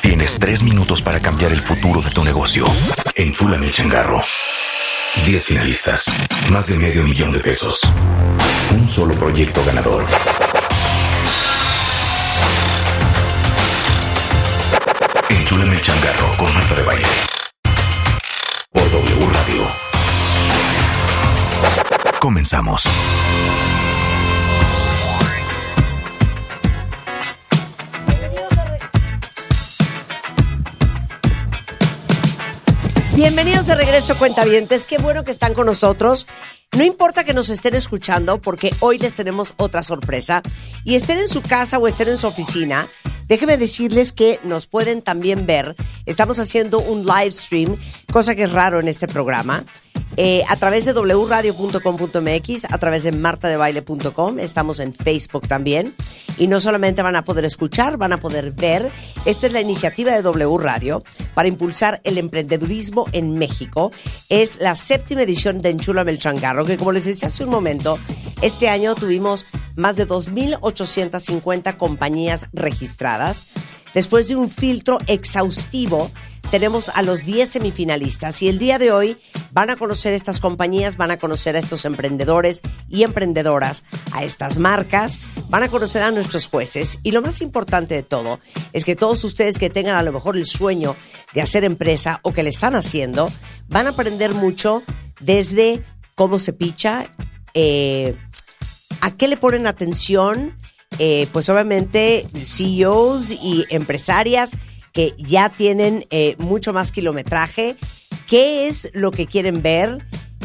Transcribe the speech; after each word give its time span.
Tienes 0.00 0.38
tres 0.38 0.62
minutos 0.62 1.02
para 1.02 1.20
cambiar 1.20 1.52
el 1.52 1.60
futuro 1.60 2.00
de 2.00 2.10
tu 2.10 2.24
negocio. 2.24 2.66
Enchúlame 3.14 3.66
el 3.66 3.72
changarro. 3.72 4.20
10 5.26 5.44
finalistas. 5.44 6.06
Más 6.50 6.66
de 6.66 6.76
medio 6.76 7.02
millón 7.02 7.32
de 7.32 7.40
pesos. 7.40 7.80
Un 8.72 8.86
solo 8.86 9.14
proyecto 9.14 9.64
ganador. 9.64 10.04
Enchúlame 15.28 15.74
el 15.74 15.82
changarro 15.82 16.30
con 16.36 16.54
Marta 16.54 16.74
de 16.74 16.82
Baile. 16.82 17.08
Por 18.72 18.90
W 18.90 19.30
Radio. 19.32 19.62
Comenzamos. 22.20 22.84
Bienvenidos 33.38 33.68
de 33.68 33.76
regreso, 33.76 34.18
cuentavientes. 34.18 34.84
Qué 34.84 34.98
bueno 34.98 35.22
que 35.22 35.30
están 35.30 35.54
con 35.54 35.66
nosotros. 35.66 36.26
No 36.76 36.82
importa 36.82 37.22
que 37.22 37.34
nos 37.34 37.50
estén 37.50 37.76
escuchando, 37.76 38.40
porque 38.40 38.72
hoy 38.80 38.98
les 38.98 39.14
tenemos 39.14 39.54
otra 39.58 39.84
sorpresa. 39.84 40.42
Y 40.84 40.96
estén 40.96 41.18
en 41.18 41.28
su 41.28 41.40
casa 41.40 41.78
o 41.78 41.86
estén 41.86 42.08
en 42.08 42.18
su 42.18 42.26
oficina, 42.26 42.88
déjenme 43.28 43.56
decirles 43.56 44.10
que 44.10 44.40
nos 44.42 44.66
pueden 44.66 45.02
también 45.02 45.46
ver. 45.46 45.76
Estamos 46.04 46.40
haciendo 46.40 46.80
un 46.80 47.06
live 47.06 47.30
stream, 47.30 47.76
cosa 48.12 48.34
que 48.34 48.44
es 48.44 48.52
raro 48.52 48.80
en 48.80 48.88
este 48.88 49.06
programa. 49.06 49.64
eh, 50.16 50.42
a 50.48 50.56
través 50.56 50.84
de 50.84 50.92
wradio.com.mx, 50.92 52.64
a 52.64 52.78
través 52.78 53.04
de 53.04 53.12
martadebaile.com, 53.12 54.38
estamos 54.38 54.80
en 54.80 54.92
Facebook 54.92 55.46
también. 55.46 55.94
Y 56.38 56.46
no 56.46 56.60
solamente 56.60 57.02
van 57.02 57.16
a 57.16 57.24
poder 57.24 57.44
escuchar, 57.44 57.96
van 57.96 58.12
a 58.12 58.20
poder 58.20 58.52
ver. 58.52 58.90
Esta 59.26 59.46
es 59.46 59.52
la 59.52 59.60
iniciativa 59.60 60.12
de 60.12 60.22
W 60.22 60.58
Radio 60.58 61.02
para 61.34 61.48
impulsar 61.48 62.00
el 62.04 62.18
emprendedurismo 62.18 63.06
en 63.12 63.38
México. 63.38 63.90
Es 64.28 64.58
la 64.60 64.74
séptima 64.74 65.22
edición 65.22 65.62
de 65.62 65.70
Enchúlame 65.70 66.12
el 66.12 66.18
Changarro, 66.18 66.64
que 66.64 66.78
como 66.78 66.92
les 66.92 67.04
decía 67.04 67.28
hace 67.28 67.44
un 67.44 67.50
momento, 67.50 67.98
este 68.42 68.68
año 68.68 68.94
tuvimos 68.94 69.46
más 69.76 69.96
de 69.96 70.06
2.850 70.06 71.76
compañías 71.76 72.46
registradas. 72.52 73.50
Después 73.94 74.28
de 74.28 74.36
un 74.36 74.50
filtro 74.50 74.98
exhaustivo, 75.06 76.10
tenemos 76.50 76.88
a 76.88 77.02
los 77.02 77.24
10 77.26 77.48
semifinalistas 77.48 78.40
y 78.42 78.48
el 78.48 78.58
día 78.58 78.78
de 78.78 78.90
hoy 78.90 79.18
van 79.52 79.68
a 79.68 79.76
conocer 79.76 80.14
estas 80.14 80.40
compañías, 80.40 80.96
van 80.96 81.10
a 81.10 81.18
conocer 81.18 81.56
a 81.56 81.58
estos 81.58 81.84
emprendedores 81.84 82.62
y 82.88 83.02
emprendedoras, 83.02 83.84
a 84.12 84.24
estas 84.24 84.58
marcas, 84.58 85.20
van 85.50 85.62
a 85.62 85.68
conocer 85.68 86.02
a 86.02 86.10
nuestros 86.10 86.46
jueces. 86.46 87.00
Y 87.02 87.12
lo 87.12 87.20
más 87.20 87.42
importante 87.42 87.94
de 87.94 88.02
todo 88.02 88.40
es 88.72 88.84
que 88.84 88.96
todos 88.96 89.22
ustedes 89.24 89.58
que 89.58 89.68
tengan 89.68 89.96
a 89.96 90.02
lo 90.02 90.12
mejor 90.12 90.36
el 90.36 90.46
sueño 90.46 90.96
de 91.34 91.42
hacer 91.42 91.64
empresa 91.64 92.20
o 92.22 92.32
que 92.32 92.42
le 92.42 92.50
están 92.50 92.74
haciendo, 92.76 93.30
van 93.68 93.86
a 93.86 93.90
aprender 93.90 94.32
mucho 94.32 94.82
desde 95.20 95.84
cómo 96.14 96.38
se 96.38 96.54
picha, 96.54 97.10
eh, 97.52 98.16
a 99.02 99.14
qué 99.16 99.28
le 99.28 99.36
ponen 99.36 99.66
atención, 99.66 100.56
eh, 100.98 101.28
pues 101.32 101.48
obviamente 101.50 102.26
CEOs 102.42 103.32
y 103.32 103.66
empresarias 103.68 104.56
que 104.98 105.14
ya 105.16 105.48
tienen 105.48 106.06
eh, 106.10 106.34
mucho 106.38 106.72
más 106.72 106.90
kilometraje, 106.90 107.76
qué 108.26 108.66
es 108.66 108.90
lo 108.94 109.12
que 109.12 109.26
quieren 109.26 109.62
ver, 109.62 109.98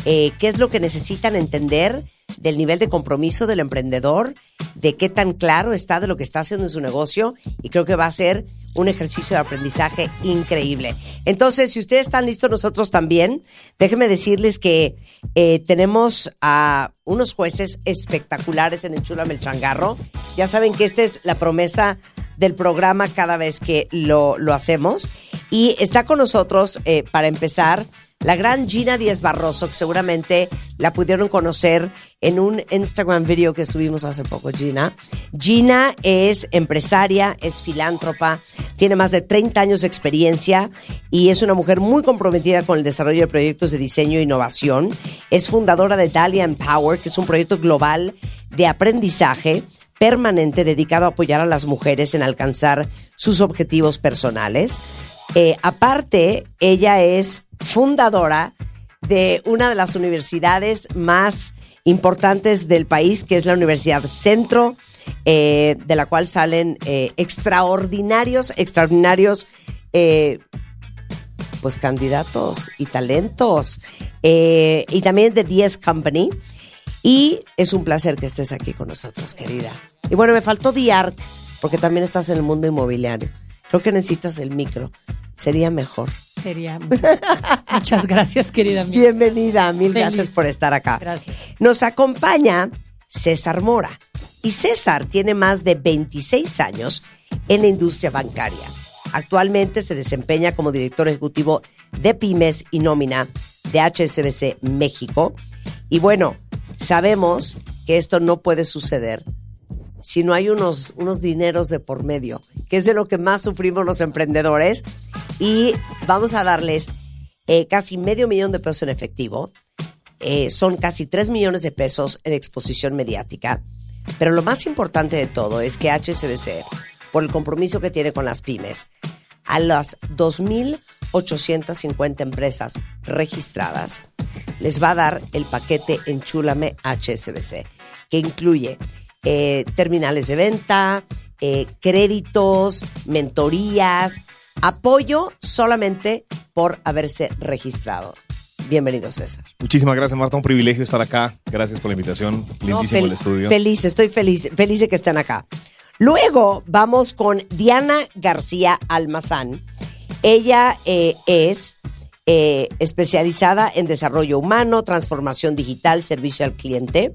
eh, 0.06 0.32
qué 0.38 0.48
es 0.48 0.60
lo 0.60 0.70
que 0.70 0.80
necesitan 0.80 1.36
entender 1.36 2.04
del 2.44 2.58
nivel 2.58 2.78
de 2.78 2.90
compromiso 2.90 3.48
del 3.48 3.62
emprendedor, 3.62 4.36
de 4.76 4.96
qué 4.96 5.10
tan 5.10 5.34
claro 5.34 5.74
está 5.74 6.00
de 6.00 6.08
lo 6.08 6.18
que 6.18 6.24
está 6.24 6.42
haciendo 6.42 6.66
en 6.66 6.70
su 6.70 6.82
negocio 6.82 7.34
y 7.62 7.70
creo 7.70 7.86
que 7.86 7.96
va 7.96 8.06
a 8.06 8.12
ser 8.12 8.46
un 8.76 8.90
ejercicio 8.90 9.36
de 9.36 9.42
aprendizaje 9.42 10.10
increíble. 10.24 10.94
Entonces, 11.26 11.72
si 11.72 11.80
ustedes 11.80 12.08
están 12.08 12.26
listos, 12.26 12.50
nosotros 12.50 12.92
también, 12.92 13.42
déjenme 13.80 14.08
decirles 14.08 14.60
que 14.60 14.96
eh, 15.36 15.64
tenemos 15.66 16.34
a 16.42 16.92
unos 17.06 17.34
jueces 17.34 17.80
espectaculares 17.86 18.84
en 18.84 18.96
Enchúlame 18.96 19.36
el 19.36 19.40
Changarro. 19.40 19.98
Ya 20.36 20.48
saben 20.48 20.74
que 20.74 20.84
esta 20.84 21.04
es 21.04 21.22
la 21.24 21.36
promesa 21.36 21.98
del 22.36 22.56
programa 22.56 23.08
cada 23.08 23.38
vez 23.38 23.60
que 23.60 23.88
lo, 23.92 24.38
lo 24.38 24.54
hacemos. 24.54 25.08
Y 25.50 25.76
está 25.80 26.04
con 26.04 26.18
nosotros, 26.18 26.80
eh, 26.86 27.04
para 27.12 27.28
empezar, 27.28 27.86
la 28.24 28.36
gran 28.36 28.68
Gina 28.70 28.98
Díaz 28.98 29.22
Barroso, 29.22 29.68
que 29.68 29.74
seguramente 29.74 30.50
la 30.78 30.94
pudieron 30.94 31.28
conocer 31.28 31.90
en 32.22 32.40
un 32.40 32.64
Instagram 32.72 33.26
video 33.26 33.54
que 33.54 33.66
subimos 33.66 34.06
hace 34.06 34.24
poco, 34.24 34.50
Gina. 34.50 34.96
Gina 35.38 35.96
es 36.04 36.48
empresaria, 36.52 37.36
es 37.42 37.62
filántropa, 37.62 38.40
tiene 38.78 38.96
más 38.96 39.12
de 39.12 39.22
30 39.22 39.60
años 39.60 39.82
de 39.82 39.88
experiencia 39.88 40.72
y 41.12 41.30
es 41.30 41.42
una 41.42 41.54
mujer 41.54 41.80
muy 41.80 42.02
comprometida 42.02 42.64
con 42.64 42.78
el 42.78 42.84
desarrollo 42.84 43.22
de 43.22 43.28
proyectos 43.28 43.72
de 43.72 43.78
diseño 43.78 44.20
e 44.20 44.24
innovación. 44.24 44.90
Es 45.30 45.50
fundadora 45.50 45.98
de 45.98 46.10
Dahlia 46.10 46.46
Empower, 46.46 47.00
que 47.00 47.10
es 47.10 47.18
un 47.18 47.26
proyecto 47.26 47.58
global 47.58 48.14
de 48.50 48.68
aprendizaje 48.68 49.64
permanente 50.00 50.64
dedicado 50.64 51.06
a 51.06 51.10
apoyar 51.10 51.42
a 51.42 51.46
las 51.46 51.66
mujeres 51.66 52.14
en 52.14 52.24
alcanzar 52.24 52.88
sus 53.16 53.42
objetivos 53.42 54.00
personales. 54.00 54.80
Eh, 55.36 55.56
aparte, 55.62 56.46
ella 56.60 57.02
es 57.02 57.46
fundadora 57.64 58.54
de 59.08 59.42
una 59.46 59.70
de 59.70 59.76
las 59.76 59.96
universidades 59.96 60.88
más 60.96 61.56
importantes 61.84 62.68
del 62.68 62.86
país, 62.86 63.24
que 63.24 63.38
es 63.38 63.46
la 63.46 63.54
Universidad 63.54 64.04
Centro, 64.04 64.76
eh, 65.26 65.78
de 65.86 65.96
la 65.96 66.06
cual 66.06 66.28
salen 66.28 66.78
eh, 66.86 67.12
extraordinarios, 67.18 68.54
extraordinarios, 68.56 69.48
eh, 69.92 70.40
pues 71.62 71.78
candidatos 71.78 72.72
y 72.78 72.86
talentos. 72.86 73.82
Y 74.22 75.02
también 75.02 75.34
de 75.34 75.44
10 75.44 75.78
Company. 75.78 76.30
Y 77.04 77.42
es 77.58 77.74
un 77.74 77.84
placer 77.84 78.16
que 78.16 78.26
estés 78.26 78.54
aquí 78.54 78.74
con 78.74 78.88
nosotros, 78.88 79.34
querida. 79.34 79.74
Y 80.10 80.16
bueno, 80.16 80.34
me 80.34 80.42
faltó 80.42 80.72
Diarc, 80.72 81.14
porque 81.62 81.78
también 81.78 82.06
estás 82.06 82.30
en 82.30 82.38
el 82.38 82.44
mundo 82.44 82.68
inmobiliario. 82.68 83.30
Creo 83.74 83.82
que 83.82 83.92
necesitas 83.92 84.38
el 84.38 84.56
micro. 84.56 84.92
Sería 85.36 85.72
mejor. 85.72 86.08
Sería. 86.12 86.78
Muchas 87.72 88.06
gracias, 88.06 88.52
querida 88.52 88.82
amiga. 88.82 89.02
Bienvenida, 89.02 89.74
mil 89.74 89.92
Feliz. 89.92 90.10
gracias 90.10 90.30
por 90.30 90.46
estar 90.46 90.76
acá. 90.76 91.00
Gracias. 91.02 91.36
Nos 91.58 91.82
acompaña 91.82 92.70
César 93.08 93.62
Mora. 93.62 93.90
Y 94.44 94.52
César 94.52 95.06
tiene 95.06 95.34
más 95.34 95.64
de 95.64 95.74
26 95.74 96.60
años 96.60 97.02
en 97.48 97.64
la 97.64 97.68
industria 97.68 98.12
bancaria. 98.12 98.68
Actualmente 99.12 99.82
se 99.82 99.96
desempeña 99.96 100.52
como 100.56 100.72
director 100.72 101.08
ejecutivo 101.08 101.64
de 102.00 102.14
Pymes 102.14 102.66
y 102.70 102.78
Nómina 102.78 103.28
de 103.72 103.80
HSBC 103.80 104.62
México. 104.62 105.34
Y 105.90 105.98
bueno, 105.98 106.36
sabemos 106.78 107.58
que 107.88 107.98
esto 107.98 108.20
no 108.20 108.40
puede 108.44 108.66
suceder 108.66 109.24
si 110.04 110.24
no 110.24 110.34
hay 110.34 110.50
unos, 110.50 110.94
unos 110.98 111.22
dineros 111.22 111.70
de 111.70 111.80
por 111.80 112.04
medio, 112.04 112.42
que 112.70 112.78
es 112.78 112.86
de 112.86 112.94
lo 112.94 113.08
que 113.08 113.18
más 113.18 113.42
sufrimos 113.42 113.86
los 113.86 114.02
emprendedores. 114.02 114.84
Y 115.40 115.72
vamos 116.06 116.34
a 116.34 116.44
darles 116.44 116.90
eh, 117.48 117.68
casi 117.68 117.96
medio 117.98 118.28
millón 118.28 118.52
de 118.52 118.60
pesos 118.60 118.84
en 118.84 118.90
efectivo. 118.90 119.50
Eh, 120.20 120.50
son 120.50 120.76
casi 120.76 121.06
3 121.06 121.30
millones 121.30 121.62
de 121.62 121.72
pesos 121.72 122.20
en 122.26 122.34
exposición 122.34 122.98
mediática. 122.98 123.62
Pero 124.20 124.32
lo 124.32 124.44
más 124.44 124.66
importante 124.66 125.16
de 125.16 125.28
todo 125.28 125.62
es 125.62 125.78
que 125.78 125.90
HSBC, 125.90 126.66
por 127.14 127.24
el 127.24 127.32
compromiso 127.32 127.80
que 127.80 127.90
tiene 127.90 128.12
con 128.12 128.26
las 128.26 128.42
pymes, 128.42 128.88
a 129.46 129.62
las 129.62 129.98
2.850 130.18 132.22
empresas 132.22 132.74
registradas, 133.04 134.04
les 134.60 134.84
va 134.84 134.90
a 134.92 134.96
dar 134.96 135.22
el 135.32 135.46
paquete 135.46 136.02
Enchúlame 136.08 136.76
HSBC, 136.84 137.66
que 138.10 138.18
incluye 138.18 138.78
eh, 139.24 139.66
terminales 139.76 140.28
de 140.28 140.36
venta, 140.36 141.04
eh, 141.42 141.68
créditos, 141.82 142.86
mentorías, 143.06 144.22
apoyo 144.62 145.32
solamente 145.42 146.26
por 146.54 146.80
haberse 146.84 147.30
registrado. 147.40 148.14
Bienvenido, 148.70 149.12
César. 149.12 149.44
Muchísimas 149.60 149.96
gracias, 149.96 150.18
Marta. 150.18 150.38
Un 150.38 150.44
privilegio 150.44 150.84
estar 150.84 151.02
acá. 151.02 151.36
Gracias 151.46 151.80
por 151.80 151.90
la 151.90 151.94
invitación. 151.94 152.46
Lindísimo 152.66 153.06
el 153.06 153.12
estudio. 153.12 153.50
Feliz, 153.50 153.84
estoy 153.86 154.08
feliz, 154.08 154.50
feliz 154.56 154.80
de 154.80 154.88
que 154.88 154.96
estén 154.96 155.18
acá. 155.18 155.46
Luego 156.00 156.64
vamos 156.66 157.14
con 157.14 157.44
Diana 157.50 157.96
García 158.16 158.80
Almazán. 158.88 159.60
Ella 160.22 160.78
eh, 160.86 161.16
es 161.28 161.78
eh, 162.26 162.70
especializada 162.80 163.72
en 163.74 163.86
desarrollo 163.86 164.40
humano, 164.40 164.84
transformación 164.84 165.56
digital, 165.56 166.02
servicio 166.02 166.46
al 166.46 166.54
cliente. 166.54 167.14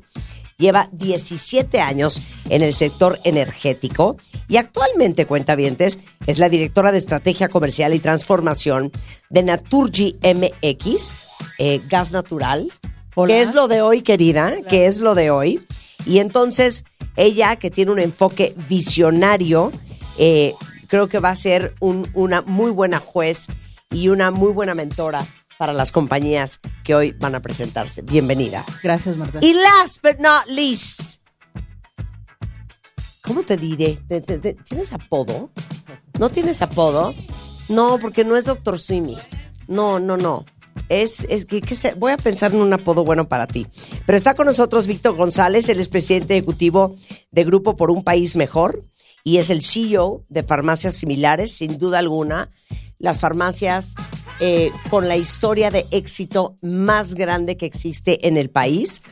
Lleva 0.60 0.88
17 0.90 1.80
años 1.80 2.20
en 2.48 2.62
el 2.62 2.74
sector 2.74 3.20
energético 3.22 4.16
y 4.48 4.56
actualmente, 4.56 5.24
cuentavientes, 5.24 6.00
es 6.26 6.38
la 6.40 6.48
directora 6.48 6.90
de 6.90 6.98
estrategia 6.98 7.48
comercial 7.48 7.94
y 7.94 8.00
transformación 8.00 8.90
de 9.30 9.44
Naturgy 9.44 10.16
MX, 10.20 11.14
eh, 11.58 11.80
gas 11.88 12.10
natural. 12.10 12.72
Hola. 13.14 13.34
¿Qué 13.34 13.42
es 13.42 13.54
lo 13.54 13.68
de 13.68 13.82
hoy, 13.82 14.02
querida? 14.02 14.56
¿Qué 14.68 14.86
es 14.86 14.98
lo 14.98 15.14
de 15.14 15.30
hoy? 15.30 15.60
Y 16.04 16.18
entonces, 16.18 16.84
ella 17.14 17.54
que 17.54 17.70
tiene 17.70 17.92
un 17.92 18.00
enfoque 18.00 18.52
visionario, 18.68 19.70
eh, 20.18 20.54
creo 20.88 21.08
que 21.08 21.20
va 21.20 21.28
a 21.30 21.36
ser 21.36 21.76
un- 21.78 22.10
una 22.14 22.42
muy 22.42 22.72
buena 22.72 22.98
juez 22.98 23.46
y 23.92 24.08
una 24.08 24.32
muy 24.32 24.50
buena 24.50 24.74
mentora 24.74 25.24
para 25.58 25.72
las 25.72 25.92
compañías 25.92 26.60
que 26.84 26.94
hoy 26.94 27.12
van 27.18 27.34
a 27.34 27.40
presentarse. 27.40 28.02
Bienvenida. 28.02 28.64
Gracias, 28.82 29.16
Marta. 29.16 29.40
Y 29.42 29.54
last 29.54 30.02
but 30.02 30.18
not 30.18 30.46
least, 30.48 31.20
¿cómo 33.22 33.42
te 33.42 33.56
diré? 33.56 33.98
¿Te- 34.08 34.20
te- 34.20 34.38
te- 34.38 34.54
¿Tienes 34.54 34.92
apodo? 34.92 35.50
¿No 36.18 36.30
tienes 36.30 36.62
apodo? 36.62 37.14
No, 37.68 37.98
porque 37.98 38.24
no 38.24 38.36
es 38.36 38.44
Doctor 38.44 38.78
Simi. 38.78 39.16
No, 39.66 39.98
no, 40.00 40.16
no. 40.16 40.44
Es, 40.88 41.26
es 41.28 41.44
que, 41.44 41.60
que 41.60 41.74
se- 41.74 41.94
voy 41.94 42.12
a 42.12 42.16
pensar 42.16 42.52
en 42.54 42.60
un 42.60 42.72
apodo 42.72 43.04
bueno 43.04 43.28
para 43.28 43.46
ti. 43.46 43.66
Pero 44.06 44.16
está 44.16 44.34
con 44.34 44.46
nosotros 44.46 44.86
Víctor 44.86 45.16
González, 45.16 45.68
él 45.68 45.80
es 45.80 45.88
presidente 45.88 46.34
ejecutivo 46.36 46.96
de 47.30 47.44
Grupo 47.44 47.76
por 47.76 47.90
un 47.90 48.04
País 48.04 48.36
Mejor 48.36 48.80
y 49.24 49.36
es 49.38 49.50
el 49.50 49.60
CEO 49.60 50.24
de 50.28 50.42
farmacias 50.44 50.94
similares, 50.94 51.52
sin 51.52 51.78
duda 51.78 51.98
alguna, 51.98 52.50
las 52.98 53.20
farmacias 53.20 53.94
eh, 54.40 54.70
con 54.90 55.08
la 55.08 55.16
historia 55.16 55.70
de 55.70 55.86
éxito 55.90 56.56
más 56.62 57.14
grande 57.14 57.56
que 57.56 57.66
existe 57.66 58.28
en 58.28 58.36
el 58.36 58.50
país. 58.50 59.02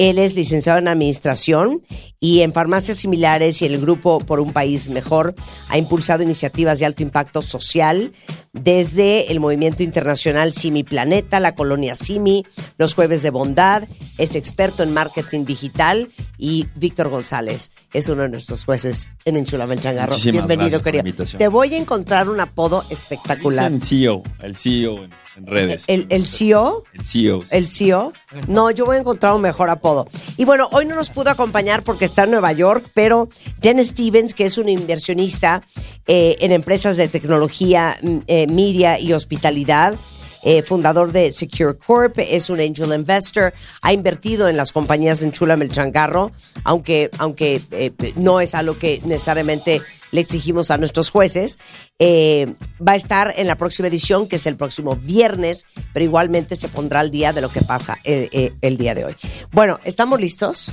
Él 0.00 0.16
es 0.16 0.34
licenciado 0.34 0.78
en 0.78 0.88
administración 0.88 1.82
y 2.20 2.40
en 2.40 2.54
farmacias 2.54 2.96
similares 2.96 3.60
y 3.60 3.66
el 3.66 3.78
grupo 3.78 4.20
Por 4.20 4.40
un 4.40 4.54
País 4.54 4.88
Mejor 4.88 5.34
ha 5.68 5.76
impulsado 5.76 6.22
iniciativas 6.22 6.78
de 6.78 6.86
alto 6.86 7.02
impacto 7.02 7.42
social 7.42 8.10
desde 8.54 9.30
el 9.30 9.40
movimiento 9.40 9.82
internacional 9.82 10.54
Simi 10.54 10.84
Planeta, 10.84 11.38
la 11.38 11.54
colonia 11.54 11.94
Simi, 11.94 12.46
los 12.78 12.94
jueves 12.94 13.20
de 13.20 13.28
bondad, 13.28 13.82
es 14.16 14.36
experto 14.36 14.82
en 14.82 14.94
marketing 14.94 15.44
digital 15.44 16.08
y 16.38 16.66
Víctor 16.76 17.10
González 17.10 17.70
es 17.92 18.08
uno 18.08 18.22
de 18.22 18.30
nuestros 18.30 18.64
jueces 18.64 19.10
en 19.26 19.36
Enchulame 19.36 19.76
Changarro. 19.76 20.12
Muchísimas 20.12 20.46
Bienvenido, 20.46 20.82
querido. 20.82 21.04
Te 21.36 21.48
voy 21.48 21.74
a 21.74 21.76
encontrar 21.76 22.30
un 22.30 22.40
apodo 22.40 22.82
espectacular. 22.88 23.70
Dicen 23.70 23.86
CEO, 23.86 24.22
el 24.42 24.56
CEO 24.56 25.06
en, 25.40 25.46
redes. 25.46 25.84
El, 25.86 26.06
el 26.10 26.26
CEO 26.26 26.84
El 26.92 27.04
CEO. 27.04 27.40
el 27.50 27.68
CEO. 27.68 28.12
No, 28.48 28.70
yo 28.70 28.86
voy 28.86 28.96
a 28.96 29.00
encontrar 29.00 29.32
un 29.32 29.42
mejor 29.42 29.70
apodo. 29.70 30.08
Y 30.36 30.44
bueno, 30.44 30.68
hoy 30.72 30.84
no 30.84 30.94
nos 30.94 31.10
pudo 31.10 31.30
acompañar 31.30 31.82
porque 31.82 32.04
está 32.04 32.24
en 32.24 32.30
Nueva 32.30 32.52
York, 32.52 32.90
pero 32.94 33.28
Jen 33.62 33.84
Stevens, 33.84 34.34
que 34.34 34.44
es 34.44 34.58
un 34.58 34.68
inversionista 34.68 35.62
eh, 36.06 36.36
en 36.40 36.52
empresas 36.52 36.96
de 36.96 37.08
tecnología, 37.08 37.96
mm, 38.02 38.18
eh, 38.26 38.46
media 38.46 38.98
y 38.98 39.12
hospitalidad, 39.12 39.94
eh, 40.42 40.62
fundador 40.62 41.12
de 41.12 41.32
Secure 41.32 41.76
Corp, 41.76 42.18
es 42.18 42.50
un 42.50 42.60
angel 42.60 42.92
investor, 42.94 43.52
ha 43.82 43.92
invertido 43.92 44.48
en 44.48 44.56
las 44.56 44.72
compañías 44.72 45.22
en 45.22 45.32
Chula 45.32 45.56
Melchangarro, 45.56 46.32
aunque, 46.64 47.10
aunque 47.18 47.60
eh, 47.70 47.92
no 48.16 48.40
es 48.40 48.54
algo 48.54 48.78
que 48.78 49.00
necesariamente 49.04 49.82
le 50.12 50.20
exigimos 50.20 50.70
a 50.70 50.78
nuestros 50.78 51.10
jueces. 51.10 51.58
Eh, 51.98 52.54
va 52.86 52.92
a 52.92 52.96
estar 52.96 53.34
en 53.36 53.46
la 53.46 53.56
próxima 53.56 53.88
edición, 53.88 54.28
que 54.28 54.36
es 54.36 54.46
el 54.46 54.56
próximo 54.56 54.96
viernes, 54.96 55.66
pero 55.92 56.04
igualmente 56.04 56.56
se 56.56 56.68
pondrá 56.68 57.00
al 57.00 57.10
día 57.10 57.32
de 57.32 57.40
lo 57.40 57.48
que 57.48 57.60
pasa 57.60 57.98
eh, 58.04 58.28
eh, 58.32 58.52
el 58.60 58.76
día 58.76 58.94
de 58.94 59.04
hoy. 59.04 59.16
Bueno, 59.52 59.78
¿estamos 59.84 60.20
listos? 60.20 60.72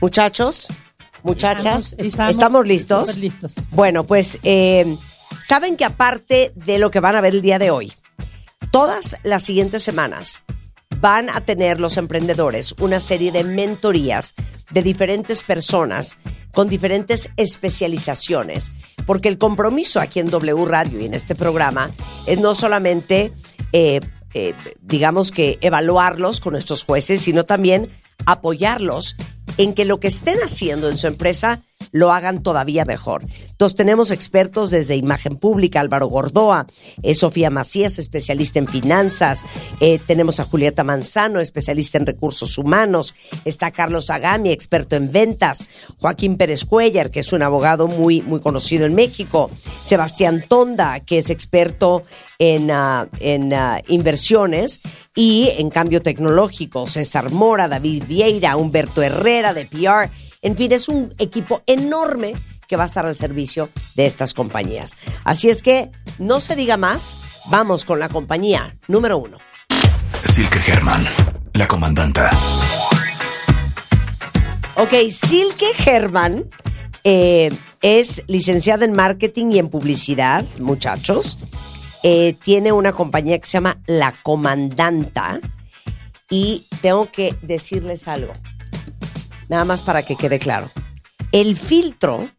Muchachos, 0.00 0.68
muchachas, 1.22 1.94
¿estamos, 1.98 2.66
listos? 2.66 3.08
súper 3.08 3.20
listos. 3.20 3.54
Bueno, 3.70 4.04
pues 4.04 4.38
eh, 4.42 4.96
saben 5.42 5.76
que 5.76 5.84
aparte 5.84 6.52
de 6.54 6.78
lo 6.78 6.90
que 6.90 7.00
van 7.00 7.16
a 7.16 7.20
ver 7.20 7.34
el 7.34 7.42
día 7.42 7.58
de 7.58 7.70
hoy, 7.70 7.92
todas 8.70 9.16
las 9.22 9.42
siguientes 9.42 9.82
semanas 9.82 10.42
van 11.00 11.30
a 11.30 11.40
tener 11.40 11.80
los 11.80 11.96
emprendedores 11.96 12.74
una 12.80 13.00
serie 13.00 13.32
de 13.32 13.44
mentorías 13.44 14.34
de 14.70 14.82
diferentes 14.82 15.42
personas 15.42 16.16
con 16.52 16.68
diferentes 16.68 17.30
especializaciones, 17.36 18.72
porque 19.06 19.28
el 19.28 19.38
compromiso 19.38 20.00
aquí 20.00 20.20
en 20.20 20.26
W 20.26 20.64
Radio 20.64 21.00
y 21.00 21.06
en 21.06 21.14
este 21.14 21.34
programa 21.34 21.90
es 22.26 22.40
no 22.40 22.54
solamente, 22.54 23.32
eh, 23.72 24.00
eh, 24.34 24.54
digamos 24.80 25.30
que 25.30 25.58
evaluarlos 25.60 26.40
con 26.40 26.52
nuestros 26.52 26.84
jueces, 26.84 27.20
sino 27.20 27.44
también 27.44 27.88
apoyarlos 28.26 29.16
en 29.56 29.74
que 29.74 29.84
lo 29.84 30.00
que 30.00 30.08
estén 30.08 30.38
haciendo 30.38 30.88
en 30.88 30.98
su 30.98 31.06
empresa 31.06 31.60
lo 31.92 32.12
hagan 32.12 32.42
todavía 32.42 32.84
mejor. 32.84 33.24
Entonces 33.50 33.76
tenemos 33.76 34.10
expertos 34.10 34.70
desde 34.70 34.96
imagen 34.96 35.36
pública, 35.36 35.80
Álvaro 35.80 36.06
Gordoa, 36.06 36.66
eh, 37.02 37.14
Sofía 37.14 37.50
Macías, 37.50 37.98
especialista 37.98 38.58
en 38.58 38.68
finanzas, 38.68 39.44
eh, 39.80 39.98
tenemos 40.06 40.40
a 40.40 40.44
Julieta 40.44 40.84
Manzano, 40.84 41.40
especialista 41.40 41.98
en 41.98 42.06
recursos 42.06 42.56
humanos, 42.58 43.14
está 43.44 43.70
Carlos 43.70 44.08
Agami, 44.10 44.50
experto 44.50 44.96
en 44.96 45.12
ventas, 45.12 45.66
Joaquín 45.98 46.36
Pérez 46.36 46.64
Cuellar, 46.64 47.10
que 47.10 47.20
es 47.20 47.32
un 47.32 47.42
abogado 47.42 47.86
muy, 47.86 48.22
muy 48.22 48.40
conocido 48.40 48.86
en 48.86 48.94
México, 48.94 49.50
Sebastián 49.82 50.44
Tonda, 50.48 51.00
que 51.00 51.18
es 51.18 51.30
experto 51.30 52.04
en, 52.38 52.70
ah, 52.70 53.08
en 53.20 53.52
ah, 53.52 53.82
inversiones 53.88 54.80
y 55.14 55.50
en 55.58 55.68
cambio 55.70 56.00
tecnológico, 56.00 56.86
César 56.86 57.30
Mora, 57.30 57.68
David 57.68 58.04
Vieira, 58.08 58.56
Humberto 58.56 59.02
Herrera 59.02 59.52
de 59.52 59.66
PR, 59.66 60.10
en 60.42 60.56
fin, 60.56 60.72
es 60.72 60.88
un 60.88 61.12
equipo 61.18 61.62
enorme 61.66 62.34
que 62.66 62.76
va 62.76 62.84
a 62.84 62.86
estar 62.86 63.04
al 63.04 63.16
servicio 63.16 63.68
de 63.96 64.06
estas 64.06 64.32
compañías. 64.32 64.92
Así 65.24 65.50
es 65.50 65.62
que 65.62 65.90
no 66.18 66.40
se 66.40 66.56
diga 66.56 66.76
más, 66.76 67.16
vamos 67.50 67.84
con 67.84 67.98
la 67.98 68.08
compañía 68.08 68.76
número 68.88 69.18
uno. 69.18 69.38
Silke 70.24 70.60
Herman, 70.66 71.04
la 71.54 71.66
comandanta. 71.66 72.30
Ok, 74.76 74.94
Silke 75.10 75.66
Herman 75.84 76.44
eh, 77.04 77.50
es 77.82 78.24
licenciada 78.28 78.84
en 78.84 78.92
marketing 78.92 79.52
y 79.52 79.58
en 79.58 79.68
publicidad, 79.68 80.44
muchachos. 80.58 81.38
Eh, 82.02 82.34
tiene 82.42 82.72
una 82.72 82.92
compañía 82.92 83.38
que 83.38 83.46
se 83.46 83.52
llama 83.54 83.78
La 83.86 84.12
Comandanta. 84.22 85.40
Y 86.30 86.66
tengo 86.80 87.10
que 87.10 87.34
decirles 87.42 88.06
algo, 88.06 88.32
nada 89.50 89.64
más 89.64 89.82
para 89.82 90.02
que 90.02 90.16
quede 90.16 90.38
claro. 90.38 90.70
El 91.32 91.56
filtro 91.56 92.30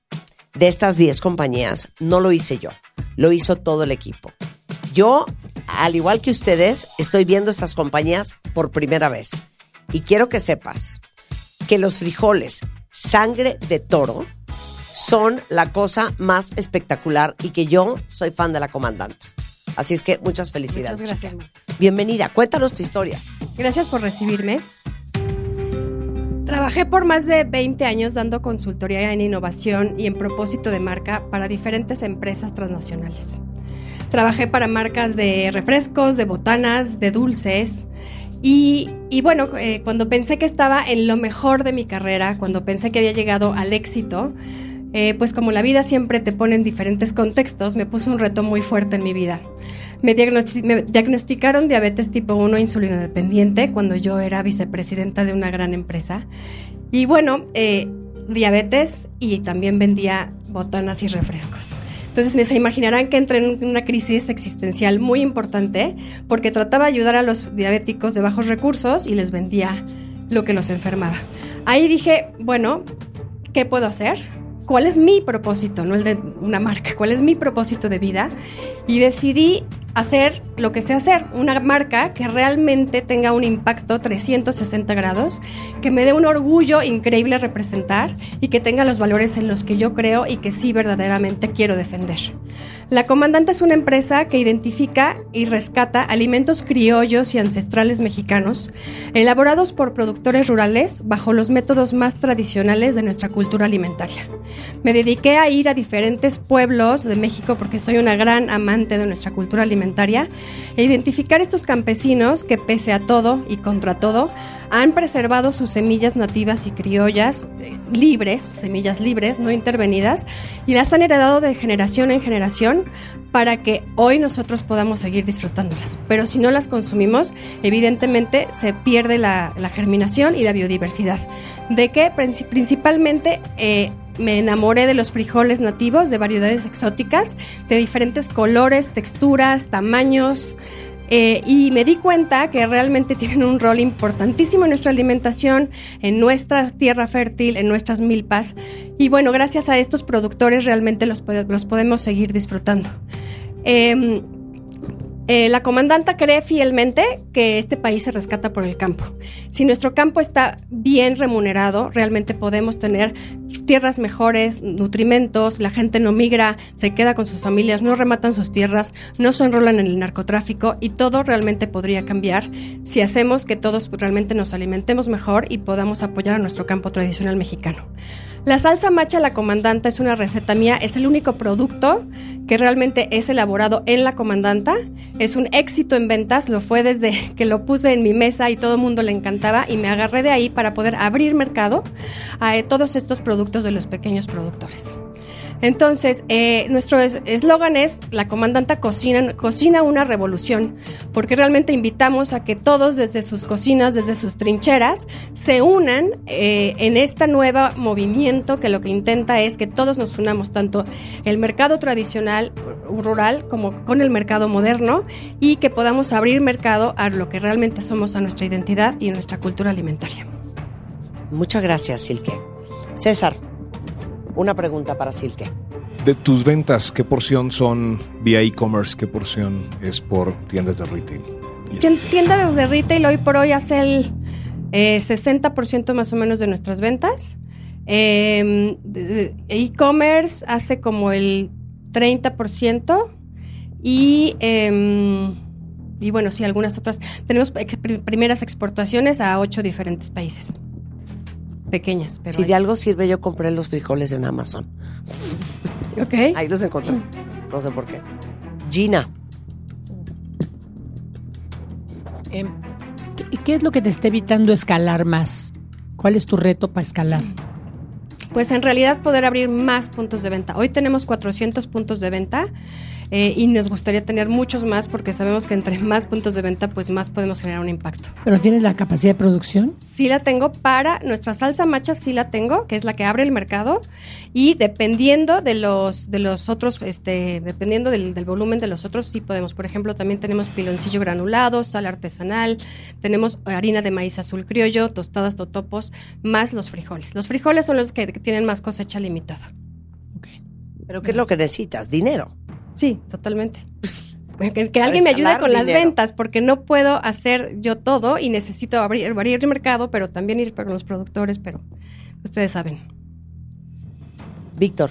de 0.56 0.68
estas 0.68 0.96
10 0.96 1.20
compañías 1.22 1.90
no 2.00 2.22
lo 2.22 2.32
hice 2.32 2.58
yo, 2.58 2.72
lo 3.18 3.32
hizo 3.34 3.58
todo 3.58 3.84
el 3.84 3.92
equipo. 3.92 4.32
Yo, 4.94 5.26
al 5.68 5.96
igual 5.96 6.22
que 6.22 6.32
ustedes, 6.32 6.88
estoy 6.98 7.26
viendo 7.26 7.52
estas 7.52 7.76
compañías 7.76 8.36
por 8.54 8.72
primera 8.72 9.10
vez. 9.10 9.30
Y 9.92 10.02
quiero 10.02 10.30
que 10.30 10.40
sepas 10.40 11.02
que 11.68 11.78
los 11.78 11.98
frijoles 11.98 12.62
sangre 12.92 13.58
de 13.68 13.80
toro 13.80 14.26
son 14.94 15.42
la 15.50 15.72
cosa 15.72 16.14
más 16.18 16.54
espectacular 16.56 17.36
y 17.44 17.50
que 17.50 17.66
yo 17.66 17.98
soy 18.08 18.32
fan 18.32 18.54
de 18.54 18.62
la 18.62 18.70
comandante. 18.70 19.18
Así 19.76 19.94
es 19.94 20.04
que 20.04 20.18
muchas 20.18 20.52
felicidades. 20.52 21.02
Muchas 21.02 21.22
gracias. 21.22 21.52
Bienvenida, 21.78 22.30
cuéntanos 22.30 22.74
tu 22.74 22.84
historia. 22.84 23.20
Gracias 23.58 23.88
por 23.88 24.02
recibirme. 24.02 24.62
Trabajé 26.52 26.86
por 26.86 27.06
más 27.06 27.26
de 27.26 27.46
20 27.46 27.86
años 27.86 28.14
dando 28.14 28.42
consultoría 28.42 29.14
en 29.14 29.22
innovación 29.22 29.96
y 29.98 30.06
en 30.06 30.16
propósito 30.16 30.70
de 30.70 30.82
marca 30.82 31.24
para 31.32 31.48
diferentes 31.48 32.02
empresas 32.02 32.54
transnacionales. 32.54 33.40
Trabajé 34.10 34.48
para 34.48 34.68
marcas 34.68 35.16
de 35.16 35.50
refrescos, 35.54 36.18
de 36.18 36.26
botanas, 36.26 37.00
de 37.00 37.12
dulces. 37.12 37.88
Y, 38.42 38.90
bueno, 39.24 39.48
eh, 39.58 39.80
cuando 39.86 40.10
pensé 40.10 40.38
que 40.38 40.46
estaba 40.46 40.84
en 40.86 41.08
lo 41.08 41.16
mejor 41.16 41.64
de 41.64 41.72
mi 41.72 41.86
carrera, 41.86 42.38
cuando 42.38 42.66
pensé 42.66 42.92
que 42.92 43.00
había 43.00 43.14
llegado 43.14 43.54
al 43.54 43.72
éxito, 43.72 44.34
eh, 44.92 45.14
pues 45.14 45.32
como 45.32 45.54
la 45.54 45.62
vida 45.62 45.84
siempre 45.84 46.20
te 46.20 46.34
pone 46.34 46.56
en 46.56 46.66
diferentes 46.66 47.14
contextos, 47.14 47.78
me 47.78 47.86
puso 47.86 48.12
un 48.12 48.20
reto 48.20 48.44
muy 48.44 48.60
fuerte 48.60 48.98
en 48.98 49.04
mi 49.04 49.14
vida. 49.14 49.40
Me, 50.02 50.16
diagnosti- 50.16 50.64
me 50.64 50.82
diagnosticaron 50.82 51.68
diabetes 51.68 52.12
tipo 52.12 52.34
1 52.36 52.58
insulino 52.58 52.98
dependiente 52.98 53.72
cuando 53.72 53.96
yo 53.96 54.20
era 54.20 54.42
vicepresidenta 54.44 55.26
de 55.26 55.34
una 55.34 55.52
gran 55.52 55.74
empresa. 55.74 56.26
Y 56.92 57.06
bueno, 57.06 57.46
eh, 57.54 57.88
diabetes 58.28 59.08
y 59.20 59.40
también 59.40 59.78
vendía 59.80 60.32
botanas 60.50 61.04
y 61.04 61.08
refrescos. 61.08 61.74
Entonces 62.10 62.48
se 62.48 62.56
imaginarán 62.56 63.08
que 63.08 63.16
entré 63.18 63.38
en 63.38 63.64
una 63.64 63.86
crisis 63.86 64.28
existencial 64.28 65.00
muy 65.00 65.22
importante 65.22 65.96
porque 66.28 66.52
trataba 66.52 66.86
de 66.86 66.92
ayudar 66.92 67.16
a 67.16 67.24
los 67.24 67.56
diabéticos 67.56 68.14
de 68.14 68.22
bajos 68.22 68.48
recursos 68.48 69.08
y 69.08 69.16
les 69.16 69.32
vendía 69.32 69.86
lo 70.30 70.44
que 70.44 70.54
los 70.54 70.70
enfermaba. 70.70 71.16
Ahí 71.66 71.88
dije, 71.88 72.28
bueno, 72.40 72.84
¿qué 73.54 73.64
puedo 73.66 73.86
hacer? 73.86 74.20
¿Cuál 74.66 74.88
es 74.88 74.98
mi 74.98 75.22
propósito? 75.22 75.86
No 75.86 75.96
el 75.96 76.04
de 76.04 76.18
una 76.42 76.60
marca, 76.60 76.96
¿cuál 76.98 77.12
es 77.14 77.22
mi 77.22 77.36
propósito 77.36 77.88
de 77.88 78.00
vida? 78.00 78.30
Y 78.88 79.00
decidí 79.00 79.64
hacer 79.94 80.42
lo 80.58 80.72
que 80.72 80.82
sé 80.82 80.94
hacer, 80.94 81.26
una 81.34 81.60
marca 81.60 82.14
que 82.14 82.28
realmente 82.28 83.02
tenga 83.02 83.34
un 83.34 83.44
impacto 83.44 84.00
360 84.00 84.94
grados, 84.94 85.42
que 85.82 85.92
me 85.92 86.06
dé 86.06 86.14
un 86.14 86.26
orgullo 86.26 86.82
increíble 86.82 87.38
representar 87.38 88.16
y 88.40 88.48
que 88.48 88.60
tenga 88.62 88.86
los 88.86 89.00
valores 89.00 89.38
en 89.38 89.48
los 89.48 89.64
que 89.64 89.78
yo 89.78 89.94
creo 89.94 90.26
y 90.28 90.38
que 90.38 90.52
sí 90.52 90.74
verdaderamente 90.74 91.52
quiero 91.52 91.76
defender. 91.76 92.20
La 92.92 93.08
Comandante 93.08 93.54
es 93.54 93.62
una 93.62 93.74
empresa 93.74 94.26
que 94.26 94.38
identifica 94.38 95.16
y 95.32 95.46
rescata 95.46 96.02
alimentos 96.04 96.62
criollos 96.62 97.34
y 97.34 97.38
ancestrales 97.38 98.02
mexicanos, 98.02 98.70
elaborados 99.14 99.72
por 99.72 99.94
productores 99.94 100.50
rurales 100.50 101.00
bajo 101.06 101.32
los 101.32 101.50
métodos 101.50 101.94
más 101.94 102.16
tradicionales 102.16 102.94
de 102.94 103.02
nuestra 103.02 103.30
cultura 103.30 103.66
alimentaria. 103.66 104.28
Me 104.84 104.92
dediqué 104.92 105.38
a 105.38 105.50
ir 105.50 105.70
a 105.70 105.74
diferentes 105.74 106.38
pueblos 106.38 107.06
de 107.06 107.16
México 107.16 107.56
porque 107.56 107.80
soy 107.80 107.98
una 107.98 108.18
gran 108.18 108.50
amante 108.50 108.98
de 108.98 109.06
nuestra 109.06 109.32
cultura 109.32 109.64
alimentaria 109.64 110.28
e 110.76 110.84
identificar 110.84 111.40
estos 111.40 111.64
campesinos 111.64 112.44
que 112.44 112.58
pese 112.58 112.92
a 112.92 113.00
todo 113.00 113.42
y 113.48 113.56
contra 113.56 114.00
todo 114.00 114.30
han 114.72 114.94
preservado 114.94 115.52
sus 115.52 115.70
semillas 115.70 116.16
nativas 116.16 116.66
y 116.66 116.72
criollas 116.72 117.46
eh, 117.60 117.78
libres, 117.92 118.42
semillas 118.42 119.00
libres, 119.00 119.38
no 119.38 119.52
intervenidas, 119.52 120.26
y 120.66 120.74
las 120.74 120.94
han 120.94 121.02
heredado 121.02 121.42
de 121.42 121.54
generación 121.54 122.10
en 122.10 122.22
generación 122.22 122.86
para 123.32 123.64
que 123.64 123.84
hoy 123.96 124.18
nosotros 124.18 124.64
podamos 124.64 125.02
seguir 125.02 125.26
disfrutándolas. 125.26 126.00
Pero 126.08 126.26
si 126.26 126.40
no 126.40 126.52
las 126.52 126.68
consumimos, 126.68 127.34
evidentemente 127.64 128.48
se 128.58 128.74
pierde 128.74 129.18
la, 129.18 129.54
germinación 129.74 130.36
y 130.36 130.44
la 130.44 130.54
biodiversidad. 130.54 131.20
De 131.70 131.90
que 131.90 132.12
principalmente 132.50 133.40
eh, 133.58 133.92
me 134.18 134.40
enamoré 134.40 134.86
de 134.86 134.94
los 134.94 135.12
frijoles 135.12 135.60
nativos, 135.60 136.10
de 136.10 136.18
variedades 136.18 136.66
exóticas, 136.66 137.36
de 137.68 137.78
diferentes 137.78 138.30
colores, 138.30 138.88
texturas, 138.90 139.66
tamaños. 139.66 140.56
Eh, 141.14 141.42
y 141.46 141.72
me 141.72 141.84
di 141.84 141.98
cuenta 141.98 142.50
que 142.52 142.66
realmente 142.66 143.16
tienen 143.16 143.44
un 143.44 143.60
rol 143.60 143.82
importantísimo 143.82 144.64
en 144.64 144.70
nuestra 144.70 144.92
alimentación, 144.92 145.70
en 146.02 146.22
nuestra 146.22 146.70
tierra 146.70 147.06
fértil, 147.06 147.58
en 147.58 147.68
nuestras 147.68 148.00
milpas. 148.00 148.56
Y 148.98 149.10
bueno, 149.10 149.34
gracias 149.34 149.68
a 149.68 149.78
estos 149.78 150.04
productores 150.04 150.64
realmente 150.64 151.06
los, 151.06 151.22
los 151.50 151.66
podemos 151.66 152.00
seguir 152.00 152.32
disfrutando. 152.32 152.90
Em, 153.66 154.22
eh, 155.34 155.48
la 155.48 155.64
comandanta 155.64 156.18
cree 156.18 156.42
fielmente 156.42 157.06
que 157.32 157.58
este 157.58 157.78
país 157.78 158.04
se 158.04 158.12
rescata 158.12 158.52
por 158.52 158.66
el 158.66 158.76
campo. 158.76 159.06
Si 159.50 159.64
nuestro 159.64 159.96
campo 159.96 160.20
está 160.20 160.58
bien 160.70 161.16
remunerado, 161.16 161.90
realmente 161.90 162.34
podemos 162.34 162.80
tener 162.80 163.14
tierras 163.66 163.98
mejores, 163.98 164.62
nutrimentos, 164.62 165.62
la 165.62 165.70
gente 165.70 166.02
no 166.02 166.12
migra, 166.12 166.58
se 166.76 166.94
queda 166.94 167.16
con 167.16 167.28
sus 167.28 167.40
familias, 167.40 167.82
no 167.82 167.96
rematan 167.96 168.34
sus 168.34 168.52
tierras, 168.52 168.94
no 169.20 169.32
se 169.32 169.46
enrolan 169.46 169.80
en 169.80 169.86
el 169.86 170.00
narcotráfico 170.00 170.76
y 170.82 170.90
todo 170.90 171.24
realmente 171.24 171.66
podría 171.66 172.04
cambiar 172.04 172.50
si 172.84 173.00
hacemos 173.00 173.46
que 173.46 173.56
todos 173.56 173.90
realmente 173.90 174.36
nos 174.36 174.54
alimentemos 174.54 175.08
mejor 175.08 175.46
y 175.48 175.60
podamos 175.60 176.04
apoyar 176.04 176.36
a 176.36 176.40
nuestro 176.40 176.66
campo 176.66 176.92
tradicional 176.92 177.38
mexicano. 177.38 177.86
La 178.44 178.58
salsa 178.58 178.90
macha 178.90 179.20
la 179.20 179.34
comandanta 179.34 179.88
es 179.88 180.00
una 180.00 180.16
receta 180.16 180.56
mía, 180.56 180.76
es 180.76 180.96
el 180.96 181.06
único 181.06 181.34
producto 181.34 182.04
que 182.48 182.58
realmente 182.58 183.08
es 183.16 183.30
elaborado 183.30 183.84
en 183.86 184.04
la 184.04 184.16
comandanta. 184.16 184.76
Es 185.20 185.36
un 185.36 185.48
éxito 185.52 185.96
en 185.96 186.08
ventas, 186.08 186.50
lo 186.50 186.60
fue 186.60 186.82
desde 186.82 187.34
que 187.36 187.46
lo 187.46 187.66
puse 187.66 187.94
en 187.94 188.02
mi 188.02 188.14
mesa 188.14 188.50
y 188.50 188.56
todo 188.56 188.76
el 188.76 188.82
mundo 188.82 189.04
le 189.04 189.12
encantaba 189.12 189.66
y 189.70 189.78
me 189.78 189.90
agarré 189.90 190.24
de 190.24 190.32
ahí 190.32 190.50
para 190.50 190.74
poder 190.74 190.96
abrir 190.96 191.36
mercado 191.36 191.84
a 192.40 192.58
eh, 192.58 192.64
todos 192.64 192.96
estos 192.96 193.22
productos 193.22 193.64
de 193.64 193.72
los 193.72 193.86
pequeños 193.86 194.26
productores. 194.26 194.92
Entonces, 195.62 196.24
eh, 196.28 196.68
nuestro 196.70 197.00
eslogan 197.00 197.76
es 197.78 198.00
La 198.12 198.28
comandanta 198.28 198.80
cocina, 198.80 199.84
una 199.84 200.04
revolución, 200.04 200.76
porque 201.14 201.36
realmente 201.36 201.74
invitamos 201.74 202.34
a 202.34 202.44
que 202.44 202.56
todos 202.56 202.96
desde 202.96 203.22
sus 203.22 203.44
cocinas, 203.46 203.94
desde 203.94 204.16
sus 204.16 204.38
trincheras, 204.38 205.08
se 205.34 205.62
unan 205.62 206.20
eh, 206.26 206.74
en 206.78 206.98
este 206.98 207.28
nuevo 207.28 207.70
movimiento 207.78 208.60
que 208.60 208.70
lo 208.70 208.82
que 208.82 208.90
intenta 208.90 209.42
es 209.42 209.58
que 209.58 209.68
todos 209.68 209.98
nos 209.98 210.18
unamos, 210.18 210.52
tanto 210.52 210.86
el 211.26 211.38
mercado 211.38 211.80
tradicional 211.80 212.52
rural 212.90 213.48
como 213.48 213.86
con 213.86 214.02
el 214.02 214.10
mercado 214.10 214.48
moderno, 214.48 215.04
y 215.40 215.58
que 215.58 215.70
podamos 215.70 216.14
abrir 216.14 216.42
mercado 216.42 216.94
a 216.98 217.10
lo 217.10 217.30
que 217.30 217.40
realmente 217.40 217.82
somos, 217.82 218.16
a 218.16 218.22
nuestra 218.22 218.46
identidad 218.46 219.00
y 219.00 219.10
a 219.10 219.14
nuestra 219.14 219.40
cultura 219.40 219.70
alimentaria. 219.70 220.28
Muchas 221.32 221.64
gracias, 221.64 222.02
Silke. 222.02 222.34
César, 222.94 223.36
una 224.36 224.56
pregunta 224.56 224.98
para 224.98 225.12
Silke. 225.12 225.50
De 226.06 226.16
tus 226.16 226.44
ventas, 226.44 226.92
¿qué 226.92 227.04
porción 227.04 227.52
son 227.52 228.00
vía 228.24 228.42
e-commerce? 228.42 228.96
¿Qué 228.98 229.06
porción 229.06 229.68
es 229.82 230.02
por 230.02 230.34
tiendas 230.46 230.80
de 230.80 230.86
retail? 230.86 231.22
Tiendas 232.10 232.56
de 232.56 232.66
retail 232.66 233.06
hoy 233.06 233.18
por 233.18 233.38
hoy 233.38 233.52
hace 233.52 233.80
el 233.80 234.12
60% 234.72 235.90
eh, 235.90 235.94
más 235.94 236.12
o 236.12 236.16
menos 236.16 236.40
de 236.40 236.48
nuestras 236.48 236.82
ventas. 236.82 237.38
Em, 237.86 238.78
e-commerce 239.48 240.46
hace 240.48 240.80
como 240.80 241.12
el 241.12 241.52
30% 241.92 243.12
y, 243.84 244.36
em, 244.40 245.36
y 246.00 246.12
bueno, 246.12 246.32
sí, 246.32 246.44
algunas 246.44 246.78
otras. 246.78 247.00
Tenemos 247.28 247.52
primeras 247.52 248.42
exportaciones 248.42 249.22
a 249.22 249.40
ocho 249.40 249.62
diferentes 249.62 250.10
países 250.10 250.52
pequeñas. 251.72 252.22
Pero 252.24 252.38
si 252.38 252.44
de 252.44 252.54
algo 252.54 252.76
sirve, 252.76 253.08
yo 253.08 253.20
compré 253.20 253.50
los 253.50 253.70
frijoles 253.70 254.12
en 254.12 254.26
Amazon. 254.26 254.68
Ok. 256.00 256.14
Ahí 256.36 256.48
los 256.48 256.62
encontré. 256.62 256.96
No 257.52 257.60
sé 257.60 257.72
por 257.72 257.86
qué. 257.86 258.02
Gina. 258.70 259.10
Em, 262.30 262.48
¿qué, 263.44 263.56
es 263.56 263.64
lo 263.64 263.72
que 263.72 263.82
te 263.82 263.90
está 263.90 264.08
evitando 264.08 264.54
escalar 264.54 265.06
más? 265.06 265.52
¿Cuál 265.96 266.16
es 266.16 266.26
tu 266.26 266.38
reto 266.38 266.70
para 266.70 266.84
escalar? 266.84 267.24
Pues 268.34 268.52
en 268.52 268.62
realidad 268.62 269.02
poder 269.02 269.26
abrir 269.26 269.50
más 269.50 269.90
puntos 269.90 270.24
de 270.24 270.30
venta. 270.30 270.56
Hoy 270.56 270.70
tenemos 270.70 271.06
400 271.06 271.68
puntos 271.68 272.00
de 272.00 272.10
venta 272.10 272.48
eh, 273.12 273.34
y 273.36 273.48
nos 273.48 273.70
gustaría 273.70 274.06
tener 274.06 274.30
muchos 274.30 274.64
más 274.64 274.88
porque 274.88 275.14
sabemos 275.14 275.46
que 275.46 275.54
entre 275.54 275.78
más 275.80 276.08
puntos 276.08 276.34
de 276.34 276.42
venta, 276.42 276.70
pues 276.70 276.90
más 276.90 277.10
podemos 277.10 277.42
generar 277.42 277.60
un 277.60 277.68
impacto. 277.68 278.10
¿Pero 278.24 278.40
tienes 278.40 278.64
la 278.64 278.76
capacidad 278.78 279.14
de 279.14 279.18
producción? 279.18 279.76
Sí 279.94 280.08
la 280.08 280.20
tengo 280.20 280.54
para 280.54 281.00
nuestra 281.00 281.34
salsa 281.34 281.66
macha, 281.66 281.94
sí 281.94 282.14
la 282.14 282.30
tengo, 282.30 282.68
que 282.68 282.78
es 282.78 282.86
la 282.86 282.96
que 282.96 283.04
abre 283.04 283.24
el 283.24 283.32
mercado 283.32 283.82
y 284.34 284.54
dependiendo 284.54 285.42
de 285.42 285.56
los 285.56 286.10
de 286.10 286.20
los 286.20 286.48
otros, 286.48 286.82
este, 286.82 287.42
dependiendo 287.44 287.90
del, 287.90 288.14
volumen 288.24 288.60
de 288.60 288.68
los 288.68 288.86
otros, 288.86 289.08
sí 289.08 289.20
podemos. 289.20 289.54
Por 289.54 289.66
ejemplo, 289.66 289.94
también 289.94 290.20
tenemos 290.22 290.48
piloncillo 290.48 291.02
granulado, 291.02 291.66
sal 291.66 291.86
artesanal, 291.86 292.60
tenemos 293.02 293.40
harina 293.44 293.82
de 293.82 293.92
maíz 293.92 294.20
azul 294.20 294.46
criollo, 294.46 294.90
tostadas 294.90 295.36
totopos, 295.36 295.92
más 296.24 296.54
los 296.54 296.70
frijoles. 296.70 297.14
Los 297.14 297.28
frijoles 297.28 297.66
son 297.66 297.76
los 297.76 297.92
que 297.92 298.08
tienen 298.08 298.46
más 298.46 298.62
cosecha 298.62 299.02
limitada. 299.02 299.52
¿Pero 300.92 301.02
qué 301.02 301.12
es 301.12 301.18
lo 301.18 301.26
que 301.26 301.38
necesitas? 301.38 301.90
Dinero. 301.90 302.36
Sí, 302.76 303.00
totalmente. 303.10 303.66
Que, 304.50 304.82
alguien 304.82 305.04
me 305.04 305.12
ayude 305.12 305.38
con 305.40 305.52
las 305.52 305.68
ventas, 305.68 306.14
porque 306.14 306.42
no 306.42 306.64
puedo 306.64 306.96
hacer 307.06 307.58
yo 307.60 307.78
todo 307.78 308.18
y 308.18 308.30
necesito 308.30 308.80
abrir, 308.80 309.12
abrir 309.12 309.40
el 309.40 309.48
mercado, 309.48 309.92
pero 309.92 310.08
también 310.08 310.40
ir 310.40 310.56
con 310.56 310.68
los 310.68 310.84
productores, 310.84 311.38
pero 311.38 311.62
ustedes 312.24 312.52
saben. 312.52 312.80
Víctor. 314.58 314.90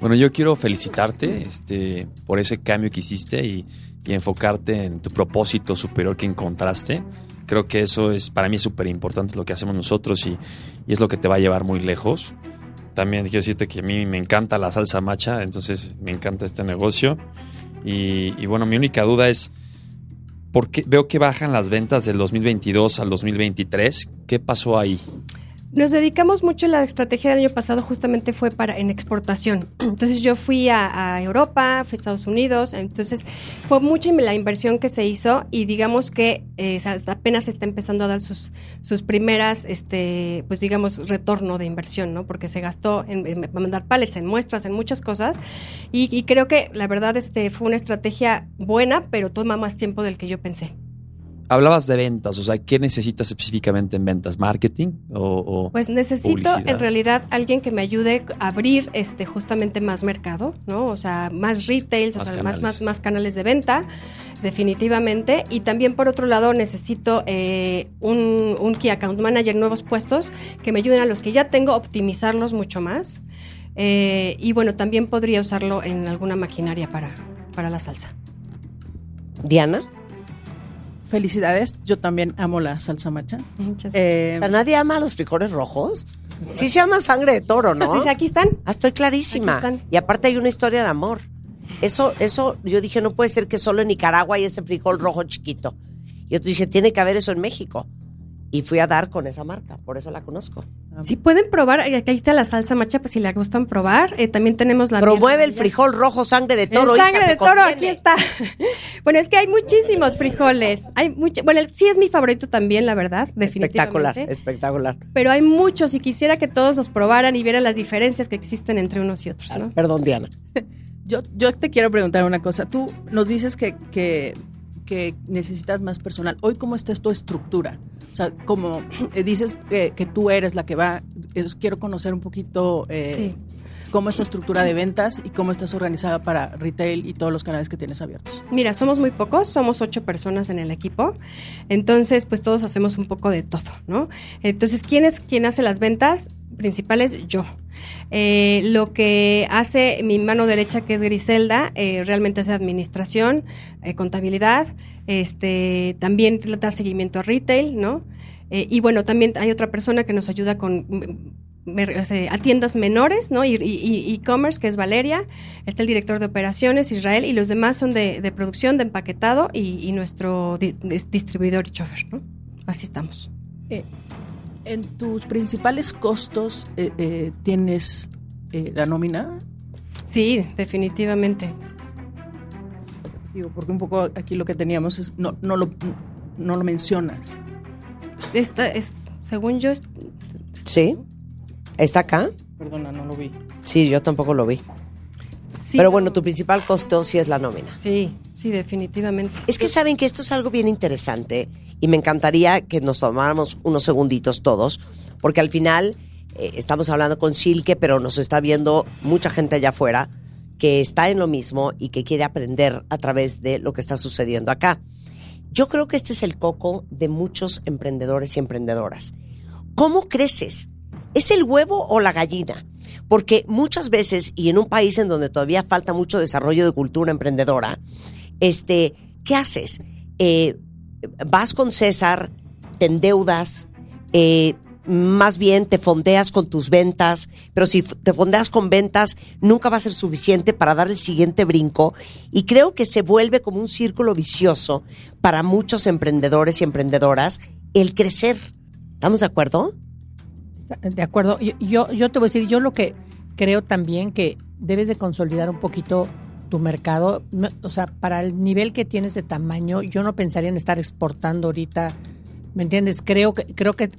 Bueno, 0.00 0.16
yo 0.16 0.32
quiero 0.32 0.56
felicitarte 0.56 1.46
este, 1.46 2.08
por 2.26 2.40
ese 2.40 2.58
cambio 2.58 2.90
que 2.90 3.00
hiciste 3.00 3.44
y, 3.44 3.66
enfocarte 4.06 4.84
en 4.84 5.00
tu 5.00 5.08
propósito 5.08 5.74
superior 5.74 6.14
que 6.14 6.26
encontraste. 6.26 7.02
Creo 7.46 7.66
que 7.66 7.80
eso 7.80 8.12
es, 8.12 8.28
para 8.28 8.50
mí 8.50 8.56
es 8.56 8.62
súper 8.62 8.86
importante 8.86 9.34
lo 9.34 9.46
que 9.46 9.54
hacemos 9.54 9.74
nosotros 9.74 10.26
y, 10.26 10.36
y 10.86 10.92
es 10.92 11.00
lo 11.00 11.08
que 11.08 11.16
te 11.16 11.26
va 11.26 11.36
a 11.36 11.38
llevar 11.38 11.64
muy 11.64 11.80
lejos. 11.80 12.34
También 12.94 13.24
quiero 13.24 13.38
decirte 13.38 13.66
que 13.66 13.80
a 13.80 13.82
mí 13.82 14.06
me 14.06 14.18
encanta 14.18 14.58
la 14.58 14.70
salsa 14.70 15.00
macha, 15.00 15.42
entonces 15.42 15.94
me 16.00 16.12
encanta 16.12 16.46
este 16.46 16.62
negocio. 16.64 17.18
Y, 17.84 18.46
bueno, 18.46 18.64
mi 18.64 18.76
única 18.76 19.02
duda 19.02 19.28
es, 19.28 19.52
¿por 20.52 20.70
qué 20.70 20.84
veo 20.86 21.06
que 21.06 21.18
bajan 21.18 21.52
las 21.52 21.68
ventas 21.68 22.04
del 22.06 22.16
2022 22.16 23.00
al 23.00 23.10
2023? 23.10 24.10
¿Qué 24.26 24.38
pasó 24.38 24.78
ahí? 24.78 24.98
Nos 25.74 25.90
dedicamos 25.90 26.44
mucho, 26.44 26.68
la 26.68 26.84
estrategia 26.84 27.30
del 27.30 27.40
año 27.40 27.50
pasado 27.50 27.82
justamente 27.82 28.32
fue 28.32 28.52
para 28.52 28.78
en 28.78 28.90
exportación. 28.90 29.66
Entonces 29.80 30.22
yo 30.22 30.36
fui 30.36 30.68
a, 30.68 31.20
Europa, 31.20 31.84
fui 31.84 31.96
a 31.96 31.98
Estados 31.98 32.28
Unidos, 32.28 32.74
entonces 32.74 33.24
fue 33.66 33.80
mucha 33.80 34.12
la 34.12 34.34
inversión 34.34 34.78
que 34.78 34.88
se 34.88 35.04
hizo 35.06 35.46
y 35.50 35.64
digamos 35.64 36.10
que 36.10 36.44
eh, 36.58 36.80
apenas 37.06 37.48
está 37.48 37.64
empezando 37.64 38.04
a 38.04 38.06
dar 38.06 38.20
sus, 38.20 38.52
sus 38.82 39.02
primeras, 39.02 39.64
este, 39.64 40.44
pues 40.46 40.60
digamos, 40.60 41.08
retorno 41.08 41.58
de 41.58 41.64
inversión, 41.64 42.14
¿no? 42.14 42.26
Porque 42.26 42.48
se 42.48 42.60
gastó 42.60 43.04
en, 43.08 43.50
mandar 43.52 43.86
pallets, 43.86 44.16
en 44.16 44.26
muestras, 44.26 44.66
en 44.66 44.72
muchas 44.72 45.00
cosas 45.00 45.36
y, 45.90 46.08
y 46.16 46.22
creo 46.24 46.46
que 46.46 46.70
la 46.72 46.86
verdad 46.86 47.16
este, 47.16 47.50
fue 47.50 47.66
una 47.66 47.76
estrategia 47.76 48.46
buena, 48.58 49.06
pero 49.10 49.32
toma 49.32 49.56
más 49.56 49.76
tiempo 49.76 50.02
del 50.02 50.18
que 50.18 50.28
yo 50.28 50.38
pensé 50.40 50.72
hablabas 51.48 51.86
de 51.86 51.96
ventas, 51.96 52.38
o 52.38 52.42
sea, 52.42 52.58
¿qué 52.58 52.78
necesitas 52.78 53.30
específicamente 53.30 53.96
en 53.96 54.04
ventas? 54.04 54.38
¿Marketing 54.38 54.92
o, 55.12 55.70
Pues 55.72 55.88
necesito 55.88 56.56
en 56.64 56.78
realidad 56.78 57.24
alguien 57.30 57.60
que 57.60 57.70
me 57.70 57.82
ayude 57.82 58.24
a 58.38 58.48
abrir 58.48 58.90
este 58.92 59.26
justamente 59.26 59.80
más 59.80 60.04
mercado, 60.04 60.54
¿no? 60.66 60.86
O 60.86 60.96
sea, 60.96 61.30
más 61.32 61.66
retails, 61.66 62.16
o 62.16 62.24
sea, 62.24 62.42
más, 62.42 62.60
más, 62.60 62.82
más 62.82 63.00
canales 63.00 63.34
de 63.34 63.42
venta, 63.42 63.84
definitivamente. 64.42 65.44
Y 65.50 65.60
también 65.60 65.94
por 65.94 66.08
otro 66.08 66.26
lado 66.26 66.52
necesito 66.54 67.22
eh, 67.26 67.88
un, 68.00 68.56
un 68.58 68.74
Key 68.74 68.90
Account 68.90 69.20
Manager, 69.20 69.54
nuevos 69.54 69.82
puestos 69.82 70.32
que 70.62 70.72
me 70.72 70.78
ayuden 70.80 71.00
a 71.00 71.06
los 71.06 71.22
que 71.22 71.32
ya 71.32 71.50
tengo 71.50 71.72
a 71.72 71.76
optimizarlos 71.76 72.52
mucho 72.52 72.80
más. 72.80 73.22
Eh, 73.76 74.36
y 74.38 74.52
bueno, 74.52 74.76
también 74.76 75.08
podría 75.08 75.40
usarlo 75.40 75.82
en 75.82 76.06
alguna 76.06 76.36
maquinaria 76.36 76.88
para, 76.88 77.14
para 77.54 77.70
la 77.70 77.80
salsa. 77.80 78.14
Diana. 79.42 79.93
Felicidades, 81.14 81.76
yo 81.84 81.96
también 81.96 82.34
amo 82.38 82.58
la 82.58 82.80
salsa 82.80 83.08
macha. 83.08 83.38
Muchas 83.56 83.94
Eh, 83.94 84.32
O 84.34 84.38
sea, 84.40 84.48
nadie 84.48 84.74
ama 84.74 84.98
los 84.98 85.14
frijoles 85.14 85.52
rojos. 85.52 86.08
Sí 86.50 86.68
se 86.68 86.80
llama 86.80 87.00
sangre 87.00 87.34
de 87.34 87.40
toro, 87.40 87.76
¿no? 87.76 88.02
Sí, 88.02 88.08
aquí 88.08 88.26
están. 88.26 88.48
Ah, 88.64 88.72
estoy 88.72 88.90
clarísima. 88.90 89.58
Aquí 89.58 89.66
están. 89.66 89.88
Y 89.92 89.96
aparte 89.96 90.26
hay 90.26 90.36
una 90.36 90.48
historia 90.48 90.82
de 90.82 90.88
amor. 90.88 91.20
Eso, 91.82 92.12
eso, 92.18 92.56
yo 92.64 92.80
dije, 92.80 93.00
no 93.00 93.12
puede 93.12 93.28
ser 93.28 93.46
que 93.46 93.58
solo 93.58 93.80
en 93.82 93.88
Nicaragua 93.88 94.34
hay 94.34 94.44
ese 94.44 94.62
frijol 94.64 94.98
rojo 94.98 95.22
chiquito. 95.22 95.76
Y 96.28 96.34
yo 96.34 96.40
dije, 96.40 96.66
tiene 96.66 96.92
que 96.92 97.00
haber 97.00 97.16
eso 97.16 97.30
en 97.30 97.40
México. 97.40 97.86
Y 98.54 98.62
fui 98.62 98.78
a 98.78 98.86
dar 98.86 99.10
con 99.10 99.26
esa 99.26 99.42
marca, 99.42 99.78
por 99.84 99.98
eso 99.98 100.12
la 100.12 100.20
conozco. 100.20 100.64
Si 101.02 101.16
pueden 101.16 101.50
probar, 101.50 101.80
eh, 101.80 101.96
aquí 101.96 102.12
está 102.12 102.32
la 102.32 102.44
salsa 102.44 102.76
macha, 102.76 103.00
pues 103.00 103.10
si 103.10 103.18
le 103.18 103.32
gustan 103.32 103.66
probar. 103.66 104.14
Eh, 104.16 104.28
también 104.28 104.56
tenemos 104.56 104.92
la 104.92 105.00
Promueve 105.00 105.42
el 105.42 105.52
frijol 105.54 105.92
rojo 105.92 106.24
sangre 106.24 106.54
de 106.54 106.68
toro. 106.68 106.94
el 106.94 107.00
sangre 107.00 107.26
de 107.26 107.34
toro, 107.34 107.48
conviene. 107.62 107.72
aquí 107.72 107.86
está. 107.86 108.14
bueno, 109.02 109.18
es 109.18 109.28
que 109.28 109.38
hay 109.38 109.48
muchísimos 109.48 110.16
frijoles. 110.16 110.84
Hay 110.94 111.10
mucho, 111.10 111.42
bueno, 111.42 111.58
el- 111.58 111.74
sí 111.74 111.86
es 111.86 111.98
mi 111.98 112.08
favorito 112.08 112.48
también, 112.48 112.86
la 112.86 112.94
verdad, 112.94 113.22
Espectacular, 113.36 114.14
definitivamente. 114.14 114.32
espectacular. 114.32 114.96
Pero 115.12 115.32
hay 115.32 115.42
muchos 115.42 115.92
y 115.94 115.98
quisiera 115.98 116.36
que 116.36 116.46
todos 116.46 116.76
los 116.76 116.88
probaran 116.88 117.34
y 117.34 117.42
vieran 117.42 117.64
las 117.64 117.74
diferencias 117.74 118.28
que 118.28 118.36
existen 118.36 118.78
entre 118.78 119.00
unos 119.00 119.26
y 119.26 119.30
otros, 119.30 119.50
¿no? 119.58 119.70
Perdón, 119.72 120.04
Diana. 120.04 120.30
yo, 121.06 121.18
yo 121.36 121.52
te 121.54 121.70
quiero 121.70 121.90
preguntar 121.90 122.22
una 122.22 122.40
cosa. 122.40 122.66
Tú 122.66 122.92
nos 123.10 123.26
dices 123.26 123.56
que, 123.56 123.74
que, 123.90 124.34
que 124.86 125.16
necesitas 125.26 125.80
más 125.80 125.98
personal. 125.98 126.36
Hoy, 126.40 126.54
¿cómo 126.54 126.76
está 126.76 126.94
tu 126.94 127.10
estructura? 127.10 127.80
O 128.14 128.16
sea, 128.16 128.30
como 128.44 128.80
eh, 129.12 129.24
dices 129.24 129.56
que, 129.68 129.90
que 129.90 130.06
tú 130.06 130.30
eres 130.30 130.54
la 130.54 130.64
que 130.64 130.76
va, 130.76 131.02
eh, 131.34 131.46
quiero 131.58 131.80
conocer 131.80 132.14
un 132.14 132.20
poquito 132.20 132.86
eh, 132.88 133.34
cómo 133.90 134.08
es 134.08 134.14
tu 134.14 134.22
estructura 134.22 134.62
de 134.62 134.72
ventas 134.72 135.20
y 135.24 135.30
cómo 135.30 135.50
estás 135.50 135.74
organizada 135.74 136.22
para 136.22 136.50
retail 136.50 137.06
y 137.06 137.14
todos 137.14 137.32
los 137.32 137.42
canales 137.42 137.68
que 137.68 137.76
tienes 137.76 138.00
abiertos. 138.02 138.44
Mira, 138.52 138.72
somos 138.72 139.00
muy 139.00 139.10
pocos, 139.10 139.48
somos 139.48 139.80
ocho 139.80 140.04
personas 140.04 140.48
en 140.48 140.60
el 140.60 140.70
equipo, 140.70 141.12
entonces 141.68 142.24
pues 142.24 142.40
todos 142.40 142.62
hacemos 142.62 142.98
un 142.98 143.06
poco 143.06 143.30
de 143.30 143.42
todo, 143.42 143.72
¿no? 143.88 144.08
Entonces, 144.44 144.84
¿quién 144.84 145.04
es 145.04 145.18
quien 145.18 145.44
hace 145.44 145.62
las 145.62 145.80
ventas? 145.80 146.30
Principales, 146.56 147.26
yo. 147.26 147.44
Eh, 148.12 148.62
lo 148.66 148.92
que 148.92 149.48
hace 149.50 150.00
mi 150.04 150.20
mano 150.20 150.46
derecha, 150.46 150.82
que 150.82 150.94
es 150.94 151.02
Griselda, 151.02 151.72
eh, 151.74 152.04
realmente 152.04 152.42
hace 152.42 152.52
administración, 152.52 153.44
eh, 153.82 153.96
contabilidad, 153.96 154.68
este, 155.06 155.96
también 155.98 156.40
da 156.60 156.70
seguimiento 156.70 157.18
a 157.18 157.22
retail, 157.22 157.78
¿no? 157.78 158.02
Eh, 158.50 158.66
y 158.70 158.80
bueno, 158.80 159.04
también 159.04 159.32
hay 159.36 159.50
otra 159.50 159.70
persona 159.70 160.04
que 160.04 160.12
nos 160.12 160.28
ayuda 160.28 160.58
con 160.58 160.86
mm, 160.88 162.04
sea, 162.04 162.32
a 162.34 162.38
tiendas 162.38 162.76
menores, 162.76 163.30
¿no? 163.30 163.44
Y 163.44 163.54
e-commerce, 164.14 164.60
que 164.60 164.68
es 164.68 164.76
Valeria. 164.76 165.26
Está 165.66 165.82
el 165.82 165.88
director 165.88 166.18
de 166.18 166.26
operaciones, 166.26 166.92
Israel, 166.92 167.24
y 167.24 167.32
los 167.32 167.48
demás 167.48 167.76
son 167.78 167.94
de, 167.94 168.20
de 168.20 168.32
producción, 168.32 168.76
de 168.76 168.84
empaquetado 168.84 169.48
y, 169.52 169.78
y 169.82 169.92
nuestro 169.92 170.58
di- 170.58 170.74
dis- 170.74 171.08
distribuidor 171.10 171.66
y 171.66 171.70
chofer, 171.70 172.06
¿no? 172.12 172.20
Así 172.66 172.84
estamos. 172.84 173.30
Eh, 173.70 173.82
en 174.66 174.82
tus 174.84 175.24
principales 175.26 175.92
costos, 175.92 176.66
eh, 176.76 176.90
eh, 176.98 177.32
¿tienes 177.42 178.10
la 178.74 178.86
nómina? 178.86 179.40
Sí, 180.04 180.46
definitivamente. 180.56 181.48
Digo, 183.34 183.50
porque 183.54 183.72
un 183.72 183.78
poco 183.78 184.02
aquí 184.14 184.34
lo 184.36 184.44
que 184.44 184.54
teníamos 184.54 184.98
es, 184.98 185.12
no, 185.18 185.36
no, 185.42 185.56
lo, 185.56 185.68
no 186.38 186.56
lo 186.56 186.64
mencionas. 186.64 187.36
Esta 188.32 188.68
es, 188.68 188.92
según 189.22 189.58
yo, 189.60 189.70
es- 189.70 189.82
¿Sí? 190.64 190.96
¿Está 191.76 192.00
acá? 192.00 192.30
Perdona, 192.58 192.92
no 192.92 193.04
lo 193.04 193.16
vi. 193.16 193.30
Sí, 193.64 193.88
yo 193.88 194.00
tampoco 194.02 194.34
lo 194.34 194.46
vi. 194.46 194.60
sí, 195.56 195.76
Pero 195.76 195.90
bueno, 195.90 196.12
tu 196.12 196.22
principal 196.22 196.62
costo 196.62 197.02
sí 197.02 197.18
es 197.18 197.26
la 197.28 197.38
nómina. 197.40 197.76
Sí, 197.78 198.14
sí, 198.34 198.50
definitivamente. 198.50 199.34
Es 199.48 199.58
que 199.58 199.68
saben 199.68 199.96
que 199.96 200.06
esto 200.06 200.22
es 200.22 200.30
algo 200.30 200.50
bien 200.50 200.68
interesante 200.68 201.48
y 201.80 201.88
me 201.88 201.96
encantaría 201.96 202.60
que 202.60 202.80
nos 202.80 203.00
tomáramos 203.00 203.58
unos 203.64 203.82
segunditos 203.82 204.42
todos, 204.42 204.80
porque 205.20 205.40
al 205.40 205.50
final 205.50 205.96
eh, 206.36 206.52
estamos 206.54 206.88
hablando 206.88 207.18
con 207.18 207.34
Silke, 207.34 207.74
pero 207.74 207.98
nos 207.98 208.18
está 208.18 208.40
viendo 208.40 208.86
mucha 209.02 209.28
gente 209.30 209.56
allá 209.56 209.70
afuera 209.70 210.08
que 210.58 210.80
está 210.80 211.10
en 211.10 211.18
lo 211.18 211.26
mismo 211.26 211.72
y 211.78 211.88
que 211.88 212.04
quiere 212.04 212.24
aprender 212.24 212.84
a 212.88 212.98
través 212.98 213.42
de 213.42 213.58
lo 213.58 213.72
que 213.72 213.80
está 213.80 213.96
sucediendo 213.96 214.50
acá. 214.50 214.80
Yo 215.50 215.68
creo 215.68 215.86
que 215.86 215.96
este 215.96 216.12
es 216.12 216.22
el 216.22 216.38
coco 216.38 216.84
de 216.90 217.08
muchos 217.08 217.62
emprendedores 217.64 218.36
y 218.36 218.40
emprendedoras. 218.40 219.14
¿Cómo 219.74 220.08
creces? 220.08 220.70
¿Es 221.14 221.30
el 221.30 221.44
huevo 221.44 221.86
o 221.86 222.00
la 222.00 222.12
gallina? 222.12 222.66
Porque 223.08 223.44
muchas 223.46 223.90
veces, 223.90 224.32
y 224.34 224.48
en 224.48 224.58
un 224.58 224.68
país 224.68 224.98
en 224.98 225.08
donde 225.08 225.28
todavía 225.28 225.62
falta 225.62 225.92
mucho 225.92 226.18
desarrollo 226.18 226.64
de 226.64 226.72
cultura 226.72 227.10
emprendedora, 227.10 227.78
este, 228.40 228.94
¿qué 229.24 229.36
haces? 229.36 229.80
Eh, 230.18 230.58
vas 231.26 231.54
con 231.54 231.70
César, 231.70 232.30
te 232.78 232.86
endeudas, 232.86 233.68
eh, 234.12 234.54
más 234.86 235.38
bien 235.38 235.66
te 235.66 235.78
fondeas 235.78 236.30
con 236.32 236.46
tus 236.48 236.70
ventas, 236.70 237.28
pero 237.54 237.66
si 237.66 237.82
te 237.82 238.12
fondeas 238.12 238.50
con 238.50 238.70
ventas, 238.70 239.16
nunca 239.40 239.68
va 239.68 239.78
a 239.78 239.80
ser 239.80 239.94
suficiente 239.94 240.52
para 240.52 240.74
dar 240.74 240.88
el 240.88 240.96
siguiente 240.96 241.44
brinco. 241.44 241.94
Y 242.30 242.44
creo 242.44 242.74
que 242.74 242.84
se 242.84 243.02
vuelve 243.02 243.40
como 243.40 243.60
un 243.60 243.68
círculo 243.68 244.14
vicioso 244.14 244.82
para 245.20 245.42
muchos 245.42 245.86
emprendedores 245.86 246.60
y 246.60 246.64
emprendedoras 246.64 247.40
el 247.72 247.94
crecer. 247.94 248.36
¿Estamos 248.94 249.20
de 249.20 249.26
acuerdo? 249.26 249.74
De 250.80 251.02
acuerdo. 251.02 251.38
Yo, 251.40 251.52
yo, 251.60 251.90
yo 251.92 252.10
te 252.10 252.18
voy 252.18 252.26
a 252.26 252.30
decir, 252.30 252.48
yo 252.48 252.60
lo 252.60 252.72
que 252.72 252.94
creo 253.36 253.62
también 253.62 254.12
que 254.12 254.38
debes 254.58 254.88
de 254.88 254.96
consolidar 254.96 255.50
un 255.50 255.60
poquito 255.60 256.08
tu 256.48 256.58
mercado. 256.58 257.22
O 257.62 257.70
sea, 257.70 257.86
para 257.86 258.20
el 258.20 258.42
nivel 258.42 258.72
que 258.72 258.84
tienes 258.84 259.14
de 259.14 259.22
tamaño, 259.22 259.82
yo 259.82 260.02
no 260.02 260.14
pensaría 260.14 260.48
en 260.48 260.56
estar 260.56 260.78
exportando 260.78 261.48
ahorita. 261.48 261.94
¿Me 262.54 262.62
entiendes? 262.62 263.02
Creo 263.02 263.34
que, 263.34 263.46
creo 263.46 263.74
que, 263.74 263.90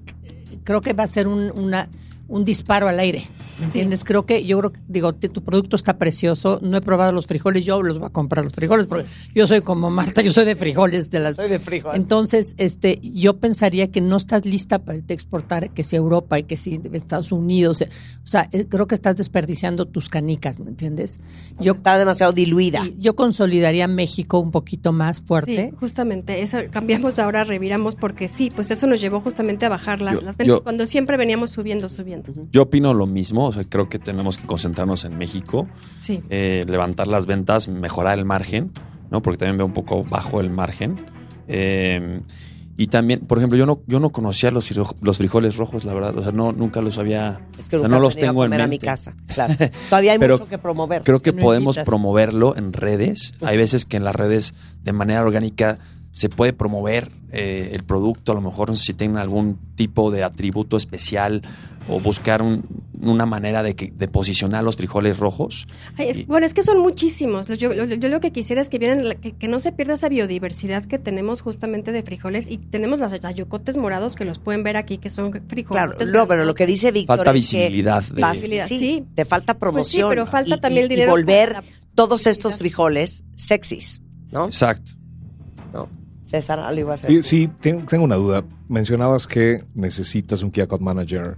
creo 0.66 0.82
que 0.82 0.92
va 0.92 1.04
a 1.04 1.08
ser 1.08 1.30
un, 1.30 1.52
una, 1.56 1.88
un 2.28 2.44
disparo 2.44 2.90
al 2.90 3.00
aire. 3.00 3.24
¿Me 3.60 3.66
entiendes? 3.66 4.04
Creo 4.04 4.26
que, 4.26 4.46
yo 4.46 4.60
creo 4.60 4.72
que, 4.74 4.80
digo, 4.88 5.14
tu 5.14 5.44
producto 5.44 5.76
está 5.76 5.98
precioso. 5.98 6.60
No 6.62 6.78
he 6.78 6.82
probado 6.82 7.12
los 7.14 7.26
frijoles, 7.28 7.66
yo 7.66 7.82
los 7.82 8.00
voy 8.00 8.08
a 8.08 8.10
comprar 8.10 8.44
los 8.44 8.54
frijoles, 8.54 8.86
porque 8.88 9.06
yo 9.34 9.48
soy 9.48 9.62
como 9.62 9.90
Marta, 9.90 10.22
yo 10.22 10.32
soy 10.32 10.46
de 10.46 10.56
frijoles, 10.56 11.10
de 11.10 11.20
las 11.20 11.38
Soy 11.38 11.50
de 11.50 11.60
frijol. 11.60 11.96
entonces, 11.96 12.54
este, 12.58 13.00
yo 13.02 13.38
pensaría 13.38 13.92
que 13.92 14.02
no 14.02 14.18
estás 14.18 14.46
lista 14.46 14.80
para 14.80 14.98
irte 14.98 15.14
a 15.14 15.16
exportar, 15.16 15.70
que 15.72 15.84
si 15.84 15.96
Europa 15.96 16.38
y 16.38 16.44
que 16.44 16.58
si 16.58 16.82
Estados 16.94 17.32
Unidos. 17.32 17.82
eh, 17.82 17.90
O 18.24 18.28
sea, 18.28 18.50
eh, 18.52 18.66
creo 18.68 18.88
que 18.88 18.96
estás 18.96 19.16
desperdiciando 19.16 19.86
tus 19.86 20.10
canicas, 20.10 20.60
¿me 20.60 20.70
entiendes? 20.70 21.20
Yo, 21.60 21.74
Está 21.74 21.98
demasiado 21.98 22.34
diluida. 22.34 22.84
yo 22.98 23.16
consolidaría 23.16 23.88
México 23.88 24.40
un 24.40 24.52
poquito 24.52 24.92
más 24.92 25.22
fuerte. 25.22 25.70
Sí, 25.70 25.76
justamente, 25.80 26.42
eso 26.42 26.58
cambiamos 26.72 27.20
ahora, 27.20 27.44
reviramos, 27.44 27.96
porque 27.96 28.28
sí, 28.28 28.52
pues 28.54 28.72
eso 28.72 28.88
nos 28.88 29.00
llevó 29.00 29.22
justamente 29.22 29.66
a 29.66 29.70
bajar 29.70 30.02
las, 30.02 30.16
Yo- 30.16 30.22
las 30.22 30.38
ventas 30.38 30.58
yo- 30.60 30.64
cuando 30.64 30.86
siempre 30.88 31.18
veníamos 31.18 31.52
subiendo, 31.52 31.88
subiendo. 31.90 32.34
Yo 32.52 32.64
opino 32.64 32.94
lo 32.94 33.06
mismo, 33.06 33.45
o 33.48 33.52
sea, 33.52 33.64
creo 33.64 33.90
que 33.90 34.00
tenemos 34.00 34.38
que 34.38 34.46
concentrarnos 34.46 35.06
en 35.06 35.18
México, 35.18 35.68
Sí. 36.00 36.22
eh, 36.30 36.66
levantar 36.68 37.08
las 37.08 37.26
ventas, 37.26 37.68
mejorar 37.68 38.18
el 38.18 38.26
margen, 38.26 38.72
¿no? 39.12 39.22
Porque 39.22 39.38
también 39.38 39.58
veo 39.58 39.66
un 39.68 39.74
poco 39.74 40.04
bajo 40.04 40.40
el 40.42 40.50
margen. 40.50 41.06
Eh, 41.48 42.22
y 42.78 42.88
también, 42.88 43.22
por 43.22 43.38
ejemplo, 43.38 43.58
yo 43.58 43.66
no, 43.66 43.80
yo 43.88 44.02
no 44.02 44.10
conocía 44.10 44.52
los, 44.52 44.70
los 45.02 45.18
frijoles 45.18 45.56
rojos, 45.56 45.86
la 45.86 45.94
verdad, 45.94 46.18
o 46.18 46.22
sea, 46.24 46.34
no, 46.34 46.52
nunca 46.52 46.82
los 46.82 46.98
había... 46.98 47.40
Es 47.58 47.70
que 47.70 47.78
o 47.78 47.80
sea, 47.80 47.88
nunca 47.88 47.98
no 47.98 48.02
los 48.02 48.18
tengo 48.18 48.42
a 48.42 48.46
en 48.46 48.50
comer 48.52 48.62
a 48.62 48.66
mi 48.68 48.72
mente. 48.72 48.86
casa. 48.86 49.16
Claro. 49.34 49.54
Todavía 49.90 50.12
hay 50.12 50.20
Pero 50.20 50.34
mucho 50.34 50.50
que 50.50 50.58
promover. 50.58 51.04
Creo 51.04 51.22
que 51.22 51.32
No 51.32 51.42
podemos 51.42 51.78
invitas. 51.78 51.86
promoverlo 51.88 52.58
en 52.58 52.74
redes. 52.74 53.34
Hay 53.42 53.56
veces 53.56 53.86
que 53.86 53.96
en 53.96 54.04
las 54.04 54.14
redes, 54.16 54.56
de 54.84 54.92
manera 54.92 55.22
orgánica, 55.22 55.80
se 56.12 56.28
puede 56.28 56.52
promover 56.52 57.10
eh, 57.32 57.72
el 57.74 57.84
producto. 57.84 58.34
A 58.34 58.36
lo 58.36 58.42
mejor 58.42 58.68
no 58.70 58.76
sé 58.76 58.84
si 58.88 58.94
tienen 58.94 59.18
algún 59.20 59.58
tipo 59.76 60.12
de 60.12 60.24
atributo 60.26 60.76
especial 60.76 61.44
o 61.88 62.00
buscar 62.00 62.42
un- 62.42 62.64
una 63.02 63.26
manera 63.28 63.62
de, 63.62 63.76
que, 63.76 63.92
de 63.92 64.08
posicionar 64.08 64.64
los 64.64 64.76
frijoles 64.78 65.20
rojos. 65.20 65.68
Ay, 65.98 66.10
es- 66.10 66.18
Y- 66.20 66.24
bueno, 66.24 66.46
es 66.46 66.54
que 66.56 66.64
son 66.64 66.80
muchísimos. 66.80 67.48
Yo, 67.48 67.74
yo- 67.74 67.86
yo 67.86 68.10
lo 68.10 68.20
que 68.20 68.32
quisiera 68.32 68.62
es 68.62 68.70
que 68.70 68.80
vieran, 68.80 69.08
la- 69.08 69.16
que, 69.16 69.34
que 69.34 69.48
no 69.48 69.60
se 69.60 69.72
pierda 69.72 69.94
esa 69.94 70.10
biodiversidad 70.10 70.84
que 70.86 70.98
tenemos 70.98 71.42
justamente 71.42 71.92
de 71.92 72.02
frijoles 72.02 72.50
y 72.50 72.58
tenemos 72.58 73.00
los 73.00 73.14
ayocotes 73.14 73.78
morados 73.78 74.16
que 74.16 74.26
los 74.26 74.40
pueden 74.40 74.64
ver 74.64 74.78
aquí, 74.78 74.98
que 74.98 75.10
son 75.12 75.32
frijoles. 75.48 75.94
Claro, 75.96 76.12
no, 76.12 76.28
pero 76.28 76.46
lo 76.46 76.54
que 76.56 76.66
dice 76.66 76.92
Víctor 76.92 77.18
Falta 77.18 77.32
es 77.38 77.50
que 77.50 77.58
visibilidad. 77.58 78.04
de- 78.04 78.64
sí, 78.66 78.80
sí. 78.80 79.06
te 79.14 79.26
falta 79.26 79.54
promoción. 79.60 80.10
pero 80.10 80.26
falta 80.26 80.56
y- 80.56 80.60
también 80.60 80.86
el 80.86 80.92
y- 80.92 80.94
y 80.94 80.96
dinero 80.98 81.12
volver 81.12 81.54
para 81.54 81.64
todos 81.94 82.26
estos 82.26 82.56
frijoles 82.58 83.24
sexys, 83.36 84.02
¿no? 84.32 84.46
Exacto. 84.46 84.94
¿No? 85.74 85.88
César, 86.24 86.60
algo 86.60 86.80
iba 86.80 86.94
a 86.96 86.98
Sí, 86.98 87.08
decir. 87.08 87.24
sí, 87.24 87.50
ten- 87.62 87.86
tengo 87.86 88.04
una 88.04 88.16
duda. 88.16 88.44
Mencionabas 88.68 89.28
que 89.28 89.64
necesitas 89.76 90.42
un 90.42 90.50
Key 90.50 90.62
Account 90.64 90.82
Manager. 90.82 91.38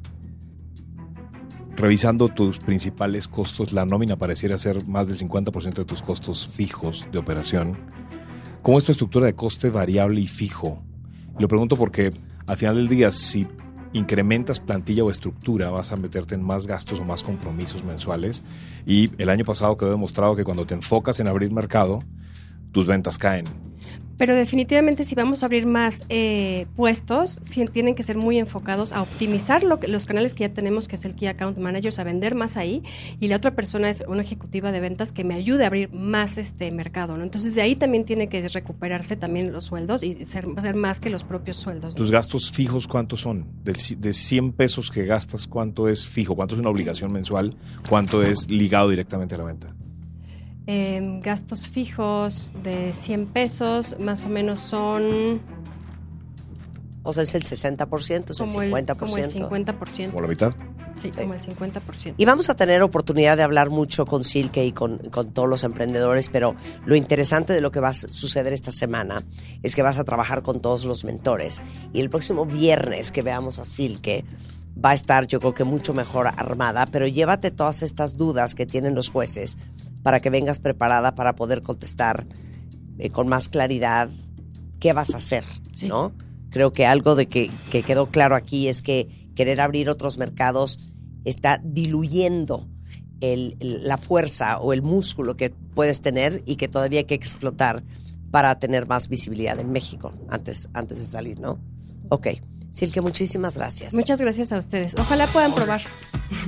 Revisando 1.77 2.29
tus 2.29 2.57
principales 2.57 3.27
costos, 3.27 3.71
la 3.71 3.85
nómina 3.85 4.15
pareciera 4.15 4.57
ser 4.57 4.87
más 4.87 5.07
del 5.07 5.17
50% 5.17 5.75
de 5.75 5.85
tus 5.85 6.01
costos 6.01 6.47
fijos 6.47 7.05
de 7.11 7.19
operación. 7.19 7.77
¿Cómo 8.63 8.79
es 8.79 8.83
tu 8.83 8.91
estructura 8.91 9.27
de 9.27 9.35
coste 9.35 9.69
variable 9.69 10.19
y 10.19 10.25
fijo? 10.25 10.81
Lo 11.37 11.47
pregunto 11.47 11.77
porque 11.77 12.11
al 12.47 12.57
final 12.57 12.77
del 12.77 12.87
día, 12.87 13.11
si 13.11 13.45
incrementas 13.93 14.59
plantilla 14.59 15.03
o 15.03 15.11
estructura, 15.11 15.69
vas 15.69 15.91
a 15.91 15.97
meterte 15.97 16.33
en 16.33 16.41
más 16.41 16.65
gastos 16.65 16.99
o 16.99 17.05
más 17.05 17.21
compromisos 17.21 17.83
mensuales. 17.83 18.41
Y 18.87 19.11
el 19.19 19.29
año 19.29 19.45
pasado 19.45 19.77
quedó 19.77 19.91
demostrado 19.91 20.35
que 20.35 20.43
cuando 20.43 20.65
te 20.65 20.73
enfocas 20.73 21.19
en 21.19 21.27
abrir 21.27 21.51
mercado, 21.51 21.99
tus 22.71 22.87
ventas 22.87 23.19
caen. 23.19 23.45
Pero 24.17 24.35
definitivamente 24.35 25.03
si 25.03 25.15
vamos 25.15 25.43
a 25.43 25.45
abrir 25.45 25.65
más 25.67 26.05
eh, 26.09 26.65
puestos, 26.75 27.39
tienen 27.71 27.95
que 27.95 28.03
ser 28.03 28.17
muy 28.17 28.39
enfocados 28.39 28.93
a 28.93 29.01
optimizar 29.01 29.63
lo 29.63 29.79
que, 29.79 29.87
los 29.87 30.05
canales 30.05 30.33
que 30.33 30.41
ya 30.41 30.53
tenemos, 30.53 30.87
que 30.87 30.95
es 30.95 31.05
el 31.05 31.15
Key 31.15 31.27
Account 31.27 31.57
Managers, 31.57 31.99
a 31.99 32.03
vender 32.03 32.35
más 32.35 32.57
ahí. 32.57 32.83
Y 33.19 33.27
la 33.27 33.35
otra 33.35 33.55
persona 33.55 33.89
es 33.89 34.03
una 34.07 34.21
ejecutiva 34.21 34.71
de 34.71 34.79
ventas 34.79 35.11
que 35.11 35.23
me 35.23 35.35
ayude 35.35 35.63
a 35.63 35.67
abrir 35.67 35.91
más 35.93 36.37
este 36.37 36.71
mercado. 36.71 37.17
¿no? 37.17 37.23
Entonces 37.23 37.53
de 37.55 37.61
ahí 37.61 37.75
también 37.75 38.05
tiene 38.05 38.27
que 38.27 38.47
recuperarse 38.49 39.15
también 39.15 39.51
los 39.51 39.65
sueldos 39.65 40.03
y 40.03 40.25
ser, 40.25 40.47
más 40.47 40.99
que 40.99 41.09
los 41.09 41.23
propios 41.23 41.57
sueldos. 41.57 41.95
¿Tus 41.95 42.11
gastos 42.11 42.51
fijos 42.51 42.87
cuántos 42.87 43.21
son? 43.21 43.45
De, 43.63 43.73
de 43.97 44.13
100 44.13 44.53
pesos 44.53 44.89
que 44.89 45.05
gastas, 45.05 45.47
¿cuánto 45.47 45.87
es 45.87 46.07
fijo? 46.07 46.35
¿Cuánto 46.35 46.55
es 46.55 46.61
una 46.61 46.69
obligación 46.69 47.11
mensual? 47.11 47.55
¿Cuánto 47.87 48.23
es 48.23 48.49
ligado 48.49 48.89
directamente 48.89 49.35
a 49.35 49.37
la 49.37 49.43
venta? 49.43 49.75
Eh, 50.69 51.21
gastos 51.23 51.65
fijos 51.67 52.51
de 52.61 52.91
100 52.93 53.27
pesos, 53.27 53.95
más 53.99 54.25
o 54.25 54.29
menos 54.29 54.59
son 54.59 55.39
O 57.03 57.13
sea, 57.13 57.23
es 57.23 57.33
el 57.35 57.43
60%, 57.43 58.31
es 58.31 58.39
el, 58.41 58.49
50%. 58.49 58.97
como 58.97 59.17
el 59.17 59.31
50%. 59.31 60.09
¿Como 60.09 60.21
la 60.21 60.27
mitad? 60.27 60.53
Sí, 61.01 61.11
como 61.11 61.33
el 61.33 61.39
50%. 61.39 62.15
Y 62.17 62.25
vamos 62.25 62.49
a 62.49 62.55
tener 62.55 62.83
oportunidad 62.83 63.37
de 63.37 63.43
hablar 63.43 63.69
mucho 63.69 64.05
con 64.05 64.25
Silke 64.25 64.65
y 64.65 64.73
con, 64.73 64.97
con 64.97 65.31
todos 65.31 65.47
los 65.47 65.63
emprendedores, 65.63 66.27
pero 66.27 66.53
lo 66.85 66.95
interesante 66.95 67.53
de 67.53 67.61
lo 67.61 67.71
que 67.71 67.79
va 67.79 67.89
a 67.89 67.93
suceder 67.93 68.51
esta 68.51 68.71
semana 68.71 69.23
es 69.63 69.73
que 69.73 69.83
vas 69.83 69.99
a 69.99 70.03
trabajar 70.03 70.41
con 70.41 70.59
todos 70.59 70.83
los 70.83 71.05
mentores. 71.05 71.61
Y 71.93 72.01
el 72.01 72.09
próximo 72.09 72.45
viernes 72.45 73.13
que 73.13 73.21
veamos 73.21 73.59
a 73.59 73.63
Silke 73.63 74.25
va 74.83 74.89
a 74.89 74.93
estar 74.93 75.27
yo 75.27 75.39
creo 75.39 75.53
que 75.53 75.63
mucho 75.63 75.93
mejor 75.93 76.27
armada, 76.27 76.85
pero 76.87 77.07
llévate 77.07 77.51
todas 77.51 77.83
estas 77.83 78.17
dudas 78.17 78.53
que 78.53 78.65
tienen 78.65 78.95
los 78.95 79.09
jueces 79.09 79.57
para 80.07 80.21
que 80.21 80.29
vengas 80.29 80.59
preparada 80.59 81.15
para 81.15 81.35
poder 81.35 81.61
contestar 81.61 82.25
eh, 82.97 83.09
con 83.09 83.27
más 83.27 83.49
claridad 83.49 84.07
qué 84.79 84.93
vas 84.93 85.13
a 85.13 85.17
hacer, 85.17 85.43
Sí. 85.73 85.89
¿no? 85.89 86.13
Creo 86.49 86.71
que 86.71 86.85
algo 86.85 87.15
de 87.15 87.25
que, 87.25 87.51
que 87.71 87.83
quedó 87.83 88.05
claro 88.09 88.33
aquí 88.33 88.69
es 88.69 88.81
que 88.81 89.29
querer 89.35 89.59
abrir 89.59 89.89
otros 89.89 90.17
mercados 90.17 90.79
está 91.25 91.59
diluyendo 91.61 92.65
el- 93.19 93.57
el- 93.59 93.85
la 93.85 93.97
fuerza 93.97 94.59
o 94.59 94.71
el 94.71 94.81
músculo 94.81 95.35
que 95.35 95.49
puedes 95.49 96.01
tener 96.01 96.41
y 96.45 96.55
que 96.55 96.69
todavía 96.69 96.99
hay 96.99 97.05
que 97.05 97.15
explotar 97.15 97.83
para 98.31 98.57
tener 98.59 98.87
más 98.87 99.09
visibilidad 99.09 99.59
en 99.59 99.73
México 99.73 100.13
antes, 100.29 100.69
antes 100.73 100.99
de 100.99 101.03
salir, 101.05 101.37
¿no? 101.41 101.59
Ok. 102.07 102.27
Silke, 102.77 103.01
muchísimas 103.01 103.55
gracias. 103.57 103.93
Muchas 103.93 104.21
gracias 104.21 104.51
a 104.51 104.59
ustedes. 104.59 104.93
Ojalá 104.97 105.25
puedan 105.27 105.53
probar. 105.53 105.81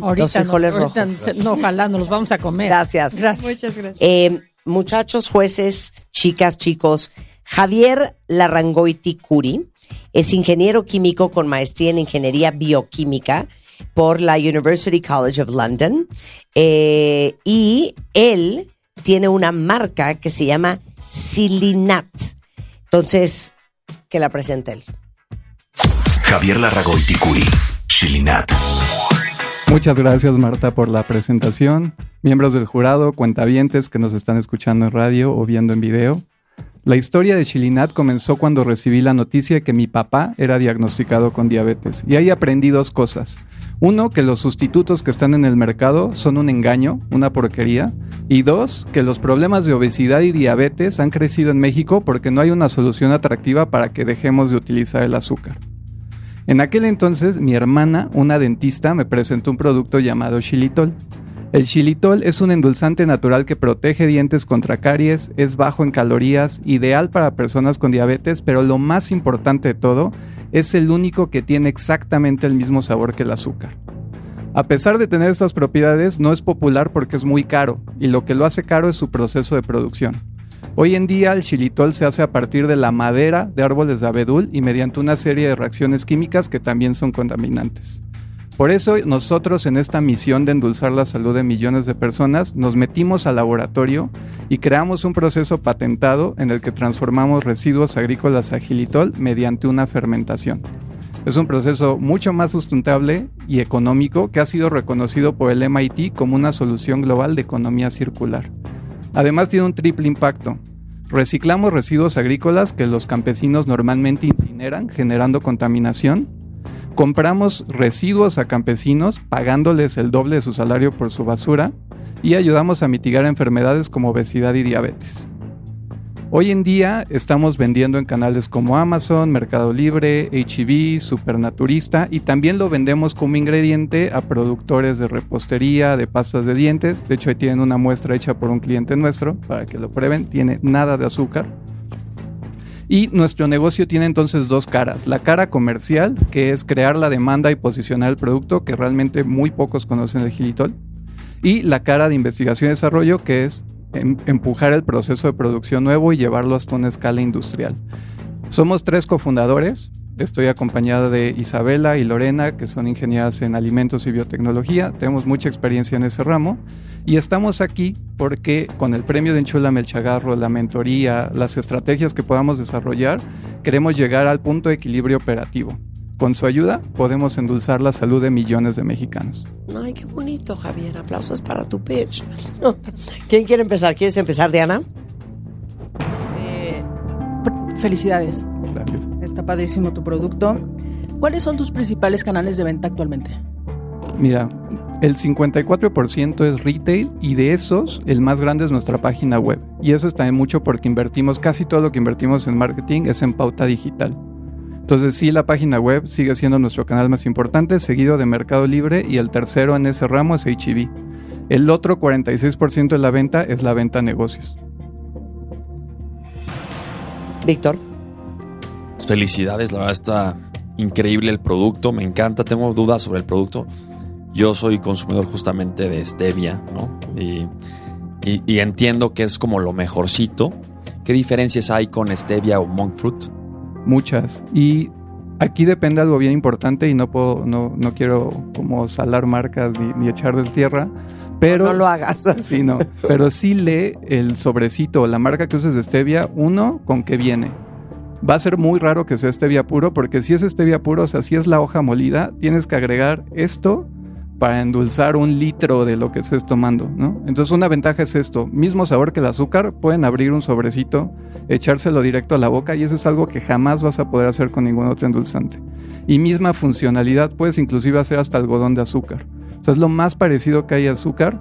Ahorita, 0.01 0.23
Los 0.23 0.35
no, 0.35 0.41
frijoles 0.41 0.73
ahorita 0.73 1.05
rojos. 1.05 1.23
se- 1.23 1.33
no, 1.43 1.53
ojalá 1.53 1.87
nos 1.89 1.99
los 2.01 2.09
vamos 2.09 2.31
a 2.31 2.37
comer. 2.37 2.67
Gracias. 2.67 3.15
Gracias. 3.15 3.45
Muchas 3.49 3.75
gracias. 3.77 3.97
Eh, 3.99 4.41
muchachos, 4.65 5.29
jueces, 5.29 5.93
chicas, 6.11 6.57
chicos, 6.57 7.11
Javier 7.43 8.15
Larrangoiti 8.27 9.15
Curi 9.15 9.69
es 10.13 10.33
ingeniero 10.33 10.85
químico 10.85 11.31
con 11.31 11.47
maestría 11.47 11.89
en 11.89 11.97
ingeniería 11.97 12.51
bioquímica 12.51 13.47
por 13.95 14.21
la 14.21 14.35
University 14.37 15.01
College 15.01 15.41
of 15.41 15.49
London 15.49 16.07
eh, 16.53 17.37
y 17.43 17.95
él 18.13 18.69
tiene 19.01 19.27
una 19.29 19.51
marca 19.51 20.15
que 20.15 20.29
se 20.29 20.45
llama 20.45 20.79
Silinat. 21.09 22.05
Entonces, 22.83 23.55
que 24.09 24.19
la 24.19 24.29
presente 24.29 24.73
él. 24.73 24.83
Javier 26.29 26.59
Larragoiti 26.59 27.15
Curi, 27.15 27.41
Chilinat. 27.87 28.51
Muchas 29.65 29.97
gracias 29.97 30.31
Marta 30.35 30.69
por 30.69 30.87
la 30.87 31.01
presentación, 31.01 31.95
miembros 32.21 32.53
del 32.53 32.67
jurado, 32.67 33.13
cuentavientes 33.13 33.89
que 33.89 33.97
nos 33.97 34.13
están 34.13 34.37
escuchando 34.37 34.85
en 34.85 34.91
radio 34.91 35.35
o 35.35 35.43
viendo 35.47 35.73
en 35.73 35.81
video. 35.81 36.21
La 36.83 36.97
historia 36.97 37.35
de 37.35 37.45
Chilinat 37.45 37.93
comenzó 37.93 38.35
cuando 38.35 38.63
recibí 38.63 39.01
la 39.01 39.15
noticia 39.15 39.55
de 39.55 39.63
que 39.63 39.73
mi 39.73 39.87
papá 39.87 40.35
era 40.37 40.59
diagnosticado 40.59 41.33
con 41.33 41.49
diabetes 41.49 42.03
y 42.07 42.15
ahí 42.15 42.29
aprendí 42.29 42.69
dos 42.69 42.91
cosas. 42.91 43.39
Uno, 43.79 44.11
que 44.11 44.21
los 44.21 44.39
sustitutos 44.39 45.01
que 45.01 45.09
están 45.09 45.33
en 45.33 45.45
el 45.45 45.57
mercado 45.57 46.11
son 46.13 46.37
un 46.37 46.49
engaño, 46.49 46.99
una 47.09 47.33
porquería. 47.33 47.91
Y 48.27 48.43
dos, 48.43 48.85
que 48.93 49.01
los 49.01 49.17
problemas 49.17 49.65
de 49.65 49.73
obesidad 49.73 50.19
y 50.19 50.31
diabetes 50.31 50.99
han 50.99 51.09
crecido 51.09 51.49
en 51.49 51.57
México 51.57 52.01
porque 52.01 52.29
no 52.29 52.41
hay 52.41 52.51
una 52.51 52.69
solución 52.69 53.13
atractiva 53.13 53.71
para 53.71 53.93
que 53.93 54.05
dejemos 54.05 54.51
de 54.51 54.57
utilizar 54.57 55.01
el 55.01 55.15
azúcar. 55.15 55.57
En 56.49 56.61
aquel 56.61 56.85
entonces, 56.85 57.39
mi 57.39 57.53
hermana, 57.53 58.09
una 58.11 58.39
dentista, 58.39 58.95
me 58.95 59.05
presentó 59.05 59.51
un 59.51 59.57
producto 59.57 59.99
llamado 59.99 60.41
xilitol. 60.41 60.93
El 61.51 61.67
xilitol 61.67 62.23
es 62.23 62.41
un 62.41 62.49
endulzante 62.49 63.05
natural 63.05 63.45
que 63.45 63.55
protege 63.55 64.07
dientes 64.07 64.47
contra 64.47 64.77
caries, 64.77 65.31
es 65.37 65.57
bajo 65.57 65.83
en 65.83 65.91
calorías, 65.91 66.63
ideal 66.65 67.11
para 67.11 67.35
personas 67.35 67.77
con 67.77 67.91
diabetes, 67.91 68.41
pero 68.41 68.63
lo 68.63 68.79
más 68.79 69.11
importante 69.11 69.67
de 69.67 69.73
todo, 69.75 70.11
es 70.51 70.73
el 70.73 70.89
único 70.89 71.29
que 71.29 71.43
tiene 71.43 71.69
exactamente 71.69 72.47
el 72.47 72.55
mismo 72.55 72.81
sabor 72.81 73.13
que 73.13 73.21
el 73.21 73.31
azúcar. 73.31 73.77
A 74.55 74.63
pesar 74.63 74.97
de 74.97 75.05
tener 75.05 75.29
estas 75.29 75.53
propiedades, 75.53 76.19
no 76.19 76.33
es 76.33 76.41
popular 76.41 76.91
porque 76.91 77.15
es 77.15 77.25
muy 77.25 77.43
caro, 77.43 77.79
y 77.99 78.07
lo 78.07 78.25
que 78.25 78.33
lo 78.33 78.45
hace 78.45 78.63
caro 78.63 78.89
es 78.89 78.95
su 78.95 79.11
proceso 79.11 79.53
de 79.53 79.61
producción. 79.61 80.15
Hoy 80.81 80.95
en 80.95 81.07
día 81.07 81.33
el 81.33 81.43
xilitol 81.43 81.93
se 81.93 82.05
hace 82.05 82.21
a 82.21 82.31
partir 82.31 82.65
de 82.65 82.77
la 82.77 82.93
madera 82.93 83.51
de 83.53 83.63
árboles 83.63 83.99
de 83.99 84.07
abedul 84.07 84.47
y 84.53 84.61
mediante 84.61 85.01
una 85.01 85.17
serie 85.17 85.49
de 85.49 85.55
reacciones 85.57 86.05
químicas 86.05 86.47
que 86.47 86.61
también 86.61 86.95
son 86.95 87.11
contaminantes. 87.11 88.01
Por 88.55 88.71
eso 88.71 88.95
nosotros 89.05 89.65
en 89.65 89.75
esta 89.75 89.99
misión 89.99 90.45
de 90.45 90.53
endulzar 90.53 90.93
la 90.93 91.03
salud 91.03 91.35
de 91.35 91.43
millones 91.43 91.85
de 91.85 91.95
personas 91.95 92.55
nos 92.55 92.77
metimos 92.77 93.27
al 93.27 93.35
laboratorio 93.35 94.09
y 94.47 94.59
creamos 94.59 95.03
un 95.03 95.11
proceso 95.11 95.61
patentado 95.61 96.33
en 96.37 96.49
el 96.49 96.61
que 96.61 96.71
transformamos 96.71 97.43
residuos 97.43 97.97
agrícolas 97.97 98.53
a 98.53 98.61
xilitol 98.61 99.11
mediante 99.17 99.67
una 99.67 99.85
fermentación. 99.85 100.61
Es 101.25 101.35
un 101.35 101.45
proceso 101.45 101.97
mucho 101.97 102.31
más 102.31 102.51
sustentable 102.51 103.27
y 103.49 103.59
económico 103.59 104.31
que 104.31 104.39
ha 104.39 104.45
sido 104.45 104.69
reconocido 104.69 105.35
por 105.35 105.51
el 105.51 105.69
MIT 105.69 106.13
como 106.13 106.37
una 106.37 106.53
solución 106.53 107.01
global 107.01 107.35
de 107.35 107.41
economía 107.41 107.89
circular. 107.89 108.49
Además 109.13 109.49
tiene 109.49 109.65
un 109.65 109.73
triple 109.73 110.07
impacto. 110.07 110.57
Reciclamos 111.09 111.73
residuos 111.73 112.17
agrícolas 112.17 112.71
que 112.71 112.85
los 112.85 113.07
campesinos 113.07 113.65
normalmente 113.65 114.27
incineran, 114.27 114.89
generando 114.89 115.41
contaminación. 115.41 116.29
Compramos 116.93 117.65
residuos 117.67 118.37
a 118.37 118.45
campesinos, 118.45 119.19
pagándoles 119.19 119.97
el 119.97 120.11
doble 120.11 120.35
de 120.35 120.43
su 120.43 120.53
salario 120.53 120.91
por 120.91 121.11
su 121.11 121.25
basura. 121.25 121.71
Y 122.21 122.35
ayudamos 122.35 122.83
a 122.83 122.87
mitigar 122.87 123.25
enfermedades 123.25 123.89
como 123.89 124.09
obesidad 124.09 124.53
y 124.53 124.61
diabetes. 124.61 125.28
Hoy 126.31 126.51
en 126.51 126.61
día 126.61 127.07
estamos 127.09 127.57
vendiendo 127.57 127.97
en 127.97 128.05
canales 128.05 128.47
como 128.47 128.77
Amazon, 128.77 129.31
Mercado 129.31 129.73
Libre, 129.73 130.29
HEB, 130.31 130.99
Supernaturista 130.99 132.07
y 132.11 132.19
también 132.19 132.59
lo 132.59 132.69
vendemos 132.69 133.15
como 133.15 133.35
ingrediente 133.35 134.11
a 134.13 134.21
productores 134.21 134.99
de 134.99 135.07
repostería, 135.07 135.97
de 135.97 136.05
pastas 136.05 136.45
de 136.45 136.53
dientes. 136.53 137.07
De 137.07 137.15
hecho, 137.15 137.31
ahí 137.31 137.35
tienen 137.35 137.61
una 137.61 137.77
muestra 137.77 138.15
hecha 138.15 138.35
por 138.35 138.51
un 138.51 138.59
cliente 138.59 138.95
nuestro 138.95 139.37
para 139.41 139.65
que 139.65 139.79
lo 139.79 139.89
prueben. 139.89 140.25
Tiene 140.25 140.59
nada 140.61 140.97
de 140.97 141.07
azúcar. 141.07 141.47
Y 142.87 143.07
nuestro 143.07 143.47
negocio 143.47 143.87
tiene 143.87 144.05
entonces 144.05 144.47
dos 144.47 144.67
caras. 144.67 145.07
La 145.07 145.17
cara 145.17 145.49
comercial, 145.49 146.13
que 146.29 146.51
es 146.51 146.63
crear 146.63 146.95
la 146.95 147.09
demanda 147.09 147.49
y 147.49 147.55
posicionar 147.55 148.09
el 148.09 148.17
producto, 148.17 148.63
que 148.63 148.75
realmente 148.75 149.23
muy 149.23 149.49
pocos 149.49 149.87
conocen 149.87 150.21
el 150.21 150.29
gilitol. 150.29 150.75
Y 151.41 151.63
la 151.63 151.81
cara 151.81 152.07
de 152.07 152.13
investigación 152.13 152.67
y 152.67 152.73
desarrollo, 152.73 153.17
que 153.17 153.45
es 153.45 153.65
empujar 153.93 154.73
el 154.73 154.83
proceso 154.83 155.27
de 155.27 155.33
producción 155.33 155.83
nuevo 155.83 156.13
y 156.13 156.17
llevarlo 156.17 156.55
hasta 156.55 156.75
una 156.75 156.87
escala 156.87 157.21
industrial. 157.21 157.75
Somos 158.49 158.83
tres 158.83 159.05
cofundadores. 159.05 159.91
Estoy 160.17 160.47
acompañada 160.47 161.09
de 161.09 161.33
Isabela 161.37 161.97
y 161.97 162.03
Lorena, 162.03 162.57
que 162.57 162.67
son 162.67 162.87
ingenieras 162.87 163.41
en 163.41 163.55
alimentos 163.55 164.05
y 164.05 164.11
biotecnología. 164.11 164.91
Tenemos 164.91 165.25
mucha 165.25 165.47
experiencia 165.47 165.95
en 165.95 166.03
ese 166.03 166.23
ramo. 166.23 166.57
Y 167.05 167.15
estamos 167.15 167.61
aquí 167.61 167.95
porque 168.17 168.67
con 168.77 168.93
el 168.93 169.03
premio 169.03 169.33
de 169.33 169.39
Enchula 169.39 169.71
Chagarro, 169.83 170.35
la 170.35 170.49
mentoría, 170.49 171.31
las 171.33 171.57
estrategias 171.57 172.13
que 172.13 172.23
podamos 172.23 172.59
desarrollar, 172.59 173.21
queremos 173.63 173.95
llegar 173.95 174.27
al 174.27 174.41
punto 174.41 174.69
de 174.69 174.75
equilibrio 174.75 175.17
operativo. 175.17 175.77
Con 176.19 176.35
su 176.35 176.45
ayuda 176.45 176.81
podemos 176.97 177.37
endulzar 177.37 177.81
la 177.81 177.93
salud 177.93 178.21
de 178.21 178.29
millones 178.29 178.75
de 178.75 178.83
mexicanos. 178.83 179.45
Ay, 179.73 179.93
qué 179.93 180.03
bonito, 180.03 180.53
Javier. 180.53 180.97
Aplausos 180.97 181.39
para 181.39 181.63
tu 181.63 181.79
pitch. 181.79 182.25
¿Quién 183.29 183.45
quiere 183.45 183.63
empezar? 183.63 183.95
¿Quieres 183.95 184.17
empezar, 184.17 184.51
Diana? 184.51 184.81
Eh, 186.37 186.83
felicidades. 187.77 188.45
Gracias. 188.73 189.09
Está 189.21 189.45
padrísimo 189.45 189.93
tu 189.93 190.03
producto. 190.03 190.57
¿Cuáles 191.21 191.41
son 191.41 191.55
tus 191.55 191.71
principales 191.71 192.25
canales 192.25 192.57
de 192.57 192.65
venta 192.65 192.89
actualmente? 192.89 193.31
Mira, 194.19 194.49
el 195.01 195.15
54% 195.15 196.43
es 196.43 196.63
retail 196.65 197.09
y 197.21 197.35
de 197.35 197.53
esos 197.53 198.01
el 198.05 198.19
más 198.19 198.41
grande 198.41 198.65
es 198.65 198.71
nuestra 198.71 198.97
página 198.97 199.39
web. 199.39 199.61
Y 199.81 199.93
eso 199.93 200.09
está 200.09 200.27
en 200.27 200.35
mucho 200.35 200.65
porque 200.65 200.89
invertimos, 200.89 201.39
casi 201.39 201.63
todo 201.63 201.79
lo 201.79 201.93
que 201.93 201.99
invertimos 201.99 202.45
en 202.45 202.57
marketing 202.57 203.03
es 203.05 203.21
en 203.21 203.31
pauta 203.31 203.65
digital. 203.65 204.17
Entonces 204.89 205.13
sí, 205.13 205.31
la 205.31 205.45
página 205.45 205.79
web 205.79 206.07
sigue 206.07 206.33
siendo 206.33 206.57
nuestro 206.57 206.87
canal 206.87 207.09
más 207.09 207.27
importante, 207.27 207.79
seguido 207.79 208.17
de 208.17 208.25
Mercado 208.25 208.65
Libre 208.65 209.05
y 209.07 209.17
el 209.17 209.29
tercero 209.29 209.75
en 209.75 209.85
ese 209.85 210.07
ramo 210.07 210.33
es 210.33 210.47
HEB. 210.47 210.89
El 211.47 211.69
otro 211.69 211.99
46% 211.99 212.87
de 212.87 212.97
la 212.97 213.11
venta 213.11 213.43
es 213.43 213.61
la 213.61 213.73
venta 213.75 213.99
a 213.99 214.01
negocios. 214.01 214.57
Víctor. 217.45 217.77
Felicidades, 219.07 219.71
la 219.71 219.77
verdad 219.77 219.91
está 219.91 220.37
increíble 220.77 221.29
el 221.29 221.39
producto, 221.39 221.91
me 221.91 222.01
encanta, 222.01 222.43
tengo 222.43 222.73
dudas 222.73 223.03
sobre 223.03 223.19
el 223.19 223.25
producto. 223.25 223.67
Yo 224.33 224.55
soy 224.55 224.79
consumidor 224.79 225.25
justamente 225.27 225.87
de 225.87 226.03
stevia, 226.03 226.63
¿no? 226.73 226.99
Y, 227.15 227.45
y- 228.27 228.41
y 228.47 228.57
entiendo 228.57 229.13
que 229.13 229.21
es 229.21 229.37
como 229.37 229.59
lo 229.59 229.71
mejorcito. 229.71 230.51
¿Qué 231.03 231.13
diferencias 231.13 231.69
hay 231.69 231.85
con 231.85 232.07
stevia 232.17 232.59
o 232.59 232.65
monk 232.65 232.95
fruit? 232.97 233.25
Muchas. 233.89 234.43
Y 234.53 234.91
aquí 235.39 235.65
depende 235.65 236.01
algo 236.01 236.19
bien 236.19 236.31
importante 236.31 236.87
y 236.87 236.93
no 236.93 237.09
puedo, 237.09 237.43
no, 237.45 237.73
no 237.75 237.93
quiero 237.95 238.43
como 238.55 238.87
salar 238.87 239.25
marcas 239.25 239.79
ni, 239.79 239.93
ni 239.93 240.09
echar 240.09 240.35
de 240.35 240.43
tierra. 240.43 240.87
Pero 241.39 241.65
no 241.65 241.73
lo 241.73 241.87
hagas. 241.87 242.23
Sí, 242.41 242.61
no. 242.61 242.77
Pero 243.07 243.31
sí 243.31 243.55
lee 243.55 243.93
el 244.07 244.35
sobrecito, 244.35 245.07
la 245.07 245.17
marca 245.17 245.47
que 245.47 245.55
uses 245.55 245.73
de 245.73 245.81
stevia, 245.81 246.29
uno, 246.35 246.81
con 246.85 247.03
qué 247.03 247.17
viene. 247.17 247.51
Va 248.27 248.35
a 248.35 248.39
ser 248.39 248.57
muy 248.57 248.79
raro 248.79 249.05
que 249.05 249.17
sea 249.17 249.31
stevia 249.31 249.65
puro, 249.65 249.93
porque 249.93 250.21
si 250.21 250.33
es 250.33 250.41
stevia 250.41 250.83
puro, 250.83 251.03
o 251.03 251.07
sea, 251.07 251.21
si 251.21 251.35
es 251.35 251.47
la 251.47 251.61
hoja 251.61 251.81
molida, 251.81 252.31
tienes 252.39 252.67
que 252.67 252.75
agregar 252.75 253.23
esto 253.33 253.87
para 254.39 254.61
endulzar 254.61 255.17
un 255.17 255.37
litro 255.37 255.83
de 255.83 255.97
lo 255.97 256.11
que 256.11 256.19
estés 256.19 256.45
tomando, 256.45 256.89
¿no? 256.89 257.21
Entonces 257.27 257.51
una 257.51 257.67
ventaja 257.67 258.03
es 258.03 258.15
esto, 258.15 258.47
mismo 258.47 258.85
sabor 258.85 259.11
que 259.11 259.19
el 259.19 259.25
azúcar, 259.25 259.73
pueden 259.73 260.05
abrir 260.05 260.31
un 260.31 260.41
sobrecito, 260.41 261.11
echárselo 261.49 262.01
directo 262.01 262.35
a 262.35 262.37
la 262.37 262.47
boca 262.47 262.73
y 262.75 262.83
eso 262.83 262.95
es 262.95 263.05
algo 263.05 263.27
que 263.27 263.41
jamás 263.41 263.83
vas 263.83 263.99
a 263.99 264.09
poder 264.09 264.27
hacer 264.27 264.49
con 264.49 264.63
ningún 264.63 264.87
otro 264.87 265.05
endulzante. 265.05 265.59
Y 266.07 266.19
misma 266.19 266.53
funcionalidad, 266.53 267.31
puedes 267.31 267.57
inclusive 267.57 267.99
hacer 267.99 268.17
hasta 268.17 268.37
algodón 268.37 268.75
de 268.75 268.81
azúcar. 268.81 269.25
O 269.59 269.63
sea, 269.63 269.73
es 269.73 269.77
lo 269.77 269.89
más 269.89 270.15
parecido 270.15 270.65
que 270.65 270.75
hay 270.75 270.87
azúcar. 270.87 271.39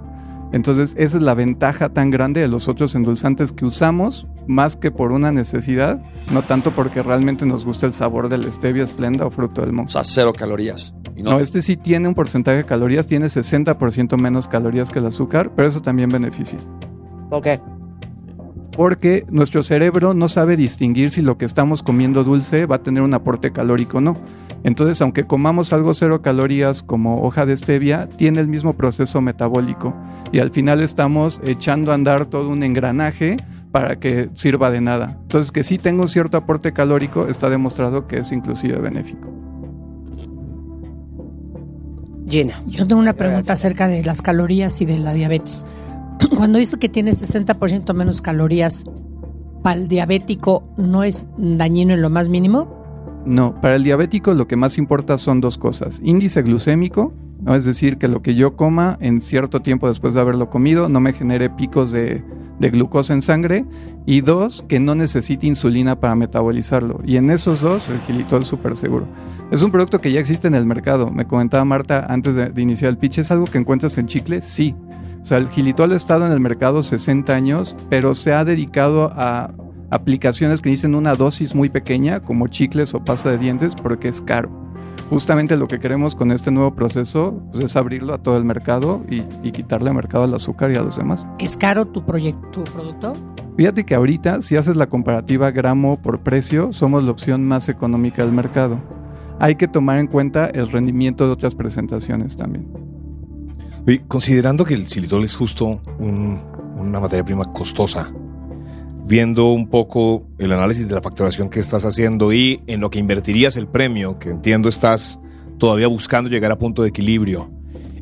Entonces, 0.51 0.93
esa 0.97 1.17
es 1.17 1.23
la 1.23 1.33
ventaja 1.33 1.89
tan 1.89 2.09
grande 2.11 2.41
de 2.41 2.47
los 2.47 2.67
otros 2.67 2.95
endulzantes 2.95 3.51
que 3.51 3.65
usamos, 3.65 4.27
más 4.49 4.75
que 4.75 4.89
por 4.91 5.11
una 5.11 5.31
necesidad, 5.31 6.01
no 6.33 6.41
tanto 6.41 6.71
porque 6.71 7.03
realmente 7.03 7.45
nos 7.45 7.63
gusta 7.63 7.85
el 7.85 7.93
sabor 7.93 8.27
del 8.29 8.51
stevia 8.51 8.83
esplenda 8.83 9.25
o 9.25 9.29
fruto 9.29 9.61
del 9.61 9.69
O 9.69 9.73
monk. 9.73 9.89
sea, 9.89 10.03
cero 10.03 10.33
calorías. 10.35 10.93
Y 11.15 11.21
no, 11.21 11.31
No, 11.31 11.37
este 11.39 11.61
sí 11.61 11.77
tiene 11.77 12.07
un 12.07 12.15
porcentaje 12.15 12.57
de 12.57 12.63
calorías, 12.65 13.05
tiene 13.05 13.27
60% 13.27 14.19
menos 14.19 14.47
calorías 14.47 14.89
que 14.89 14.99
el 14.99 15.05
azúcar, 15.05 15.51
pero 15.55 15.67
eso 15.67 15.81
también 15.81 16.09
beneficia. 16.09 16.57
¿Por 17.29 17.43
qué? 17.43 17.59
Porque 18.75 19.25
nuestro 19.29 19.61
cerebro 19.61 20.13
no 20.13 20.27
sabe 20.29 20.55
distinguir 20.55 21.11
si 21.11 21.21
lo 21.21 21.37
que 21.37 21.45
estamos 21.45 21.83
comiendo 21.83 22.23
dulce 22.23 22.65
va 22.65 22.77
a 22.77 22.83
tener 22.83 23.03
un 23.03 23.13
aporte 23.13 23.51
calórico 23.51 23.97
o 23.97 24.01
no. 24.01 24.15
Entonces, 24.63 25.01
aunque 25.01 25.25
comamos 25.25 25.73
algo 25.73 25.93
cero 25.93 26.21
calorías 26.21 26.81
como 26.81 27.21
hoja 27.23 27.45
de 27.45 27.55
stevia, 27.57 28.07
tiene 28.07 28.39
el 28.39 28.47
mismo 28.47 28.73
proceso 28.73 29.21
metabólico. 29.21 29.93
Y 30.31 30.39
al 30.39 30.49
final 30.51 30.81
estamos 30.81 31.41
echando 31.45 31.91
a 31.91 31.95
andar 31.95 32.25
todo 32.27 32.49
un 32.49 32.63
engranaje 32.63 33.37
para 33.71 33.99
que 33.99 34.29
sirva 34.33 34.71
de 34.71 34.81
nada. 34.81 35.17
Entonces, 35.21 35.51
que 35.51 35.63
sí 35.63 35.77
tenga 35.77 36.01
un 36.01 36.09
cierto 36.09 36.37
aporte 36.37 36.73
calórico, 36.73 37.27
está 37.27 37.49
demostrado 37.49 38.07
que 38.07 38.17
es 38.17 38.31
inclusive 38.31 38.77
benéfico. 38.79 39.27
Gina. 42.27 42.63
Yo 42.67 42.85
tengo 42.87 43.01
una 43.01 43.13
pregunta 43.13 43.53
acerca 43.53 43.87
de 43.87 44.03
las 44.03 44.21
calorías 44.21 44.81
y 44.81 44.85
de 44.85 44.99
la 44.99 45.13
diabetes. 45.13 45.65
Cuando 46.37 46.59
dice 46.59 46.77
que 46.77 46.89
tiene 46.89 47.11
60% 47.11 47.93
menos 47.93 48.21
calorías, 48.21 48.85
¿para 49.63 49.79
el 49.79 49.87
diabético 49.87 50.63
no 50.77 51.03
es 51.03 51.25
dañino 51.37 51.93
en 51.93 52.01
lo 52.01 52.09
más 52.09 52.29
mínimo? 52.29 52.79
No, 53.25 53.59
para 53.61 53.75
el 53.75 53.83
diabético 53.83 54.33
lo 54.33 54.47
que 54.47 54.55
más 54.55 54.77
importa 54.77 55.17
son 55.17 55.41
dos 55.41 55.57
cosas. 55.57 55.99
Índice 56.03 56.41
glucémico, 56.41 57.13
¿no? 57.41 57.55
es 57.55 57.65
decir, 57.65 57.97
que 57.97 58.07
lo 58.07 58.21
que 58.21 58.35
yo 58.35 58.55
coma 58.55 58.97
en 59.01 59.21
cierto 59.21 59.61
tiempo 59.61 59.87
después 59.87 60.13
de 60.13 60.21
haberlo 60.21 60.49
comido 60.49 60.89
no 60.89 60.99
me 60.99 61.13
genere 61.13 61.49
picos 61.49 61.91
de, 61.91 62.23
glucosa 62.59 63.13
en 63.13 63.21
sangre. 63.21 63.65
Y 64.05 64.21
dos, 64.21 64.65
que 64.67 64.79
no 64.79 64.95
necesite 64.95 65.47
insulina 65.47 65.99
para 65.99 66.15
metabolizarlo. 66.15 67.01
Y 67.05 67.17
en 67.17 67.29
esos 67.29 67.61
dos, 67.61 67.87
el 67.89 67.99
gilitol 68.01 68.41
es 68.41 68.47
súper 68.47 68.75
seguro. 68.75 69.07
Es 69.51 69.61
un 69.61 69.71
producto 69.71 70.01
que 70.01 70.11
ya 70.11 70.19
existe 70.19 70.47
en 70.47 70.55
el 70.55 70.65
mercado. 70.65 71.11
Me 71.11 71.25
comentaba 71.25 71.63
Marta 71.63 72.05
antes 72.09 72.35
de, 72.35 72.61
iniciar 72.61 72.89
el 72.89 72.97
pitch, 72.97 73.19
¿es 73.19 73.31
algo 73.31 73.45
que 73.45 73.57
encuentras 73.57 73.97
en 73.97 74.07
chicle? 74.07 74.41
Sí. 74.41 74.75
O 75.21 75.25
sea, 75.25 75.37
el 75.37 75.49
gilitol 75.49 75.91
ha 75.91 75.95
estado 75.95 76.25
en 76.25 76.31
el 76.31 76.39
mercado 76.39 76.81
60 76.81 77.33
años, 77.33 77.75
pero 77.89 78.15
se 78.15 78.33
ha 78.33 78.45
dedicado 78.45 79.11
a 79.15 79.53
aplicaciones 79.91 80.61
que 80.61 80.69
dicen 80.69 80.95
una 80.95 81.15
dosis 81.15 81.55
muy 81.55 81.69
pequeña, 81.69 82.21
como 82.21 82.47
chicles 82.47 82.93
o 82.93 83.03
pasta 83.03 83.31
de 83.31 83.37
dientes, 83.37 83.75
porque 83.75 84.07
es 84.07 84.21
caro. 84.21 84.68
Justamente 85.09 85.57
lo 85.57 85.67
que 85.67 85.79
queremos 85.79 86.15
con 86.15 86.31
este 86.31 86.51
nuevo 86.51 86.73
proceso 86.75 87.41
pues, 87.51 87.65
es 87.65 87.75
abrirlo 87.75 88.13
a 88.13 88.19
todo 88.19 88.37
el 88.37 88.43
mercado 88.45 89.01
y, 89.09 89.23
y 89.43 89.51
quitarle 89.51 89.91
mercado 89.91 90.23
al 90.23 90.33
azúcar 90.33 90.71
y 90.71 90.75
a 90.75 90.83
los 90.83 90.97
demás. 90.97 91.25
¿Es 91.39 91.57
caro 91.57 91.85
tu, 91.87 92.05
proyecto, 92.05 92.47
tu 92.51 92.63
producto? 92.65 93.13
Fíjate 93.57 93.85
que 93.85 93.95
ahorita, 93.95 94.41
si 94.41 94.55
haces 94.55 94.75
la 94.75 94.87
comparativa 94.87 95.51
gramo 95.51 95.99
por 96.01 96.19
precio, 96.21 96.71
somos 96.73 97.03
la 97.03 97.11
opción 97.11 97.43
más 97.45 97.69
económica 97.69 98.23
del 98.23 98.33
mercado. 98.33 98.79
Hay 99.39 99.55
que 99.55 99.67
tomar 99.67 99.97
en 99.99 100.07
cuenta 100.07 100.45
el 100.47 100.69
rendimiento 100.69 101.25
de 101.25 101.31
otras 101.31 101.55
presentaciones 101.55 102.35
también. 102.37 102.67
Oye, 103.87 104.03
considerando 104.07 104.63
que 104.65 104.75
el 104.75 104.87
xilitol 104.87 105.23
es 105.23 105.35
justo 105.35 105.81
un- 105.97 106.39
una 106.77 106.99
materia 106.99 107.25
prima 107.25 107.45
costosa, 107.51 108.11
viendo 109.09 109.51
un 109.51 109.67
poco 109.67 110.27
el 110.37 110.53
análisis 110.53 110.87
de 110.87 110.93
la 110.93 111.01
facturación 111.01 111.49
que 111.49 111.59
estás 111.59 111.83
haciendo 111.83 112.31
y 112.31 112.61
en 112.67 112.79
lo 112.79 112.91
que 112.91 112.99
invertirías 112.99 113.57
el 113.57 113.67
premio, 113.67 114.19
que 114.19 114.29
entiendo 114.29 114.69
estás 114.69 115.19
todavía 115.57 115.87
buscando 115.87 116.29
llegar 116.29 116.51
a 116.51 116.59
punto 116.59 116.83
de 116.83 116.89
equilibrio, 116.89 117.49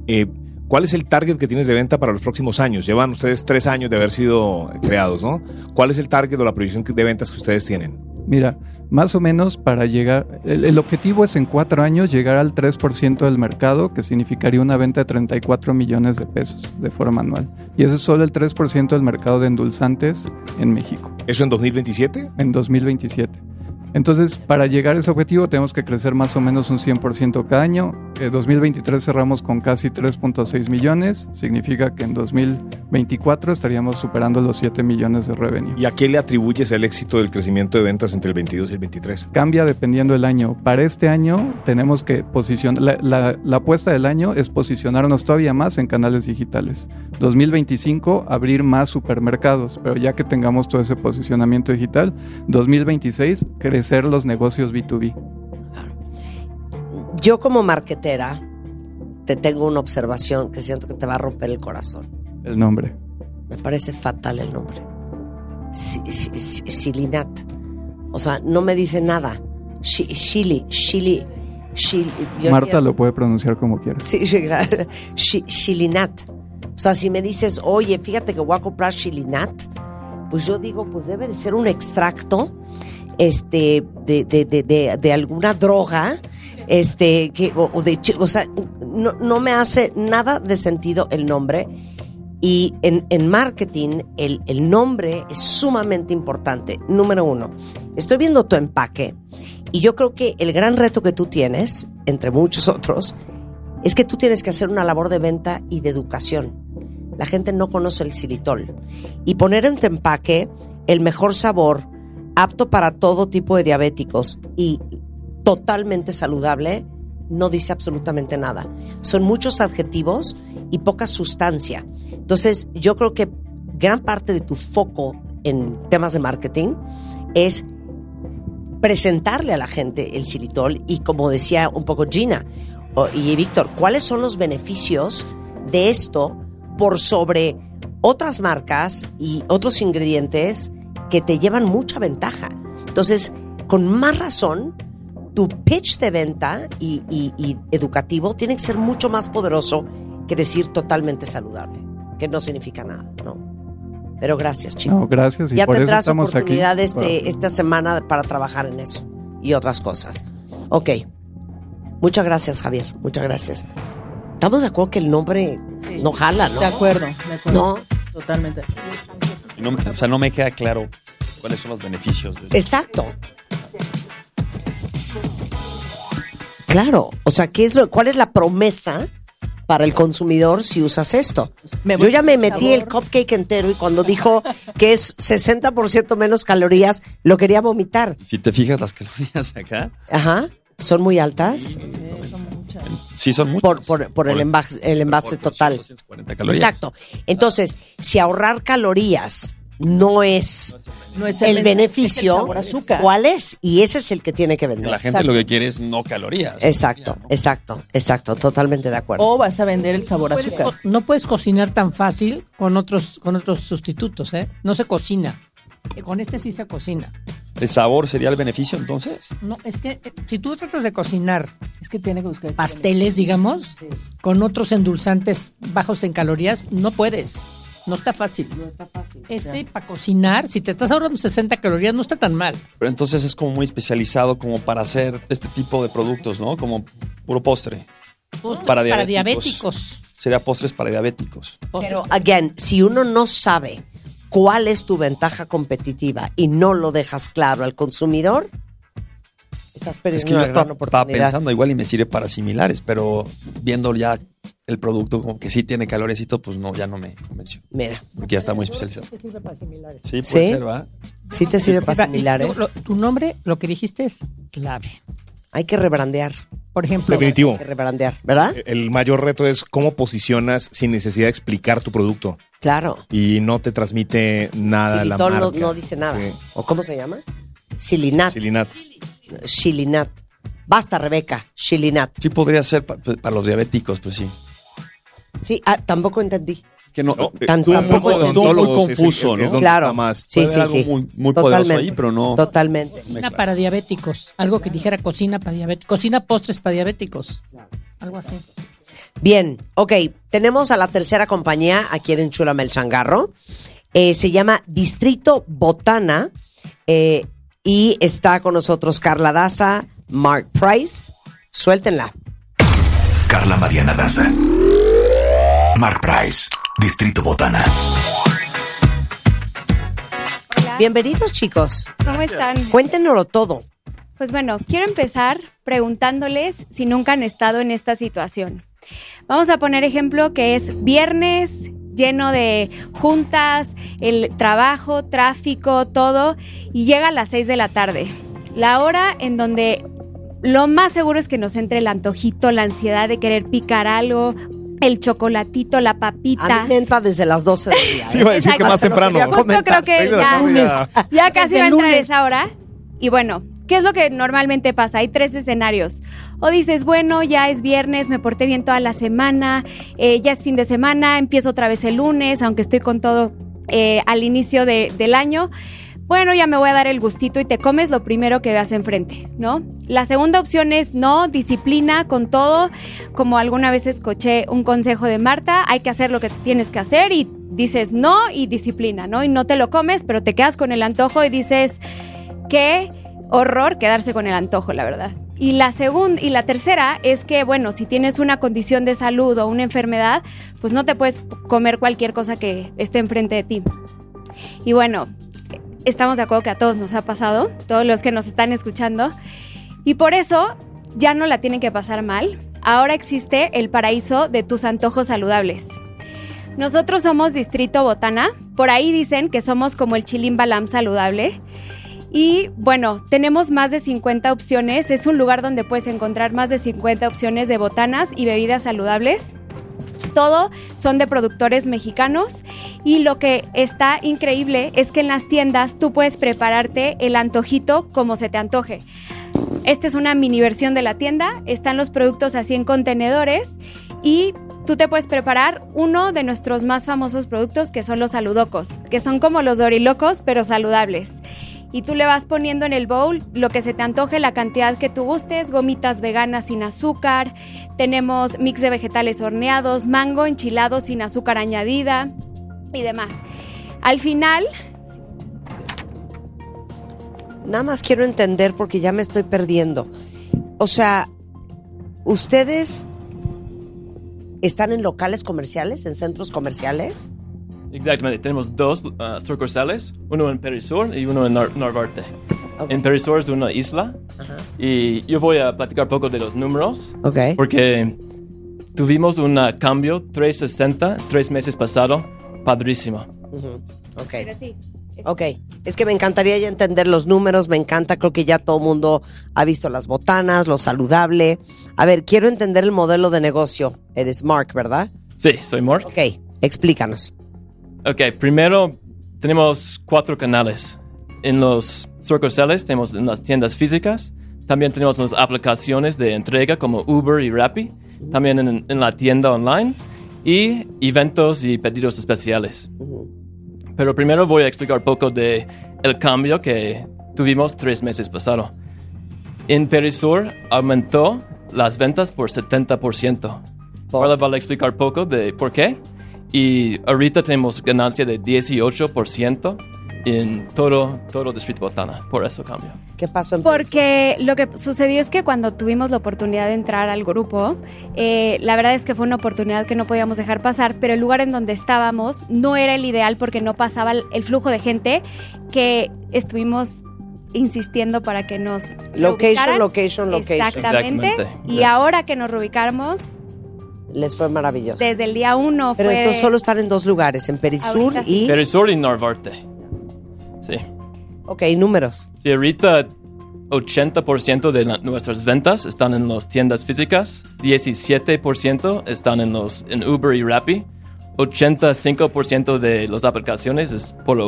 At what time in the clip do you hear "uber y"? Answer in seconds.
506.85-507.31, 569.83-570.21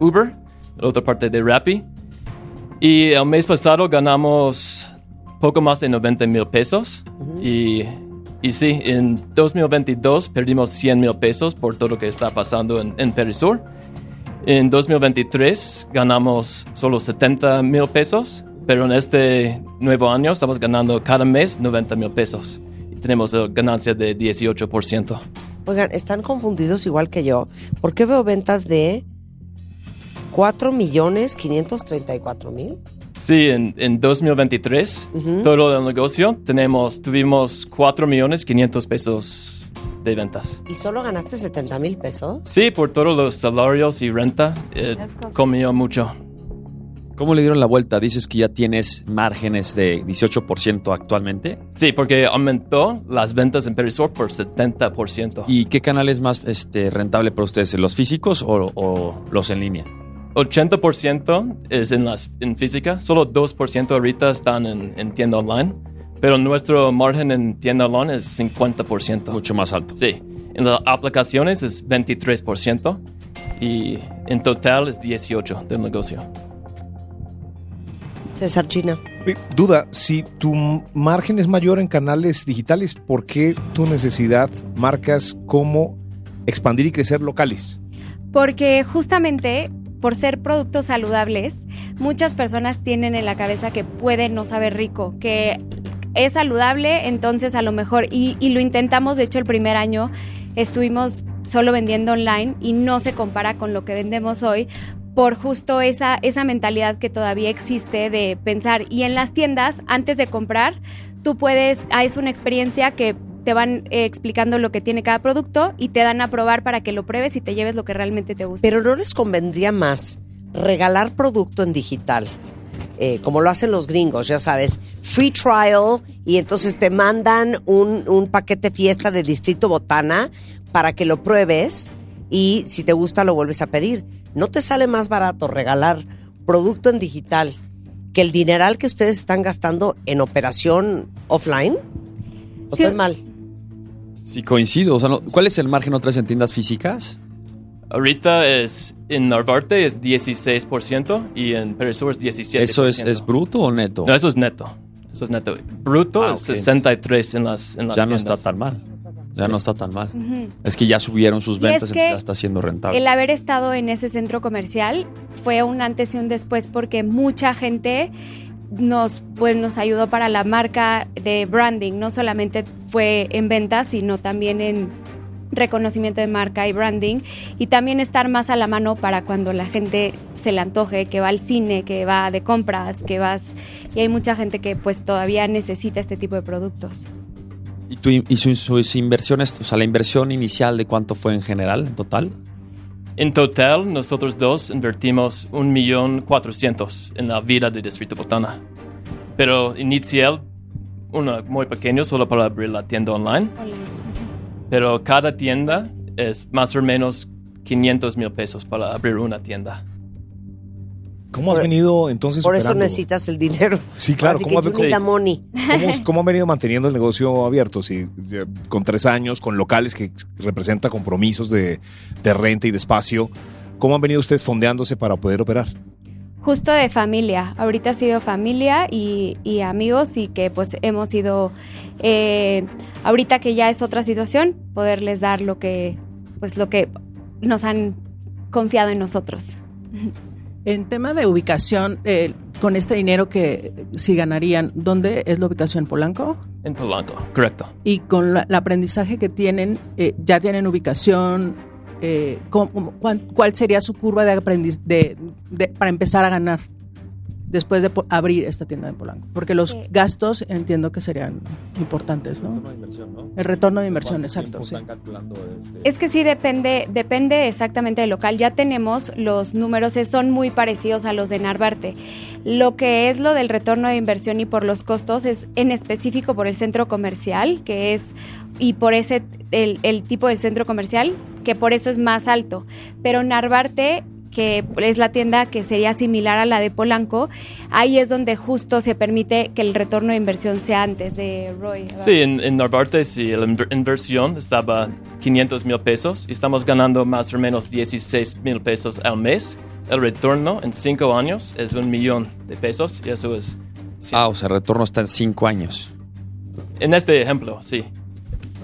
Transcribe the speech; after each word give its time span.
Uber, 0.00 0.34
la 0.76 0.88
otra 0.88 1.02
parte 1.02 1.30
de 1.30 1.42
Rappi. 1.42 1.82
Y 2.80 3.12
el 3.12 3.24
mes 3.24 3.46
pasado 3.46 3.88
ganamos 3.88 4.86
poco 5.40 5.60
más 5.60 5.80
de 5.80 5.88
90 5.88 6.26
mil 6.26 6.46
pesos. 6.46 7.02
y, 7.40 7.84
y 8.44 8.52
sí, 8.52 8.78
en 8.82 9.18
2022 9.34 10.28
perdimos 10.28 10.68
100 10.68 11.00
mil 11.00 11.14
pesos 11.14 11.54
por 11.54 11.76
todo 11.76 11.88
lo 11.88 11.98
que 11.98 12.08
está 12.08 12.28
pasando 12.28 12.78
en, 12.78 12.92
en 12.98 13.10
Perisur. 13.10 13.62
En 14.44 14.68
2023 14.68 15.88
ganamos 15.94 16.66
solo 16.74 17.00
70 17.00 17.62
mil 17.62 17.86
pesos, 17.86 18.44
pero 18.66 18.84
en 18.84 18.92
este 18.92 19.62
nuevo 19.80 20.10
año 20.10 20.30
estamos 20.30 20.60
ganando 20.60 21.02
cada 21.02 21.24
mes 21.24 21.58
90 21.58 21.96
mil 21.96 22.10
pesos. 22.10 22.60
Y 22.92 22.96
tenemos 22.96 23.32
eh, 23.32 23.46
ganancia 23.50 23.94
de 23.94 24.14
18%. 24.14 25.18
Oigan, 25.64 25.90
están 25.92 26.20
confundidos 26.20 26.84
igual 26.84 27.08
que 27.08 27.24
yo. 27.24 27.48
¿Por 27.80 27.94
qué 27.94 28.04
veo 28.04 28.24
ventas 28.24 28.66
de 28.66 29.06
4 30.32 30.70
millones 30.70 31.34
534 31.34 32.50
mil? 32.50 32.76
Sí, 33.14 33.48
en, 33.48 33.74
en 33.78 34.00
2023, 34.00 35.08
todo 35.42 35.78
el 35.78 35.84
negocio, 35.84 36.38
tenemos, 36.44 37.00
tuvimos 37.00 37.66
4 37.66 38.06
millones 38.06 38.44
500 38.44 38.86
pesos 38.86 39.68
de 40.02 40.14
ventas. 40.14 40.62
¿Y 40.68 40.74
solo 40.74 41.02
ganaste 41.02 41.36
70 41.36 41.78
mil 41.78 41.96
pesos? 41.96 42.40
Sí, 42.44 42.70
por 42.70 42.90
todos 42.92 43.16
los 43.16 43.34
salarios 43.34 44.02
y 44.02 44.10
renta, 44.10 44.54
eh, 44.74 44.96
comió 45.34 45.72
mucho. 45.72 46.12
¿Cómo 47.16 47.34
le 47.36 47.42
dieron 47.42 47.60
la 47.60 47.66
vuelta? 47.66 48.00
Dices 48.00 48.26
que 48.26 48.38
ya 48.38 48.48
tienes 48.48 49.04
márgenes 49.06 49.76
de 49.76 50.04
18% 50.04 50.92
actualmente. 50.92 51.58
Sí, 51.70 51.92
porque 51.92 52.26
aumentó 52.26 53.02
las 53.08 53.34
ventas 53.34 53.68
en 53.68 53.76
Perisur 53.76 54.12
por 54.12 54.30
70%. 54.30 55.44
¿Y 55.46 55.66
qué 55.66 55.80
canal 55.80 56.08
es 56.08 56.20
más 56.20 56.42
este, 56.44 56.90
rentable 56.90 57.30
para 57.30 57.44
ustedes? 57.44 57.78
¿Los 57.78 57.94
físicos 57.94 58.42
o, 58.42 58.72
o 58.74 59.14
los 59.30 59.50
en 59.50 59.60
línea? 59.60 59.84
80% 60.34 61.56
es 61.70 61.92
en, 61.92 62.04
las, 62.04 62.30
en 62.40 62.56
física, 62.56 62.98
solo 63.00 63.32
2% 63.32 63.90
ahorita 63.90 64.30
están 64.30 64.66
en, 64.66 64.94
en 64.96 65.12
tienda 65.12 65.38
online, 65.38 65.74
pero 66.20 66.38
nuestro 66.38 66.90
margen 66.90 67.30
en 67.30 67.58
tienda 67.60 67.86
online 67.86 68.16
es 68.16 68.38
50%. 68.38 69.30
Mucho 69.30 69.54
más 69.54 69.72
alto. 69.72 69.96
Sí, 69.96 70.22
en 70.54 70.64
las 70.64 70.80
aplicaciones 70.86 71.62
es 71.62 71.86
23% 71.86 72.98
y 73.60 73.98
en 74.26 74.42
total 74.42 74.88
es 74.88 74.98
18% 75.00 75.66
del 75.66 75.82
negocio. 75.82 76.22
César 78.34 78.66
China. 78.66 78.98
Duda, 79.54 79.86
si 79.90 80.22
tu 80.38 80.54
margen 80.92 81.38
es 81.38 81.48
mayor 81.48 81.78
en 81.78 81.86
canales 81.86 82.44
digitales, 82.44 82.94
¿por 82.94 83.24
qué 83.24 83.54
tu 83.72 83.86
necesidad 83.86 84.50
marcas 84.74 85.36
cómo 85.46 85.96
expandir 86.46 86.86
y 86.86 86.92
crecer 86.92 87.20
locales? 87.20 87.80
Porque 88.32 88.82
justamente 88.84 89.70
por 90.04 90.16
ser 90.16 90.42
productos 90.42 90.84
saludables, 90.84 91.66
muchas 91.96 92.34
personas 92.34 92.76
tienen 92.84 93.14
en 93.14 93.24
la 93.24 93.36
cabeza 93.36 93.70
que 93.70 93.84
puede 93.84 94.28
no 94.28 94.44
saber 94.44 94.76
rico, 94.76 95.14
que 95.18 95.58
es 96.12 96.34
saludable, 96.34 97.08
entonces 97.08 97.54
a 97.54 97.62
lo 97.62 97.72
mejor, 97.72 98.08
y, 98.10 98.36
y 98.38 98.50
lo 98.50 98.60
intentamos, 98.60 99.16
de 99.16 99.22
hecho 99.22 99.38
el 99.38 99.46
primer 99.46 99.78
año 99.78 100.10
estuvimos 100.56 101.24
solo 101.42 101.72
vendiendo 101.72 102.12
online 102.12 102.54
y 102.60 102.74
no 102.74 103.00
se 103.00 103.14
compara 103.14 103.54
con 103.54 103.72
lo 103.72 103.86
que 103.86 103.94
vendemos 103.94 104.42
hoy 104.42 104.68
por 105.14 105.36
justo 105.36 105.80
esa, 105.80 106.18
esa 106.20 106.44
mentalidad 106.44 106.98
que 106.98 107.08
todavía 107.08 107.48
existe 107.48 108.10
de 108.10 108.36
pensar. 108.44 108.82
Y 108.90 109.04
en 109.04 109.14
las 109.14 109.32
tiendas, 109.32 109.82
antes 109.86 110.18
de 110.18 110.26
comprar, 110.26 110.74
tú 111.22 111.38
puedes, 111.38 111.86
ah, 111.90 112.04
es 112.04 112.18
una 112.18 112.28
experiencia 112.28 112.90
que 112.90 113.16
te 113.44 113.54
van 113.54 113.84
eh, 113.90 114.04
explicando 114.04 114.58
lo 114.58 114.72
que 114.72 114.80
tiene 114.80 115.02
cada 115.02 115.20
producto 115.20 115.74
y 115.78 115.90
te 115.90 116.00
dan 116.00 116.20
a 116.20 116.28
probar 116.28 116.62
para 116.62 116.80
que 116.82 116.92
lo 116.92 117.04
pruebes 117.06 117.36
y 117.36 117.40
te 117.40 117.54
lleves 117.54 117.74
lo 117.74 117.84
que 117.84 117.94
realmente 117.94 118.34
te 118.34 118.44
gusta. 118.46 118.66
Pero 118.66 118.82
¿no 118.82 118.96
les 118.96 119.14
convendría 119.14 119.70
más 119.70 120.18
regalar 120.52 121.12
producto 121.14 121.62
en 121.62 121.72
digital? 121.72 122.26
eh, 122.98 123.18
como 123.22 123.40
lo 123.40 123.50
hacen 123.50 123.72
los 123.72 123.88
gringos, 123.88 124.28
ya 124.28 124.38
sabes, 124.38 124.78
free 125.02 125.32
trial 125.32 126.00
y 126.24 126.36
entonces 126.36 126.76
te 126.78 126.90
mandan 126.90 127.56
un, 127.66 128.08
un 128.08 128.28
paquete 128.28 128.70
fiesta 128.70 129.10
de 129.10 129.24
Distrito 129.24 129.68
Botana 129.68 130.30
para 130.70 130.92
que 130.92 131.04
lo 131.04 131.20
pruebes 131.22 131.88
y 132.30 132.62
si 132.66 132.84
te 132.84 132.92
gusta 132.92 133.24
lo 133.24 133.34
vuelves 133.34 133.62
a 133.62 133.66
pedir. 133.66 134.04
¿No 134.36 134.46
te 134.46 134.62
sale 134.62 134.86
más 134.86 135.08
barato 135.08 135.48
regalar 135.48 136.04
producto 136.46 136.88
en 136.90 137.00
digital 137.00 137.52
que 138.12 138.20
el 138.20 138.30
dineral 138.30 138.78
que 138.78 138.86
ustedes 138.86 139.18
están 139.18 139.42
gastando 139.42 139.96
en 140.06 140.20
operación 140.20 141.08
offline? 141.26 141.74
¿O 142.70 142.76
Sí. 142.76 142.84
estoy 142.84 142.96
mal? 142.96 143.16
Sí, 144.24 144.42
coincido. 144.42 144.96
O 144.96 145.00
sea, 145.00 145.08
no- 145.08 145.20
¿Cuál 145.20 145.46
es 145.46 145.58
el 145.58 145.68
margen 145.68 145.94
otra 145.94 146.08
vez 146.08 146.16
en 146.16 146.26
tiendas 146.26 146.52
físicas? 146.52 147.20
Ahorita 147.90 148.44
es 148.48 148.96
en 149.08 149.28
Narvarte 149.28 149.84
es 149.84 150.00
16% 150.00 151.28
y 151.36 151.52
en 151.52 151.74
Perisur 151.74 152.10
es 152.10 152.18
17%. 152.20 152.60
¿Eso 152.60 152.86
es, 152.88 152.98
es 153.00 153.24
bruto 153.24 153.60
o 153.60 153.70
neto? 153.70 154.04
No, 154.06 154.14
eso 154.14 154.26
es 154.28 154.36
neto. 154.36 154.64
Eso 155.12 155.26
es 155.26 155.30
neto. 155.30 155.54
Bruto 155.82 156.24
Ah, 156.24 156.34
es 156.34 156.40
ok. 156.48 156.56
63 156.56 157.34
en 157.36 157.44
las, 157.44 157.76
en 157.76 157.86
las 157.88 157.96
ya 157.96 158.06
no 158.06 158.16
está 158.16 158.36
tan 158.36 158.58
mal. 158.58 158.80
Ya 159.34 159.48
no 159.48 159.56
está 159.56 159.74
tan 159.74 159.92
mal. 159.92 160.08
Es 160.62 160.76
que 160.76 160.86
ya 160.86 161.00
subieron 161.00 161.40
sus 161.40 161.56
Y 161.58 161.60
ventas, 161.60 161.84
es 161.84 161.92
que 161.92 161.98
ya 161.98 162.16
está 162.16 162.34
siendo 162.36 162.60
rentable. 162.62 162.98
El 162.98 163.06
haber 163.08 163.30
estado 163.30 163.74
en 163.74 163.88
ese 163.88 164.08
centro 164.08 164.40
comercial 164.40 165.06
fue 165.42 165.62
un 165.64 165.82
antes 165.82 166.14
y 166.14 166.18
un 166.18 166.28
después 166.28 166.68
porque 166.68 167.02
mucha 167.02 167.52
gente 167.52 168.12
nos, 168.78 169.22
pues, 169.36 169.56
nos 169.56 169.78
ayudó 169.78 170.08
para 170.08 170.28
la 170.28 170.44
marca 170.44 171.06
de 171.22 171.46
branding. 171.46 171.94
No 171.98 172.10
solamente 172.10 172.64
fue 172.88 173.26
en 173.30 173.48
ventas, 173.48 173.88
sino 173.88 174.18
también 174.18 174.60
en 174.60 174.88
reconocimiento 175.52 176.20
de 176.20 176.26
marca 176.26 176.66
y 176.66 176.72
branding 176.72 177.18
y 177.58 177.68
también 177.68 178.00
estar 178.00 178.28
más 178.28 178.50
a 178.50 178.56
la 178.56 178.66
mano 178.66 178.96
para 178.96 179.22
cuando 179.22 179.52
la 179.52 179.66
gente 179.66 180.12
se 180.34 180.50
le 180.50 180.60
antoje, 180.60 181.06
que 181.06 181.20
va 181.20 181.28
al 181.28 181.38
cine, 181.38 181.84
que 181.84 182.04
va 182.04 182.30
de 182.32 182.42
compras, 182.42 183.04
que 183.04 183.20
vas 183.20 183.54
y 183.94 184.00
hay 184.00 184.08
mucha 184.08 184.34
gente 184.34 184.58
que 184.58 184.74
pues 184.74 185.02
todavía 185.04 185.46
necesita 185.46 186.00
este 186.00 186.16
tipo 186.16 186.34
de 186.34 186.42
productos. 186.42 187.06
¿Y, 187.88 187.96
tu, 187.96 188.08
y 188.10 188.36
su- 188.36 188.56
sus 188.56 188.96
inversiones, 188.96 189.60
o 189.60 189.64
sea, 189.64 189.78
la 189.78 189.84
inversión 189.84 190.32
inicial 190.32 190.76
de 190.76 190.86
cuánto 190.86 191.14
fue 191.14 191.34
en 191.34 191.42
general, 191.42 191.86
en 191.86 191.94
total? 191.94 192.32
En 193.16 193.32
total, 193.32 193.92
nosotros 193.92 194.36
dos 194.36 194.70
invertimos 194.70 195.48
1.400.000 195.52 197.12
en 197.14 197.28
la 197.28 197.40
vida 197.40 197.70
de 197.70 197.80
Distrito 197.80 198.16
Botana. 198.16 198.58
Pero 199.36 199.76
inicial, 199.76 200.42
uno 201.12 201.40
muy 201.44 201.66
pequeño, 201.66 202.04
solo 202.04 202.26
para 202.28 202.46
abrir 202.46 202.70
la 202.70 202.82
tienda 202.82 203.12
online. 203.12 203.48
Pero 204.68 205.04
cada 205.04 205.36
tienda 205.36 205.88
es 206.16 206.48
más 206.52 206.74
o 206.74 206.82
menos 206.82 207.28
500 207.62 208.16
mil 208.16 208.32
pesos 208.32 208.64
para 208.64 208.92
abrir 208.92 209.16
una 209.16 209.38
tienda. 209.38 209.84
¿Cómo 211.34 211.50
has 211.50 211.56
Por- 211.56 211.62
venido 211.64 212.10
entonces 212.10 212.44
Por 212.44 212.54
eso 212.54 212.74
necesitas 212.74 213.26
el 213.28 213.38
dinero. 213.38 213.80
Sí, 213.98 214.14
claro. 214.14 214.36
Así 214.36 214.44
¿Cómo, 214.44 214.62
que 214.62 214.68
ha- 214.68 214.70
you 214.72 214.78
need 214.78 214.90
the 214.92 214.98
money. 215.00 215.42
cómo- 215.52 215.94
cómo 216.04 216.20
han 216.20 216.26
venido 216.26 216.46
manteniendo 216.46 216.86
el 216.88 216.94
negocio 216.94 217.44
abierto? 217.44 217.82
Sí, 217.82 218.04
ya 218.28 218.40
con 218.68 218.84
tres 218.84 219.04
años, 219.04 219.40
con 219.40 219.56
locales 219.56 219.94
que 219.94 220.12
representa 220.36 220.88
compromisos 220.90 221.50
de, 221.50 221.80
de 222.22 222.34
renta 222.34 222.68
y 222.68 222.70
de 222.70 222.76
espacio. 222.76 223.30
¿Cómo 223.80 223.96
han 223.96 224.00
venido 224.00 224.20
ustedes 224.20 224.44
fondeándose 224.44 224.96
para 224.96 225.16
poder 225.16 225.42
operar? 225.42 225.66
Justo 226.42 226.70
de 226.70 226.88
familia. 226.90 227.54
Ahorita 227.58 227.90
ha 227.90 227.94
sido 227.94 228.20
familia 228.20 228.86
y, 228.90 229.36
y 229.42 229.60
amigos 229.62 230.16
y 230.16 230.28
que 230.28 230.50
pues 230.50 230.76
hemos 230.82 231.12
ido, 231.14 231.50
eh, 231.98 232.64
ahorita 233.02 233.40
que 233.40 233.54
ya 233.54 233.70
es 233.70 233.82
otra 233.82 234.02
situación, 234.02 234.54
poderles 234.74 235.18
dar 235.20 235.40
lo 235.40 235.58
que, 235.58 235.98
pues 236.38 236.56
lo 236.56 236.68
que 236.68 236.88
nos 237.40 237.64
han 237.64 237.96
confiado 238.50 238.90
en 238.90 238.98
nosotros. 239.00 239.56
En 240.64 240.88
tema 240.88 241.12
de 241.12 241.26
ubicación, 241.26 241.98
eh, 242.04 242.32
con 242.60 242.76
este 242.76 242.94
dinero 242.94 243.28
que 243.28 243.72
si 243.96 244.16
ganarían, 244.16 244.72
¿dónde 244.74 245.22
es 245.26 245.38
la 245.38 245.46
ubicación? 245.46 245.86
¿Polanco? 245.86 246.38
En 246.62 246.74
Polanco, 246.74 247.14
correcto. 247.34 247.66
Y 247.84 247.98
con 247.98 248.32
la- 248.32 248.46
el 248.48 248.54
aprendizaje 248.54 249.18
que 249.18 249.28
tienen, 249.28 249.78
eh, 249.96 250.14
ya 250.24 250.40
tienen 250.40 250.66
ubicación. 250.66 251.54
eh, 252.06 252.38
¿cómo- 252.50 252.92
cuán- 253.00 253.20
¿Cuál 253.32 253.54
sería 253.54 253.80
su 253.80 253.94
curva 253.94 254.24
de 254.26 254.32
aprendiz 254.32 254.78
de, 254.84 255.16
de- 255.48 255.68
para 255.68 255.88
empezar 255.88 256.22
a 256.24 256.28
ganar 256.28 256.60
después 257.54 257.82
de 257.82 257.90
abrir 258.10 258.44
esta 258.44 258.66
tienda 258.66 258.88
de 258.88 258.92
Polanco? 258.92 259.26
Porque 259.32 259.54
los 259.54 259.72
Eh. 259.74 259.88
gastos 259.90 260.44
entiendo 260.48 260.92
que 260.92 261.00
serían 261.00 261.40
importantes, 261.78 262.42
¿no? 262.42 262.62
El 263.36 263.44
retorno 263.44 263.80
de 263.80 263.86
inversión, 263.86 264.22
exacto. 264.24 264.62
sí. 264.62 264.74
Es 265.84 265.98
que 265.98 266.08
sí 266.08 266.22
depende, 266.22 266.86
depende 266.92 267.48
exactamente 267.48 268.00
del 268.02 268.10
local. 268.10 268.36
Ya 268.38 268.50
tenemos 268.50 269.12
los 269.16 269.54
números, 269.54 269.96
eh, 269.96 270.04
son 270.04 270.30
muy 270.30 270.50
parecidos 270.50 271.04
a 271.04 271.12
los 271.12 271.28
de 271.28 271.38
Narvarte. 271.38 271.94
Lo 272.44 272.76
que 272.76 273.08
es 273.08 273.20
lo 273.20 273.32
del 273.32 273.48
retorno 273.48 273.88
de 273.88 273.96
inversión 273.96 274.40
y 274.40 274.46
por 274.46 274.64
los 274.64 274.84
costos 274.84 275.24
es 275.24 275.46
en 275.56 275.70
específico 275.70 276.34
por 276.34 276.46
el 276.46 276.54
centro 276.56 276.88
comercial, 276.88 277.62
que 277.64 277.94
es, 277.94 278.14
y 278.58 278.74
por 278.74 278.94
ese, 278.94 279.22
el, 279.50 279.78
el 279.82 280.02
tipo 280.02 280.26
del 280.28 280.38
centro 280.38 280.66
comercial, 280.66 281.12
que 281.44 281.54
por 281.54 281.72
eso 281.72 281.88
es 281.88 281.98
más 281.98 282.28
alto. 282.28 282.66
Pero 283.02 283.22
Narvarte 283.22 284.04
que 284.34 284.64
es 284.78 284.98
la 284.98 285.10
tienda 285.10 285.46
que 285.46 285.64
sería 285.64 285.94
similar 285.94 286.38
a 286.38 286.44
la 286.44 286.60
de 286.60 286.70
Polanco, 286.70 287.28
ahí 287.70 287.98
es 287.98 288.08
donde 288.08 288.36
justo 288.36 288.80
se 288.80 288.94
permite 288.94 289.52
que 289.54 289.62
el 289.62 289.74
retorno 289.74 290.10
de 290.10 290.16
inversión 290.16 290.60
sea 290.60 290.82
antes 290.82 291.16
de 291.16 291.54
Roy. 291.60 291.84
¿verdad? 291.84 292.04
Sí, 292.04 292.10
en, 292.20 292.40
en 292.40 292.56
Narvarte, 292.56 293.04
sí, 293.04 293.26
la 293.26 293.46
inver- 293.46 293.72
inversión 293.72 294.36
estaba 294.36 294.88
500 295.20 295.64
mil 295.64 295.80
pesos 295.80 296.26
y 296.28 296.32
estamos 296.32 296.64
ganando 296.66 297.04
más 297.04 297.32
o 297.32 297.38
menos 297.38 297.70
16 297.70 298.38
mil 298.42 298.60
pesos 298.60 298.98
al 299.04 299.16
mes. 299.16 299.58
El 299.88 300.00
retorno 300.00 300.60
en 300.62 300.72
cinco 300.72 301.14
años 301.16 301.54
es 301.56 301.72
un 301.72 301.90
millón 301.90 302.28
de 302.48 302.56
pesos 302.56 303.00
y 303.04 303.10
eso 303.10 303.36
es... 303.36 303.56
sí. 303.98 304.10
Ah, 304.14 304.28
o 304.28 304.34
sea, 304.34 304.48
el 304.48 304.54
retorno 304.54 304.82
está 304.84 305.00
en 305.02 305.08
cinco 305.08 305.46
años. 305.46 305.94
En 306.80 306.92
este 306.94 307.20
ejemplo, 307.22 307.58
sí. 307.62 307.84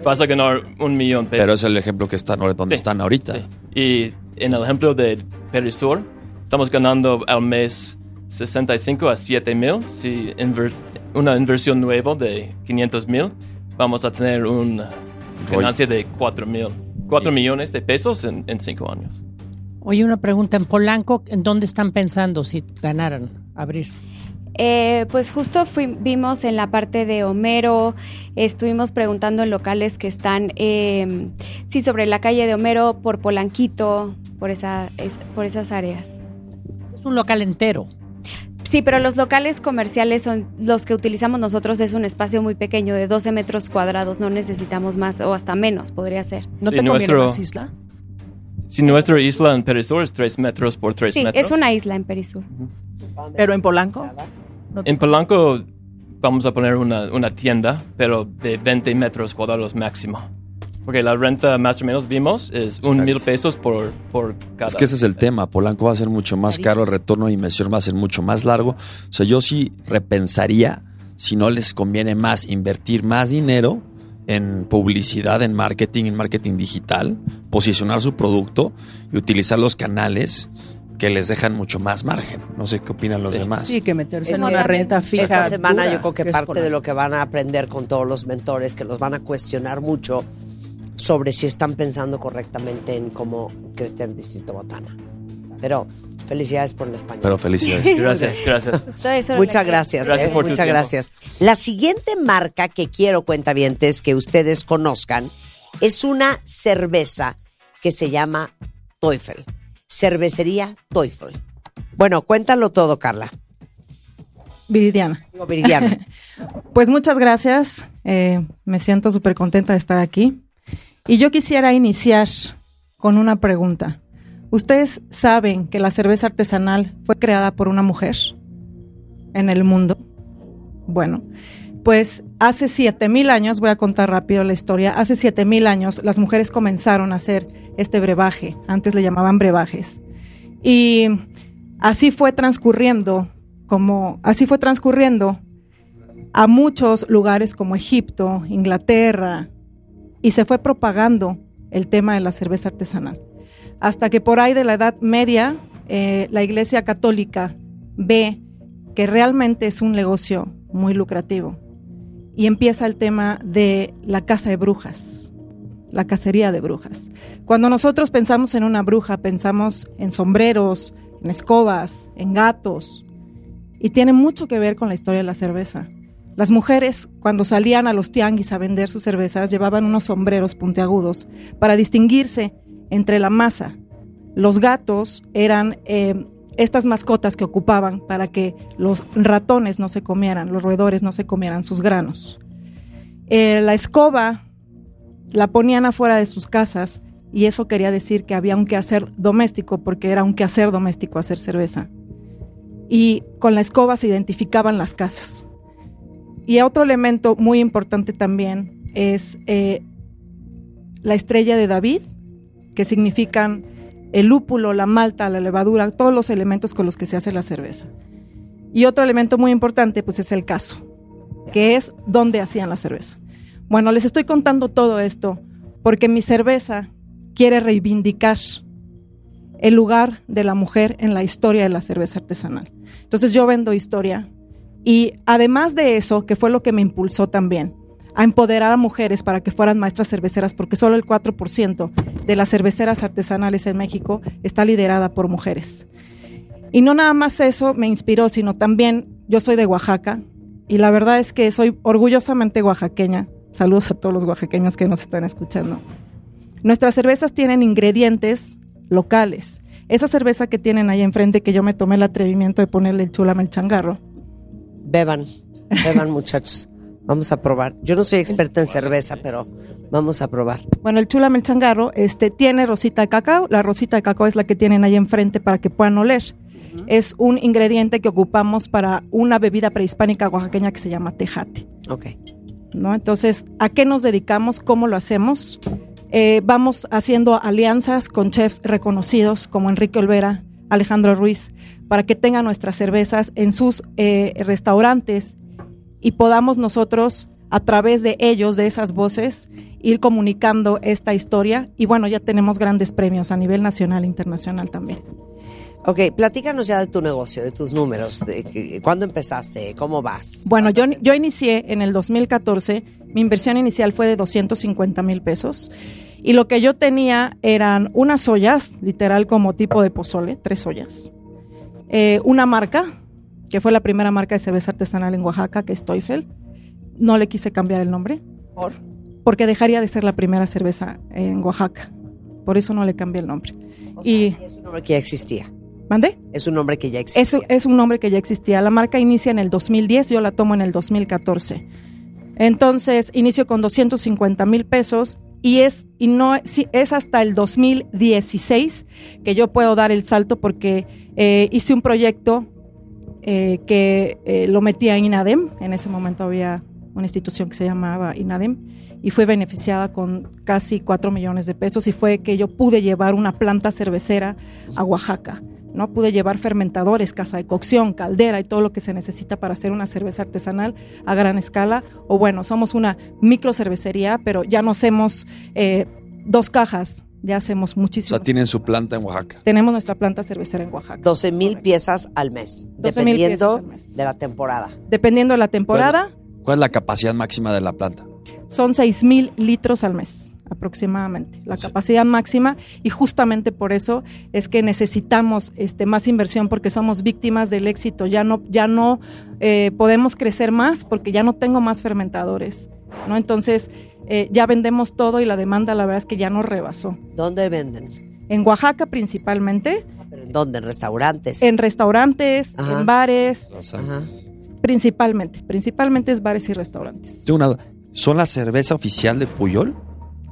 Vas 0.02 0.20
a 0.20 0.26
ganar 0.26 0.62
un 0.78 0.96
millón 0.96 1.26
de 1.26 1.30
pesos. 1.32 1.42
Pero 1.44 1.54
es 1.54 1.62
el 1.64 1.76
ejemplo 1.76 2.08
que 2.08 2.16
están 2.16 2.38
donde 2.40 2.68
Sí, 2.68 2.74
están 2.74 3.00
ahorita. 3.02 3.34
sí. 3.34 3.44
Y 3.74 4.14
en 4.42 4.54
el 4.54 4.62
ejemplo 4.62 4.94
de 4.94 5.18
Perisur, 5.52 6.02
estamos 6.44 6.70
ganando 6.70 7.24
al 7.26 7.42
mes 7.42 7.98
65 8.28 9.08
a 9.08 9.16
7 9.16 9.54
mil. 9.54 9.78
Si 9.88 10.32
inver- 10.38 10.72
una 11.14 11.36
inversión 11.36 11.80
nueva 11.80 12.14
de 12.14 12.54
500 12.66 13.08
mil, 13.08 13.30
vamos 13.76 14.04
a 14.04 14.12
tener 14.12 14.46
una 14.46 14.90
ganancia 15.50 15.86
de 15.86 16.06
4 16.18 16.46
mil. 16.46 16.68
4 17.08 17.32
millones 17.32 17.72
de 17.72 17.82
pesos 17.82 18.22
en 18.24 18.60
5 18.60 18.92
años. 18.92 19.20
Oye, 19.80 20.04
una 20.04 20.18
pregunta. 20.18 20.56
En 20.56 20.64
Polanco, 20.66 21.24
¿en 21.26 21.42
dónde 21.42 21.66
están 21.66 21.90
pensando 21.90 22.44
si 22.44 22.62
ganaran 22.82 23.30
abrir? 23.56 23.88
Eh, 24.54 25.06
pues 25.10 25.32
justo 25.32 25.64
vimos 26.00 26.44
en 26.44 26.54
la 26.54 26.70
parte 26.70 27.06
de 27.06 27.24
Homero, 27.24 27.94
estuvimos 28.36 28.92
preguntando 28.92 29.42
en 29.42 29.48
locales 29.50 29.96
que 29.96 30.06
están, 30.06 30.52
eh, 30.56 31.28
sí, 31.66 31.80
sobre 31.80 32.06
la 32.06 32.20
calle 32.20 32.46
de 32.46 32.54
Homero, 32.54 33.00
por 33.00 33.20
Polanquito, 33.20 34.14
por, 34.40 34.50
esa, 34.50 34.88
es- 34.96 35.18
por 35.36 35.44
esas 35.44 35.70
áreas. 35.70 36.18
Es 36.92 37.04
un 37.04 37.14
local 37.14 37.40
entero. 37.42 37.86
Sí, 38.68 38.82
pero 38.82 38.98
los 39.00 39.16
locales 39.16 39.60
comerciales 39.60 40.22
son 40.22 40.46
los 40.58 40.84
que 40.86 40.94
utilizamos 40.94 41.40
nosotros, 41.40 41.80
es 41.80 41.92
un 41.92 42.04
espacio 42.04 42.40
muy 42.42 42.54
pequeño 42.54 42.94
de 42.94 43.06
12 43.08 43.32
metros 43.32 43.68
cuadrados, 43.68 44.20
no 44.20 44.30
necesitamos 44.30 44.96
más 44.96 45.20
o 45.20 45.34
hasta 45.34 45.54
menos, 45.56 45.90
podría 45.92 46.22
ser. 46.24 46.46
¿No 46.60 46.70
Sí, 46.70 46.76
te 46.76 46.84
conviene 46.86 46.92
nuestro- 47.14 47.22
más 47.24 47.38
isla? 47.38 47.68
Si 48.68 48.82
nuestra 48.84 49.20
isla 49.20 49.54
en 49.54 49.64
Perisur 49.64 50.02
es 50.04 50.12
3 50.12 50.38
metros 50.38 50.76
por 50.76 50.94
3 50.94 51.12
Sí, 51.14 51.24
metros. 51.24 51.44
es 51.46 51.50
una 51.50 51.72
isla 51.72 51.96
en 51.96 52.04
Perisur. 52.04 52.44
¿Pero 53.36 53.52
en 53.54 53.62
Polanco? 53.62 54.08
No 54.72 54.82
En 54.84 54.96
Polanco 54.98 55.64
vamos 56.20 56.46
a 56.46 56.52
poner 56.54 56.76
una, 56.76 57.12
una 57.12 57.30
tienda, 57.30 57.82
pero 57.96 58.24
de 58.24 58.56
20 58.58 58.94
metros 58.94 59.34
cuadrados 59.34 59.74
máximo. 59.74 60.20
Porque 60.84 61.02
la 61.02 61.14
renta 61.14 61.56
más 61.58 61.82
o 61.82 61.84
menos 61.84 62.08
vimos 62.08 62.50
es 62.54 62.80
un 62.80 63.04
mil 63.04 63.20
pesos 63.20 63.56
por, 63.56 63.92
por 64.12 64.34
cada. 64.56 64.68
Es 64.68 64.74
que 64.76 64.84
ese 64.86 64.96
es 64.96 65.02
el 65.02 65.16
tema. 65.16 65.46
Polanco 65.48 65.84
va 65.86 65.92
a 65.92 65.96
ser 65.96 66.08
mucho 66.08 66.36
más 66.36 66.58
caro, 66.58 66.82
el 66.82 66.88
retorno 66.88 67.26
de 67.26 67.32
inversión 67.32 67.72
va 67.72 67.78
a 67.78 67.82
ser 67.82 67.94
mucho 67.94 68.22
más 68.22 68.44
largo. 68.44 68.70
O 68.70 69.12
sea, 69.12 69.26
yo 69.26 69.40
sí 69.40 69.72
repensaría 69.86 70.82
si 71.16 71.36
no 71.36 71.50
les 71.50 71.74
conviene 71.74 72.14
más 72.14 72.46
invertir 72.48 73.04
más 73.04 73.28
dinero 73.28 73.82
en 74.26 74.64
publicidad, 74.64 75.42
en 75.42 75.52
marketing, 75.52 76.06
en 76.06 76.14
marketing 76.14 76.56
digital, 76.56 77.18
posicionar 77.50 78.00
su 78.00 78.14
producto 78.14 78.72
y 79.12 79.16
utilizar 79.18 79.58
los 79.58 79.76
canales 79.76 80.48
que 80.98 81.10
les 81.10 81.28
dejan 81.28 81.54
mucho 81.54 81.78
más 81.78 82.04
margen. 82.04 82.40
No 82.56 82.66
sé 82.66 82.80
qué 82.80 82.92
opinan 82.92 83.22
los 83.22 83.34
Sí. 83.34 83.38
demás. 83.40 83.66
Sí, 83.66 83.80
que 83.80 83.94
meterse 83.94 84.34
en 84.34 84.44
una 84.44 84.62
renta 84.62 85.02
fija. 85.02 85.24
Esta 85.24 85.48
semana 85.50 85.84
dura, 85.84 85.94
yo 85.94 86.00
creo 86.00 86.14
que 86.14 86.24
parte 86.26 86.60
de 86.60 86.70
lo 86.70 86.80
que 86.82 86.92
van 86.92 87.12
a 87.14 87.22
aprender 87.22 87.68
con 87.68 87.86
todos 87.86 88.06
los 88.06 88.26
mentores, 88.26 88.74
que 88.74 88.84
los 88.84 88.98
van 88.98 89.14
a 89.14 89.20
cuestionar 89.20 89.80
mucho 89.80 90.24
sobre 91.00 91.32
si 91.32 91.46
están 91.46 91.74
pensando 91.74 92.18
correctamente 92.20 92.96
en 92.96 93.10
cómo 93.10 93.50
crecer 93.74 94.10
el 94.10 94.16
Distrito 94.16 94.52
Botana. 94.52 94.96
Pero 95.60 95.86
felicidades 96.26 96.72
por 96.74 96.88
el 96.88 96.94
español. 96.94 97.20
Pero 97.22 97.38
felicidades. 97.38 97.84
Gracias, 97.98 98.38
gracias. 98.44 98.86
Muchas 99.36 99.66
gracias, 99.66 100.06
Gracias 100.06 100.30
eh, 100.30 100.32
por 100.32 100.44
tu 100.44 100.50
muchas 100.50 100.64
tiempo. 100.64 100.78
gracias. 100.78 101.12
La 101.38 101.54
siguiente 101.56 102.16
marca 102.16 102.68
que 102.68 102.88
quiero, 102.88 103.22
cuentavientes, 103.22 104.00
que 104.00 104.14
ustedes 104.14 104.64
conozcan, 104.64 105.28
es 105.80 106.02
una 106.04 106.40
cerveza 106.44 107.36
que 107.82 107.90
se 107.90 108.10
llama 108.10 108.52
Teufel. 109.00 109.44
Cervecería 109.88 110.76
Teufel. 110.92 111.36
Bueno, 111.96 112.22
cuéntalo 112.22 112.70
todo, 112.70 112.98
Carla. 112.98 113.30
Viridiana. 114.68 115.20
Digo, 115.32 115.46
Viridiana. 115.46 116.06
Pues 116.72 116.88
muchas 116.88 117.18
gracias. 117.18 117.84
eh, 118.04 118.42
me 118.64 118.78
siento 118.78 119.10
súper 119.10 119.34
contenta 119.34 119.74
de 119.74 119.78
estar 119.78 119.98
aquí. 119.98 120.40
Y 121.10 121.18
yo 121.18 121.32
quisiera 121.32 121.72
iniciar 121.72 122.28
con 122.96 123.18
una 123.18 123.40
pregunta. 123.40 124.00
¿Ustedes 124.50 125.02
saben 125.10 125.66
que 125.66 125.80
la 125.80 125.90
cerveza 125.90 126.28
artesanal 126.28 126.94
fue 127.02 127.18
creada 127.18 127.50
por 127.50 127.66
una 127.66 127.82
mujer 127.82 128.14
en 129.34 129.50
el 129.50 129.64
mundo? 129.64 129.98
Bueno, 130.86 131.24
pues 131.82 132.22
hace 132.38 132.68
7000 132.68 133.28
años, 133.30 133.58
voy 133.58 133.70
a 133.70 133.76
contar 133.76 134.08
rápido 134.08 134.44
la 134.44 134.52
historia, 134.52 134.92
hace 134.92 135.16
7000 135.16 135.66
años 135.66 136.00
las 136.04 136.20
mujeres 136.20 136.52
comenzaron 136.52 137.12
a 137.12 137.16
hacer 137.16 137.48
este 137.76 137.98
brebaje, 137.98 138.56
antes 138.68 138.94
le 138.94 139.02
llamaban 139.02 139.40
brebajes. 139.40 140.00
Y 140.62 141.08
así 141.80 142.12
fue 142.12 142.30
transcurriendo, 142.30 143.26
como 143.66 144.20
así 144.22 144.46
fue 144.46 144.58
transcurriendo 144.58 145.40
a 146.32 146.46
muchos 146.46 147.04
lugares 147.08 147.56
como 147.56 147.74
Egipto, 147.74 148.44
Inglaterra, 148.48 149.50
y 150.22 150.32
se 150.32 150.44
fue 150.44 150.58
propagando 150.58 151.38
el 151.70 151.88
tema 151.88 152.14
de 152.14 152.20
la 152.20 152.32
cerveza 152.32 152.68
artesanal. 152.68 153.20
Hasta 153.80 154.10
que 154.10 154.20
por 154.20 154.40
ahí 154.40 154.54
de 154.54 154.64
la 154.64 154.74
Edad 154.74 154.96
Media, 155.00 155.56
eh, 155.88 156.28
la 156.30 156.42
Iglesia 156.42 156.84
Católica 156.84 157.56
ve 157.96 158.40
que 158.94 159.06
realmente 159.06 159.66
es 159.66 159.82
un 159.82 159.92
negocio 159.92 160.52
muy 160.72 160.94
lucrativo 160.94 161.56
y 162.36 162.46
empieza 162.46 162.86
el 162.86 162.96
tema 162.96 163.40
de 163.44 163.94
la 164.02 164.24
casa 164.24 164.50
de 164.50 164.56
brujas, 164.56 165.32
la 165.90 166.06
cacería 166.06 166.52
de 166.52 166.60
brujas. 166.60 167.10
Cuando 167.44 167.68
nosotros 167.68 168.10
pensamos 168.10 168.54
en 168.54 168.64
una 168.64 168.82
bruja, 168.82 169.18
pensamos 169.18 169.90
en 169.98 170.10
sombreros, 170.10 170.94
en 171.22 171.30
escobas, 171.30 172.10
en 172.16 172.34
gatos, 172.34 173.04
y 173.78 173.90
tiene 173.90 174.12
mucho 174.12 174.46
que 174.46 174.58
ver 174.58 174.76
con 174.76 174.88
la 174.88 174.94
historia 174.94 175.18
de 175.18 175.24
la 175.24 175.34
cerveza. 175.34 175.88
Las 176.36 176.50
mujeres, 176.50 177.08
cuando 177.20 177.44
salían 177.44 177.86
a 177.86 177.92
los 177.92 178.12
tianguis 178.12 178.52
a 178.52 178.58
vender 178.58 178.88
sus 178.88 179.02
cervezas, 179.02 179.50
llevaban 179.50 179.84
unos 179.84 180.04
sombreros 180.04 180.54
puntiagudos 180.54 181.28
para 181.58 181.76
distinguirse 181.76 182.54
entre 182.90 183.18
la 183.18 183.30
masa. 183.30 183.76
Los 184.34 184.58
gatos 184.58 185.24
eran 185.34 185.78
eh, 185.84 186.26
estas 186.56 186.86
mascotas 186.86 187.36
que 187.36 187.44
ocupaban 187.44 188.00
para 188.06 188.28
que 188.28 188.54
los 188.78 189.04
ratones 189.14 189.78
no 189.78 189.88
se 189.88 190.02
comieran, 190.02 190.52
los 190.52 190.62
roedores 190.62 191.02
no 191.02 191.12
se 191.12 191.26
comieran 191.26 191.62
sus 191.62 191.82
granos. 191.82 192.38
Eh, 193.28 193.60
la 193.62 193.74
escoba 193.74 194.44
la 195.32 195.48
ponían 195.48 195.86
afuera 195.86 196.16
de 196.16 196.26
sus 196.26 196.46
casas 196.46 197.00
y 197.32 197.46
eso 197.46 197.68
quería 197.68 197.90
decir 197.90 198.24
que 198.24 198.34
había 198.34 198.56
un 198.56 198.64
quehacer 198.64 199.12
doméstico 199.16 199.78
porque 199.78 200.10
era 200.10 200.24
un 200.24 200.34
quehacer 200.34 200.72
doméstico 200.72 201.18
hacer 201.18 201.38
cerveza. 201.38 201.88
Y 202.88 203.22
con 203.38 203.54
la 203.54 203.60
escoba 203.60 203.96
se 203.96 204.08
identificaban 204.08 204.78
las 204.78 204.94
casas. 204.94 205.46
Y 206.50 206.62
otro 206.62 206.82
elemento 206.82 207.36
muy 207.36 207.60
importante 207.60 208.12
también 208.12 208.90
es 208.92 209.38
eh, 209.46 209.84
la 211.00 211.14
estrella 211.14 211.56
de 211.56 211.68
David, 211.68 212.02
que 212.74 212.84
significan 212.84 213.62
el 214.10 214.26
lúpulo, 214.26 214.72
la 214.72 214.86
malta, 214.86 215.30
la 215.30 215.38
levadura, 215.38 215.92
todos 215.92 216.12
los 216.12 216.28
elementos 216.28 216.74
con 216.74 216.86
los 216.86 216.96
que 216.96 217.06
se 217.06 217.16
hace 217.16 217.30
la 217.30 217.42
cerveza. 217.42 217.86
Y 218.74 218.86
otro 218.86 219.04
elemento 219.04 219.38
muy 219.38 219.52
importante 219.52 220.02
pues 220.02 220.18
es 220.18 220.32
el 220.32 220.44
caso, 220.44 220.84
que 221.52 221.76
es 221.76 221.92
dónde 222.08 222.40
hacían 222.40 222.68
la 222.68 222.76
cerveza. 222.76 223.16
Bueno, 223.68 223.92
les 223.92 224.04
estoy 224.04 224.24
contando 224.24 224.68
todo 224.68 224.98
esto 224.98 225.38
porque 225.84 226.08
mi 226.08 226.20
cerveza 226.20 226.88
quiere 227.32 227.60
reivindicar 227.60 228.38
el 229.60 229.74
lugar 229.74 230.24
de 230.26 230.42
la 230.42 230.56
mujer 230.56 230.96
en 230.98 231.14
la 231.14 231.22
historia 231.22 231.62
de 231.62 231.68
la 231.68 231.80
cerveza 231.80 232.18
artesanal. 232.18 232.72
Entonces 233.04 233.32
yo 233.32 233.46
vendo 233.46 233.72
historia 233.72 234.28
y 234.84 235.14
además 235.26 235.74
de 235.74 235.96
eso, 235.96 236.26
que 236.26 236.36
fue 236.36 236.50
lo 236.50 236.62
que 236.62 236.72
me 236.72 236.82
impulsó 236.82 237.28
también, 237.28 237.74
a 238.14 238.24
empoderar 238.24 238.72
a 238.72 238.76
mujeres 238.76 239.22
para 239.22 239.40
que 239.40 239.50
fueran 239.50 239.78
maestras 239.78 240.08
cerveceras, 240.08 240.54
porque 240.54 240.76
solo 240.76 240.96
el 240.96 241.04
4% 241.04 241.90
de 242.26 242.36
las 242.36 242.48
cerveceras 242.48 243.02
artesanales 243.02 243.66
en 243.66 243.76
México 243.76 244.20
está 244.42 244.64
liderada 244.64 245.14
por 245.14 245.28
mujeres. 245.28 245.86
Y 246.72 246.82
no 246.82 246.94
nada 246.94 247.14
más 247.14 247.40
eso 247.40 247.74
me 247.74 247.86
inspiró, 247.88 248.28
sino 248.28 248.56
también 248.56 249.08
yo 249.28 249.40
soy 249.40 249.56
de 249.56 249.66
Oaxaca 249.66 250.20
y 250.68 250.78
la 250.78 250.90
verdad 250.90 251.18
es 251.18 251.32
que 251.32 251.50
soy 251.50 251.76
orgullosamente 251.82 252.62
oaxaqueña. 252.62 253.28
Saludos 253.50 253.90
a 253.90 253.94
todos 253.94 254.12
los 254.14 254.24
oaxaqueños 254.24 254.76
que 254.76 254.86
nos 254.86 255.00
están 255.00 255.24
escuchando. 255.24 255.80
Nuestras 256.62 256.94
cervezas 256.94 257.32
tienen 257.32 257.62
ingredientes 257.62 258.60
locales. 258.88 259.62
Esa 259.88 260.06
cerveza 260.06 260.46
que 260.46 260.58
tienen 260.58 260.88
ahí 260.88 261.02
enfrente 261.02 261.40
que 261.40 261.52
yo 261.52 261.64
me 261.64 261.74
tomé 261.74 261.96
el 261.96 262.04
atrevimiento 262.04 262.62
de 262.62 262.68
ponerle 262.68 263.02
el 263.02 263.10
chulame 263.10 263.42
el 263.42 263.50
changarro. 263.50 263.98
Beban, 264.80 265.24
beban 265.84 266.10
muchachos. 266.12 266.68
Vamos 267.02 267.32
a 267.32 267.42
probar. 267.42 267.74
Yo 267.82 267.96
no 267.96 268.04
soy 268.04 268.20
experta 268.20 268.60
en 268.60 268.66
cerveza, 268.66 269.16
pero 269.22 269.48
vamos 269.90 270.22
a 270.22 270.28
probar. 270.28 270.60
Bueno, 270.82 271.00
el 271.00 271.08
chulame 271.08 271.38
el 271.38 271.42
changarro 271.42 271.92
este, 271.94 272.30
tiene 272.30 272.66
rosita 272.66 273.02
de 273.02 273.08
cacao. 273.08 273.46
La 273.50 273.62
rosita 273.62 273.96
de 273.96 274.02
cacao 274.02 274.26
es 274.26 274.36
la 274.36 274.44
que 274.44 274.54
tienen 274.54 274.84
ahí 274.84 274.94
enfrente 274.94 275.40
para 275.40 275.58
que 275.58 275.70
puedan 275.70 275.98
oler. 275.98 276.22
Es 276.86 277.14
un 277.18 277.36
ingrediente 277.38 278.00
que 278.00 278.08
ocupamos 278.08 278.68
para 278.68 279.02
una 279.10 279.40
bebida 279.40 279.70
prehispánica 279.70 280.28
oaxaqueña 280.28 280.70
que 280.70 280.78
se 280.78 280.88
llama 280.88 281.10
tejate. 281.10 281.66
Ok. 281.88 282.06
¿no? 282.74 282.94
Entonces, 282.94 283.44
¿a 283.58 283.68
qué 283.68 283.84
nos 283.84 284.02
dedicamos? 284.02 284.60
¿Cómo 284.60 284.86
lo 284.86 284.96
hacemos? 284.96 285.58
Eh, 286.12 286.40
vamos 286.44 286.88
haciendo 286.90 287.40
alianzas 287.40 288.08
con 288.08 288.30
chefs 288.30 288.60
reconocidos 288.64 289.46
como 289.46 289.70
Enrique 289.70 289.98
Olvera, 289.98 290.44
Alejandro 290.70 291.14
Ruiz, 291.14 291.52
para 291.88 292.04
que 292.04 292.14
tengan 292.14 292.44
nuestras 292.44 292.76
cervezas 292.76 293.32
en 293.34 293.52
sus 293.52 293.82
eh, 293.96 294.32
restaurantes 294.38 295.36
y 296.00 296.12
podamos 296.12 296.56
nosotros, 296.56 297.28
a 297.50 297.60
través 297.60 298.02
de 298.02 298.16
ellos, 298.20 298.56
de 298.56 298.66
esas 298.66 298.92
voces, 298.92 299.48
ir 299.82 300.00
comunicando 300.00 300.78
esta 300.82 301.14
historia. 301.14 301.68
Y 301.76 301.86
bueno, 301.86 302.06
ya 302.06 302.20
tenemos 302.20 302.58
grandes 302.58 302.92
premios 302.92 303.32
a 303.32 303.36
nivel 303.36 303.62
nacional 303.62 304.04
e 304.04 304.06
internacional 304.06 304.70
también. 304.70 305.00
Ok, 305.86 305.98
platícanos 306.14 306.66
ya 306.66 306.78
de 306.78 306.86
tu 306.86 307.00
negocio, 307.00 307.42
de 307.42 307.52
tus 307.52 307.72
números, 307.72 308.20
de 308.26 308.80
cuándo 308.84 309.06
empezaste, 309.06 309.74
cómo 309.74 310.02
vas. 310.02 310.44
Bueno, 310.46 310.70
yo, 310.70 310.84
yo 311.00 311.14
inicié 311.14 311.64
en 311.68 311.80
el 311.80 311.92
2014, 311.92 312.84
mi 313.06 313.22
inversión 313.22 313.56
inicial 313.56 313.92
fue 313.92 314.06
de 314.06 314.16
250 314.16 315.02
mil 315.02 315.22
pesos 315.22 315.72
y 316.22 316.32
lo 316.32 316.48
que 316.48 316.60
yo 316.60 316.74
tenía 316.74 317.36
eran 317.42 317.90
unas 317.94 318.28
ollas, 318.28 318.78
literal 318.82 319.26
como 319.26 319.54
tipo 319.54 319.82
de 319.82 319.90
pozole, 319.90 320.36
tres 320.36 320.66
ollas, 320.66 321.12
eh, 321.88 322.20
una 322.24 322.46
marca, 322.46 323.00
que 323.48 323.60
fue 323.60 323.72
la 323.72 323.80
primera 323.80 324.10
marca 324.10 324.34
de 324.34 324.38
cerveza 324.38 324.70
artesanal 324.70 325.14
en 325.14 325.22
Oaxaca, 325.22 325.64
que 325.64 325.72
es 325.72 325.84
Teufel. 325.84 326.28
No 326.98 327.18
le 327.18 327.28
quise 327.28 327.50
cambiar 327.50 327.80
el 327.80 327.90
nombre. 327.90 328.22
¿Por? 328.54 328.72
Porque 329.24 329.46
dejaría 329.46 329.80
de 329.80 329.88
ser 329.88 330.04
la 330.04 330.14
primera 330.14 330.46
cerveza 330.46 331.00
en 331.10 331.42
Oaxaca. 331.42 331.90
Por 332.44 332.58
eso 332.58 332.74
no 332.74 332.84
le 332.84 332.94
cambié 332.94 333.20
el 333.20 333.26
nombre. 333.26 333.54
y 334.04 334.36
es 334.44 334.56
un 334.56 334.64
nombre 334.64 334.82
que 334.82 334.92
ya 334.92 334.98
existía. 334.98 335.52
¿Mandé? 335.88 336.20
Es 336.32 336.46
un 336.46 336.54
nombre 336.54 336.78
que 336.78 336.90
ya 336.90 337.00
existía. 337.00 337.40
Es, 337.40 337.46
es 337.48 337.66
un 337.66 337.76
nombre 337.76 337.98
que 337.98 338.10
ya 338.10 338.18
existía. 338.18 338.62
La 338.62 338.70
marca 338.70 339.00
inicia 339.00 339.30
en 339.32 339.40
el 339.40 339.50
2010, 339.50 340.10
yo 340.10 340.20
la 340.20 340.30
tomo 340.30 340.54
en 340.54 340.60
el 340.60 340.70
2014. 340.70 341.66
Entonces, 342.36 343.10
inicio 343.12 343.48
con 343.48 343.60
250 343.60 344.46
mil 344.46 344.64
pesos 344.64 345.18
y 345.42 345.60
es 345.60 345.86
y 345.98 346.06
no 346.06 346.34
es 346.34 346.92
hasta 346.92 347.22
el 347.22 347.34
2016 347.34 348.86
que 349.24 349.34
yo 349.34 349.52
puedo 349.52 349.74
dar 349.74 349.90
el 349.92 350.04
salto 350.04 350.40
porque 350.40 350.86
eh, 351.16 351.48
hice 351.52 351.74
un 351.74 351.82
proyecto 351.82 352.46
eh, 353.22 353.60
que 353.66 354.18
eh, 354.24 354.46
lo 354.48 354.60
metía 354.60 354.96
en 354.96 355.04
INADEM. 355.04 355.50
En 355.60 355.72
ese 355.72 355.88
momento 355.88 356.24
había 356.24 356.62
una 356.94 357.04
institución 357.04 357.48
que 357.48 357.56
se 357.56 357.64
llamaba 357.64 358.16
INADEM 358.16 358.56
y 359.02 359.10
fue 359.10 359.26
beneficiada 359.26 359.92
con 359.92 360.30
casi 360.44 360.80
4 360.80 361.10
millones 361.10 361.46
de 361.46 361.54
pesos 361.54 361.86
y 361.86 361.92
fue 361.92 362.18
que 362.18 362.36
yo 362.36 362.48
pude 362.48 362.82
llevar 362.82 363.14
una 363.14 363.32
planta 363.32 363.70
cervecera 363.72 364.36
a 364.76 364.84
Oaxaca. 364.84 365.42
¿No? 365.74 365.92
Pude 365.92 366.12
llevar 366.12 366.38
fermentadores, 366.38 367.12
casa 367.12 367.36
de 367.36 367.46
cocción, 367.46 367.92
caldera 367.92 368.40
y 368.40 368.44
todo 368.44 368.60
lo 368.60 368.72
que 368.72 368.80
se 368.80 368.94
necesita 368.94 369.36
para 369.36 369.52
hacer 369.52 369.72
una 369.72 369.86
cerveza 369.86 370.22
artesanal 370.22 370.74
a 371.06 371.14
gran 371.14 371.38
escala. 371.38 371.84
O 372.08 372.18
bueno, 372.18 372.44
somos 372.44 372.74
una 372.74 372.96
micro 373.20 373.52
cervecería, 373.52 374.18
pero 374.24 374.44
ya 374.44 374.62
no 374.62 374.70
hacemos 374.70 375.26
eh, 375.54 375.86
dos 376.24 376.50
cajas, 376.50 377.04
ya 377.22 377.36
hacemos 377.36 377.76
muchísimo. 377.76 378.16
O 378.16 378.18
sea, 378.18 378.24
tienen 378.24 378.46
su 378.46 378.62
planta 378.62 378.96
en 378.96 379.04
Oaxaca. 379.04 379.40
Tenemos 379.44 379.72
nuestra 379.72 379.94
planta 379.94 380.22
cervecera 380.22 380.64
en 380.64 380.72
Oaxaca. 380.72 381.00
12 381.02 381.32
mil 381.32 381.58
piezas 381.58 382.08
al 382.14 382.30
mes, 382.30 382.66
dependiendo 382.78 383.62
de 383.96 384.04
la 384.04 384.14
temporada. 384.14 384.70
Dependiendo 384.88 385.34
de 385.34 385.38
la 385.38 385.48
temporada. 385.48 386.10
¿Cuál 386.42 386.58
es 386.58 386.60
la 386.60 386.68
capacidad 386.70 387.14
máxima 387.14 387.52
de 387.52 387.60
la 387.60 387.72
planta? 387.72 388.09
Son 388.46 388.74
6 388.74 389.04
mil 389.04 389.32
litros 389.36 389.84
al 389.84 389.94
mes 389.94 390.38
aproximadamente, 390.50 391.40
la 391.44 391.56
capacidad 391.56 392.04
máxima 392.04 392.56
y 392.82 392.90
justamente 392.90 393.52
por 393.52 393.72
eso 393.72 394.02
es 394.32 394.48
que 394.48 394.62
necesitamos 394.62 395.52
este, 395.54 395.86
más 395.86 396.08
inversión 396.08 396.48
porque 396.48 396.70
somos 396.70 397.02
víctimas 397.02 397.50
del 397.50 397.68
éxito, 397.68 398.06
ya 398.06 398.24
no, 398.24 398.42
ya 398.48 398.66
no 398.66 399.00
eh, 399.38 399.70
podemos 399.78 400.16
crecer 400.16 400.50
más 400.50 400.84
porque 400.84 401.12
ya 401.12 401.22
no 401.22 401.34
tengo 401.34 401.60
más 401.60 401.82
fermentadores, 401.82 402.68
¿no? 403.08 403.16
Entonces 403.16 403.70
eh, 404.08 404.28
ya 404.32 404.46
vendemos 404.46 404.96
todo 404.96 405.20
y 405.20 405.24
la 405.24 405.36
demanda 405.36 405.74
la 405.76 405.86
verdad 405.86 405.98
es 405.98 406.06
que 406.06 406.16
ya 406.16 406.30
no 406.30 406.42
rebasó. 406.42 406.98
¿Dónde 407.14 407.48
venden? 407.48 407.88
En 408.28 408.46
Oaxaca 408.46 408.86
principalmente. 408.86 409.86
¿Pero 410.10 410.22
en 410.24 410.32
dónde? 410.32 410.58
¿En 410.58 410.64
restaurantes? 410.64 411.42
En 411.42 411.58
restaurantes, 411.58 412.56
en 412.58 412.86
bares. 412.86 413.48
Principalmente, 414.60 415.42
principalmente 415.44 416.12
es 416.12 416.22
bares 416.22 416.48
y 416.48 416.52
restaurantes. 416.52 417.24
¿Son 417.92 418.16
la 418.16 418.26
cerveza 418.26 418.74
oficial 418.74 419.18
de 419.18 419.26
Puyol? 419.26 419.76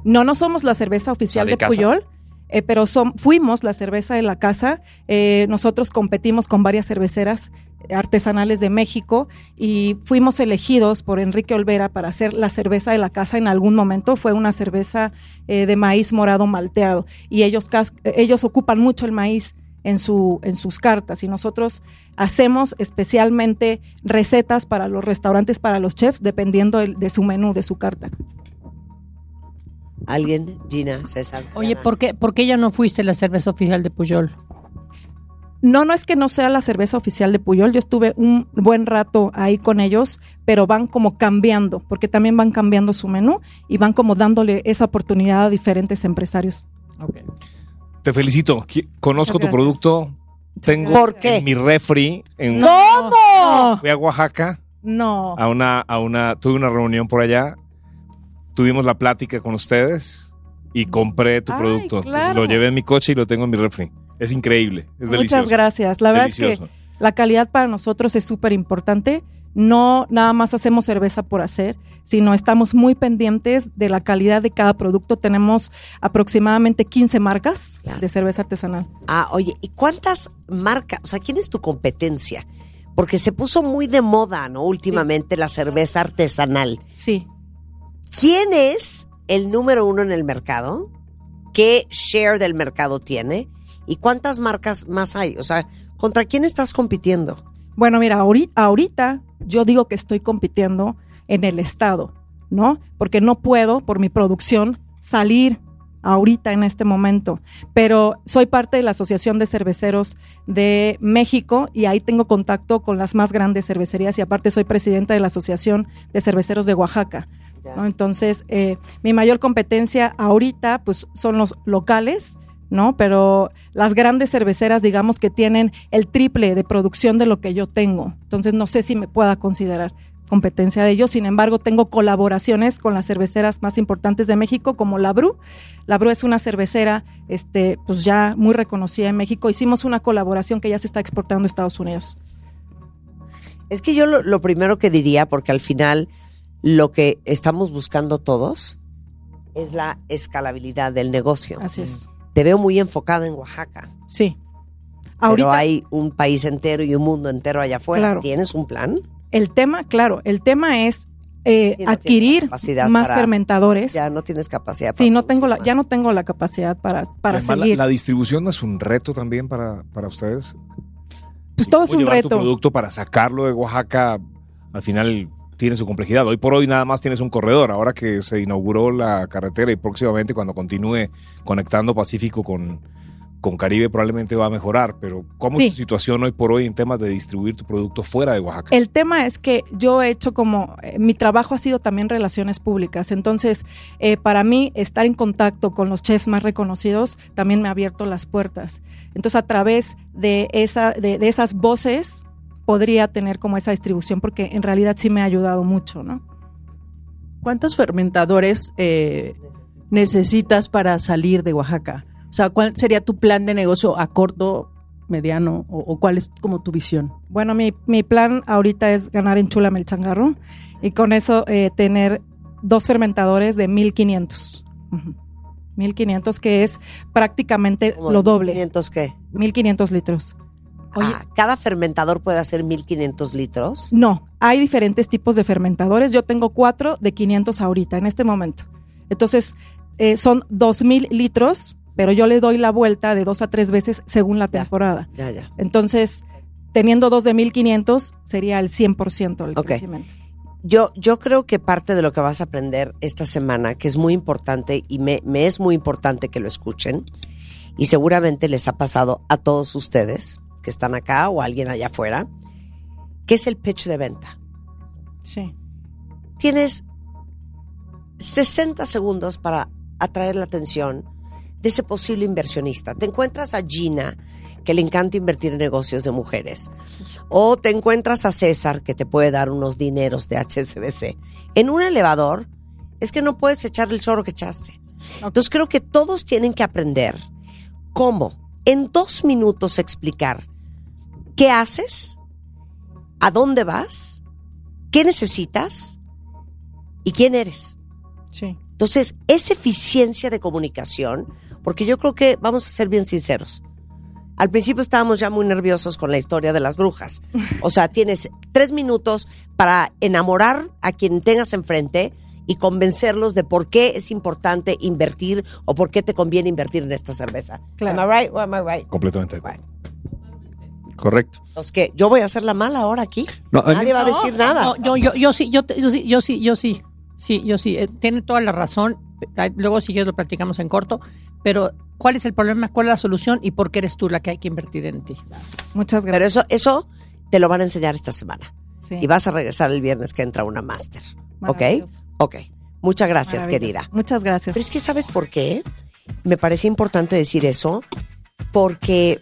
No, 0.03 0.23
no 0.23 0.33
somos 0.35 0.63
la 0.63 0.75
cerveza 0.75 1.11
oficial 1.11 1.47
de, 1.47 1.57
Puyol. 1.57 2.05
eh, 2.49 2.61
pero 2.61 2.87
son, 2.87 3.13
fuimos 3.17 3.63
la 3.63 3.73
cerveza 3.73 4.15
de 4.15 4.21
la 4.21 4.37
casa. 4.39 4.81
Eh, 5.07 5.45
nosotros 5.49 5.89
competimos 5.89 6.47
con 6.47 6.63
varias 6.63 6.85
cerveceras 6.87 7.51
artesanales 7.93 8.59
de 8.59 8.69
México 8.69 9.27
y 9.57 9.97
fuimos 10.03 10.39
elegidos 10.39 11.01
por 11.03 11.19
Enrique 11.19 11.53
Olvera 11.53 11.89
para 11.89 12.09
hacer 12.09 12.33
la 12.33 12.49
cerveza 12.49 12.91
de 12.91 12.97
la 12.97 13.09
casa 13.09 13.37
en 13.37 13.47
algún 13.47 13.75
momento. 13.75 14.15
Fue 14.15 14.33
una 14.33 14.51
cerveza 14.51 15.11
eh, 15.47 15.65
de 15.65 15.75
maíz 15.75 16.11
morado 16.13 16.45
malteado 16.47 17.05
y 17.29 17.43
ellos, 17.43 17.67
cas- 17.69 17.93
ellos 18.03 18.43
ocupan 18.43 18.79
mucho 18.79 19.05
el 19.05 19.11
maíz 19.11 19.55
en, 19.83 19.99
su, 19.99 20.39
en 20.43 20.55
sus 20.55 20.79
cartas 20.79 21.23
y 21.23 21.27
nosotros 21.27 21.81
hacemos 22.17 22.75
especialmente 22.79 23.81
recetas 24.03 24.65
para 24.65 24.87
los 24.87 25.03
restaurantes, 25.05 25.59
para 25.59 25.79
los 25.79 25.95
chefs, 25.95 26.21
dependiendo 26.21 26.79
del- 26.79 26.95
de 26.99 27.09
su 27.09 27.23
menú, 27.23 27.53
de 27.53 27.63
su 27.63 27.77
carta. 27.77 28.09
¿Alguien? 30.05 30.57
Gina, 30.69 31.05
César. 31.05 31.43
Oye. 31.55 31.75
¿por 31.75 31.97
qué, 31.97 32.13
¿por 32.13 32.33
qué 32.33 32.45
ya 32.45 32.57
no 32.57 32.71
fuiste 32.71 33.03
la 33.03 33.13
cerveza 33.13 33.49
oficial 33.51 33.83
de 33.83 33.89
Puyol? 33.89 34.31
No, 35.61 35.83
no 35.83 35.93
es 35.93 36.05
que 36.05 36.15
no 36.15 36.29
sea 36.29 36.47
la 36.49 36.61
cerveza 36.61 36.95
oficial 36.95 37.33
de 37.33 37.39
Puyol, 37.39 37.73
yo 37.73 37.79
estuve 37.79 38.13
un 38.15 38.47
buen 38.53 38.85
rato 38.85 39.29
ahí 39.33 39.57
con 39.57 39.81
ellos, 39.81 40.21
pero 40.45 40.65
van 40.67 40.87
como 40.87 41.17
cambiando, 41.17 41.79
porque 41.79 42.07
también 42.07 42.37
van 42.37 42.51
cambiando 42.51 42.93
su 42.93 43.09
menú 43.09 43.41
y 43.67 43.77
van 43.77 43.91
como 43.91 44.15
dándole 44.15 44.61
esa 44.63 44.85
oportunidad 44.85 45.43
a 45.43 45.49
diferentes 45.49 46.05
empresarios. 46.05 46.65
Te 48.03 48.13
felicito. 48.13 48.65
Conozco 48.99 49.39
tu 49.39 49.49
producto. 49.49 50.13
Tengo 50.61 50.91
¿Por 50.93 51.15
qué? 51.15 51.37
en 51.37 51.43
mi 51.45 51.53
refri. 51.53 52.23
En, 52.37 52.61
¿Cómo? 52.61 53.77
Fui 53.77 53.89
a 53.89 53.95
Oaxaca 53.97 54.59
No. 54.83 55.35
a 55.37 55.47
una, 55.47 55.79
a 55.81 55.99
una, 55.99 56.35
tuve 56.35 56.55
una 56.55 56.69
reunión 56.69 57.07
por 57.07 57.21
allá. 57.21 57.55
Tuvimos 58.55 58.83
la 58.85 58.95
plática 58.97 59.39
con 59.39 59.53
ustedes 59.53 60.33
y 60.73 60.85
compré 60.85 61.41
tu 61.41 61.53
Ay, 61.53 61.59
producto. 61.59 61.97
Entonces 62.03 62.35
lo 62.35 62.45
llevé 62.45 62.67
en 62.67 62.73
mi 62.73 62.83
coche 62.83 63.13
y 63.13 63.15
lo 63.15 63.25
tengo 63.25 63.45
en 63.45 63.49
mi 63.51 63.57
refri. 63.57 63.91
Es 64.19 64.31
increíble. 64.31 64.87
Es 64.99 65.09
delicioso. 65.09 65.37
Muchas 65.37 65.49
gracias. 65.49 66.01
La 66.01 66.11
verdad 66.11 66.27
es 66.27 66.35
que 66.35 66.59
la 66.99 67.13
calidad 67.13 67.49
para 67.49 67.67
nosotros 67.67 68.15
es 68.15 68.25
súper 68.25 68.51
importante. 68.51 69.23
No 69.59 70.07
nada 70.09 70.31
más 70.31 70.53
hacemos 70.53 70.85
cerveza 70.85 71.21
por 71.21 71.41
hacer, 71.41 71.77
sino 72.05 72.33
estamos 72.33 72.73
muy 72.73 72.95
pendientes 72.95 73.71
de 73.75 73.89
la 73.89 73.99
calidad 74.01 74.41
de 74.41 74.51
cada 74.51 74.73
producto. 74.75 75.17
Tenemos 75.17 75.69
aproximadamente 75.99 76.85
15 76.85 77.19
marcas 77.19 77.81
Claro. 77.83 77.99
de 77.99 78.07
cerveza 78.07 78.43
artesanal. 78.43 78.87
Ah, 79.07 79.27
oye, 79.31 79.53
¿y 79.59 79.67
cuántas 79.67 80.31
marcas? 80.47 81.01
O 81.03 81.07
sea, 81.07 81.19
¿quién 81.19 81.35
es 81.37 81.49
tu 81.49 81.59
competencia? 81.59 82.47
Porque 82.95 83.19
se 83.19 83.33
puso 83.33 83.61
muy 83.61 83.87
de 83.87 84.01
moda, 84.01 84.47
¿no? 84.47 84.63
Últimamente 84.63 85.35
la 85.35 85.49
cerveza 85.49 85.99
artesanal. 86.01 86.79
Sí. 86.91 87.27
¿Quién 88.19 88.53
es 88.53 89.07
el 89.27 89.51
número 89.51 89.85
uno 89.85 90.01
en 90.01 90.11
el 90.11 90.23
mercado? 90.23 90.89
¿Qué 91.53 91.85
share 91.89 92.39
del 92.39 92.53
mercado 92.53 92.99
tiene? 92.99 93.49
¿Y 93.87 93.97
cuántas 93.97 94.39
marcas 94.39 94.87
más 94.87 95.15
hay? 95.17 95.35
O 95.37 95.43
sea, 95.43 95.67
¿contra 95.97 96.23
quién 96.23 96.45
estás 96.45 96.73
compitiendo? 96.73 97.43
Bueno, 97.75 97.99
mira, 97.99 98.23
ahori- 98.23 98.51
ahorita 98.55 99.21
yo 99.45 99.65
digo 99.65 99.87
que 99.87 99.95
estoy 99.95 100.19
compitiendo 100.19 100.95
en 101.27 101.43
el 101.43 101.59
estado, 101.59 102.13
¿no? 102.49 102.79
Porque 102.97 103.21
no 103.21 103.35
puedo, 103.35 103.81
por 103.81 103.99
mi 103.99 104.09
producción, 104.09 104.79
salir 104.99 105.59
ahorita 106.01 106.51
en 106.51 106.63
este 106.63 106.85
momento. 106.85 107.39
Pero 107.73 108.15
soy 108.25 108.45
parte 108.45 108.77
de 108.77 108.83
la 108.83 108.91
Asociación 108.91 109.39
de 109.39 109.45
Cerveceros 109.45 110.17
de 110.47 110.97
México 111.01 111.69
y 111.73 111.85
ahí 111.85 111.99
tengo 111.99 112.25
contacto 112.25 112.81
con 112.81 112.97
las 112.97 113.15
más 113.15 113.31
grandes 113.31 113.65
cervecerías 113.65 114.17
y 114.17 114.21
aparte 114.21 114.51
soy 114.51 114.63
presidenta 114.63 115.13
de 115.13 115.19
la 115.19 115.27
Asociación 115.27 115.87
de 116.13 116.21
Cerveceros 116.21 116.65
de 116.65 116.73
Oaxaca. 116.73 117.27
¿no? 117.75 117.85
Entonces, 117.85 118.45
eh, 118.47 118.77
mi 119.03 119.13
mayor 119.13 119.39
competencia 119.39 120.15
ahorita 120.17 120.81
pues 120.83 121.07
son 121.13 121.37
los 121.37 121.55
locales, 121.65 122.37
¿no? 122.69 122.95
Pero 122.97 123.51
las 123.73 123.93
grandes 123.93 124.29
cerveceras, 124.29 124.81
digamos 124.81 125.19
que 125.19 125.29
tienen 125.29 125.71
el 125.91 126.07
triple 126.07 126.55
de 126.55 126.63
producción 126.63 127.17
de 127.17 127.25
lo 127.25 127.39
que 127.39 127.53
yo 127.53 127.67
tengo. 127.67 128.13
Entonces, 128.23 128.53
no 128.53 128.67
sé 128.67 128.83
si 128.83 128.95
me 128.95 129.07
pueda 129.07 129.35
considerar 129.35 129.93
competencia 130.29 130.83
de 130.83 130.91
ellos. 130.91 131.11
Sin 131.11 131.25
embargo, 131.25 131.59
tengo 131.59 131.89
colaboraciones 131.89 132.79
con 132.79 132.93
las 132.93 133.05
cerveceras 133.07 133.61
más 133.61 133.77
importantes 133.77 134.27
de 134.27 134.35
México, 134.35 134.75
como 134.75 134.97
La 134.99 135.11
Bru. 135.11 135.37
La 135.87 135.97
Bru 135.97 136.11
es 136.11 136.23
una 136.23 136.39
cervecera, 136.39 137.03
este, 137.27 137.77
pues 137.85 138.03
ya 138.03 138.35
muy 138.37 138.53
reconocida 138.53 139.09
en 139.09 139.17
México. 139.17 139.49
Hicimos 139.49 139.83
una 139.83 139.99
colaboración 139.99 140.61
que 140.61 140.69
ya 140.69 140.79
se 140.79 140.87
está 140.87 140.99
exportando 140.99 141.45
a 141.45 141.47
Estados 141.47 141.79
Unidos. 141.79 142.17
Es 143.69 143.81
que 143.81 143.93
yo 143.93 144.05
lo, 144.05 144.21
lo 144.21 144.41
primero 144.41 144.77
que 144.77 144.89
diría, 144.89 145.27
porque 145.27 145.51
al 145.51 145.59
final 145.59 146.07
lo 146.61 146.91
que 146.91 147.19
estamos 147.25 147.71
buscando 147.71 148.19
todos 148.19 148.79
es 149.55 149.73
la 149.73 149.99
escalabilidad 150.09 150.93
del 150.93 151.11
negocio. 151.11 151.59
Así 151.61 151.81
es. 151.81 152.07
Te 152.33 152.43
veo 152.43 152.57
muy 152.57 152.79
enfocada 152.79 153.25
en 153.27 153.33
Oaxaca. 153.33 153.89
Sí. 154.07 154.37
Pero 155.19 155.31
Ahorita, 155.31 155.53
hay 155.53 155.83
un 155.89 156.11
país 156.11 156.45
entero 156.45 156.83
y 156.83 156.95
un 156.95 157.01
mundo 157.03 157.29
entero 157.29 157.59
allá 157.61 157.77
afuera. 157.77 158.07
Claro. 158.07 158.19
¿Tienes 158.21 158.53
un 158.53 158.65
plan? 158.67 158.95
el 159.31 159.51
tema, 159.51 159.83
claro, 159.83 160.21
el 160.23 160.41
tema 160.41 160.87
es 160.87 161.07
eh, 161.45 161.75
Sí, 161.77 161.83
no 161.85 161.91
adquirir 161.91 162.49
más 162.89 163.07
para- 163.09 163.19
fermentadores. 163.19 163.93
Ya 163.93 164.09
no 164.09 164.23
tienes 164.23 164.49
capacidad. 164.49 164.91
Sí, 164.95 165.05
para 165.05 165.11
no 165.11 165.23
tengo 165.23 165.47
la, 165.47 165.63
ya 165.63 165.75
no 165.75 165.83
tengo 165.83 166.11
la 166.13 166.23
capacidad 166.23 166.75
para, 166.77 167.03
para 167.21 167.37
Además, 167.39 167.59
seguir. 167.59 167.77
La, 167.77 167.87
distribución 167.87 168.43
no 168.43 168.49
es 168.49 168.63
un 168.63 168.79
reto 168.79 169.13
también 169.13 169.47
para, 169.47 169.83
para 169.93 170.07
ustedes. 170.07 170.55
pues 171.55 171.67
todo 171.69 171.83
es 171.83 171.89
¿Cómo 171.91 171.99
un 171.99 172.05
llevar 172.05 172.21
tu 172.23 172.29
reto. 172.29 172.39
producto 172.39 172.71
para 172.71 172.89
sacarlo 172.91 173.45
de 173.45 173.53
Oaxaca 173.53 174.19
al 174.73 174.81
final 174.81 175.29
tiene 175.59 175.75
su 175.75 175.85
complejidad. 175.85 176.25
Hoy 176.25 176.37
por 176.37 176.53
hoy 176.53 176.67
nada 176.67 176.85
más 176.85 177.01
tienes 177.01 177.19
un 177.19 177.29
corredor. 177.29 177.69
Ahora 177.69 177.91
que 177.91 178.21
se 178.21 178.39
inauguró 178.39 178.91
la 178.91 179.27
carretera 179.27 179.69
y 179.73 179.75
próximamente 179.75 180.33
cuando 180.33 180.53
continúe 180.53 181.09
conectando 181.43 181.93
Pacífico 181.93 182.43
con, 182.43 182.79
con 183.41 183.57
Caribe 183.57 183.89
probablemente 183.89 184.37
va 184.37 184.45
a 184.45 184.49
mejorar. 184.49 184.95
Pero 185.01 185.25
¿cómo 185.37 185.57
Sí. 185.57 185.65
es 185.65 185.73
tu 185.73 185.77
situación 185.79 186.23
hoy 186.23 186.31
por 186.31 186.53
hoy 186.53 186.65
en 186.65 186.73
temas 186.73 186.97
de 186.99 187.09
distribuir 187.09 187.57
tu 187.57 187.65
producto 187.65 188.03
fuera 188.03 188.31
de 188.31 188.39
Oaxaca? 188.39 188.73
El 188.73 188.89
tema 188.89 189.25
es 189.25 189.37
que 189.37 189.65
yo 189.73 190.01
he 190.01 190.09
hecho 190.11 190.33
como, 190.33 190.77
eh, 190.81 190.97
mi 190.97 191.13
trabajo 191.13 191.53
ha 191.53 191.57
sido 191.57 191.77
también 191.77 192.07
relaciones 192.07 192.61
públicas, 192.61 193.11
entonces 193.11 193.65
eh, 193.99 194.15
para 194.15 194.45
mí 194.45 194.71
estar 194.75 195.05
en 195.05 195.13
contacto 195.13 195.71
con 195.71 195.89
los 195.89 196.01
chefs 196.01 196.29
más 196.29 196.41
reconocidos 196.41 197.17
también 197.35 197.61
me 197.61 197.67
ha 197.67 197.71
abierto 197.71 198.05
las 198.05 198.25
puertas. 198.25 198.81
Entonces 199.13 199.35
a 199.35 199.45
través 199.45 199.97
de, 200.13 200.47
esa, 200.53 200.91
de, 200.93 201.19
de 201.19 201.27
esas 201.27 201.53
voces 201.53 202.23
podría 202.69 203.07
tener 203.07 203.39
como 203.39 203.57
esa 203.57 203.71
distribución 203.71 204.21
porque 204.21 204.51
en 204.51 204.61
realidad 204.61 204.95
sí 204.95 205.09
me 205.09 205.21
ha 205.21 205.23
ayudado 205.23 205.63
mucho, 205.63 206.03
¿no? 206.03 206.21
¿Cuántos 207.41 207.75
fermentadores 207.75 208.73
eh, 208.77 209.33
necesitas 209.89 210.69
para 210.69 210.99
salir 210.99 211.41
de 211.41 211.51
Oaxaca? 211.51 212.05
O 212.29 212.33
sea, 212.33 212.51
¿cuál 212.51 212.73
sería 212.75 213.01
tu 213.01 213.17
plan 213.17 213.47
de 213.47 213.55
negocio 213.55 213.97
a 213.97 214.05
corto, 214.05 214.69
mediano 215.07 215.65
o, 215.67 215.79
o 215.79 215.99
cuál 215.99 216.19
es 216.19 216.29
como 216.41 216.61
tu 216.61 216.71
visión? 216.71 217.11
Bueno, 217.27 217.55
mi, 217.55 217.73
mi 217.87 218.03
plan 218.03 218.43
ahorita 218.45 218.91
es 218.91 219.09
ganar 219.09 219.39
en 219.39 219.49
Chula 219.49 219.71
Melchangarro 219.71 220.35
y 220.83 220.91
con 220.91 221.11
eso 221.11 221.45
eh, 221.47 221.71
tener 221.75 222.21
dos 222.61 222.85
fermentadores 222.85 223.55
de 223.55 223.67
1500. 223.67 224.63
Ujú. 224.91 225.15
1500 225.75 226.39
que 226.39 226.63
es 226.63 226.79
prácticamente 227.13 227.93
¿Cómo 227.95 228.11
lo 228.11 228.21
doble. 228.21 228.51
1500 228.51 228.89
qué? 228.91 229.15
1500 229.31 229.91
litros. 229.91 230.37
Oye, 230.95 231.13
¿cada 231.35 231.55
fermentador 231.57 232.21
puede 232.21 232.39
hacer 232.39 232.63
1500 232.63 233.33
litros? 233.33 233.93
No, 233.93 234.27
hay 234.39 234.59
diferentes 234.59 235.07
tipos 235.07 235.35
de 235.35 235.43
fermentadores. 235.43 236.11
Yo 236.11 236.23
tengo 236.23 236.49
cuatro 236.49 236.97
de 236.99 237.13
500 237.13 237.61
ahorita, 237.61 237.97
en 237.97 238.05
este 238.05 238.23
momento. 238.23 238.63
Entonces, 239.09 239.55
eh, 239.97 240.17
son 240.17 240.45
2000 240.49 241.07
litros, 241.11 241.77
pero 241.95 242.11
yo 242.11 242.27
le 242.27 242.39
doy 242.39 242.57
la 242.57 242.71
vuelta 242.71 243.15
de 243.15 243.25
dos 243.25 243.41
a 243.41 243.49
tres 243.49 243.71
veces 243.71 244.03
según 244.05 244.39
la 244.39 244.47
temporada. 244.47 245.09
Ya, 245.13 245.29
ya. 245.31 245.51
Entonces, 245.57 246.23
teniendo 246.73 247.09
dos 247.09 247.23
de 247.23 247.33
1500, 247.33 248.13
sería 248.23 248.59
el 248.59 248.69
100% 248.69 249.45
el 249.45 249.57
Ok. 249.57 249.65
crecimiento. 249.65 250.13
Yo, 250.61 250.91
yo 250.95 251.19
creo 251.19 251.45
que 251.45 251.57
parte 251.59 251.95
de 251.95 252.01
lo 252.01 252.11
que 252.11 252.19
vas 252.19 252.41
a 252.41 252.45
aprender 252.45 252.93
esta 252.99 253.25
semana, 253.25 253.75
que 253.75 253.87
es 253.87 253.95
muy 253.95 254.13
importante 254.13 254.83
y 254.89 254.99
me, 254.99 255.21
me 255.23 255.45
es 255.45 255.59
muy 255.59 255.73
importante 255.73 256.27
que 256.27 256.39
lo 256.41 256.47
escuchen, 256.47 257.05
y 257.77 257.85
seguramente 257.85 258.49
les 258.49 258.67
ha 258.67 258.73
pasado 258.73 259.21
a 259.29 259.37
todos 259.37 259.73
ustedes 259.75 260.41
que 260.69 260.71
están 260.71 260.93
acá 260.93 261.29
o 261.29 261.41
alguien 261.41 261.67
allá 261.67 261.87
afuera, 261.87 262.27
que 263.25 263.33
es 263.33 263.47
el 263.47 263.57
pitch 263.57 263.87
de 263.87 263.97
venta. 263.97 264.37
Sí. 265.23 265.55
Tienes 266.37 266.85
60 268.19 268.85
segundos 268.85 269.39
para 269.39 269.67
atraer 269.97 270.35
la 270.35 270.43
atención 270.43 271.05
de 271.59 271.69
ese 271.69 271.81
posible 271.81 272.23
inversionista. 272.23 272.93
Te 272.93 273.07
encuentras 273.07 273.55
a 273.55 273.63
Gina, 273.65 274.15
que 274.63 274.75
le 274.75 274.81
encanta 274.81 275.17
invertir 275.17 275.53
en 275.53 275.57
negocios 275.57 276.03
de 276.03 276.11
mujeres. 276.11 276.69
O 277.29 277.57
te 277.57 277.71
encuentras 277.71 278.25
a 278.25 278.31
César, 278.31 278.83
que 278.83 278.93
te 278.93 279.07
puede 279.07 279.31
dar 279.31 279.49
unos 279.49 279.79
dineros 279.79 280.29
de 280.29 280.37
HSBC. 280.37 281.17
En 281.55 281.71
un 281.71 281.81
elevador, 281.81 282.47
es 282.99 283.11
que 283.11 283.23
no 283.23 283.39
puedes 283.39 283.65
echar 283.65 283.91
el 283.91 284.01
chorro 284.01 284.23
que 284.23 284.31
echaste. 284.31 284.79
Entonces 285.15 285.49
creo 285.49 285.67
que 285.67 285.79
todos 285.79 286.25
tienen 286.25 286.53
que 286.53 286.61
aprender 286.61 287.17
cómo 287.93 288.37
en 288.65 288.91
dos 288.91 289.25
minutos 289.25 289.79
explicar 289.79 290.48
qué 291.39 291.49
haces, 291.49 292.19
a 293.21 293.31
dónde 293.31 293.63
vas, 293.63 294.23
qué 294.91 295.05
necesitas 295.05 295.97
y 297.05 297.13
quién 297.13 297.33
eres. 297.33 297.77
Sí. 298.29 298.57
Entonces, 298.71 299.15
esa 299.29 299.53
eficiencia 299.53 300.29
de 300.29 300.41
comunicación, 300.41 301.33
porque 301.63 301.85
yo 301.85 301.97
creo 301.97 302.13
que 302.13 302.35
vamos 302.35 302.67
a 302.67 302.69
ser 302.69 302.89
bien 302.89 303.05
sinceros. 303.05 303.63
Al 304.35 304.49
principio 304.49 304.81
estábamos 304.81 305.21
ya 305.21 305.29
muy 305.29 305.45
nerviosos 305.45 305.97
con 305.97 306.11
la 306.11 306.17
historia 306.17 306.51
de 306.51 306.59
las 306.59 306.75
brujas. 306.75 307.21
O 307.61 307.69
sea, 307.69 307.87
tienes 307.87 308.29
tres 308.51 308.73
minutos 308.73 309.29
para 309.55 309.93
enamorar 310.01 310.63
a 310.81 310.91
quien 310.91 311.21
tengas 311.21 311.53
enfrente 311.53 312.11
y 312.47 312.55
convencerlos 312.55 313.33
de 313.33 313.45
por 313.45 313.69
qué 313.69 313.93
es 313.95 314.11
importante 314.11 314.75
invertir 314.81 315.45
o 315.63 315.73
por 315.73 315.89
qué 315.89 316.03
te 316.03 316.13
conviene 316.13 316.49
invertir 316.49 316.83
en 316.83 316.91
esta 316.91 317.13
cerveza. 317.13 317.61
Claro. 317.77 318.01
Am 318.01 318.09
I 318.09 318.13
right 318.13 318.33
or 318.33 318.41
am 318.41 318.53
I 318.55 318.59
right? 318.59 318.87
Completamente 318.89 319.37
acuerdo. 319.37 319.63
Correcto. 320.99 321.39
Entonces, 321.47 321.71
que 321.71 321.91
yo 321.95 322.09
voy 322.09 322.21
a 322.21 322.25
hacer 322.25 322.43
la 322.43 322.53
mala 322.53 322.79
ahora 322.79 323.03
aquí. 323.03 323.25
No, 323.51 323.63
mí- 323.63 323.73
Nadie 323.73 323.93
va 323.93 324.01
a 324.01 324.05
decir 324.05 324.33
nada. 324.35 324.63
No, 324.63 324.75
yo, 324.77 324.97
yo, 324.97 325.13
yo 325.15 325.33
sí, 325.33 325.49
yo, 325.49 325.61
sí, 325.67 326.03
yo 326.07 326.21
sí, 326.21 326.39
yo 326.41 326.55
sí, 326.55 326.81
sí, 327.17 327.41
yo 327.45 327.57
sí. 327.57 327.77
Eh, 327.77 327.87
tiene 327.87 328.21
toda 328.21 328.41
la 328.41 328.51
razón. 328.51 328.97
Luego 329.55 329.81
si 329.81 329.93
quieres 329.93 330.07
lo 330.07 330.13
platicamos 330.13 330.59
en 330.59 330.69
corto. 330.69 330.99
Pero, 331.43 331.71
¿cuál 331.97 332.15
es 332.15 332.25
el 332.25 332.33
problema? 332.33 332.67
¿Cuál 332.69 332.87
es 332.87 332.91
la 332.91 332.97
solución? 332.97 333.39
¿Y 333.41 333.51
por 333.51 333.71
qué 333.71 333.79
eres 333.79 333.97
tú 333.97 334.09
la 334.09 334.19
que 334.19 334.29
hay 334.31 334.37
que 334.37 334.47
invertir 334.49 334.85
en 334.85 335.01
ti? 335.03 335.15
Muchas 335.73 336.03
Pero 336.03 336.17
gracias. 336.17 336.45
eso, 336.49 336.55
eso 336.83 336.89
te 337.31 337.39
lo 337.39 337.47
van 337.49 337.61
a 337.61 337.63
enseñar 337.65 337.95
esta 337.95 338.11
semana. 338.11 338.53
Sí. 338.87 338.95
Y 339.01 339.07
vas 339.07 339.27
a 339.27 339.31
regresar 339.31 339.71
el 339.71 339.81
viernes 339.81 340.13
que 340.13 340.21
entra 340.23 340.43
una 340.43 340.61
máster. 340.61 341.01
¿Ok? 341.47 341.61
Ok. 342.17 342.35
Muchas 342.81 343.07
gracias, 343.09 343.47
querida. 343.47 343.89
Muchas 343.91 344.23
gracias. 344.23 344.53
Pero 344.53 344.61
es 344.65 344.69
que, 344.71 344.79
¿sabes 344.79 345.07
por 345.07 345.27
qué? 345.29 345.63
Me 346.23 346.37
parece 346.37 346.67
importante 346.67 347.15
decir 347.15 347.45
eso, 347.45 347.83
porque 348.51 349.19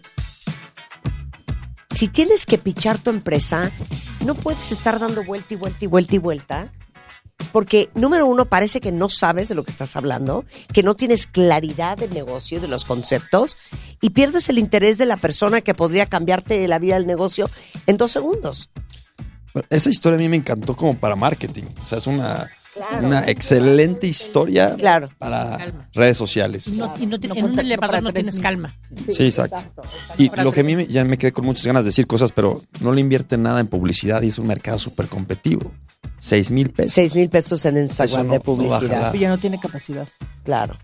si 1.90 2.08
tienes 2.08 2.46
que 2.46 2.58
pichar 2.58 2.98
tu 2.98 3.10
empresa, 3.10 3.70
no 4.24 4.34
puedes 4.34 4.72
estar 4.72 4.98
dando 4.98 5.24
vuelta 5.24 5.54
y 5.54 5.56
vuelta 5.56 5.84
y 5.84 5.86
vuelta 5.86 6.14
y 6.14 6.18
vuelta, 6.18 6.72
porque 7.52 7.88
número 7.94 8.26
uno, 8.26 8.44
parece 8.44 8.80
que 8.80 8.92
no 8.92 9.08
sabes 9.08 9.48
de 9.48 9.54
lo 9.54 9.64
que 9.64 9.70
estás 9.70 9.96
hablando, 9.96 10.44
que 10.72 10.82
no 10.82 10.96
tienes 10.96 11.26
claridad 11.26 11.96
del 11.96 12.10
negocio, 12.10 12.60
de 12.60 12.68
los 12.68 12.84
conceptos, 12.84 13.56
y 14.00 14.10
pierdes 14.10 14.48
el 14.48 14.58
interés 14.58 14.98
de 14.98 15.06
la 15.06 15.16
persona 15.16 15.60
que 15.60 15.74
podría 15.74 16.06
cambiarte 16.06 16.66
la 16.68 16.78
vida 16.78 16.94
del 16.94 17.06
negocio 17.06 17.48
en 17.86 17.96
dos 17.96 18.10
segundos. 18.10 18.70
Esa 19.70 19.90
historia 19.90 20.16
a 20.16 20.20
mí 20.20 20.28
me 20.28 20.36
encantó 20.36 20.76
como 20.76 20.96
para 20.96 21.16
marketing. 21.16 21.64
O 21.82 21.86
sea, 21.86 21.98
es 21.98 22.06
una, 22.06 22.50
una 23.02 23.24
excelente 23.28 24.06
historia 24.06 24.74
Claro. 24.76 25.10
para 25.18 25.56
Calma. 25.58 25.88
redes 25.94 26.16
sociales. 26.16 26.66
Y 26.66 26.72
no, 26.72 26.94
y 26.98 27.06
no 27.06 27.18
te- 27.20 27.28
No 27.28 27.34
en 27.34 27.44
un 27.44 27.50
contra- 27.50 27.62
no 27.62 27.66
elevador 27.68 28.02
no 28.02 28.12
tienes 28.12 28.34
mil. 28.34 28.42
calma. 28.42 28.74
Sí, 29.12 29.24
exacto. 29.26 29.64
Y 30.18 30.30
lo 30.42 30.52
que 30.52 30.60
a 30.60 30.64
mí 30.64 30.76
me- 30.76 30.86
ya 30.86 31.04
me 31.04 31.18
quedé 31.18 31.32
con 31.32 31.44
muchas 31.44 31.66
ganas 31.66 31.84
de 31.84 31.88
decir 31.88 32.06
cosas, 32.06 32.32
pero 32.32 32.62
no 32.80 32.92
le 32.92 33.00
invierten 33.00 33.42
nada 33.42 33.60
en 33.60 33.66
publicidad 33.66 34.22
y 34.22 34.28
es 34.28 34.38
un 34.38 34.46
mercado 34.46 34.78
súper 34.78 35.06
competitivo. 35.06 35.72
Seis 36.18 36.50
mil 36.50 36.70
pesos. 36.70 36.94
Seis 36.94 37.14
mil 37.14 37.28
pesos 37.28 37.64
en 37.64 37.76
Instagram 37.78 38.26
no- 38.26 38.32
de 38.32 38.38
no 38.38 38.44
publicidad. 38.44 39.14
Y 39.14 39.18
ya 39.18 39.28
no 39.28 39.38
tiene 39.38 39.58
capacidad 39.60 40.06
claro. 40.44 40.76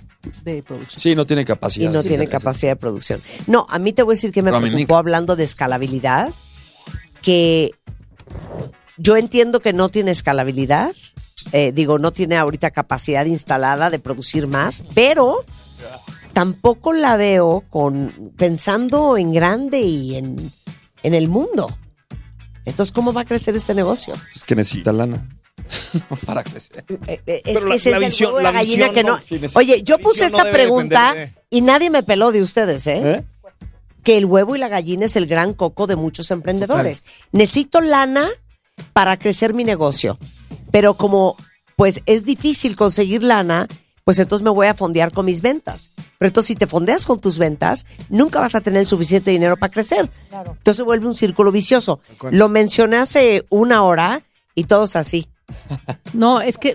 de 0.45 0.63
producción. 0.63 1.01
Sí, 1.01 1.15
no 1.15 1.27
tiene 1.27 1.43
Y 1.43 1.45
capacidad. 1.45 1.91
no 1.91 2.03
Sí, 2.03 2.09
tiene 2.09 2.25
sí, 2.25 2.31
capacidad 2.31 2.73
de 2.73 2.77
producción. 2.77 3.21
No, 3.47 3.67
a 3.69 3.79
mí 3.79 3.93
te 3.93 4.03
voy 4.03 4.13
a 4.13 4.17
decir 4.17 4.33
que 4.33 4.43
Pero 4.43 4.61
me 4.61 4.69
preocupó 4.71 4.97
hablando 4.97 5.37
de 5.37 5.45
escalabilidad, 5.45 6.31
que 7.21 7.73
yo 8.97 9.17
entiendo 9.17 9.61
que 9.61 9.73
no 9.73 9.89
tiene 9.89 10.11
escalabilidad, 10.13 10.93
eh, 11.53 11.73
digo, 11.73 11.99
no 11.99 12.13
tiene 12.13 12.37
ahorita 12.37 12.71
capacidad 12.71 13.25
instalada 13.27 13.91
de 13.91 13.99
producir 13.99 14.47
más, 14.47 14.85
pero 14.95 15.45
tampoco 16.33 16.93
la 16.93 17.17
veo 17.17 17.65
con 17.71 18.33
pensando 18.37 19.17
en 19.17 19.33
grande 19.33 19.81
y 19.81 20.17
en, 20.17 20.51
en 21.03 21.15
el 21.15 21.29
mundo. 21.29 21.71
Entonces, 22.65 22.93
¿cómo 22.93 23.13
va 23.13 23.23
a 23.23 23.25
crecer 23.25 23.55
este 23.57 23.75
negocio? 23.75 24.15
Es 24.35 24.43
que 24.43 24.57
necesita 24.57 24.93
lana 24.93 25.29
para 26.27 26.43
crecer. 26.43 26.85
Eh, 27.07 27.21
eh, 27.27 27.43
es 27.45 27.55
Pero 27.55 27.61
que 27.61 27.67
la- 27.69 27.75
ese 27.77 27.91
la 27.91 27.97
es 27.99 28.03
el 28.03 28.09
visión- 28.09 28.43
la 28.43 28.51
gallina 28.53 28.89
visión 28.89 28.95
que 28.95 29.03
no- 29.05 29.51
Oye, 29.55 29.83
yo 29.83 29.99
puse 29.99 30.31
no 30.31 30.39
debe 30.39 30.53
pregunta 30.53 31.09
depender 31.15 31.43
y 31.51 31.61
nadie 31.61 31.91
me 31.91 32.03
peló 32.03 32.33
de 32.33 32.41
ustedes, 32.43 32.87
¿eh? 32.87 33.01
¿Eh? 33.05 33.25
que 34.03 34.19
el 34.19 34.27
huevo 34.27 34.55
y 34.55 34.59
la 34.59 34.69
gallina 34.69 35.07
es 35.07 35.17
el 35.17 35.27
gran 35.27 35.55
coco 35.55 35.87
de 35.87 35.97
muchos 35.97 36.31
emprendedores. 36.31 37.05
Necesito 37.33 37.81
lana 37.81 38.29
para 38.93 39.17
crecer 39.17 39.55
mi 39.55 39.65
negocio, 39.65 40.19
pero 40.75 40.95
como 40.95 41.37
pues 41.77 42.03
es 42.05 42.25
difícil 42.25 42.75
conseguir 42.75 43.22
lana, 43.22 43.68
pues 44.03 44.18
entonces 44.18 44.43
me 44.43 44.51
voy 44.51 44.66
a 44.66 44.75
fondear 44.75 45.12
con 45.12 45.25
mis 45.25 45.41
ventas. 45.41 45.93
Pero 46.18 46.27
entonces 46.27 46.49
si 46.49 46.57
te 46.57 46.66
fondeas 46.66 47.07
con 47.07 47.20
tus 47.20 47.39
ventas, 47.39 47.87
nunca 48.09 48.41
vas 48.41 48.57
a 48.57 48.61
tener 48.61 48.85
suficiente 48.85 49.31
dinero 49.31 49.57
para 49.57 49.70
crecer. 49.70 50.11
Entonces 50.33 50.77
se 50.77 50.83
vuelve 50.83 51.07
un 51.07 51.14
círculo 51.14 51.53
vicioso. 51.53 52.01
Lo 52.29 52.49
mencioné 52.49 52.97
hace 52.97 53.45
una 53.51 53.85
hora 53.85 54.22
y 54.57 54.64
todos 54.64 54.97
así. 54.97 55.29
No, 56.12 56.41
es 56.41 56.59
que 56.59 56.75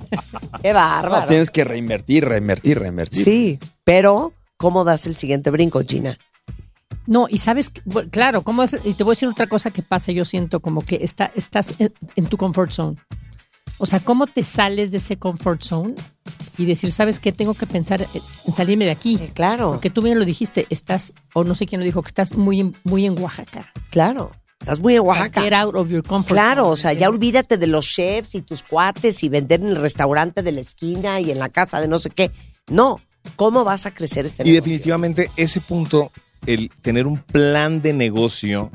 Qué 0.62 0.72
bárbaro. 0.72 1.20
No, 1.20 1.26
tienes 1.28 1.50
que 1.50 1.62
reinvertir, 1.62 2.24
reinvertir, 2.24 2.80
reinvertir. 2.80 3.22
Sí, 3.22 3.60
pero 3.84 4.32
¿cómo 4.56 4.82
das 4.82 5.06
el 5.06 5.14
siguiente 5.14 5.50
brinco, 5.50 5.80
Gina? 5.86 6.18
No, 7.06 7.26
y 7.30 7.38
sabes, 7.38 7.70
claro, 8.10 8.42
¿cómo 8.42 8.64
es? 8.64 8.76
Y 8.84 8.94
te 8.94 9.04
voy 9.04 9.12
a 9.12 9.14
decir 9.14 9.28
otra 9.28 9.46
cosa 9.46 9.70
que 9.70 9.82
pasa, 9.82 10.10
yo 10.10 10.24
siento 10.24 10.58
como 10.58 10.84
que 10.84 10.98
está, 11.02 11.30
estás 11.36 11.74
en, 11.78 11.92
en 12.16 12.26
tu 12.26 12.36
comfort 12.36 12.72
zone. 12.72 12.96
O 13.78 13.86
sea, 13.86 14.00
¿cómo 14.00 14.26
te 14.26 14.42
sales 14.44 14.90
de 14.90 14.96
ese 14.98 15.16
comfort 15.16 15.62
zone 15.62 15.94
y 16.56 16.66
decir, 16.66 16.90
¿sabes 16.92 17.20
qué? 17.20 17.30
Tengo 17.32 17.54
que 17.54 17.66
pensar 17.66 18.04
en 18.46 18.54
salirme 18.54 18.84
de 18.86 18.90
aquí. 18.90 19.16
Eh, 19.20 19.30
claro, 19.34 19.70
Porque 19.72 19.90
tú 19.90 20.02
bien 20.02 20.18
lo 20.18 20.24
dijiste, 20.24 20.66
estás, 20.70 21.12
o 21.32 21.44
no 21.44 21.54
sé 21.54 21.66
quién 21.66 21.80
lo 21.80 21.84
dijo, 21.84 22.02
que 22.02 22.08
estás 22.08 22.34
muy 22.34 22.60
en, 22.60 22.74
muy 22.84 23.06
en 23.06 23.18
Oaxaca. 23.20 23.72
claro. 23.90 24.32
Estás 24.60 24.80
muy 24.80 24.96
en 24.96 25.02
Oaxaca. 25.02 25.40
Get 25.42 25.52
out 25.52 25.76
of 25.76 25.88
your 25.88 26.02
comfort 26.02 26.32
Claro, 26.32 26.62
zone. 26.62 26.72
o 26.72 26.76
sea, 26.76 26.92
ya 26.92 27.08
olvídate 27.08 27.58
de 27.58 27.68
los 27.68 27.86
chefs 27.86 28.34
y 28.34 28.42
tus 28.42 28.64
cuates 28.64 29.22
y 29.22 29.28
vender 29.28 29.60
en 29.60 29.68
el 29.68 29.76
restaurante 29.76 30.42
de 30.42 30.50
la 30.50 30.60
esquina 30.60 31.20
y 31.20 31.30
en 31.30 31.38
la 31.38 31.48
casa 31.48 31.80
de 31.80 31.86
no 31.86 32.00
sé 32.00 32.10
qué. 32.10 32.32
No, 32.66 33.00
¿cómo 33.36 33.62
vas 33.62 33.86
a 33.86 33.94
crecer 33.94 34.26
este 34.26 34.42
Y 34.42 34.46
negocio? 34.46 34.60
definitivamente 34.62 35.30
ese 35.36 35.60
punto, 35.60 36.10
el 36.44 36.70
tener 36.82 37.06
un 37.06 37.18
plan 37.22 37.80
de 37.82 37.92
negocio 37.92 38.72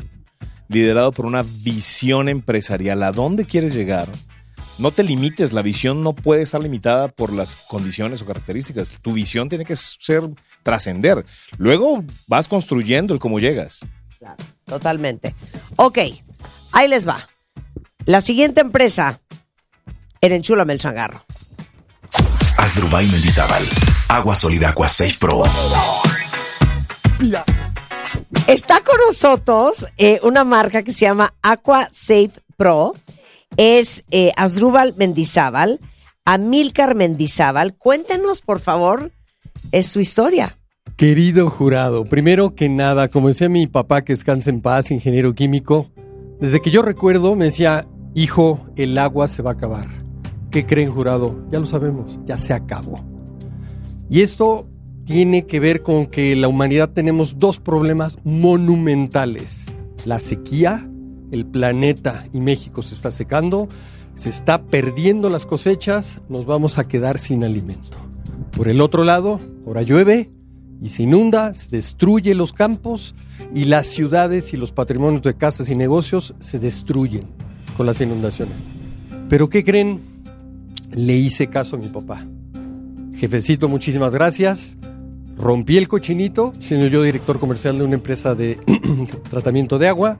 liderado 0.70 1.12
por 1.12 1.26
una 1.26 1.41
visión 1.43 2.30
empresarial, 2.30 3.04
¿a 3.04 3.12
dónde 3.12 3.43
quieres 3.43 3.74
llegar? 3.76 4.08
No 4.80 4.91
te 4.91 5.03
limites, 5.03 5.53
la 5.53 5.61
visión 5.61 6.01
no 6.01 6.13
puede 6.13 6.41
estar 6.41 6.61
limitada 6.61 7.07
por 7.07 7.32
las 7.32 7.55
condiciones 7.55 8.21
o 8.21 8.26
características. 8.26 8.91
Tu 9.01 9.13
visión 9.13 9.49
tiene 9.49 9.65
que 9.65 9.76
ser 9.76 10.24
trascender. 10.63 11.26
Luego 11.57 12.03
vas 12.28 12.47
construyendo 12.47 13.13
el 13.13 13.19
cómo 13.19 13.39
llegas. 13.39 13.86
Totalmente. 14.65 15.36
Ok, 15.76 15.99
ahí 16.71 16.88
les 16.88 17.07
va. 17.07 17.28
La 18.05 18.21
siguiente 18.21 18.61
empresa 18.61 19.21
en 20.21 20.32
Enchúlame 20.32 20.74
el 20.74 20.80
Changarro. 20.80 21.24
Asdrubal 22.57 23.07
Mendizábal. 23.09 23.63
Agua 24.07 24.36
sólida 24.36 24.69
Aqua 24.69 24.88
Safe 24.88 25.15
Pro. 25.19 25.43
Está 28.47 28.82
con 28.82 28.97
nosotros 29.05 29.86
eh, 29.97 30.19
una 30.24 30.43
marca 30.43 30.84
que 30.84 30.91
se 30.91 31.01
llama 31.01 31.34
Aqua 31.41 31.89
Safe 31.91 32.32
Pro. 32.57 32.95
Es 33.58 34.06
eh, 34.12 34.32
Asdrúbal 34.36 34.95
Mendizábal, 34.97 35.80
Amílcar 36.26 36.95
Mendizábal. 36.95 37.76
Cuéntenos, 37.76 38.41
por 38.41 38.60
favor, 38.60 39.12
es 39.72 39.88
su 39.88 39.99
historia. 39.99 40.58
Querido 40.95 41.49
jurado, 41.49 42.06
primero 42.06 42.54
que 42.54 42.70
nada, 42.70 43.08
como 43.08 43.28
decía 43.28 43.49
mi 43.49 43.68
papá 43.68 44.04
que 44.04 44.14
descansa 44.14 44.49
en 44.49 44.62
paz, 44.62 44.91
ingeniero 44.91 45.34
químico, 45.34 45.89
desde 46.39 46.62
que 46.62 46.72
yo 46.72 46.82
recuerdo 46.82 47.36
me 47.36 47.45
decía, 47.45 47.88
hijo, 48.14 48.68
el 48.76 48.97
agua 48.97 49.28
se 49.28 49.41
va 49.41 49.51
a 49.51 49.54
acabar. 49.54 49.88
¿Qué 50.51 50.66
creen 50.66 50.91
jurado? 50.91 51.47
Ya 51.51 51.60
lo 51.60 51.66
sabemos, 51.66 52.20
ya 52.26 52.38
se 52.38 52.54
acabó. 52.54 53.04
Y 54.10 54.22
esto 54.22 54.68
tiene 55.06 55.47
que 55.47 55.60
ver 55.60 55.82
con 55.82 56.06
que 56.06 56.36
la 56.36 56.47
humanidad 56.47 56.91
tenemos 56.91 57.39
dos 57.39 57.60
problemas 57.60 58.18
monumentales. 58.24 59.68
La 60.06 60.20
sequía, 60.20 60.88
el 61.34 61.46
planeta 61.46 62.28
y 62.32 62.40
México 62.40 62.84
se 62.84 62.94
está 62.94 63.12
secando, 63.12 63.68
se 64.16 64.30
está 64.30 64.64
perdiendo 64.64 65.30
las 65.30 65.46
cosechas, 65.46 66.22
nos 66.30 66.46
vamos 66.46 66.78
a 66.78 66.88
quedar 66.88 67.20
sin 67.20 67.44
alimento. 67.44 67.98
Por 68.52 68.68
el 68.68 68.82
otro 68.82 69.04
lado, 69.04 69.40
ahora 69.66 69.82
llueve 69.82 70.30
y 70.80 70.90
se 70.90 71.04
inunda, 71.04 71.54
se 71.54 71.76
destruye 71.76 72.36
los 72.36 72.54
campos 72.54 73.16
y 73.54 73.66
las 73.66 73.88
ciudades 73.88 74.54
y 74.54 74.58
los 74.58 74.72
patrimonios 74.72 75.24
de 75.24 75.36
casas 75.36 75.70
y 75.70 75.76
negocios 75.76 76.36
se 76.40 76.60
destruyen 76.60 77.24
con 77.76 77.88
las 77.88 78.00
inundaciones. 78.00 78.70
Pero 79.28 79.50
¿qué 79.50 79.64
creen? 79.64 80.02
Le 80.92 81.16
hice 81.16 81.48
caso 81.48 81.76
a 81.76 81.80
mi 81.80 81.88
papá. 81.88 82.24
Jefecito, 83.16 83.68
muchísimas 83.68 84.14
gracias. 84.14 84.78
Rompí 85.36 85.78
el 85.78 85.88
cochinito, 85.88 86.54
siendo 86.60 86.86
yo 86.86 87.02
director 87.02 87.40
comercial 87.40 87.80
de 87.80 87.86
una 87.86 87.96
empresa 87.96 88.36
de 88.36 88.60
tratamiento 89.32 89.80
de 89.80 89.88
agua. 89.88 90.20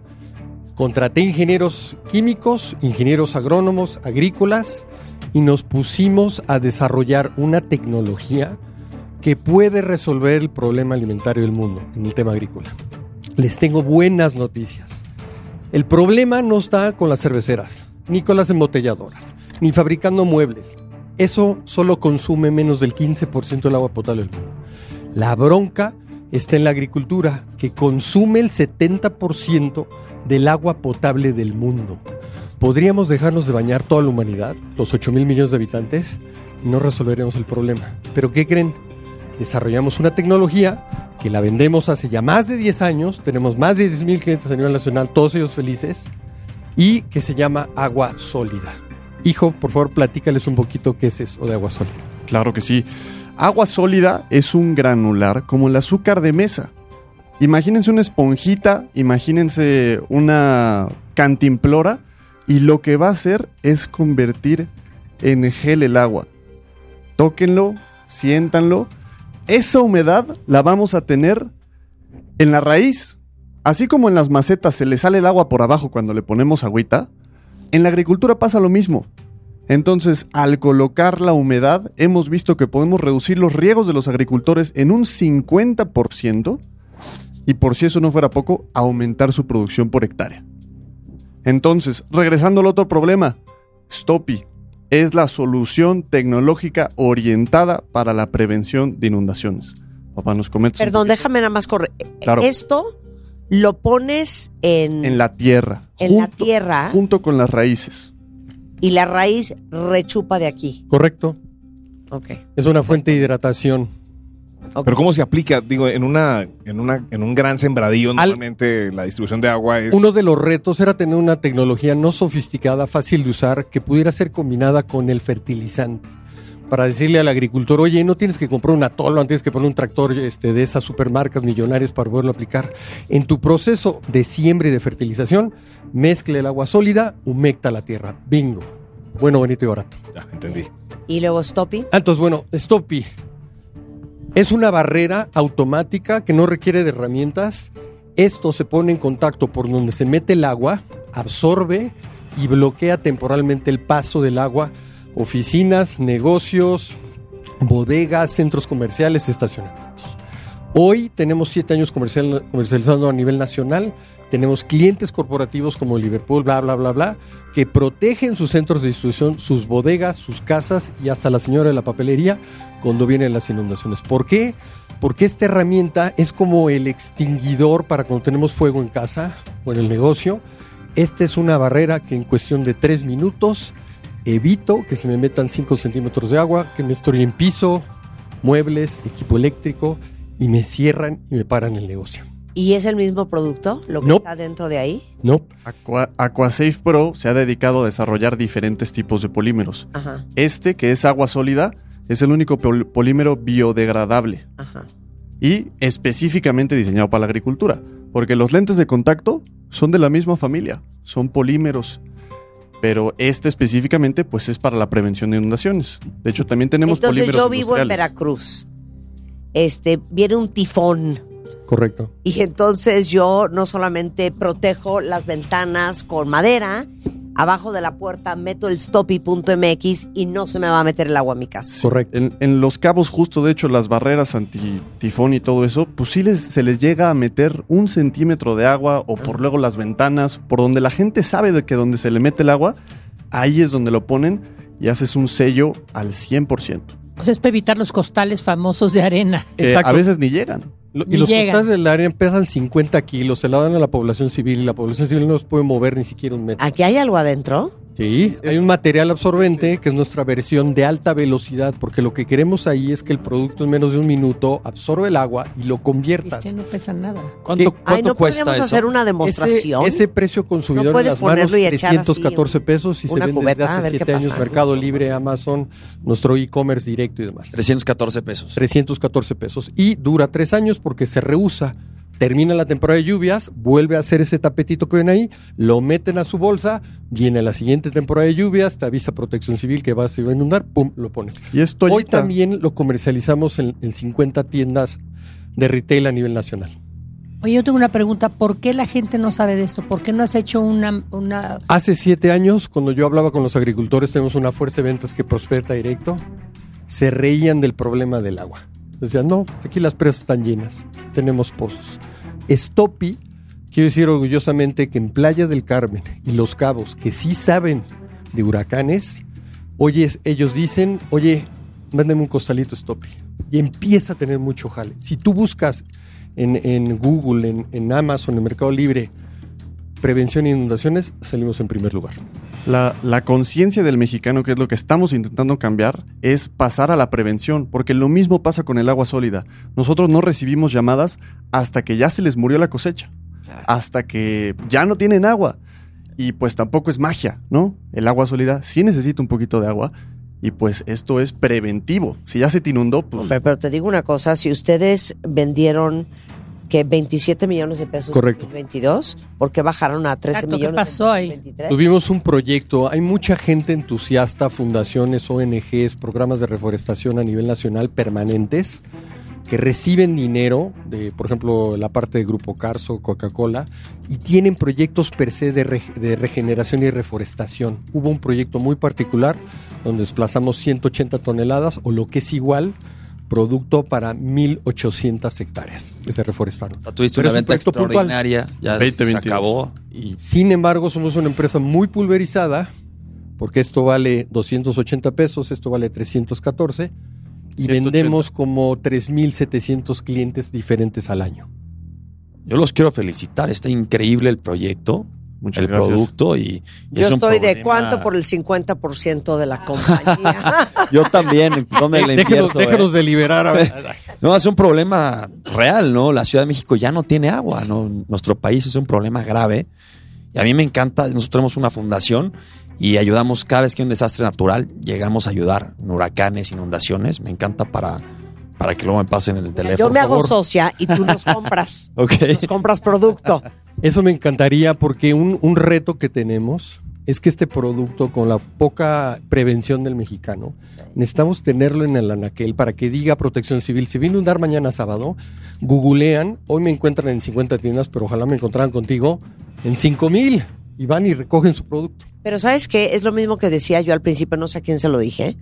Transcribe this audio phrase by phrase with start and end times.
[0.76, 4.88] Contraté ingenieros químicos, ingenieros agrónomos, agrícolas
[5.32, 8.58] y nos pusimos a desarrollar una tecnología
[9.22, 12.74] que puede resolver el problema alimentario del mundo en el tema agrícola.
[13.36, 15.04] Les tengo buenas noticias.
[15.72, 20.76] El problema no está con las cerveceras, ni con las embotelladoras, ni fabricando muebles.
[21.18, 24.52] Eso solo consume menos del 15% del agua potable del mundo.
[25.14, 25.94] La bronca
[26.32, 29.88] está en la agricultura, que consume el 70%
[30.28, 31.98] del agua potable del mundo.
[32.60, 36.18] ¿Podríamos dejarnos de bañar toda la humanidad, los 8 mil millones de habitantes?
[36.64, 37.96] Y no resolveremos el problema.
[38.16, 38.74] ¿Pero qué creen?
[39.38, 40.88] Desarrollamos una tecnología
[41.20, 44.52] que la vendemos hace ya más de 10 años, tenemos más de 10 mil clientes
[44.52, 46.10] a nivel nacional, todos ellos felices,
[46.76, 48.74] y que se llama agua sólida.
[49.24, 51.96] Hijo, por favor, platícales un poquito qué es eso de agua sólida.
[52.28, 52.84] Claro que sí.
[53.38, 56.72] Agua sólida es un granular como el azúcar de mesa.
[57.40, 62.00] Imagínense una esponjita, imagínense una cantimplora
[62.48, 64.68] y lo que va a hacer es convertir
[65.22, 66.28] en gel el agua.
[67.16, 67.76] Tóquenlo,
[68.08, 68.88] siéntanlo.
[69.48, 71.48] Esa humedad la vamos a tener
[72.38, 73.18] en la raíz.
[73.64, 76.64] Así como en las macetas se le sale el agua por abajo cuando le ponemos
[76.64, 77.10] agüita,
[77.72, 79.06] en la agricultura pasa lo mismo.
[79.70, 84.74] Entonces, al colocar la humedad, hemos visto que podemos reducir los riegos de los agricultores
[84.76, 86.60] en un 50%
[87.46, 90.44] y por si eso no fuera poco, aumentar su producción por hectárea.
[91.44, 93.36] Entonces, regresando al otro problema,
[93.92, 94.44] Stopi
[94.90, 99.76] es la solución tecnológica orientada para la prevención de inundaciones.
[100.16, 100.80] Papá, nos comentas.
[100.80, 101.92] un Perdón, déjame nada más correr.
[102.22, 102.44] Claro.
[102.44, 102.84] Esto
[103.50, 105.90] lo pones en, En la tierra.
[106.00, 108.14] en la junto- tierra Junto con las raíces.
[108.80, 110.86] y la raíz rechupa de aquí.
[110.88, 111.36] ¿Correcto?
[112.12, 112.30] Ok.
[112.56, 113.90] Es una fuente de hidratación.
[114.74, 114.86] Ok.
[114.86, 115.62] Pero ¿cómo se aplica?
[115.62, 119.94] Digo, en una, en una, en un gran sembradío, normalmente la distribución de agua es.
[119.94, 124.12] Uno de los retos era tener una tecnología no sofisticada, fácil de usar, que pudiera
[124.12, 126.10] ser combinada con el fertilizante.
[126.70, 129.68] Para decirle al agricultor, oye, no tienes que comprar una tolva, no tienes que poner
[129.68, 132.74] un tractor este, de esas supermarcas millonarias para poderlo aplicar.
[133.10, 135.54] En tu proceso de siembra y de fertilización,
[135.92, 138.16] mezcle el agua sólida, humecta la tierra.
[138.26, 138.62] Bingo.
[139.20, 139.98] Bueno, bonito y barato.
[140.16, 140.64] Ya, entendí.
[141.08, 141.86] Y luego Stoppy.
[141.92, 143.06] Ah, Entonces, bueno, Stoppy
[144.36, 147.72] es una barrera automática que no requiere de herramientas.
[148.16, 150.82] Esto se pone en contacto por donde se mete el agua,
[151.14, 151.92] absorbe
[152.42, 154.72] y bloquea temporalmente el paso del agua.
[155.16, 156.94] Oficinas, negocios,
[157.60, 160.18] bodegas, centros comerciales, estacionamientos.
[160.74, 163.94] Hoy tenemos siete años comercial- comercializando a nivel nacional.
[164.34, 167.18] Tenemos clientes corporativos como Liverpool, bla, bla, bla, bla,
[167.54, 171.76] que protegen sus centros de distribución, sus bodegas, sus casas y hasta la señora de
[171.76, 172.40] la papelería
[172.82, 174.02] cuando vienen las inundaciones.
[174.02, 174.56] ¿Por qué?
[175.00, 179.78] Porque esta herramienta es como el extinguidor para cuando tenemos fuego en casa o en
[179.78, 180.42] el negocio.
[180.96, 183.72] Esta es una barrera que en cuestión de tres minutos
[184.26, 187.84] evito que se me metan 5 centímetros de agua, que me estoy en piso,
[188.42, 190.00] muebles, equipo eléctrico
[190.40, 192.33] y me cierran y me paran el negocio.
[192.56, 193.82] ¿Y es el mismo producto?
[193.88, 194.16] ¿Lo que No.
[194.18, 195.02] está dentro de ahí?
[195.24, 199.88] No, Aqua- Aquasafe Pro se ha dedicado a desarrollar diferentes tipos de polímeros.
[199.94, 201.72] Ajá, Este, que es agua sólida,
[202.08, 204.86] es el único pol- polímero biodegradable ajá.
[205.42, 207.82] y específicamente diseñado para la agricultura,
[208.12, 212.02] porque los lentes de contacto son de la misma familia, son polímeros,
[212.82, 216.00] pero este específicamente pues es para la prevención de inundaciones.
[216.24, 217.88] De hecho, también tenemos Entonces polímeros yo vivo en.
[217.88, 218.68] Veracruz.
[219.54, 221.20] Este, viene un tifón.
[221.76, 222.12] Correcto.
[222.24, 226.86] Y entonces yo no solamente protejo las ventanas con madera,
[227.36, 231.18] abajo de la puerta meto el stoppy.mx y no se me va a meter el
[231.18, 231.82] agua a mi casa.
[231.82, 232.18] Correcto.
[232.18, 236.24] En, en los cabos justo, de hecho, las barreras anti-tifón y todo eso, pues sí
[236.24, 240.40] les, se les llega a meter un centímetro de agua o por luego las ventanas,
[240.48, 242.76] por donde la gente sabe de que donde se le mete el agua,
[243.32, 244.42] ahí es donde lo ponen
[244.80, 246.82] y haces un sello al 100%.
[247.18, 249.46] O sea, es para evitar los costales famosos de arena.
[249.58, 249.90] Que Exacto.
[249.90, 250.64] a veces ni llegan.
[250.94, 251.48] Lo- y los llegan.
[251.48, 254.74] costales del área pesan 50 kilos, se la dan a la población civil y la
[254.74, 256.66] población civil no los puede mover ni siquiera un metro.
[256.66, 257.72] ¿Aquí hay algo adentro?
[257.94, 262.26] Sí, hay un material absorbente que es nuestra versión de alta velocidad, porque lo que
[262.26, 265.64] queremos ahí es que el producto en menos de un minuto absorbe el agua y
[265.64, 266.44] lo conviertas.
[266.44, 267.22] Viste, no pesa nada.
[267.44, 268.76] ¿Cuánto, cuánto Ay, ¿no cuesta podríamos eso?
[268.76, 269.86] hacer una demostración?
[269.86, 273.08] Ese, ese precio consumidor No en las manos, ponerlo y echar así 314 pesos y
[273.08, 274.40] se vende cubeta, desde hace ver qué 7 años.
[274.40, 275.70] Mercado Libre, Amazon,
[276.04, 277.52] nuestro e-commerce directo y demás.
[277.52, 278.56] 314 pesos.
[278.56, 279.72] 314 pesos.
[279.76, 281.74] Y dura tres años porque se reusa.
[282.18, 286.18] Termina la temporada de lluvias, vuelve a hacer ese tapetito que ven ahí, lo meten
[286.18, 290.08] a su bolsa, viene la siguiente temporada de lluvias, te avisa Protección Civil que va,
[290.10, 291.42] se va a inundar, pum, lo pones.
[291.52, 295.00] Y es Hoy también lo comercializamos en, en 50 tiendas
[295.56, 296.72] de retail a nivel nacional.
[297.44, 298.30] Oye, yo tengo una pregunta.
[298.30, 299.82] ¿Por qué la gente no sabe de esto?
[299.82, 301.04] ¿Por qué no has hecho una...
[301.12, 301.60] una...
[301.68, 305.26] Hace siete años, cuando yo hablaba con los agricultores, tenemos una fuerza de ventas que
[305.26, 306.18] prospecta directo,
[306.88, 308.70] se reían del problema del agua.
[309.04, 312.00] Decían, no, aquí las presas están llenas, tenemos pozos.
[312.50, 313.18] Stopi,
[313.70, 317.84] quiero decir orgullosamente que en Playa del Carmen y Los Cabos, que sí saben
[318.32, 319.22] de huracanes,
[319.78, 321.44] oye, ellos dicen, oye,
[321.92, 323.10] véndeme un costalito Stoppy.
[323.52, 324.94] Y empieza a tener mucho jale.
[325.00, 325.84] Si tú buscas
[326.38, 329.12] en, en Google, en, en Amazon, en Mercado Libre,
[330.02, 332.14] prevención de inundaciones, salimos en primer lugar.
[332.66, 336.96] La, la conciencia del mexicano, que es lo que estamos intentando cambiar, es pasar a
[336.96, 339.46] la prevención, porque lo mismo pasa con el agua sólida.
[339.76, 341.20] Nosotros no recibimos llamadas
[341.52, 343.12] hasta que ya se les murió la cosecha,
[343.68, 345.58] hasta que ya no tienen agua.
[346.16, 347.76] Y pues tampoco es magia, ¿no?
[347.92, 349.92] El agua sólida sí necesita un poquito de agua
[350.44, 352.18] y pues esto es preventivo.
[352.26, 353.22] Si ya se te inundó, pues...
[353.22, 356.06] Hombre, pero te digo una cosa, si ustedes vendieron
[356.70, 358.44] que 27 millones de pesos Correcto.
[358.46, 361.28] en 2022, ¿por qué bajaron a 13 Exacto, ¿qué millones pasó en ahí?
[361.28, 361.70] 2023?
[361.70, 367.90] Tuvimos un proyecto, hay mucha gente entusiasta, fundaciones, ONGs, programas de reforestación a nivel nacional
[367.90, 368.82] permanentes
[369.48, 373.66] que reciben dinero de, por ejemplo, la parte de Grupo Carso, Coca-Cola,
[374.08, 377.80] y tienen proyectos per se de, re- de regeneración y reforestación.
[377.92, 379.36] Hubo un proyecto muy particular
[379.84, 382.74] donde desplazamos 180 toneladas, o lo que es igual,
[383.34, 386.78] producto para 1.800 hectáreas que se reforestaron.
[386.82, 389.26] O sea, tuviste Pero una un extraordinaria, ya 20, se 22.
[389.26, 389.72] acabó.
[389.92, 392.70] Y Sin embargo, somos una empresa muy pulverizada,
[393.40, 396.92] porque esto vale 280 pesos, esto vale 314,
[397.58, 397.74] y 180.
[397.74, 401.50] vendemos como 3.700 clientes diferentes al año.
[402.46, 405.08] yo los quiero felicitar, está increíble el proyecto,
[405.44, 405.90] Muchas el gracias.
[405.90, 410.70] producto y, y Yo es un estoy de cuánto por el 50% de la compañía.
[410.92, 412.66] Yo también, ¿dónde le Déjenos, invierto, eh?
[412.66, 413.48] déjenos deliberar.
[413.48, 413.54] a-
[414.22, 416.14] No, es un problema real, ¿no?
[416.14, 417.90] La Ciudad de México ya no tiene agua, ¿no?
[418.08, 419.68] Nuestro país es un problema grave.
[420.34, 422.34] Y a mí me encanta, nosotros tenemos una fundación
[422.80, 427.20] y ayudamos cada vez que hay un desastre natural, llegamos a ayudar en huracanes, inundaciones.
[427.20, 428.00] Me encanta para,
[428.58, 429.78] para que luego me pasen el teléfono.
[429.78, 431.92] Yo me por hago socia y tú nos compras.
[431.96, 432.14] Ok.
[432.34, 433.44] Nos compras producto.
[433.84, 438.38] Eso me encantaría porque un, un reto que tenemos es que este producto, con la
[438.38, 440.54] poca prevención del mexicano,
[440.96, 443.88] necesitamos tenerlo en el anaquel para que diga protección civil.
[443.88, 445.18] Si viene un dar mañana sábado,
[445.60, 449.20] googlean, hoy me encuentran en 50 tiendas, pero ojalá me encontraran contigo
[449.66, 450.46] en 5 mil
[450.78, 452.06] y van y recogen su producto.
[452.24, 452.96] Pero ¿sabes qué?
[452.96, 455.36] Es lo mismo que decía yo al principio, no sé a quién se lo dije.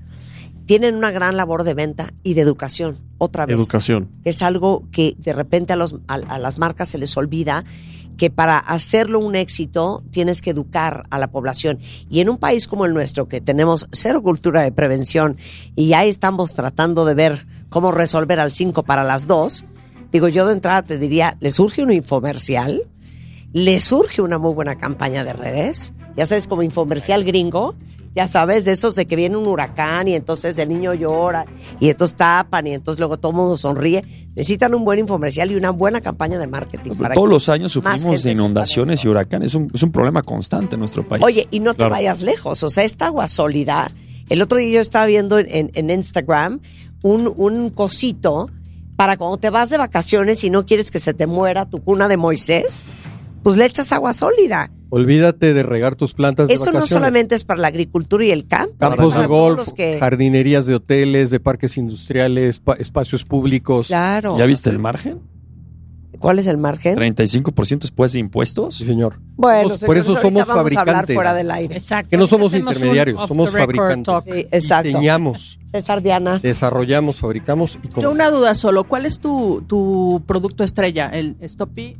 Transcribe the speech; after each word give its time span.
Tienen 0.72 0.96
una 0.96 1.12
gran 1.12 1.36
labor 1.36 1.66
de 1.66 1.74
venta 1.74 2.14
y 2.24 2.34
de 2.34 2.40
educación, 2.40 2.96
otra 3.18 3.46
vez. 3.46 3.58
Educación. 3.58 4.08
Es 4.24 4.42
algo 4.42 4.86
que 4.90 5.18
de 5.18 5.34
repente 5.34 5.74
a, 5.74 5.76
los, 5.76 5.96
a, 6.08 6.14
a 6.14 6.40
las 6.40 6.60
marcas 6.60 6.88
se 6.88 6.98
les 6.98 7.18
olvida 7.18 7.66
que 8.16 8.30
para 8.30 8.58
hacerlo 8.58 9.20
un 9.20 9.36
éxito 9.36 10.02
tienes 10.12 10.42
que 10.42 10.52
educar 10.52 11.04
a 11.10 11.20
la 11.20 11.30
población. 11.30 11.80
Y 12.10 12.22
en 12.22 12.30
un 12.30 12.38
país 12.38 12.70
como 12.70 12.86
el 12.86 12.94
nuestro, 12.94 13.28
que 13.28 13.42
tenemos 13.42 13.90
cero 13.92 14.24
cultura 14.24 14.62
de 14.62 14.72
prevención 14.72 15.36
y 15.76 15.90
ya 15.90 16.06
estamos 16.06 16.54
tratando 16.54 17.04
de 17.04 17.16
ver 17.16 17.48
cómo 17.68 17.92
resolver 17.92 18.40
al 18.40 18.54
5 18.54 18.84
para 18.84 19.04
las 19.04 19.28
2, 19.28 19.66
digo 20.14 20.30
yo 20.30 20.46
de 20.46 20.54
entrada 20.54 20.84
te 20.84 20.98
diría, 20.98 21.36
¿le 21.42 21.52
surge 21.52 21.84
un 21.84 21.92
infomercial? 21.92 22.84
¿Le 23.52 23.82
surge 23.82 24.22
una 24.22 24.38
muy 24.38 24.54
buena 24.54 24.78
campaña 24.78 25.26
de 25.26 25.34
redes? 25.34 25.94
Ya 26.16 26.26
sabes, 26.26 26.48
como 26.48 26.64
infomercial 26.64 27.26
gringo, 27.26 27.76
ya 28.16 28.28
sabes, 28.28 28.66
de 28.66 28.74
esos 28.74 28.96
de 28.96 29.06
que 29.06 29.16
viene 29.16 29.38
un 29.38 29.48
huracán 29.48 30.08
y 30.08 30.16
entonces 30.16 30.58
el 30.58 30.68
niño 30.70 30.94
llora 30.94 31.46
y 31.80 31.90
entonces 31.90 32.18
tapan 32.18 32.68
y 32.68 32.74
entonces 32.74 33.00
luego 33.00 33.18
todo 33.18 33.32
mundo 33.32 33.56
sonríe. 33.58 34.04
Necesitan 34.36 34.74
un 34.74 34.84
buen 34.84 35.00
infomercial 35.00 35.50
y 35.52 35.56
una 35.56 35.72
buena 35.72 36.02
campaña 36.02 36.38
de 36.38 36.48
marketing. 36.48 36.92
para 36.96 37.16
Todos 37.16 37.30
los 37.30 37.48
años 37.50 37.72
sufrimos 37.72 38.24
de 38.24 38.32
inundaciones 38.32 39.04
y 39.06 39.08
huracanes. 39.08 39.50
Es 39.50 39.56
un, 39.56 39.70
es 39.74 39.82
un 39.84 39.92
problema 39.92 40.22
constante 40.24 40.76
en 40.76 40.80
nuestro 40.80 41.08
país. 41.08 41.24
Oye, 41.24 41.48
y 41.52 41.60
no 41.62 41.74
te 41.74 41.78
Claro. 41.80 41.92
vayas 41.94 42.22
lejos, 42.22 42.62
o 42.64 42.70
sea, 42.70 42.84
esta 42.84 43.08
agua 43.08 43.28
sólida. 43.28 43.92
El 44.30 44.42
otro 44.42 44.58
día 44.58 44.70
yo 44.76 44.80
estaba 44.82 45.06
viendo 45.06 45.40
en, 45.40 45.48
en- 45.50 45.72
en 45.74 45.90
Instagram 45.90 46.60
un, 47.04 47.34
un 47.36 47.70
cosito 47.70 48.50
para 48.96 49.18
cuando 49.18 49.38
te 49.38 49.50
vas 49.50 49.70
de 49.70 49.78
vacaciones 49.78 50.44
y 50.44 50.50
no 50.50 50.66
quieres 50.66 50.92
que 50.92 51.00
se 51.00 51.14
te 51.14 51.26
muera 51.28 51.66
tu 51.66 51.80
cuna 51.84 52.08
de 52.08 52.18
Moisés, 52.18 52.86
pues 53.44 53.58
le 53.58 53.66
echas 53.66 53.92
agua 53.92 54.14
sólida. 54.14 54.72
Olvídate 54.90 55.54
de 55.54 55.64
regar 55.64 55.96
tus 55.96 56.14
plantas 56.14 56.48
de 56.50 56.54
Eso 56.54 56.72
no 56.74 56.86
solamente 56.86 57.34
es 57.36 57.44
para 57.46 57.62
la 57.62 57.68
agricultura 57.70 58.26
y 58.26 58.32
el 58.32 58.46
campo. 58.46 58.76
Campos 58.78 59.14
para 59.14 59.22
de 59.22 59.28
golf, 59.28 59.70
que- 59.74 59.98
jardinerías 60.00 60.66
de 60.66 60.76
hoteles, 60.76 61.30
de 61.32 61.40
parques 61.40 61.78
industriales, 61.78 62.60
pa- 62.60 62.74
espacios 62.74 63.24
públicos. 63.24 63.88
Claro. 63.88 64.38
¿Ya 64.38 64.46
viste 64.46 64.70
el 64.70 64.80
margen? 64.80 65.20
¿Cuál 66.20 66.38
es 66.38 66.46
el 66.46 66.58
margen? 66.58 66.96
35% 66.96 67.80
después 67.80 68.12
de 68.14 68.20
impuestos. 68.20 68.76
Sí, 68.76 68.86
señor. 68.86 69.20
Bueno, 69.38 69.70
Somos- 69.70 69.86
por 69.86 69.98
eso 69.98 70.16
somos 70.22 70.46
vamos 70.46 70.50
a 70.50 70.60
hablar 70.60 70.76
fabricantes. 70.76 71.16
fuera 71.16 71.34
del 71.34 71.50
aire. 71.50 71.76
Exacto. 71.78 72.10
Que 72.10 72.18
no 72.18 72.28
somos 72.28 72.54
intermediarios, 72.54 73.28
somos 73.28 73.50
fabricantes. 73.50 74.24
Sí, 74.26 74.46
exacto. 74.52 74.88
Diseñamos, 74.90 75.58
César 75.72 76.04
Diana. 76.04 76.38
desarrollamos, 76.38 77.16
fabricamos 77.16 77.80
y 77.82 78.00
Yo 78.02 78.12
una 78.12 78.30
duda 78.30 78.54
solo, 78.54 78.84
¿cuál 78.84 79.06
es 79.08 79.20
tu, 79.20 79.64
tu 79.68 80.22
producto 80.28 80.64
estrella? 80.64 81.08
¿El 81.12 81.38
Stoppy? 81.44 81.98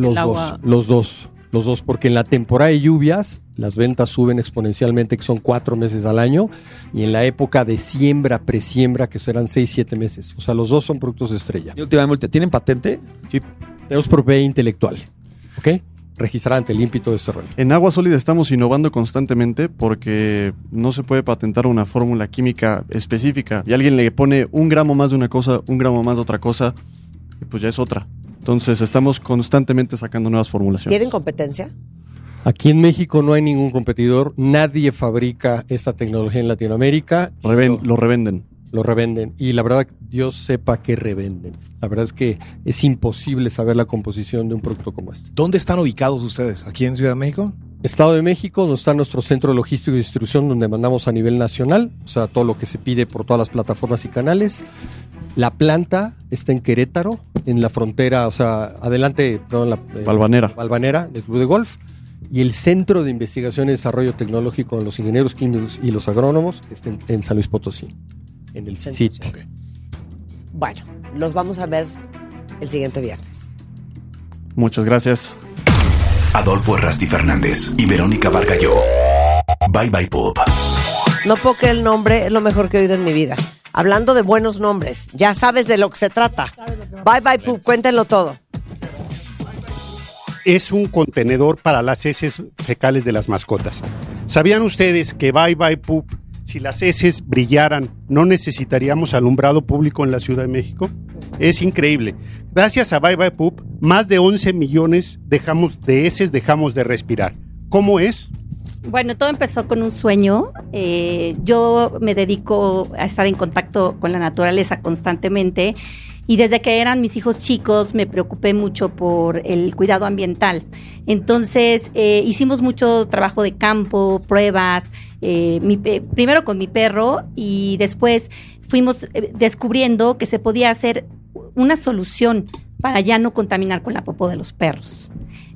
Los 0.00 0.16
el 0.16 0.24
dos, 0.24 0.60
los 0.62 0.86
dos, 0.86 1.28
los 1.52 1.64
dos, 1.64 1.82
porque 1.82 2.08
en 2.08 2.14
la 2.14 2.24
temporada 2.24 2.70
de 2.70 2.80
lluvias 2.80 3.40
las 3.56 3.76
ventas 3.76 4.08
suben 4.08 4.38
exponencialmente, 4.38 5.16
que 5.16 5.22
son 5.22 5.38
cuatro 5.38 5.76
meses 5.76 6.06
al 6.06 6.18
año, 6.18 6.48
y 6.94 7.02
en 7.02 7.12
la 7.12 7.24
época 7.24 7.64
de 7.64 7.76
siembra, 7.76 8.40
presiembra, 8.40 9.08
que 9.08 9.18
serán 9.18 9.48
seis, 9.48 9.70
siete 9.70 9.96
meses. 9.96 10.34
O 10.38 10.40
sea, 10.40 10.54
los 10.54 10.70
dos 10.70 10.84
son 10.86 10.98
productos 10.98 11.30
de 11.30 11.36
estrella. 11.36 11.74
Y 11.76 11.82
últimamente, 11.82 12.28
¿tienen 12.28 12.48
patente? 12.48 13.00
Sí, 13.30 13.42
tenemos 13.86 14.08
propiedad 14.08 14.40
intelectual, 14.40 14.96
¿ok? 15.58 15.82
Registrar 16.16 16.58
ante 16.58 16.72
el 16.72 16.80
ímpito 16.80 17.10
de 17.10 17.16
este 17.16 17.32
rollo. 17.32 17.48
En 17.56 17.72
agua 17.72 17.90
sólida 17.90 18.16
estamos 18.16 18.50
innovando 18.50 18.90
constantemente 18.92 19.68
porque 19.68 20.54
no 20.70 20.92
se 20.92 21.02
puede 21.02 21.22
patentar 21.22 21.66
una 21.66 21.84
fórmula 21.86 22.28
química 22.28 22.84
específica 22.88 23.62
y 23.66 23.72
alguien 23.72 23.96
le 23.96 24.10
pone 24.10 24.46
un 24.52 24.68
gramo 24.68 24.94
más 24.94 25.10
de 25.10 25.16
una 25.16 25.28
cosa, 25.28 25.60
un 25.66 25.76
gramo 25.76 26.02
más 26.02 26.16
de 26.16 26.22
otra 26.22 26.38
cosa 26.38 26.74
y 27.40 27.44
pues 27.46 27.62
ya 27.62 27.68
es 27.68 27.78
otra. 27.78 28.06
Entonces 28.40 28.80
estamos 28.80 29.20
constantemente 29.20 29.96
sacando 29.96 30.28
nuevas 30.30 30.50
formulaciones. 30.50 30.90
¿Tienen 30.90 31.10
competencia? 31.10 31.68
Aquí 32.42 32.70
en 32.70 32.80
México 32.80 33.22
no 33.22 33.34
hay 33.34 33.42
ningún 33.42 33.70
competidor, 33.70 34.32
nadie 34.38 34.92
fabrica 34.92 35.64
esta 35.68 35.92
tecnología 35.92 36.40
en 36.40 36.48
Latinoamérica. 36.48 37.32
Reven- 37.42 37.78
lo, 37.82 37.88
lo 37.88 37.96
revenden. 37.96 38.44
lo 38.72 38.82
revenden. 38.82 39.34
Y 39.36 39.52
la 39.52 39.62
verdad, 39.62 39.86
Dios 40.00 40.36
sepa 40.36 40.82
que 40.82 40.96
revenden. 40.96 41.52
La 41.82 41.88
verdad 41.88 42.04
es 42.06 42.12
que 42.14 42.38
es 42.64 42.82
imposible 42.82 43.50
saber 43.50 43.76
la 43.76 43.84
composición 43.84 44.48
de 44.48 44.54
un 44.54 44.62
producto 44.62 44.92
como 44.92 45.12
este. 45.12 45.30
¿Dónde 45.34 45.58
están 45.58 45.78
ubicados 45.78 46.22
ustedes? 46.22 46.66
¿Aquí 46.66 46.86
en 46.86 46.96
Ciudad 46.96 47.10
de 47.10 47.16
México? 47.16 47.52
Estado 47.82 48.12
de 48.12 48.22
México, 48.22 48.62
donde 48.62 48.74
está 48.74 48.92
nuestro 48.92 49.22
centro 49.22 49.54
logístico 49.54 49.94
y 49.94 49.98
distribución, 49.98 50.48
donde 50.48 50.68
mandamos 50.68 51.08
a 51.08 51.12
nivel 51.12 51.38
nacional, 51.38 51.90
o 52.04 52.08
sea, 52.08 52.26
todo 52.26 52.44
lo 52.44 52.58
que 52.58 52.66
se 52.66 52.78
pide 52.78 53.06
por 53.06 53.24
todas 53.24 53.38
las 53.38 53.48
plataformas 53.48 54.04
y 54.04 54.08
canales. 54.08 54.62
La 55.36 55.50
planta 55.52 56.14
está 56.30 56.52
en 56.52 56.60
Querétaro, 56.60 57.20
en 57.46 57.62
la 57.62 57.70
frontera, 57.70 58.26
o 58.26 58.32
sea, 58.32 58.74
adelante, 58.82 59.40
perdón, 59.48 59.70
la 59.70 59.76
eh, 59.76 60.04
Balvanera. 60.04 60.48
Balvanera 60.48 61.06
del 61.06 61.22
Club 61.22 61.38
de 61.38 61.44
Golf. 61.44 61.76
Y 62.32 62.42
el 62.42 62.52
Centro 62.52 63.02
de 63.02 63.10
Investigación 63.10 63.68
y 63.68 63.72
Desarrollo 63.72 64.14
Tecnológico 64.14 64.78
de 64.78 64.84
los 64.84 64.98
Ingenieros 64.98 65.34
Químicos 65.34 65.80
y 65.82 65.90
los 65.90 66.06
Agrónomos 66.06 66.62
está 66.70 66.90
en, 66.90 66.98
en 67.08 67.22
San 67.22 67.36
Luis 67.36 67.48
Potosí, 67.48 67.88
en 68.54 68.68
el 68.68 68.76
CIT. 68.76 69.24
Bueno, 70.52 70.82
los 71.16 71.34
vamos 71.34 71.58
a 71.58 71.66
ver 71.66 71.86
el 72.60 72.68
siguiente 72.68 73.00
viernes. 73.00 73.56
Muchas 74.54 74.84
gracias. 74.84 75.36
Adolfo 76.32 76.76
Errasti 76.76 77.06
Fernández 77.06 77.72
y 77.76 77.86
Verónica 77.86 78.28
Vargalló. 78.28 78.74
Bye 79.70 79.90
Bye 79.90 80.06
Pop. 80.06 80.38
No 81.26 81.36
puedo 81.36 81.56
creer 81.56 81.76
el 81.76 81.84
nombre, 81.84 82.26
es 82.26 82.32
lo 82.32 82.40
mejor 82.40 82.68
que 82.68 82.78
he 82.78 82.80
oído 82.82 82.94
en 82.94 83.04
mi 83.04 83.12
vida. 83.12 83.36
Hablando 83.72 84.14
de 84.14 84.22
buenos 84.22 84.60
nombres, 84.60 85.08
ya 85.12 85.34
sabes 85.34 85.66
de 85.66 85.76
lo 85.76 85.90
que 85.90 85.98
se 85.98 86.10
trata. 86.10 86.46
Bye 87.04 87.20
bye 87.22 87.38
poop, 87.38 87.62
cuéntenlo 87.62 88.04
todo. 88.04 88.36
es 90.44 90.72
un 90.72 90.86
contenedor 90.86 91.58
para 91.58 91.82
las 91.82 92.06
heces 92.06 92.42
fecales 92.64 93.04
de 93.04 93.12
las 93.12 93.28
mascotas. 93.28 93.82
¿Sabían 94.26 94.62
ustedes 94.62 95.12
que 95.14 95.32
Bye 95.32 95.54
Bye 95.54 95.76
Poop, 95.76 96.06
si 96.44 96.60
las 96.60 96.80
heces 96.82 97.26
brillaran, 97.26 97.90
no 98.08 98.24
necesitaríamos 98.24 99.14
alumbrado 99.14 99.62
público 99.62 100.04
en 100.04 100.10
la 100.12 100.20
Ciudad 100.20 100.42
de 100.42 100.48
México? 100.48 100.88
Es 101.38 101.62
increíble. 101.62 102.14
Gracias 102.52 102.92
a 102.92 103.00
Bye 103.00 103.16
Bye 103.16 103.30
Poop, 103.30 103.62
más 103.80 104.08
de 104.08 104.18
11 104.18 104.52
millones 104.52 105.18
dejamos 105.24 105.80
de 105.80 106.06
heces 106.06 106.32
dejamos 106.32 106.74
de 106.74 106.84
respirar. 106.84 107.34
¿Cómo 107.68 108.00
es? 108.00 108.28
Bueno, 108.88 109.16
todo 109.16 109.28
empezó 109.28 109.68
con 109.68 109.82
un 109.82 109.92
sueño. 109.92 110.52
Eh, 110.72 111.36
yo 111.44 111.98
me 112.00 112.14
dedico 112.14 112.88
a 112.98 113.04
estar 113.04 113.26
en 113.26 113.34
contacto 113.34 113.96
con 114.00 114.12
la 114.12 114.18
naturaleza 114.18 114.80
constantemente 114.80 115.74
y 116.30 116.36
desde 116.36 116.60
que 116.60 116.80
eran 116.80 117.00
mis 117.00 117.16
hijos 117.16 117.38
chicos 117.38 117.92
me 117.92 118.06
preocupé 118.06 118.54
mucho 118.54 118.90
por 118.90 119.42
el 119.44 119.74
cuidado 119.74 120.06
ambiental. 120.06 120.62
Entonces 121.06 121.90
eh, 121.94 122.22
hicimos 122.24 122.62
mucho 122.62 123.08
trabajo 123.08 123.42
de 123.42 123.56
campo, 123.56 124.22
pruebas, 124.28 124.92
eh, 125.22 125.60
primero 126.14 126.44
con 126.44 126.56
mi 126.56 126.68
perro 126.68 127.24
y 127.34 127.76
después 127.78 128.30
fuimos 128.68 129.08
eh, 129.12 129.32
descubriendo 129.34 130.18
que 130.18 130.26
se 130.26 130.38
podía 130.38 130.70
hacer 130.70 131.04
una 131.54 131.76
solución 131.76 132.46
para 132.80 133.00
ya 133.00 133.18
no 133.18 133.32
contaminar 133.32 133.82
con 133.82 133.94
la 133.94 134.04
popó 134.04 134.28
de 134.28 134.36
los 134.36 134.52
perros. 134.52 135.10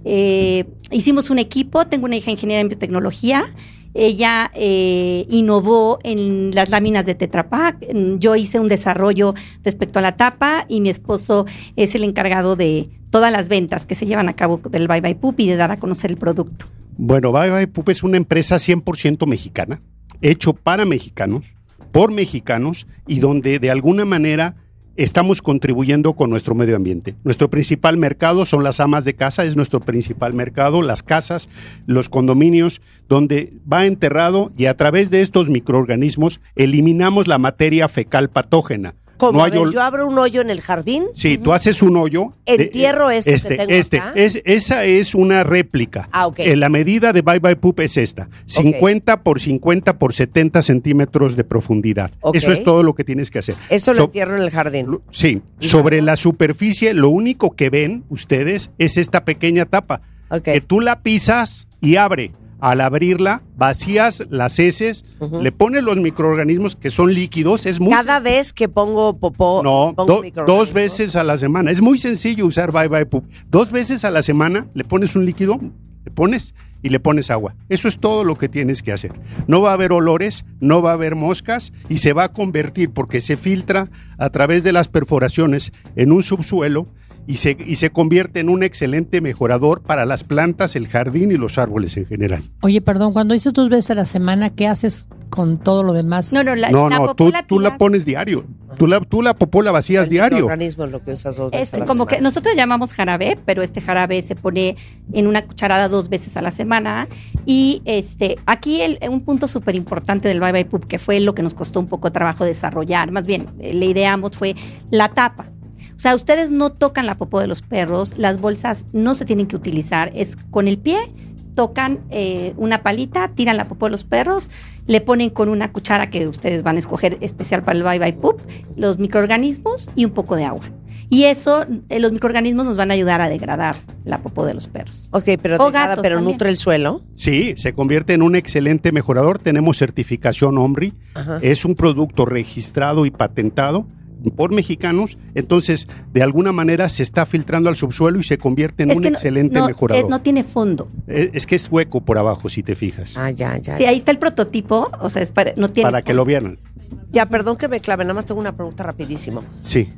Eh, 0.05 0.67
hicimos 0.91 1.31
un 1.31 1.39
equipo, 1.39 1.87
tengo 1.87 2.05
una 2.05 2.17
hija 2.17 2.31
ingeniera 2.31 2.61
en 2.61 2.69
biotecnología, 2.69 3.55
ella 3.95 4.51
eh, 4.55 5.25
innovó 5.31 6.01
en 6.03 6.55
las 6.55 6.71
láminas 6.71 7.07
de 7.07 7.15
Tetra 7.15 7.49
Pak, 7.49 7.87
yo 8.19 8.35
hice 8.35 8.59
un 8.59 8.69
desarrollo 8.69 9.35
respecto 9.63 10.01
a 10.01 10.03
la 10.03 10.17
tapa 10.17 10.67
y 10.69 10.81
mi 10.81 10.91
esposo 10.91 11.47
es 11.77 11.95
el 11.95 12.03
encargado 12.03 12.57
de 12.57 12.91
todas 13.11 13.33
las 13.33 13.49
ventas 13.49 13.87
que 13.87 13.95
se 13.95 14.07
llevan 14.07 14.29
a 14.29 14.35
cabo 14.35 14.61
del 14.69 14.89
Bye 14.89 15.01
Bye 15.01 15.15
Poop 15.15 15.39
y 15.39 15.47
de 15.47 15.57
dar 15.57 15.71
a 15.71 15.79
conocer 15.79 16.11
el 16.11 16.17
producto. 16.17 16.67
Bueno, 16.99 17.33
Bye 17.33 17.51
Bye 17.51 17.69
Poop 17.69 17.89
es 17.89 18.03
una 18.03 18.17
empresa 18.17 18.57
100% 18.57 19.27
mexicana, 19.27 19.81
hecho 20.21 20.53
para 20.53 20.85
mexicanos, 20.85 21.55
por 21.93 22.11
mexicanos 22.11 22.89
y 23.07 23.21
donde 23.21 23.61
de 23.61 23.71
alguna 23.71 24.05
manera 24.05 24.57
estamos 24.97 25.43
contribuyendo 25.43 26.15
con 26.15 26.31
nuestro 26.31 26.55
medio 26.55 26.77
ambiente. 26.77 27.15
Nuestro 27.25 27.51
principal 27.51 27.97
mercado 27.97 28.47
son 28.47 28.65
las 28.65 28.81
amas 28.81 29.05
de 29.05 29.15
casa, 29.15 29.45
es 29.45 29.57
nuestro 29.57 29.81
principal 29.81 30.35
mercado, 30.35 30.83
las 30.83 31.03
casas, 31.03 31.49
los 31.87 32.09
condominios, 32.09 32.81
donde 33.09 33.53
va 33.71 33.87
enterrado 33.87 34.53
y 34.57 34.67
a 34.67 34.77
través 34.77 35.11
de 35.11 35.23
estos 35.23 35.49
microorganismos 35.49 36.41
eliminamos 36.57 37.29
la 37.29 37.39
materia 37.39 37.89
fecal 37.89 38.31
patógena. 38.31 38.95
Como 39.17 39.39
No 39.39 39.45
hay 39.45 39.53
ol- 39.53 39.73
yo 39.73 39.81
abro 39.83 40.07
un 40.09 40.19
hoyo 40.19 40.41
en 40.41 40.51
el 40.51 40.61
jardín, 40.61 41.05
Sí, 41.15 41.39
tú 41.39 41.53
haces 41.53 41.83
un 41.83 41.97
hoyo. 41.97 42.33
de- 42.47 42.55
Entierro 42.65 43.09
que 43.09 43.19
este, 43.19 43.57
tengo 43.57 43.71
este, 43.73 43.99
acá. 43.99 44.13
Es, 44.17 44.41
esa 44.45 44.85
es 44.85 45.15
una 45.15 45.45
réplica. 45.45 46.09
Ah, 46.13 46.27
ok. 46.27 46.41
Eh, 46.41 46.57
La 46.57 46.69
medida 46.69 47.13
de 47.13 47.23
Bye 47.23 47.39
Bye 47.39 47.57
Poop 47.57 47.81
es 47.81 47.97
esta: 47.97 48.29
50 48.47 49.23
por 49.23 49.41
50 49.41 49.99
por 49.99 50.13
70 50.15 50.63
centímetros 50.63 51.37
de 51.37 51.45
profundidad. 51.45 52.11
Eso 52.33 52.53
es 52.53 52.63
todo 52.65 52.83
lo 52.83 52.95
que 52.95 53.05
tienes 53.05 53.31
que 53.31 53.39
hacer. 53.41 53.55
eso 53.71 53.93
lo 53.93 53.99
So- 53.99 54.05
entierro 54.05 54.37
en 54.37 54.43
el 54.43 54.51
jardín. 54.51 54.99
Sí, 55.11 55.43
sobre 55.61 56.03
la 56.03 56.17
superficie, 56.17 56.95
lo 56.95 57.09
único 57.09 57.55
que 57.57 57.71
ven 57.71 58.05
ustedes 58.09 58.71
es 58.79 58.97
esta 58.97 59.25
pequeña 59.25 59.67
tapa. 59.67 60.03
Que 60.43 60.61
tú 60.61 60.81
la 60.81 61.01
pisas 61.03 61.69
y 61.81 61.97
abre. 61.97 62.33
Al 62.65 62.81
abrirla, 62.81 63.43
vacías 63.59 64.27
las 64.31 64.59
heces, 64.59 65.05
le 65.43 65.53
pones 65.53 65.83
los 65.85 65.99
microorganismos 65.99 66.77
que 66.77 66.89
son 66.89 67.13
líquidos. 67.13 67.67
Es 67.67 67.79
muy 67.79 67.93
Cada 67.93 68.21
vez 68.21 68.55
que 68.55 68.71
pongo 68.71 69.19
popó, 69.19 69.61
no, 69.63 69.93
pongo 69.95 70.15
do- 70.17 70.23
microorganismos. 70.23 70.47
dos 70.69 70.73
veces 70.73 71.15
a 71.15 71.25
la 71.25 71.37
semana. 71.37 71.71
Es 71.71 71.83
muy 71.83 71.99
sencillo 71.99 72.47
usar 72.47 72.73
Bye 72.73 72.89
Bye 72.89 73.05
Poop. 73.05 73.25
Dos 73.51 73.71
veces 73.71 74.05
a 74.07 74.11
la 74.11 74.23
semana 74.23 74.67
le 74.73 74.83
pones 74.85 75.15
un 75.15 75.27
líquido, 75.27 75.61
le 76.07 76.11
pones 76.11 76.55
y 76.83 76.89
le 76.89 77.01
pones 77.01 77.31
agua. 77.31 77.55
Eso 77.69 77.87
es 77.87 77.99
todo 77.99 78.25
lo 78.25 78.37
que 78.39 78.49
tienes 78.49 78.83
que 78.83 78.93
hacer. 78.93 79.13
No 79.47 79.61
va 79.61 79.71
a 79.71 79.75
haber 79.75 79.93
olores, 79.93 80.47
no 80.61 80.81
va 80.81 80.93
a 80.93 80.95
haber 80.95 81.17
moscas 81.17 81.71
y 81.91 81.99
se 81.99 82.15
va 82.15 82.25
a 82.25 82.33
convertir 82.33 82.91
porque 82.93 83.21
se 83.21 83.37
filtra 83.37 83.91
a 84.17 84.31
través 84.31 84.65
de 84.65 84.73
las 84.73 84.89
perforaciones 84.89 85.71
en 85.97 86.13
un 86.13 86.23
subsuelo 86.23 86.89
y 87.27 87.37
se, 87.39 87.57
y 87.65 87.77
se 87.77 87.91
convierte 87.91 88.41
en 88.41 88.49
un 88.49 88.63
excelente 88.63 89.21
mejorador 89.21 89.83
para 89.83 90.05
las 90.05 90.25
plantas, 90.25 90.77
el 90.77 90.87
jardín 90.89 91.33
y 91.33 91.37
los 91.37 91.59
árboles 91.59 91.97
en 91.97 92.07
general. 92.07 92.43
Oye, 92.63 92.81
perdón, 92.81 93.13
cuando 93.13 93.35
dices 93.35 93.53
dos 93.53 93.69
veces 93.69 93.91
a 93.93 93.95
la 93.95 94.05
semana, 94.05 94.51
¿qué 94.51 94.67
haces 94.67 95.09
con 95.31 95.59
todo 95.59 95.83
lo 95.83 95.93
demás? 95.95 96.33
No, 96.33 96.45
no, 96.45 96.55
la, 96.55 96.71
no, 96.71 96.89
la 96.89 96.99
no, 96.99 97.15
tú, 97.15 97.31
la 97.31 97.47
tú 97.47 97.61
la 97.61 97.77
pones 97.79 98.05
diario. 98.05 98.45
Tú 98.79 98.89
la, 98.89 99.01
tú 99.01 99.23
la 99.23 99.35
popó 99.35 99.63
la 99.63 99.71
vacías 99.71 100.11
diario. 100.11 100.47
organismo 100.47 100.85
es 100.85 100.91
lo 100.91 101.01
que 101.03 101.13
usas 101.13 101.37
dos 101.37 101.51
veces 101.53 101.67
Este, 101.67 101.77
a 101.77 101.81
la 101.81 101.87
como 101.87 102.07
que 102.07 102.17
semana. 102.17 102.29
nosotros 102.29 102.55
llamamos 102.57 102.93
jarabe, 102.93 103.39
pero 103.47 103.63
este 103.63 103.81
jarabe 103.81 104.21
se 104.23 104.35
pone 104.35 104.77
en 105.13 105.29
una 105.29 105.45
cucharada 105.47 105.89
dos 105.89 106.09
veces 106.09 106.37
a 106.37 106.43
la 106.43 106.51
semana. 106.51 107.07
Y 107.47 107.83
este, 107.85 108.37
aquí 108.47 108.81
el- 108.81 108.99
un 109.09 109.21
punto 109.25 109.47
súper 109.47 109.77
importante 109.77 110.27
del 110.27 110.41
Bye 110.41 110.51
Bye 110.53 110.65
Poop, 110.65 110.87
que 110.87 110.99
fue 110.99 111.21
lo 111.21 111.35
que 111.37 111.43
nos 111.45 111.55
costó 111.55 111.79
un 111.79 111.87
poco 111.87 112.11
trabajo 112.11 112.45
desarrollar, 112.45 113.13
más 113.13 113.27
bien 113.29 113.47
eh, 113.61 113.73
le 113.75 113.87
ideamos 113.87 114.33
fue 114.37 114.57
la 114.91 115.09
tapa. 115.09 115.47
O 115.97 115.99
sea, 115.99 116.15
ustedes 116.15 116.51
no 116.51 116.71
tocan 116.71 117.07
la 117.07 117.17
popó 117.17 117.41
de 117.41 117.47
los 117.47 117.63
perros, 117.63 118.19
las 118.19 118.41
bolsas 118.41 118.87
no 118.93 119.15
se 119.15 119.25
tienen 119.25 119.47
que 119.47 119.57
utilizar, 119.57 120.11
es 120.15 120.37
con 120.51 120.69
el 120.69 120.79
pie, 120.79 121.13
tocan 121.55 122.01
eh, 122.11 122.53
una 122.57 122.83
palita, 122.83 123.31
tiran 123.35 123.57
la 123.57 123.69
popó 123.69 123.87
de 123.87 123.93
los 123.93 124.05
perros, 124.05 124.51
le 124.87 125.01
ponen 125.01 125.31
con 125.31 125.49
una 125.49 125.73
cuchara 125.73 126.11
que 126.11 126.27
ustedes 126.27 126.63
van 126.63 126.77
a 126.77 126.79
escoger 126.81 127.17
especial 127.21 127.63
para 127.63 127.79
el 127.79 127.85
Bye 127.85 127.99
Bye 128.01 128.13
Poop, 128.15 128.41
los 128.77 128.99
microorganismos 128.99 129.91
y 129.95 130.05
un 130.05 130.11
poco 130.11 130.37
de 130.37 130.45
agua. 130.45 130.65
Y 131.11 131.25
eso, 131.25 131.67
eh, 131.91 132.01
los 132.01 132.13
microorganismos 132.13 132.65
nos 132.65 132.77
van 132.77 132.91
a 132.91 132.95
ayudar 132.95 133.21
a 133.21 133.29
degradar 133.29 133.77
la 134.05 134.19
popó 134.19 134.45
de 134.47 134.55
los 134.55 134.69
perros. 134.69 135.11
Ok, 135.13 135.25
pero, 135.41 135.57
O 135.59 135.67
de 135.67 135.73
nada, 135.73 135.89
gatos 135.89 136.03
pero 136.03 136.17
también. 136.17 136.35
nutre 136.35 136.49
el 136.49 136.57
suelo. 136.57 137.03
Sí, 137.15 137.55
se 137.57 137.73
convierte 137.75 138.15
en 138.15 138.23
un 138.23 138.35
excelente 138.35 138.91
mejorador. 138.91 139.39
Tenemos 139.39 139.77
certificación 139.79 140.59
OMRI. 140.59 140.95
Ajá. 141.15 141.39
Es 141.43 141.65
un 141.65 141.75
producto 141.75 142.25
registrado 142.25 143.07
y 143.07 143.11
patentado 143.11 143.87
por 144.31 144.53
mexicanos. 144.53 145.17
Entonces, 145.35 145.89
de 146.13 146.23
alguna 146.23 146.53
manera 146.53 146.89
se 146.89 147.03
está 147.03 147.27
filtrando 147.27 147.69
al 147.69 147.77
subsuelo 147.77 148.19
y 148.21 148.25
se 148.25 148.39
convierte 148.39 148.83
en 148.83 148.91
Es 148.91 148.97
un 148.99 149.07
excelente 149.07 149.59
no, 149.59 149.67
mejorador. 149.67 150.09
no 150.11 150.21
tiene 150.21 150.45
fondo. 150.45 150.89
Es 151.07 151.47
que 151.47 151.57
es 151.57 151.71
hueco 151.71 152.01
por 152.05 152.19
abajo, 152.19 152.49
si 152.49 152.63
te 152.63 152.75
fijas. 152.75 153.17
Ah, 153.17 153.31
ya, 153.31 153.57
ya. 153.59 153.77
Sí, 153.77 153.85
ahí 153.85 153.99
está 153.99 154.11
el 154.11 154.19
prototipo, 154.19 154.91
o 155.01 155.11
sea, 155.11 155.23
es 155.23 155.31
para, 155.31 155.53
no 155.57 155.69
tiene 155.71 155.89
Para 155.89 156.03
que 156.03 156.15
lo 156.15 156.25
vieran. 156.25 156.59
Ya, 157.11 157.27
perdón 157.27 157.57
que 157.57 157.69
me 157.69 157.81
clave, 157.81 158.05
nada 158.05 158.15
más 158.15 158.27
tengo 158.27 158.41
una 158.41 158.57
pregunta 158.57 158.83
rapidísimo. 158.83 159.43
Sí. 159.61 159.89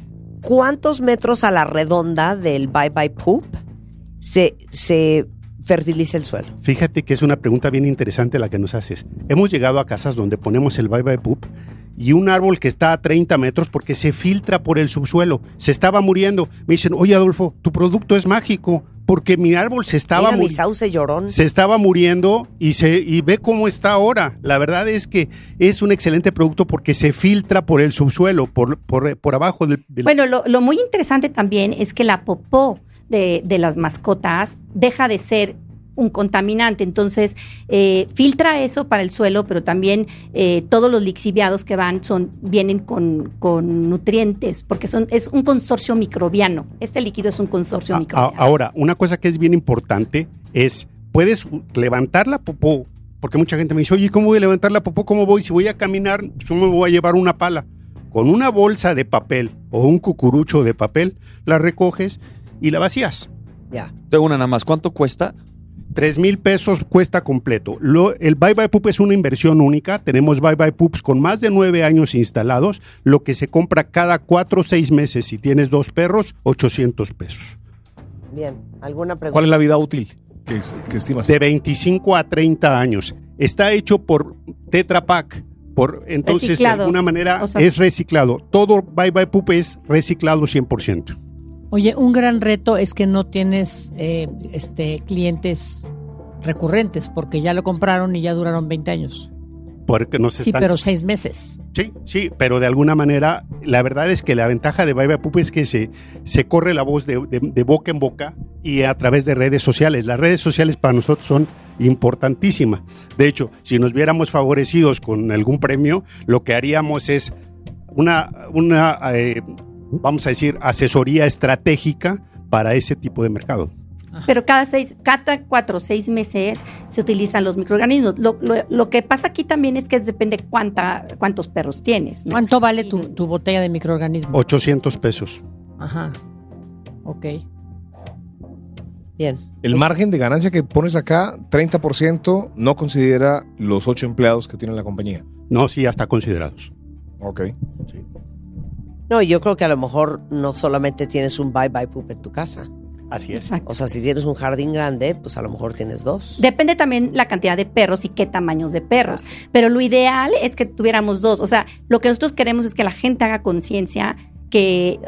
¿Cuántos 0.43 1.01
metros 1.01 1.45
a 1.45 1.51
la 1.51 1.65
redonda 1.65 2.37
del 2.37 2.69
Bye 2.69 2.91
Bye 2.91 3.11
Poop 3.11 3.45
se, 4.19 4.57
se 4.71 5.27
fertiliza 5.65 6.17
el 6.19 6.25
suelo? 6.25 6.49
Fíjate 6.61 7.03
que 7.05 7.15
es 7.15 7.23
una 7.23 7.37
pregunta 7.37 7.71
bien 7.71 7.87
interesante 7.87 8.39
la 8.39 8.49
que 8.49 8.59
nos 8.59 8.75
haces. 8.75 9.07
Hemos 9.29 9.51
llegado 9.51 9.81
a 9.81 9.87
casas 9.87 10.15
donde 10.15 10.39
ponemos 10.39 10.79
el 10.79 10.89
bye 10.89 11.03
bye 11.03 11.19
poop 11.19 11.45
y 11.99 12.13
un 12.13 12.29
árbol 12.29 12.59
que 12.59 12.69
está 12.69 12.93
a 12.93 13.01
30 13.01 13.39
metros 13.39 13.69
porque 13.69 13.95
se 13.95 14.13
filtra 14.13 14.63
por 14.63 14.79
el 14.79 14.89
subsuelo. 14.89 15.41
Se 15.57 15.71
estaba 15.71 16.01
muriendo. 16.01 16.49
Me 16.67 16.75
dicen, 16.75 16.93
oye 16.95 17.15
Adolfo, 17.15 17.55
tu 17.63 17.73
producto 17.73 18.17
es 18.17 18.27
mágico 18.27 18.85
porque 19.07 19.37
mi 19.37 19.55
árbol 19.55 19.85
se 19.85 19.97
estaba 19.97 20.23
Mira 20.29 20.33
mi 20.33 20.43
muriendo. 20.43 20.57
sauce 20.63 20.91
llorón. 20.91 21.31
Se 21.31 21.45
estaba 21.45 21.79
muriendo 21.79 22.49
y 22.59 22.73
se 22.73 22.97
y 22.99 23.21
ve 23.21 23.39
cómo 23.39 23.69
está 23.69 23.93
ahora. 23.93 24.37
La 24.43 24.59
verdad 24.59 24.89
es 24.89 25.07
que 25.07 25.29
es 25.61 25.81
un 25.81 25.93
excelente 25.93 26.33
producto 26.33 26.67
porque 26.67 26.93
se 26.93 27.13
filtra 27.13 27.65
por 27.67 27.81
el 27.81 27.93
subsuelo, 27.93 28.47
por, 28.47 28.79
por, 28.79 29.17
por 29.17 29.35
abajo 29.37 29.67
del, 29.67 29.85
del- 29.89 30.03
Bueno, 30.05 30.27
lo, 30.27 30.43
lo 30.47 30.61
muy 30.61 30.79
interesante 30.81 31.29
también 31.29 31.73
es 31.73 31.95
que 31.95 32.03
la 32.05 32.25
popó 32.25 32.81
de, 33.09 33.43
de 33.45 33.59
las 33.59 33.77
mascotas 33.77 34.59
deja 34.75 35.07
de 35.07 35.19
ser 35.19 35.55
un 35.97 36.11
contaminante, 36.11 36.85
entonces 36.85 37.37
eh, 37.69 38.07
filtra 38.15 38.63
eso 38.63 38.87
para 38.87 39.03
el 39.03 39.11
suelo, 39.11 39.45
pero 39.47 39.63
también 39.65 40.07
eh, 40.35 40.63
todos 40.69 40.91
los 40.91 41.03
lixiviados 41.03 41.65
que 41.65 41.75
van 41.75 42.05
son 42.05 42.31
vienen 42.43 42.79
con, 42.79 43.33
con 43.39 43.91
nutrientes, 43.91 44.63
porque 44.63 44.87
son 44.87 45.07
es 45.11 45.29
un 45.29 45.43
consorcio 45.43 45.97
microbiano. 45.97 46.67
Este 46.81 47.01
líquido 47.01 47.29
es 47.31 47.41
un 47.41 47.47
consorcio 47.49 47.97
A- 47.97 47.99
microbiano. 47.99 48.35
a- 48.41 48.45
ahora, 48.45 48.73
una 48.75 48.95
cosa 48.95 49.17
que 49.17 49.27
es 49.29 49.39
bien 49.39 49.55
importante 49.55 50.29
es, 50.53 50.87
puedes 51.13 51.47
levantar 51.75 52.29
la 52.29 52.39
popó, 52.39 52.87
porque 53.21 53.39
mucha 53.39 53.57
gente 53.57 53.75
me 53.75 53.81
dice, 53.81 53.95
oye, 53.95 54.11
¿cómo 54.11 54.27
voy 54.27 54.37
a 54.37 54.41
levantar 54.41 54.71
la 54.71 54.83
popó? 54.83 55.05
¿Cómo 55.05 55.27
voy? 55.27 55.43
Si 55.43 55.53
voy 55.53 55.67
a 55.67 55.75
caminar, 55.77 56.23
yo 56.39 56.55
me 56.55 56.67
voy 56.67 56.89
a 56.89 56.93
llevar 56.93 57.15
una 57.15 57.37
pala. 57.39 57.65
Con 58.11 58.31
una 58.31 58.51
bolsa 58.51 58.95
de 58.95 59.05
papel 59.05 59.51
o 59.71 59.87
un 59.87 59.99
cucurucho 59.99 60.63
de 60.63 60.73
papel, 60.75 61.17
la 61.45 61.59
recoges 61.59 62.21
y 62.61 62.71
la 62.71 62.79
vacías. 62.79 63.29
Ya. 63.71 63.93
Tengo 64.09 64.25
una 64.25 64.37
nada 64.37 64.47
más. 64.47 64.65
¿Cuánto 64.65 64.93
cuesta? 64.93 65.35
Tres 65.95 66.19
mil 66.19 66.39
pesos 66.39 66.85
cuesta 66.87 67.23
completo. 67.23 67.77
Lo- 67.81 68.15
el 68.17 68.35
Bye 68.35 68.55
Bye 68.55 68.69
Poop 68.69 68.89
es 68.89 69.01
una 69.01 69.15
inversión 69.15 69.61
única. 69.61 69.99
Tenemos 69.99 70.41
Bye 70.41 70.55
Bye 70.57 70.73
Poops 70.73 71.01
con 71.03 71.21
más 71.21 71.41
de 71.41 71.51
nueve 71.51 71.85
años 71.85 72.15
instalados, 72.15 72.83
lo 73.03 73.23
que 73.23 73.35
se 73.35 73.49
compra 73.49 73.85
cada 73.85 74.19
cuatro 74.19 74.61
o 74.61 74.65
seis 74.65 74.91
meses. 74.93 75.27
Si 75.27 75.39
tienes 75.39 75.71
dos 75.71 75.91
perros, 75.91 76.35
800 76.43 77.13
pesos. 77.15 77.59
Bien, 78.33 78.57
¿alguna 78.83 79.17
pregunta? 79.17 79.33
¿Cuál 79.33 79.45
es 79.47 79.51
la 79.51 79.57
vida 79.57 79.79
útil 79.79 80.07
que, 80.45 80.61
que 80.91 80.97
estimas? 80.99 81.27
De 81.27 81.39
25 81.39 82.15
a 82.17 82.25
30 82.25 82.79
años. 82.79 83.15
Está 83.39 83.73
hecho 83.73 83.99
por 83.99 84.35
Tetra 84.71 85.07
Pak. 85.07 85.45
Por, 85.75 86.05
entonces, 86.09 86.49
Reciclado. 86.51 86.77
de 86.79 86.83
alguna 86.85 87.03
manera, 87.03 87.43
O 87.43 87.47
sea- 87.47 87.61
es 87.61 87.77
reciclado. 87.77 88.39
Todo 88.51 88.83
Bye 88.83 89.11
Bye 89.13 89.27
Pup 89.29 89.51
es 89.51 89.79
reciclado 89.89 90.43
100%. 90.47 91.17
Oye, 91.71 91.95
un 91.97 92.13
gran 92.13 92.41
reto 92.41 92.77
es 92.77 92.95
que 92.95 93.07
no 93.07 93.27
tienes 93.27 93.93
eh, 93.97 94.29
este, 94.53 95.01
clientes 95.07 95.91
recurrentes 96.43 97.09
porque 97.09 97.41
ya 97.41 97.55
lo 97.55 97.63
compraron 97.65 98.15
y 98.15 98.23
ya 98.23 98.35
duraron 98.35 98.69
20 98.69 98.91
años. 98.91 99.31
Porque 99.87 100.19
no 100.19 100.31
se 100.31 100.43
Sí, 100.45 100.51
están- 100.51 100.63
pero 100.63 100.77
seis 100.77 101.03
meses. 101.05 101.59
Sí, 101.75 101.93
sí, 102.07 102.31
pero 102.37 102.59
de 102.61 102.67
alguna 102.67 102.95
manera, 102.95 103.45
la 103.63 103.83
verdad 103.83 104.11
es 104.11 104.23
que 104.23 104.35
la 104.35 104.47
ventaja 104.49 104.85
de 104.87 104.93
Bye 104.95 105.07
Bye 105.07 105.19
Pup 105.19 105.37
es 105.39 105.51
que 105.53 105.65
se, 105.67 105.91
se 106.25 106.47
corre 106.47 106.75
la 106.75 106.83
voz 106.83 107.07
de, 107.07 107.25
de- 107.29 107.41
de 107.41 107.63
boca 107.63 107.91
en 107.91 107.99
boca 108.01 108.35
y 108.63 108.83
a 108.83 108.95
través 108.97 109.25
de 109.25 109.35
redes 109.37 109.63
sociales. 109.63 110.07
Las 110.07 110.19
redes 110.19 110.41
sociales 110.41 110.77
para 110.77 110.95
nosotros 110.95 111.27
son 111.27 111.47
importantísimas. 111.79 112.81
De 113.19 113.29
hecho, 113.29 113.51
si 113.63 113.79
nos 113.79 113.93
viéramos 113.93 114.31
favorecidos 114.31 115.01
con 115.01 115.31
algún 115.31 115.59
premio, 115.61 116.03
lo 116.27 116.43
que 116.43 116.55
haríamos 116.55 117.09
es 117.09 117.33
una, 117.89 118.31
una 118.53 118.99
eh, 119.15 119.43
vamos 119.91 120.27
a 120.27 120.31
decir, 120.31 120.59
asesoría 120.61 121.27
estratégica 121.27 122.23
para 122.51 122.75
ese 122.75 122.97
tipo 122.97 123.23
de 123.23 123.31
mercado. 123.31 123.71
Pero 124.25 124.47
cada 124.47 124.65
seis, 124.65 124.97
cada 125.03 125.43
cuatro 125.43 125.77
o 125.77 125.81
seis 125.81 126.09
meses 126.09 126.61
se 126.89 127.01
utilizan 127.03 127.45
los 127.45 127.59
microorganismos. 127.59 128.19
Lo, 128.19 128.39
lo- 128.41 128.65
lo 128.71 128.89
que 128.89 129.03
pasa 129.03 129.29
aquí 129.29 129.45
también 129.45 129.77
es 129.77 129.89
que 129.89 130.01
depende 130.01 130.39
cuánta, 130.49 131.05
cuántos 131.19 131.49
perros 131.49 131.83
tienes. 131.83 132.25
¿no? 132.25 132.31
¿Cuánto 132.33 132.59
vale 132.59 132.85
tu, 132.85 132.99
tu 133.11 133.27
botella 133.27 133.61
de 133.61 133.69
microorganismo? 133.69 134.39
800 134.39 134.97
pesos. 134.97 135.45
Ajá. 135.79 136.13
Ok. 137.05 137.27
Bien. 139.19 139.39
El 139.63 139.77
margen 139.77 140.11
de 140.11 140.19
ganancia 140.19 140.51
que 140.51 140.63
pones 140.63 140.95
acá, 140.95 141.37
30%, 141.51 142.53
no 142.55 142.77
considera 142.77 143.45
los 143.59 143.87
ocho 143.89 144.07
empleados 144.07 144.47
que 144.49 144.57
tiene 144.57 144.75
la 144.75 144.83
compañía. 144.85 145.25
No, 145.51 145.69
sí, 145.69 145.85
hasta 145.87 146.07
considerados. 146.07 146.73
Ok. 147.21 147.43
No, 149.09 149.23
yo 149.23 149.41
creo 149.41 149.57
que 149.57 149.65
a 149.65 149.69
lo 149.69 149.77
mejor 149.77 150.21
no 150.31 150.53
solamente 150.53 151.07
tienes 151.07 151.39
un 151.39 151.53
bye 151.53 151.69
bye 151.69 151.87
poop 151.87 152.11
en 152.11 152.19
tu 152.23 152.33
casa. 152.33 152.65
Así 153.09 153.35
es. 153.35 153.51
O 153.67 153.75
sea, 153.75 153.87
si 153.87 154.01
tienes 154.03 154.25
un 154.25 154.35
jardín 154.35 154.73
grande, 154.73 155.15
pues 155.15 155.37
a 155.37 155.43
lo 155.43 155.49
mejor 155.49 155.75
tienes 155.75 156.03
dos. 156.03 156.39
Depende 156.41 156.75
también 156.75 157.11
la 157.15 157.29
cantidad 157.29 157.57
de 157.57 157.65
perros 157.65 158.05
y 158.05 158.09
qué 158.09 158.27
tamaños 158.27 158.73
de 158.73 158.81
perros. 158.81 159.23
Pero 159.53 159.69
lo 159.69 159.81
ideal 159.81 160.33
es 160.43 160.57
que 160.57 160.67
tuviéramos 160.67 161.21
dos. 161.21 161.41
O 161.41 161.47
sea, 161.47 161.67
lo 161.89 162.01
que 162.01 162.09
nosotros 162.09 162.33
queremos 162.33 162.67
es 162.67 162.75
que 162.75 162.83
la 162.83 162.91
gente 162.91 163.25
haga 163.25 163.43
conciencia 163.43 164.17
que 164.51 164.89
eh, 164.95 164.99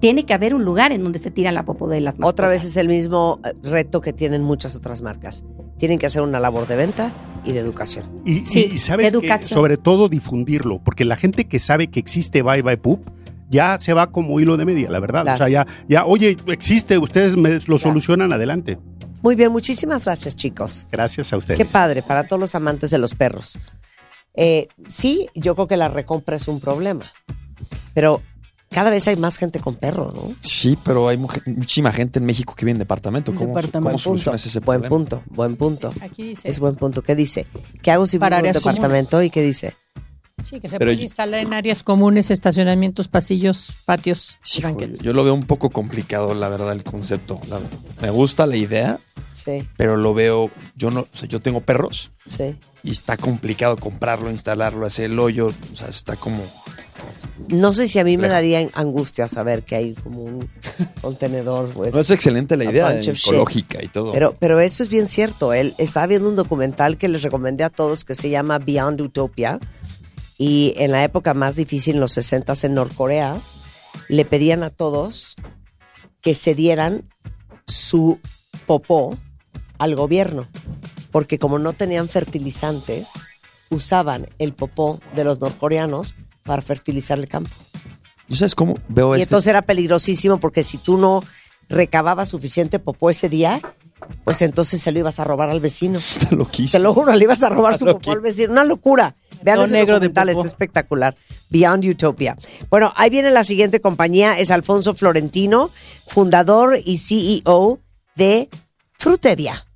tiene 0.00 0.26
que 0.26 0.34
haber 0.34 0.54
un 0.56 0.64
lugar 0.64 0.90
en 0.90 1.04
donde 1.04 1.20
se 1.20 1.30
tira 1.30 1.52
la 1.52 1.64
popo 1.64 1.86
de 1.88 2.00
las 2.00 2.14
mascotas. 2.18 2.32
Otra 2.32 2.48
vez 2.48 2.64
es 2.64 2.76
el 2.76 2.88
mismo 2.88 3.38
eh, 3.44 3.52
reto 3.62 4.00
que 4.00 4.12
tienen 4.12 4.42
muchas 4.42 4.74
otras 4.74 5.02
marcas. 5.02 5.44
Tienen 5.78 6.00
que 6.00 6.06
hacer 6.06 6.22
una 6.22 6.40
labor 6.40 6.66
de 6.66 6.74
venta 6.74 7.12
y 7.44 7.52
de 7.52 7.60
educación. 7.60 8.06
Y, 8.24 8.44
Sí, 8.44 8.66
y- 8.70 8.74
y 8.74 8.78
sabes 8.78 9.12
que 9.12 9.38
sobre 9.54 9.76
todo 9.76 10.08
difundirlo, 10.08 10.80
porque 10.82 11.04
la 11.04 11.14
gente 11.14 11.44
que 11.46 11.60
sabe 11.60 11.88
que 11.88 12.00
existe 12.00 12.42
Bye 12.42 12.62
Bye 12.62 12.76
Poop 12.78 13.00
ya 13.48 13.78
se 13.78 13.92
va 13.92 14.10
como 14.10 14.40
hilo 14.40 14.56
de 14.56 14.64
media, 14.64 14.90
la 14.90 15.00
verdad. 15.00 15.26
O 15.32 15.36
sea, 15.36 15.48
ya, 15.48 15.66
ya, 15.88 16.04
oye, 16.04 16.36
existe, 16.48 16.98
ustedes 16.98 17.36
me 17.36 17.60
lo 17.66 17.78
solucionan 17.78 18.32
adelante. 18.32 18.78
Muy 19.22 19.34
bien, 19.34 19.50
muchísimas 19.50 20.04
gracias, 20.04 20.36
chicos. 20.36 20.86
Gracias 20.90 21.32
a 21.32 21.36
ustedes. 21.36 21.58
Qué 21.58 21.64
padre 21.64 22.02
para 22.02 22.24
todos 22.24 22.40
los 22.40 22.54
amantes 22.54 22.90
de 22.90 22.98
los 22.98 23.14
perros. 23.14 23.58
Eh, 24.34 24.68
sí, 24.86 25.28
yo 25.34 25.54
creo 25.54 25.66
que 25.66 25.76
la 25.76 25.88
recompra 25.88 26.36
es 26.36 26.46
un 26.46 26.60
problema, 26.60 27.10
pero 27.94 28.22
cada 28.70 28.90
vez 28.90 29.08
hay 29.08 29.16
más 29.16 29.38
gente 29.38 29.60
con 29.60 29.74
perro, 29.76 30.12
¿no? 30.14 30.34
Sí, 30.40 30.76
pero 30.84 31.08
hay 31.08 31.16
muchísima 31.16 31.92
gente 31.92 32.18
en 32.18 32.26
México 32.26 32.54
que 32.54 32.66
vive 32.66 32.72
en 32.72 32.78
departamento. 32.78 33.34
¿Cómo, 33.34 33.48
Departamento. 33.48 33.78
¿cómo 33.78 33.84
Buen 33.90 33.98
solucionas 33.98 34.42
punto, 34.42 34.48
ese 34.58 34.60
buen 34.60 34.80
problema? 34.82 34.88
punto, 34.96 35.22
buen 35.34 35.56
punto. 35.56 35.92
Aquí 36.02 36.22
dice. 36.24 36.48
Es 36.48 36.58
buen 36.58 36.76
punto. 36.76 37.02
¿Qué 37.02 37.14
dice? 37.14 37.46
¿Qué 37.82 37.90
hago 37.90 38.06
si 38.06 38.18
vivo 38.18 38.20
Para 38.20 38.40
en 38.40 38.46
un 38.46 38.52
departamento 38.52 39.22
y 39.22 39.30
qué 39.30 39.42
dice? 39.42 39.74
Sí, 40.48 40.60
que 40.60 40.68
se 40.68 40.78
Pero 40.78 40.90
puede 40.90 40.98
yo- 40.98 41.02
instalar 41.02 41.40
en 41.40 41.52
áreas 41.54 41.82
comunes, 41.82 42.30
estacionamientos, 42.30 43.08
pasillos, 43.08 43.68
patios. 43.84 44.36
Sí, 44.42 44.62
yo 45.02 45.12
lo 45.12 45.24
veo 45.24 45.34
un 45.34 45.44
poco 45.44 45.70
complicado, 45.70 46.34
la 46.34 46.48
verdad, 46.48 46.70
el 46.72 46.84
concepto. 46.84 47.40
La- 47.48 47.58
me 48.00 48.10
gusta 48.10 48.46
la 48.46 48.56
idea, 48.56 49.00
Sí, 49.34 49.66
pero 49.76 49.96
lo 49.96 50.14
veo. 50.14 50.50
Yo 50.76 50.90
no, 50.90 51.00
o 51.12 51.16
sea, 51.16 51.28
yo 51.28 51.40
tengo 51.40 51.60
perros 51.62 52.10
sí. 52.28 52.54
y 52.84 52.90
está 52.90 53.16
complicado 53.16 53.76
comprarlo, 53.76 54.30
instalarlo, 54.30 54.86
hacer 54.86 55.06
el 55.06 55.18
hoyo. 55.18 55.48
O 55.72 55.76
sea, 55.76 55.88
está 55.88 56.14
como. 56.16 56.42
No 57.48 57.72
sé 57.74 57.86
si 57.86 57.98
a 57.98 58.04
mí 58.04 58.16
me 58.16 58.28
daría 58.28 58.66
angustia 58.72 59.28
saber 59.28 59.62
que 59.62 59.76
hay 59.76 59.94
como 59.94 60.22
un 60.22 60.48
contenedor. 61.02 61.70
with 61.76 61.92
No 61.92 62.00
es 62.00 62.10
excelente 62.10 62.56
la 62.56 62.64
idea 62.64 62.98
ecológica 62.98 63.82
y 63.82 63.88
todo. 63.88 64.12
Pero, 64.12 64.34
pero 64.38 64.58
esto 64.60 64.82
es 64.82 64.88
bien 64.88 65.06
cierto. 65.06 65.52
Él 65.52 65.74
estaba 65.78 66.06
viendo 66.06 66.28
un 66.28 66.36
documental 66.36 66.96
que 66.96 67.08
les 67.08 67.22
recomendé 67.22 67.64
a 67.64 67.70
todos 67.70 68.04
que 68.04 68.14
se 68.14 68.30
llama 68.30 68.58
Beyond 68.58 69.00
Utopia. 69.00 69.58
Y 70.38 70.74
en 70.76 70.92
la 70.92 71.02
época 71.04 71.34
más 71.34 71.56
difícil, 71.56 71.94
en 71.94 72.00
los 72.00 72.12
60 72.12 72.52
en 72.62 72.74
Norcorea, 72.74 73.36
le 74.08 74.24
pedían 74.24 74.62
a 74.62 74.70
todos 74.70 75.36
que 76.20 76.34
se 76.34 76.54
dieran 76.54 77.08
su 77.66 78.20
popó 78.66 79.16
al 79.78 79.94
gobierno. 79.96 80.46
Porque 81.10 81.38
como 81.38 81.58
no 81.58 81.72
tenían 81.72 82.08
fertilizantes, 82.08 83.08
usaban 83.70 84.28
el 84.38 84.52
popó 84.52 85.00
de 85.14 85.24
los 85.24 85.40
norcoreanos 85.40 86.14
para 86.44 86.62
fertilizar 86.62 87.18
el 87.18 87.28
campo. 87.28 87.50
¿Y 88.28 88.36
sabes 88.36 88.54
cómo 88.54 88.78
veo 88.88 89.16
Y 89.16 89.20
este? 89.22 89.30
entonces 89.30 89.48
era 89.48 89.62
peligrosísimo 89.62 90.38
porque 90.38 90.62
si 90.62 90.78
tú 90.78 90.98
no 90.98 91.22
recababas 91.68 92.28
suficiente 92.28 92.78
popó 92.78 93.10
ese 93.10 93.28
día, 93.28 93.60
pues 94.24 94.42
entonces 94.42 94.80
se 94.80 94.92
lo 94.92 94.98
ibas 94.98 95.20
a 95.20 95.24
robar 95.24 95.50
al 95.50 95.60
vecino. 95.60 95.98
Está 96.16 96.34
loquísimo. 96.34 96.72
Te 96.72 96.78
lo 96.78 96.94
juro, 96.94 97.12
le 97.14 97.24
ibas 97.24 97.42
a 97.42 97.48
robar 97.48 97.78
su 97.78 97.84
popó 97.84 98.12
al 98.12 98.20
vecino. 98.20 98.52
Una 98.52 98.64
locura. 98.64 99.16
Vean 99.42 99.60
ese 99.60 99.74
negro 99.74 100.00
de 100.00 100.08
documental, 100.08 100.28
popó. 100.28 100.40
está 100.40 100.48
espectacular. 100.48 101.14
Beyond 101.50 101.84
Utopia. 101.84 102.36
Bueno, 102.70 102.92
ahí 102.96 103.10
viene 103.10 103.30
la 103.30 103.44
siguiente 103.44 103.80
compañía. 103.80 104.38
Es 104.38 104.50
Alfonso 104.50 104.94
Florentino, 104.94 105.70
fundador 106.06 106.78
y 106.84 106.98
CEO 106.98 107.80
de 108.14 108.48
Frutevia. 108.98 109.66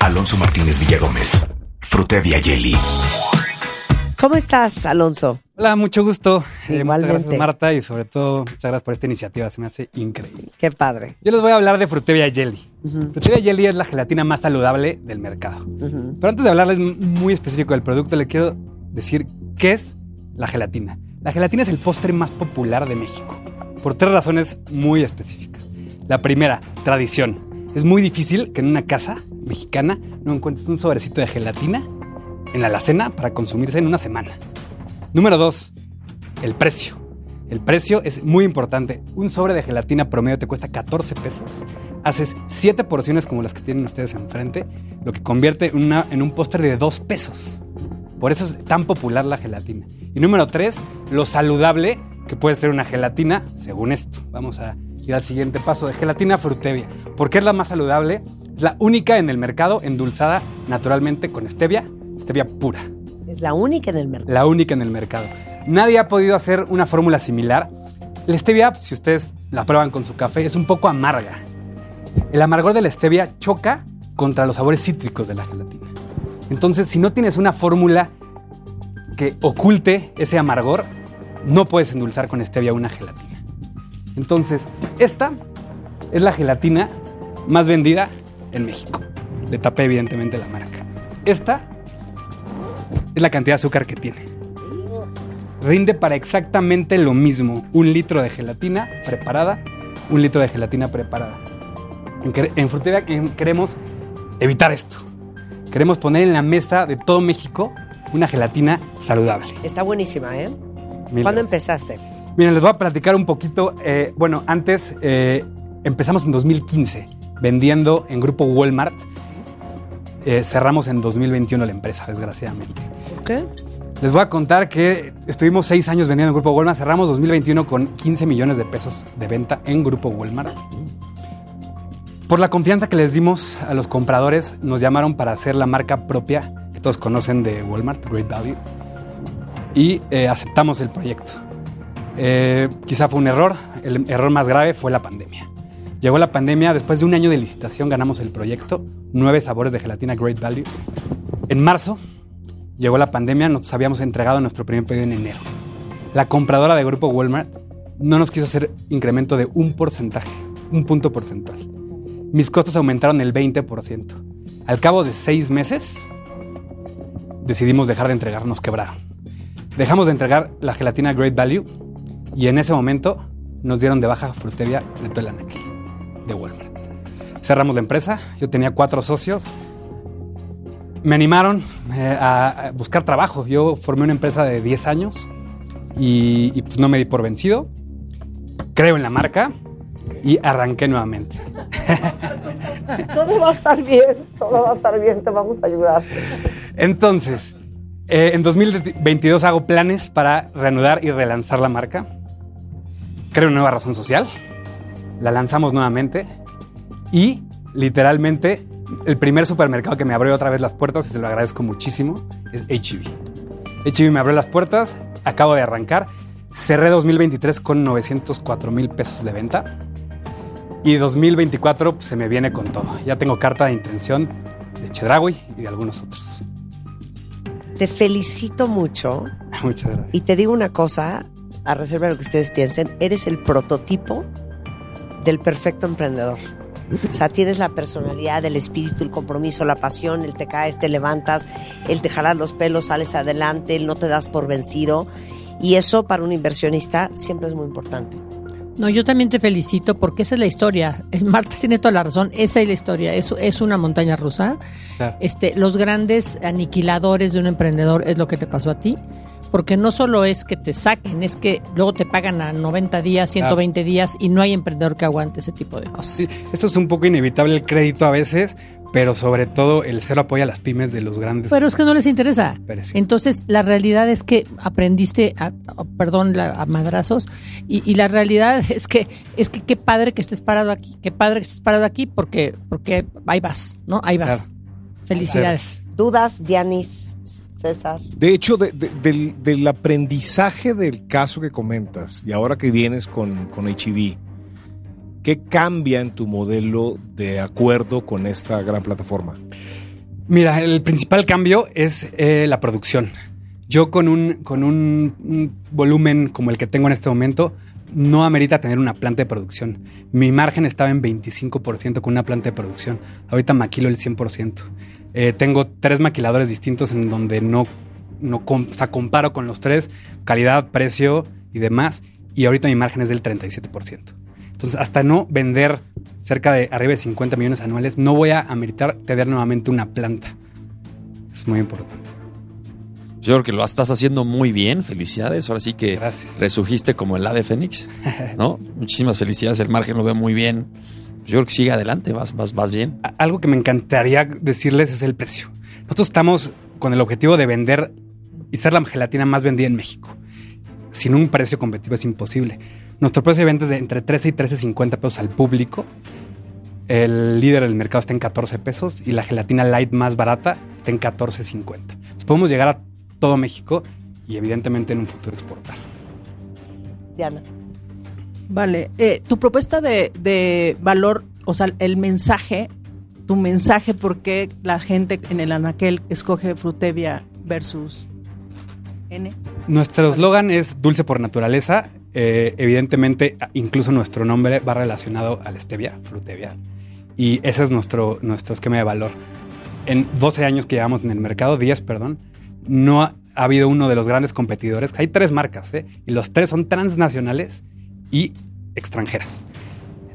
Alonso 0.00 0.36
Martínez 0.36 0.78
Villagómez. 0.78 1.46
Frutevia 1.80 2.40
Jelly. 2.42 2.76
¿Cómo 4.24 4.36
estás, 4.36 4.86
Alonso? 4.86 5.38
Hola, 5.54 5.76
mucho 5.76 6.02
gusto. 6.02 6.38
Eh, 6.38 6.38
muchas 6.38 6.80
Igualmente. 6.80 7.18
gracias, 7.18 7.38
Marta, 7.38 7.74
y 7.74 7.82
sobre 7.82 8.06
todo, 8.06 8.38
muchas 8.38 8.62
gracias 8.62 8.82
por 8.82 8.94
esta 8.94 9.04
iniciativa. 9.04 9.50
Se 9.50 9.60
me 9.60 9.66
hace 9.66 9.90
increíble. 9.96 10.50
Qué 10.56 10.70
padre. 10.70 11.16
Yo 11.20 11.30
les 11.30 11.42
voy 11.42 11.52
a 11.52 11.56
hablar 11.56 11.76
de 11.76 11.86
Frutevia 11.86 12.30
Jelly. 12.30 12.58
Ujú, 12.84 13.12
Frutevia 13.12 13.42
Jelly 13.42 13.66
es 13.66 13.74
la 13.74 13.84
gelatina 13.84 14.24
más 14.24 14.40
saludable 14.40 14.98
del 15.02 15.18
mercado. 15.18 15.66
Pero 15.78 16.26
antes 16.26 16.42
de 16.42 16.48
hablarles 16.48 16.78
muy 16.78 17.34
específico 17.34 17.74
del 17.74 17.82
producto, 17.82 18.16
le 18.16 18.26
quiero 18.26 18.56
decir 18.92 19.26
qué 19.58 19.72
es 19.74 19.94
la 20.34 20.46
gelatina. 20.46 20.98
La 21.20 21.30
gelatina 21.30 21.62
es 21.64 21.68
el 21.68 21.76
postre 21.76 22.14
más 22.14 22.30
popular 22.30 22.88
de 22.88 22.96
México, 22.96 23.38
por 23.82 23.94
tres 23.94 24.10
razones 24.10 24.56
muy 24.72 25.02
específicas. 25.02 25.68
La 26.08 26.16
primera, 26.16 26.60
tradición. 26.82 27.40
Es 27.74 27.84
muy 27.84 28.00
difícil 28.00 28.54
que 28.54 28.62
en 28.62 28.68
una 28.68 28.86
casa 28.86 29.16
mexicana 29.46 29.98
no 30.22 30.32
encuentres 30.32 30.66
un 30.70 30.78
sobrecito 30.78 31.20
de 31.20 31.26
gelatina 31.26 31.86
en 32.54 32.62
la 32.62 32.68
alacena 32.68 33.10
para 33.10 33.34
consumirse 33.34 33.78
en 33.78 33.86
una 33.86 33.98
semana. 33.98 34.30
Número 35.12 35.36
dos, 35.36 35.74
el 36.42 36.54
precio. 36.54 36.96
El 37.50 37.60
precio 37.60 38.02
es 38.04 38.24
muy 38.24 38.44
importante. 38.44 39.02
Un 39.14 39.28
sobre 39.28 39.52
de 39.52 39.62
gelatina 39.62 40.08
promedio 40.08 40.38
te 40.38 40.46
cuesta 40.46 40.68
14 40.68 41.14
pesos. 41.16 41.64
Haces 42.02 42.34
7 42.48 42.84
porciones 42.84 43.26
como 43.26 43.42
las 43.42 43.52
que 43.54 43.60
tienen 43.60 43.84
ustedes 43.84 44.14
enfrente, 44.14 44.64
lo 45.04 45.12
que 45.12 45.22
convierte 45.22 45.66
en, 45.66 45.76
una- 45.84 46.06
en 46.10 46.22
un 46.22 46.30
postre 46.32 46.66
de 46.68 46.76
2 46.76 47.00
pesos. 47.00 47.62
Por 48.18 48.32
eso 48.32 48.44
es 48.46 48.64
tan 48.64 48.84
popular 48.84 49.24
la 49.26 49.36
gelatina. 49.36 49.86
Y 50.14 50.20
número 50.20 50.46
3, 50.46 50.80
lo 51.10 51.26
saludable 51.26 51.98
que 52.26 52.36
puede 52.36 52.56
ser 52.56 52.70
una 52.70 52.84
gelatina, 52.84 53.44
según 53.54 53.92
esto. 53.92 54.20
Vamos 54.30 54.58
a 54.58 54.76
ir 55.02 55.14
al 55.14 55.22
siguiente 55.22 55.60
paso 55.60 55.86
de 55.86 55.92
gelatina 55.92 56.38
frutevia. 56.38 56.86
porque 57.16 57.38
es 57.38 57.44
la 57.44 57.52
más 57.52 57.68
saludable? 57.68 58.22
Es 58.56 58.62
la 58.62 58.76
única 58.78 59.18
en 59.18 59.28
el 59.28 59.36
mercado 59.36 59.80
endulzada 59.82 60.40
naturalmente 60.68 61.30
con 61.30 61.48
stevia, 61.50 61.84
stevia 62.18 62.46
pura. 62.46 62.80
Es 63.26 63.40
la 63.40 63.54
única 63.54 63.90
en 63.90 63.96
el 63.96 64.08
mercado. 64.08 64.32
La 64.32 64.46
única 64.46 64.74
en 64.74 64.82
el 64.82 64.90
mercado. 64.90 65.26
Nadie 65.66 65.98
ha 65.98 66.08
podido 66.08 66.36
hacer 66.36 66.66
una 66.68 66.86
fórmula 66.86 67.18
similar. 67.18 67.70
La 68.26 68.38
stevia, 68.38 68.74
si 68.74 68.94
ustedes 68.94 69.34
la 69.50 69.64
prueban 69.64 69.90
con 69.90 70.04
su 70.04 70.14
café, 70.16 70.44
es 70.44 70.56
un 70.56 70.66
poco 70.66 70.88
amarga. 70.88 71.40
El 72.32 72.42
amargor 72.42 72.72
de 72.74 72.82
la 72.82 72.90
stevia 72.90 73.38
choca 73.38 73.84
contra 74.16 74.46
los 74.46 74.56
sabores 74.56 74.82
cítricos 74.82 75.26
de 75.26 75.34
la 75.34 75.44
gelatina. 75.44 75.88
Entonces, 76.50 76.88
si 76.88 76.98
no 76.98 77.12
tienes 77.12 77.36
una 77.36 77.52
fórmula 77.52 78.10
que 79.16 79.36
oculte 79.40 80.12
ese 80.18 80.38
amargor, 80.38 80.84
no 81.46 81.66
puedes 81.66 81.92
endulzar 81.92 82.28
con 82.28 82.44
stevia 82.44 82.72
una 82.72 82.88
gelatina. 82.88 83.42
Entonces, 84.16 84.62
esta 84.98 85.32
es 86.12 86.22
la 86.22 86.32
gelatina 86.32 86.88
más 87.48 87.68
vendida 87.68 88.08
en 88.52 88.66
México. 88.66 89.00
Le 89.50 89.58
tapé 89.58 89.84
evidentemente 89.84 90.38
la 90.38 90.46
marca. 90.46 90.84
Esta 91.24 91.68
es 93.14 93.22
la 93.22 93.30
cantidad 93.30 93.52
de 93.52 93.56
azúcar 93.56 93.86
que 93.86 93.94
tiene. 93.94 94.24
Rinde 95.62 95.94
para 95.94 96.14
exactamente 96.14 96.98
lo 96.98 97.14
mismo. 97.14 97.64
Un 97.72 97.92
litro 97.92 98.22
de 98.22 98.28
gelatina 98.30 98.88
preparada, 99.06 99.62
un 100.10 100.20
litro 100.20 100.40
de 100.42 100.48
gelatina 100.48 100.88
preparada. 100.88 101.38
En, 102.24 102.50
en 102.56 102.68
Frutevia 102.68 103.02
en- 103.06 103.28
queremos 103.30 103.76
evitar 104.40 104.72
esto. 104.72 104.96
Queremos 105.70 105.98
poner 105.98 106.22
en 106.22 106.32
la 106.32 106.42
mesa 106.42 106.86
de 106.86 106.96
todo 106.96 107.20
México 107.20 107.72
una 108.12 108.28
gelatina 108.28 108.78
saludable. 109.00 109.46
Está 109.62 109.82
buenísima, 109.82 110.36
¿eh? 110.38 110.48
Mil 111.10 111.22
¿Cuándo 111.22 111.42
gracias. 111.42 111.80
empezaste? 111.80 111.98
Miren, 112.36 112.52
les 112.54 112.60
voy 112.62 112.70
a 112.70 112.78
platicar 112.78 113.14
un 113.16 113.24
poquito. 113.26 113.74
eh, 113.84 114.12
bueno, 114.16 114.42
antes 114.46 114.94
eh, 115.00 115.44
empezamos 115.84 116.24
en 116.24 116.32
2015 116.32 117.08
vendiendo 117.40 118.06
en 118.08 118.20
grupo 118.20 118.44
Walmart. 118.44 118.94
Eh, 120.24 120.42
cerramos 120.42 120.88
en 120.88 121.00
2021 121.00 121.66
la 121.66 121.72
empresa, 121.72 122.06
desgraciadamente. 122.06 122.80
¿Por 123.14 123.24
qué? 123.24 123.44
Les 124.00 124.12
voy 124.12 124.22
a 124.22 124.28
contar 124.28 124.68
que 124.68 125.12
estuvimos 125.26 125.66
seis 125.66 125.88
años 125.88 126.08
vendiendo 126.08 126.30
en 126.30 126.34
Grupo 126.34 126.50
Walmart. 126.50 126.78
Cerramos 126.78 127.08
2021 127.08 127.66
con 127.66 127.88
15 127.88 128.26
millones 128.26 128.56
de 128.56 128.64
pesos 128.64 129.04
de 129.16 129.26
venta 129.26 129.60
en 129.66 129.84
Grupo 129.84 130.08
Walmart. 130.08 130.56
Por 132.28 132.40
la 132.40 132.48
confianza 132.48 132.88
que 132.88 132.96
les 132.96 133.12
dimos 133.12 133.58
a 133.68 133.74
los 133.74 133.86
compradores, 133.86 134.54
nos 134.62 134.80
llamaron 134.80 135.14
para 135.14 135.32
hacer 135.32 135.54
la 135.54 135.66
marca 135.66 136.06
propia 136.06 136.68
que 136.72 136.80
todos 136.80 136.96
conocen 136.96 137.42
de 137.42 137.62
Walmart, 137.62 138.04
Great 138.10 138.28
Value. 138.28 138.56
Y 139.74 140.00
eh, 140.10 140.28
aceptamos 140.28 140.80
el 140.80 140.88
proyecto. 140.88 141.32
Eh, 142.16 142.68
quizá 142.86 143.08
fue 143.08 143.20
un 143.20 143.26
error. 143.26 143.56
El 143.82 144.08
error 144.10 144.30
más 144.30 144.48
grave 144.48 144.72
fue 144.72 144.90
la 144.90 145.02
pandemia. 145.02 145.50
Llegó 146.04 146.18
la 146.18 146.32
pandemia, 146.32 146.74
después 146.74 146.98
de 146.98 147.06
un 147.06 147.14
año 147.14 147.30
de 147.30 147.38
licitación 147.38 147.88
ganamos 147.88 148.20
el 148.20 148.28
proyecto, 148.28 148.84
nueve 149.14 149.40
sabores 149.40 149.72
de 149.72 149.80
gelatina 149.80 150.14
Great 150.14 150.38
Value. 150.38 150.64
En 151.48 151.64
marzo 151.64 151.98
llegó 152.76 152.98
la 152.98 153.10
pandemia, 153.10 153.48
nos 153.48 153.72
habíamos 153.72 154.02
entregado 154.02 154.38
nuestro 154.38 154.66
primer 154.66 154.84
pedido 154.84 155.04
en 155.04 155.12
enero. 155.12 155.38
La 156.12 156.28
compradora 156.28 156.74
de 156.74 156.84
grupo 156.84 157.06
Walmart 157.06 157.48
no 157.98 158.18
nos 158.18 158.30
quiso 158.30 158.44
hacer 158.44 158.70
incremento 158.90 159.38
de 159.38 159.48
un 159.54 159.72
porcentaje, 159.72 160.30
un 160.70 160.84
punto 160.84 161.10
porcentual. 161.10 161.66
Mis 162.34 162.50
costos 162.50 162.76
aumentaron 162.76 163.22
el 163.22 163.32
20%. 163.32 164.12
Al 164.66 164.80
cabo 164.80 165.04
de 165.04 165.14
seis 165.14 165.48
meses, 165.48 165.96
decidimos 167.46 167.86
dejar 167.86 168.08
de 168.08 168.12
entregar, 168.12 168.44
nos 168.44 168.60
quebraron. 168.60 168.96
Dejamos 169.78 170.04
de 170.04 170.12
entregar 170.12 170.50
la 170.60 170.74
gelatina 170.74 171.14
Great 171.14 171.34
Value 171.34 171.64
y 172.36 172.48
en 172.48 172.58
ese 172.58 172.74
momento 172.74 173.24
nos 173.62 173.80
dieron 173.80 174.02
de 174.02 174.06
baja 174.06 174.34
Fruteria 174.34 174.82
de 175.00 175.28
anaquel 175.28 175.73
de 176.26 176.34
Walmart. 176.34 176.68
Cerramos 177.42 177.74
la 177.74 177.80
empresa, 177.80 178.20
yo 178.40 178.48
tenía 178.48 178.70
cuatro 178.72 179.02
socios. 179.02 179.44
Me 181.02 181.14
animaron 181.14 181.62
eh, 181.94 182.16
a, 182.18 182.72
buscar 182.74 183.02
trabajo. 183.02 183.46
Yo 183.46 183.76
formé 183.76 184.04
una 184.04 184.12
empresa 184.12 184.44
de 184.44 184.62
10 184.62 184.86
años 184.86 185.28
y, 185.98 186.52
y, 186.54 186.62
pues 186.62 186.78
no 186.78 186.88
me 186.88 186.98
di 186.98 187.04
por 187.04 187.22
vencido. 187.22 187.68
Creo 188.72 188.96
en 188.96 189.02
la 189.02 189.10
marca 189.10 189.52
y 190.22 190.38
arranqué 190.42 190.88
nuevamente. 190.88 191.38
Todo 193.14 193.40
va 193.40 193.50
a 193.50 193.52
estar 193.52 193.82
bien, 193.82 194.16
todo 194.38 194.62
va 194.64 194.72
a 194.72 194.74
estar 194.74 195.00
bien, 195.00 195.22
te 195.22 195.30
vamos 195.30 195.56
a 195.62 195.66
ayudar. 195.66 196.02
Entonces, 196.76 197.56
eh, 198.08 198.32
en 198.34 198.42
2022 198.42 199.44
hago 199.44 199.66
planes 199.66 200.10
para 200.10 200.48
reanudar 200.54 201.04
y 201.04 201.10
relanzar 201.10 201.60
la 201.60 201.68
marca. 201.68 202.06
Creo 203.32 203.48
una 203.48 203.56
nueva 203.56 203.70
razón 203.70 203.94
social. 203.94 204.26
La 205.24 205.30
lanzamos 205.30 205.72
nuevamente. 205.72 206.26
Y 207.10 207.44
literalmente, 207.72 208.68
el 209.06 209.16
primer 209.16 209.46
supermercado 209.46 209.96
que 209.96 210.04
me 210.04 210.12
abrió 210.12 210.34
otra 210.34 210.50
vez 210.50 210.60
las 210.60 210.74
puertas, 210.74 211.06
y 211.06 211.10
se 211.12 211.18
lo 211.18 211.26
agradezco 211.26 211.62
muchísimo, 211.62 212.28
es 212.52 212.64
HEB. 212.68 213.00
HEB 213.86 214.12
me 214.12 214.20
abrió 214.20 214.36
las 214.36 214.44
puertas, 214.44 214.94
acabo 215.24 215.54
de 215.54 215.62
arrancar. 215.62 216.08
Cerré 216.54 216.90
2023 216.90 217.58
con 217.60 217.84
904 217.84 218.70
mil 218.70 218.90
pesos 218.90 219.24
de 219.24 219.32
venta. 219.32 219.78
Y 220.84 220.96
2024 220.96 221.94
pues, 221.94 222.04
se 222.04 222.16
me 222.16 222.28
viene 222.28 222.52
con 222.52 222.66
todo. 222.66 222.84
Ya 223.06 223.16
tengo 223.16 223.38
carta 223.38 223.64
de 223.64 223.72
intención 223.72 224.28
de 224.78 224.90
Chedraui 224.90 225.40
y 225.56 225.62
de 225.62 225.68
algunos 225.68 226.02
otros. 226.02 226.42
Te 227.78 227.86
felicito 227.86 228.68
mucho 228.68 229.24
Muchas 229.62 229.90
gracias. 229.90 230.08
y 230.12 230.20
te 230.20 230.36
digo 230.36 230.52
una 230.52 230.68
cosa, 230.68 231.24
a 231.64 231.74
reserva 231.74 232.08
de 232.08 232.12
lo 232.12 232.18
que 232.18 232.24
ustedes 232.24 232.50
piensen, 232.50 232.94
eres 233.00 233.26
el 233.26 233.38
prototipo 233.38 234.26
del 235.24 235.38
perfecto 235.38 235.86
emprendedor. 235.86 236.38
O 237.08 237.12
sea, 237.12 237.28
tienes 237.28 237.58
la 237.58 237.70
personalidad, 237.70 238.44
el 238.44 238.56
espíritu, 238.56 239.04
el 239.04 239.10
compromiso, 239.10 239.64
la 239.64 239.76
pasión, 239.76 240.22
el 240.22 240.34
te 240.34 240.46
caes, 240.46 240.78
te 240.78 240.88
levantas, 240.88 241.46
el 241.88 242.00
te 242.02 242.10
jalas 242.10 242.36
los 242.36 242.52
pelos, 242.52 242.86
sales 242.86 243.14
adelante, 243.14 243.74
el 243.74 243.86
no 243.86 243.96
te 243.96 244.06
das 244.08 244.28
por 244.28 244.46
vencido. 244.46 245.06
Y 245.60 245.76
eso 245.76 246.04
para 246.04 246.22
un 246.22 246.32
inversionista 246.32 247.10
siempre 247.14 247.48
es 247.48 247.54
muy 247.54 247.66
importante. 247.66 248.16
No, 248.76 248.88
yo 248.88 249.04
también 249.04 249.30
te 249.30 249.38
felicito 249.38 249.96
porque 249.98 250.22
esa 250.22 250.34
es 250.34 250.38
la 250.40 250.46
historia. 250.46 251.04
Marta 251.24 251.56
tiene 251.58 251.78
toda 251.78 251.92
la 251.92 252.02
razón. 252.02 252.30
Esa 252.34 252.60
es 252.60 252.66
la 252.66 252.72
historia. 252.72 253.14
Es, 253.14 253.32
es 253.38 253.60
una 253.60 253.78
montaña 253.78 254.16
rusa. 254.16 254.58
Claro. 254.96 255.16
Este, 255.20 255.54
los 255.56 255.76
grandes 255.76 256.38
aniquiladores 256.42 257.32
de 257.32 257.40
un 257.40 257.46
emprendedor 257.46 258.06
es 258.06 258.18
lo 258.18 258.26
que 258.26 258.36
te 258.36 258.46
pasó 258.46 258.70
a 258.70 258.80
ti. 258.80 258.96
Porque 259.54 259.76
no 259.76 259.92
solo 259.92 260.24
es 260.24 260.44
que 260.44 260.56
te 260.56 260.72
saquen, 260.72 261.22
es 261.22 261.36
que 261.36 261.62
luego 261.76 261.92
te 261.92 262.04
pagan 262.04 262.42
a 262.42 262.52
90 262.52 263.02
días, 263.02 263.30
120 263.30 263.84
días 263.84 264.16
y 264.18 264.28
no 264.28 264.42
hay 264.42 264.52
emprendedor 264.52 264.96
que 264.96 265.04
aguante 265.04 265.38
ese 265.38 265.52
tipo 265.52 265.80
de 265.80 265.86
cosas. 265.92 266.12
Sí, 266.16 266.28
eso 266.52 266.66
es 266.66 266.74
un 266.74 266.88
poco 266.88 267.06
inevitable 267.06 267.54
el 267.54 267.62
crédito 267.62 268.04
a 268.04 268.10
veces, 268.10 268.56
pero 268.92 269.14
sobre 269.14 269.46
todo 269.46 269.84
el 269.84 270.02
cero 270.02 270.22
apoyo 270.22 270.42
a 270.42 270.46
las 270.46 270.58
pymes 270.58 270.92
de 270.92 271.02
los 271.02 271.20
grandes. 271.20 271.52
Pero 271.52 271.68
es 271.68 271.76
que 271.76 271.84
no 271.84 271.94
les 271.94 272.06
interesa. 272.06 272.56
Entonces, 272.94 273.44
la 273.46 273.62
realidad 273.62 274.08
es 274.08 274.24
que 274.24 274.44
aprendiste, 274.58 275.36
a, 275.38 275.52
a- 275.68 275.84
perdón, 275.98 276.36
la- 276.36 276.60
a 276.60 276.66
madrazos, 276.66 277.28
y, 277.68 277.80
y 277.88 277.94
la 277.94 278.08
realidad 278.08 278.58
es 278.68 278.88
que 278.88 279.06
es 279.36 279.50
que 279.50 279.60
qué 279.60 279.76
padre 279.76 280.12
que 280.14 280.20
estés 280.20 280.40
parado 280.40 280.72
aquí, 280.72 280.96
qué 281.00 281.12
padre 281.12 281.38
que 281.42 281.44
estés 281.46 281.60
parado 281.60 281.84
aquí, 281.84 282.06
porque, 282.06 282.56
porque 282.68 283.06
ahí 283.28 283.38
vas, 283.38 283.78
¿no? 283.86 284.00
Ahí 284.02 284.18
vas. 284.18 284.50
Felicidades. 285.06 285.84
¿Dudas, 285.96 286.42
Dianis, 286.42 287.14
César? 287.64 287.98
De 288.14 288.28
hecho, 288.34 288.58
de- 288.58 288.72
de- 288.72 288.90
del, 289.02 289.34
del 289.42 289.66
aprendizaje 289.66 290.74
del 290.74 291.06
caso 291.06 291.40
que 291.40 291.50
comentas 291.50 292.22
y 292.26 292.32
ahora 292.32 292.56
que 292.56 292.70
vienes 292.70 293.06
con, 293.06 293.46
con 293.46 293.66
HEB, 293.68 294.16
¿qué 295.22 295.40
cambia 295.42 296.00
en 296.02 296.10
tu 296.10 296.26
modelo 296.26 296.98
de 297.16 297.40
acuerdo 297.40 298.04
con 298.04 298.26
esta 298.26 298.60
gran 298.60 298.82
plataforma? 298.82 299.38
Mira, 300.28 300.60
el 300.60 300.82
principal 300.82 301.24
cambio 301.24 301.66
es 301.74 302.06
eh, 302.18 302.46
la 302.48 302.60
producción. 302.60 303.12
Yo 303.66 303.90
con 303.90 304.08
un, 304.08 304.34
con 304.42 304.62
un, 304.62 305.14
un 305.24 305.52
volumen 305.72 306.28
como 306.28 306.50
el 306.50 306.58
que 306.58 306.66
tengo 306.66 306.86
en 306.88 306.92
este 306.92 307.08
momento, 307.08 307.54
no 307.94 308.24
amerita 308.24 308.60
tener 308.60 308.78
una 308.78 308.92
planta 308.92 309.22
de 309.22 309.26
producción. 309.26 309.78
Mi 310.12 310.32
margen 310.32 310.66
estaba 310.66 310.90
en 310.90 311.00
25% 311.02 312.00
con 312.02 312.12
una 312.12 312.24
planta 312.24 312.50
de 312.50 312.52
producción. 312.52 312.98
Ahorita 313.28 313.54
maquilo 313.54 313.88
el 313.88 313.96
100%. 313.96 314.52
Eh, 315.14 315.32
tengo 315.32 315.66
tres 315.66 316.00
maquiladores 316.00 316.48
distintos 316.48 316.92
en 316.92 317.08
donde 317.08 317.40
no, 317.40 317.66
no 318.20 318.44
com- 318.44 318.66
o 318.70 318.74
sea, 318.74 318.90
comparo 318.90 319.32
con 319.32 319.46
los 319.46 319.60
tres, 319.60 319.88
calidad, 320.24 320.68
precio 320.70 321.26
y 321.52 321.60
demás. 321.60 322.02
Y 322.34 322.46
ahorita 322.46 322.68
mi 322.68 322.74
margen 322.74 323.00
es 323.02 323.08
del 323.08 323.22
37%. 323.22 324.00
Entonces, 324.52 324.78
hasta 324.80 325.02
no 325.02 325.26
vender 325.30 325.78
cerca 326.22 326.52
de 326.52 326.68
arriba 326.72 326.90
de 326.90 326.96
50 326.96 327.36
millones 327.36 327.60
anuales, 327.60 327.96
no 327.98 328.14
voy 328.14 328.30
a 328.30 328.40
ameritar 328.40 328.94
tener 329.06 329.28
nuevamente 329.28 329.70
una 329.70 329.86
planta. 329.90 330.34
Es 331.32 331.46
muy 331.46 331.60
importante. 331.60 331.94
Yo 333.20 333.34
creo 333.34 333.42
que 333.44 333.52
lo 333.52 333.64
estás 333.64 333.90
haciendo 333.90 334.24
muy 334.24 334.52
bien. 334.52 334.84
Felicidades. 334.84 335.48
Ahora 335.48 335.60
sí 335.60 335.72
que 335.74 335.98
resurgiste 336.38 336.94
como 336.94 337.16
el 337.16 337.26
ave 337.26 337.42
fénix. 337.42 337.88
¿no? 338.36 338.58
Muchísimas 338.76 339.18
felicidades. 339.18 339.60
El 339.60 339.68
margen 339.70 339.96
lo 339.96 340.04
veo 340.04 340.14
muy 340.14 340.34
bien. 340.34 340.66
Yo 341.24 341.38
creo 341.38 341.46
que 341.46 341.52
sigue 341.52 341.72
adelante. 341.72 342.12
Vas, 342.12 342.34
vas, 342.34 342.54
vas 342.54 342.70
bien. 342.70 343.00
Algo 343.18 343.40
que 343.40 343.48
me 343.48 343.56
encantaría 343.56 344.24
decirles 344.24 344.92
es 344.92 345.02
el 345.02 345.14
precio. 345.14 345.50
Nosotros 345.82 346.08
estamos 346.08 346.50
con 346.78 346.92
el 346.92 347.00
objetivo 347.00 347.36
de 347.36 347.46
vender 347.46 347.92
y 348.50 348.56
ser 348.56 348.72
la 348.72 348.84
gelatina 348.84 349.26
más 349.26 349.42
vendida 349.42 349.66
en 349.66 349.74
México. 349.74 350.16
Sin 350.90 351.14
un 351.14 351.28
precio 351.28 351.58
competitivo 351.58 351.94
es 351.94 352.04
imposible. 352.04 352.58
Nuestro 353.00 353.22
precio 353.22 353.40
de 353.40 353.46
venta 353.46 353.64
es 353.64 353.70
de 353.70 353.78
entre 353.78 354.02
13 354.02 354.28
y 354.28 354.32
13.50 354.32 354.98
pesos 354.98 355.18
al 355.18 355.28
público. 355.28 355.84
El 356.86 357.40
líder 357.40 357.62
del 357.62 357.74
mercado 357.74 358.00
está 358.00 358.12
en 358.12 358.18
14 358.18 358.58
pesos 358.58 359.02
y 359.06 359.12
la 359.12 359.22
gelatina 359.22 359.64
light 359.64 359.92
más 359.92 360.16
barata 360.16 360.56
está 360.76 360.90
en 360.90 361.00
14.50. 361.00 361.64
Entonces 361.64 362.24
podemos 362.24 362.50
llegar 362.50 362.68
a 362.68 362.80
todo 363.18 363.36
México 363.36 363.82
y 364.28 364.36
evidentemente 364.36 364.92
en 364.92 365.00
un 365.00 365.06
futuro 365.06 365.34
exportar. 365.34 365.76
Diana. 367.16 367.42
Vale, 368.48 368.90
eh, 368.98 369.22
tu 369.26 369.38
propuesta 369.38 369.80
de, 369.80 370.12
de 370.18 370.76
valor, 370.80 371.24
o 371.44 371.54
sea, 371.54 371.72
el 371.78 371.96
mensaje, 371.96 372.68
tu 373.26 373.36
mensaje, 373.36 373.94
por 373.94 374.18
qué 374.18 374.48
la 374.62 374.78
gente 374.78 375.20
en 375.30 375.40
el 375.40 375.52
anaquel 375.52 376.00
escoge 376.08 376.54
Frutevia 376.54 377.24
versus 377.44 378.06
N. 379.10 379.32
Nuestro 379.66 380.10
eslogan 380.10 380.50
es 380.50 380.80
dulce 380.80 381.04
por 381.04 381.20
naturaleza. 381.20 381.88
Eh, 382.12 382.54
evidentemente, 382.58 383.36
incluso 383.54 383.92
nuestro 383.92 384.24
nombre 384.24 384.60
va 384.60 384.74
relacionado 384.74 385.40
al 385.44 385.58
stevia, 385.60 385.98
frutevia. 386.02 386.56
Y 387.16 387.40
ese 387.42 387.64
es 387.64 387.70
nuestro, 387.70 388.18
nuestro 388.22 388.54
esquema 388.54 388.76
de 388.76 388.84
valor. 388.84 389.10
En 389.86 390.06
12 390.20 390.44
años 390.44 390.66
que 390.66 390.76
llevamos 390.76 391.04
en 391.04 391.10
el 391.10 391.20
mercado, 391.20 391.56
10, 391.56 391.80
perdón, 391.82 392.18
no 392.66 393.02
ha, 393.02 393.14
ha 393.34 393.44
habido 393.44 393.68
uno 393.68 393.88
de 393.88 393.94
los 393.94 394.08
grandes 394.08 394.32
competidores. 394.32 394.92
Hay 394.96 395.08
tres 395.08 395.32
marcas, 395.32 395.72
¿eh? 395.74 395.86
y 396.06 396.12
los 396.12 396.32
tres 396.32 396.50
son 396.50 396.68
transnacionales 396.68 397.64
y 398.14 398.32
extranjeras. 398.76 399.40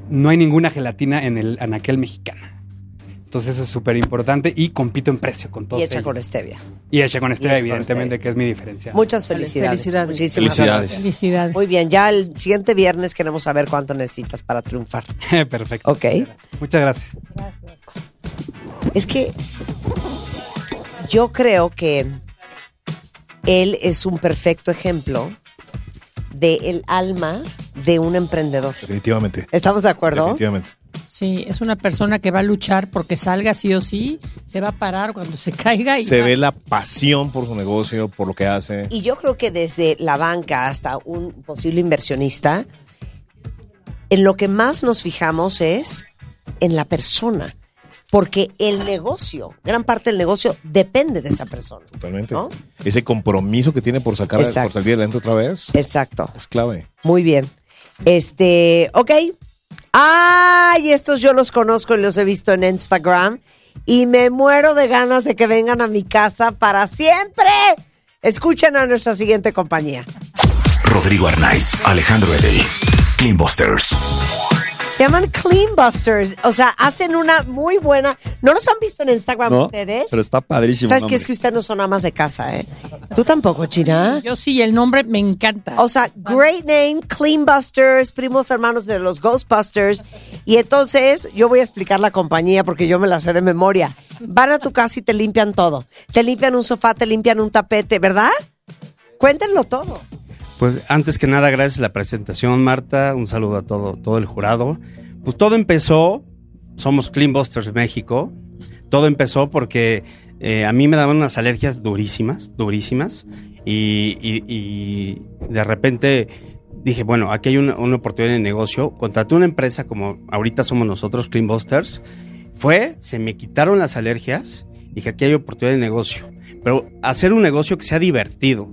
No 0.10 0.30
hay 0.30 0.38
ninguna 0.38 0.70
gelatina 0.70 1.26
en 1.26 1.38
el 1.38 1.58
anaquel 1.60 1.98
mexicana. 1.98 2.56
Entonces 3.26 3.54
eso 3.56 3.64
es 3.64 3.70
súper 3.70 3.96
importante 3.96 4.52
y 4.56 4.70
compito 4.70 5.12
en 5.12 5.20
precio 5.20 5.52
con 5.52 5.68
todos 5.68 5.82
Y 5.82 5.86
hecha 5.86 6.00
ellos. 6.00 6.06
con 6.06 6.24
stevia. 6.24 6.58
Y 6.90 7.02
hecha 7.02 7.20
con 7.20 7.36
stevia, 7.36 7.52
hecha 7.52 7.60
con 7.60 7.68
evidentemente, 7.68 8.16
stevia. 8.16 8.24
que 8.24 8.30
es 8.30 8.36
mi 8.36 8.46
diferencia. 8.46 8.94
Muchas 8.94 9.28
felicidades. 9.28 9.82
Felicidades. 9.82 10.10
Muchísimas 10.10 10.34
Felicidades. 10.56 10.82
gracias. 10.82 11.02
Felicidades. 11.02 11.54
Muy 11.54 11.68
bien, 11.68 11.90
ya 11.92 12.10
el 12.10 12.36
siguiente 12.40 12.74
viernes 12.74 13.14
queremos 13.14 13.44
saber 13.44 13.68
cuánto 13.70 13.94
necesitas 13.94 14.42
para 14.42 14.64
triunfar. 14.64 15.04
Perfecto. 15.30 15.92
Ok. 15.92 16.06
Muchas 16.60 16.82
gracias. 16.82 17.18
Es 18.96 19.06
que 19.06 19.32
yo 21.08 21.32
creo 21.32 21.70
que 21.70 22.08
él 23.46 23.78
es 23.82 24.08
un 24.08 24.18
perfecto 24.18 24.72
ejemplo 24.72 25.32
de 26.34 26.56
el 26.70 26.84
alma 26.88 27.42
de 27.86 28.00
un 28.00 28.16
emprendedor. 28.16 28.76
Definitivamente. 28.80 29.48
¿Estamos 29.52 29.84
de 29.84 29.90
acuerdo? 29.90 30.22
Definitivamente. 30.24 30.70
Sí, 31.06 31.46
es 31.48 31.62
una 31.62 31.76
persona 31.76 32.20
que 32.20 32.32
va 32.32 32.40
a 32.40 32.44
luchar 32.44 32.88
porque 32.90 33.16
salga 33.18 33.54
sí 33.54 33.74
o 33.74 33.82
sí, 33.82 34.20
se 34.46 34.60
va 34.62 34.70
a 34.70 34.72
parar 34.74 35.14
cuando 35.14 35.38
se 35.38 35.52
caiga 35.54 36.00
y 36.00 36.06
Se 36.06 36.20
va- 36.20 36.26
ve 36.28 36.38
la 36.38 36.52
pasión 36.52 37.32
por 37.32 37.46
su 37.46 37.56
negocio, 37.56 38.08
por 38.08 38.28
lo 38.28 38.34
que 38.34 38.48
hace. 38.48 38.88
Y 38.90 39.02
yo 39.02 39.16
creo 39.18 39.38
que 39.38 39.52
desde 39.52 39.96
la 40.00 40.18
banca 40.18 40.68
hasta 40.68 40.98
un 41.06 41.32
posible 41.44 41.80
inversionista, 41.80 42.66
en 44.10 44.24
lo 44.24 44.36
que 44.36 44.48
más 44.48 44.84
nos 44.84 45.04
fijamos 45.04 45.62
es 45.62 46.08
en 46.60 46.76
la 46.76 46.86
persona. 46.86 47.56
Porque 48.10 48.50
el 48.58 48.86
negocio, 48.86 49.54
gran 49.64 49.84
parte 49.84 50.10
del 50.10 50.18
negocio 50.18 50.56
depende 50.64 51.22
de 51.22 51.30
esa 51.30 51.46
persona. 51.46 51.86
Totalmente. 51.92 52.34
¿No? 52.34 52.50
Ese 52.84 53.04
compromiso 53.04 53.72
que 53.74 53.82
tiene 53.82 54.02
por 54.02 54.16
sacar 54.18 54.40
Exacto. 54.42 54.74
por 54.74 54.82
salir 54.82 54.96
adelante 54.96 55.18
otra 55.20 55.36
vez. 55.36 55.68
Exacto. 55.74 56.30
Es 56.36 56.48
clave. 56.48 56.88
Muy 57.04 57.22
bien. 57.22 57.50
Este, 58.06 58.90
ok. 58.94 59.12
Ay, 59.92 60.92
estos 60.92 61.22
yo 61.22 61.34
los 61.34 61.52
conozco 61.52 61.96
y 61.96 62.02
los 62.02 62.18
he 62.18 62.24
visto 62.24 62.52
en 62.54 62.64
Instagram. 62.64 63.40
Y 63.86 64.08
me 64.08 64.30
muero 64.30 64.74
de 64.74 64.88
ganas 64.88 65.24
de 65.24 65.36
que 65.36 65.48
vengan 65.48 65.82
a 65.82 65.88
mi 65.88 66.04
casa 66.04 66.52
para 66.52 66.88
siempre. 66.88 67.46
Escuchen 68.22 68.76
a 68.76 68.86
nuestra 68.86 69.16
siguiente 69.16 69.54
compañía. 69.54 70.04
Rodrigo 70.84 71.28
Arnaiz, 71.28 71.76
Alejandro 71.86 72.34
Edel, 72.34 72.62
Cleanbusters. 73.18 73.96
Se 75.00 75.06
llaman 75.06 75.30
Clean 75.30 75.78
Busters. 75.78 76.36
O 76.44 76.52
sea, 76.52 76.76
hacen 76.78 77.16
una 77.16 77.44
muy 77.44 77.78
buena. 77.78 78.20
¿No 78.42 78.54
los 78.54 78.68
han 78.68 78.76
visto 78.82 79.04
en 79.04 79.08
Instagram 79.12 79.50
¿No? 79.50 79.66
ustedes? 79.68 80.08
Pero 80.10 80.22
está 80.22 80.42
padrísimo. 80.42 80.90
¿Sabes 80.90 81.06
qué? 81.06 81.16
Es 81.16 81.26
que 81.26 81.32
ustedes 81.32 81.54
no 81.54 81.62
son 81.62 81.80
amas 81.80 82.02
de 82.02 82.12
casa, 82.12 82.54
¿eh? 82.54 82.66
Tú 83.16 83.24
tampoco, 83.24 83.66
China. 83.68 84.20
Yo 84.22 84.36
sí, 84.36 84.62
el 84.62 84.74
nombre 84.74 85.06
me 85.06 85.18
encanta. 85.18 85.76
O 85.78 85.88
sea, 85.88 86.12
great 86.18 86.66
name, 86.66 87.00
Clean 87.08 87.46
Busters, 87.46 88.12
primos 88.12 88.52
hermanos 88.52 88.86
de 88.88 89.00
los 89.00 89.22
Ghostbusters. 89.22 90.04
Y 90.44 90.58
entonces 90.58 91.30
yo 91.34 91.48
voy 91.48 91.60
a 91.60 91.64
explicar 91.64 92.02
la 92.02 92.12
compañía 92.12 92.66
porque 92.66 92.90
yo 92.90 93.00
me 93.00 93.08
la 93.08 93.22
sé 93.22 93.32
de 93.32 93.42
memoria. 93.42 93.96
Van 94.20 94.52
a 94.52 94.60
tu 94.60 94.74
casa 94.74 95.00
y 95.00 95.02
te 95.02 95.14
limpian 95.14 95.54
todo. 95.54 95.86
Te 96.12 96.24
limpian 96.24 96.56
un 96.56 96.64
sofá, 96.66 96.94
te 96.94 97.06
limpian 97.06 97.40
un 97.40 97.52
tapete, 97.52 98.00
¿verdad? 98.00 98.32
Cuéntenlo 99.18 99.64
todo. 99.64 100.02
Pues 100.60 100.84
antes 100.90 101.18
que 101.18 101.26
nada, 101.26 101.50
gracias 101.50 101.80
a 101.80 101.84
la 101.84 101.94
presentación, 101.94 102.62
Marta. 102.62 103.16
Un 103.16 103.28
saludo 103.28 103.56
a 103.56 103.62
todo, 103.62 103.96
todo 103.96 104.18
el 104.18 104.26
jurado. 104.26 104.78
Pues 105.24 105.38
todo 105.38 105.56
empezó, 105.56 106.26
somos 106.76 107.10
Clean 107.10 107.32
Busters 107.32 107.74
México. 107.74 108.34
Todo 108.90 109.08
empezó 109.08 109.50
porque 109.50 110.04
eh, 110.42 110.66
a 110.66 110.74
mí 110.74 110.90
me 110.90 110.98
daban 110.98 111.16
unas 111.16 111.38
alergias 111.38 111.82
durísimas, 111.82 112.58
durísimas. 112.58 113.26
Y, 113.64 115.22
de 115.50 115.64
repente 115.64 116.28
dije, 116.84 117.04
bueno, 117.04 117.32
aquí 117.32 117.50
hay 117.50 117.58
una, 117.58 117.76
oportunidad 117.96 118.34
de 118.34 118.42
negocio. 118.42 118.92
Contraté 118.98 119.36
una 119.36 119.46
empresa 119.46 119.86
como 119.86 120.20
ahorita 120.30 120.66
somos 120.66 120.86
nosotros, 120.86 121.30
Clean 121.30 121.48
Busters. 121.48 122.02
Fue, 122.54 122.98
se 123.00 123.18
me 123.18 123.38
quitaron 123.38 123.80
las 123.80 123.96
alergias. 123.96 124.66
Dije, 124.92 125.08
aquí 125.08 125.24
hay 125.24 125.36
oportunidad 125.36 125.76
de 125.76 125.80
negocio. 125.80 126.30
Pero 126.66 126.90
hacer 127.02 127.32
un 127.32 127.44
negocio 127.44 127.78
que 127.78 127.86
sea 127.86 128.00
divertido. 128.00 128.70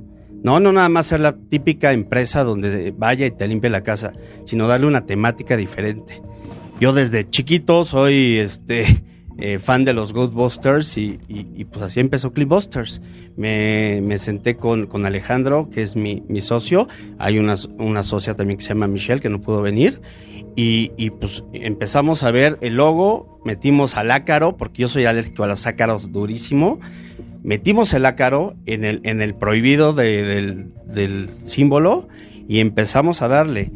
No, 0.46 0.60
no 0.60 0.70
nada 0.70 0.88
más 0.88 1.06
ser 1.06 1.18
la 1.18 1.34
típica 1.34 1.92
empresa 1.92 2.44
donde 2.44 2.94
vaya 2.96 3.26
y 3.26 3.32
te 3.32 3.48
limpie 3.48 3.68
la 3.68 3.82
casa, 3.82 4.12
sino 4.44 4.68
darle 4.68 4.86
una 4.86 5.04
temática 5.04 5.56
diferente. 5.56 6.22
Yo 6.80 6.92
desde 6.92 7.28
chiquito 7.28 7.82
soy 7.82 8.38
este 8.38 9.02
eh, 9.38 9.58
fan 9.58 9.84
de 9.84 9.92
los 9.92 10.12
Ghostbusters 10.12 10.98
y, 10.98 11.18
y- 11.26 11.64
pues 11.64 11.82
así 11.82 11.98
empezó 11.98 12.32
Clipbusters. 12.32 13.02
Me, 13.36 14.00
me 14.04 14.18
senté 14.18 14.54
con, 14.54 14.86
con 14.86 15.04
Alejandro, 15.04 15.68
que 15.68 15.82
es 15.82 15.96
mi, 15.96 16.22
mi 16.28 16.40
socio. 16.40 16.86
Hay 17.18 17.40
una, 17.40 17.54
una 17.78 18.04
socia 18.04 18.36
también 18.36 18.58
que 18.58 18.62
se 18.62 18.68
llama 18.68 18.86
Michelle, 18.86 19.20
que 19.20 19.28
no 19.28 19.40
pudo 19.40 19.62
venir. 19.62 20.00
Y, 20.54 20.92
y, 20.96 21.10
pues 21.10 21.42
empezamos 21.54 22.22
a 22.22 22.30
ver 22.30 22.56
el 22.60 22.76
logo, 22.76 23.40
metimos 23.44 23.96
al 23.96 24.12
ácaro, 24.12 24.56
porque 24.56 24.82
yo 24.82 24.88
soy 24.88 25.06
alérgico 25.06 25.42
a 25.42 25.48
los 25.48 25.66
ácaros 25.66 26.12
durísimo. 26.12 26.78
Metimos 27.46 27.94
el 27.94 28.04
ácaro 28.06 28.56
en 28.66 28.84
el, 28.84 29.00
en 29.04 29.22
el 29.22 29.36
prohibido 29.36 29.92
de- 29.92 30.66
del, 30.84 31.30
símbolo 31.44 32.08
y 32.48 32.58
empezamos 32.58 33.22
a 33.22 33.28
darle. 33.28 33.70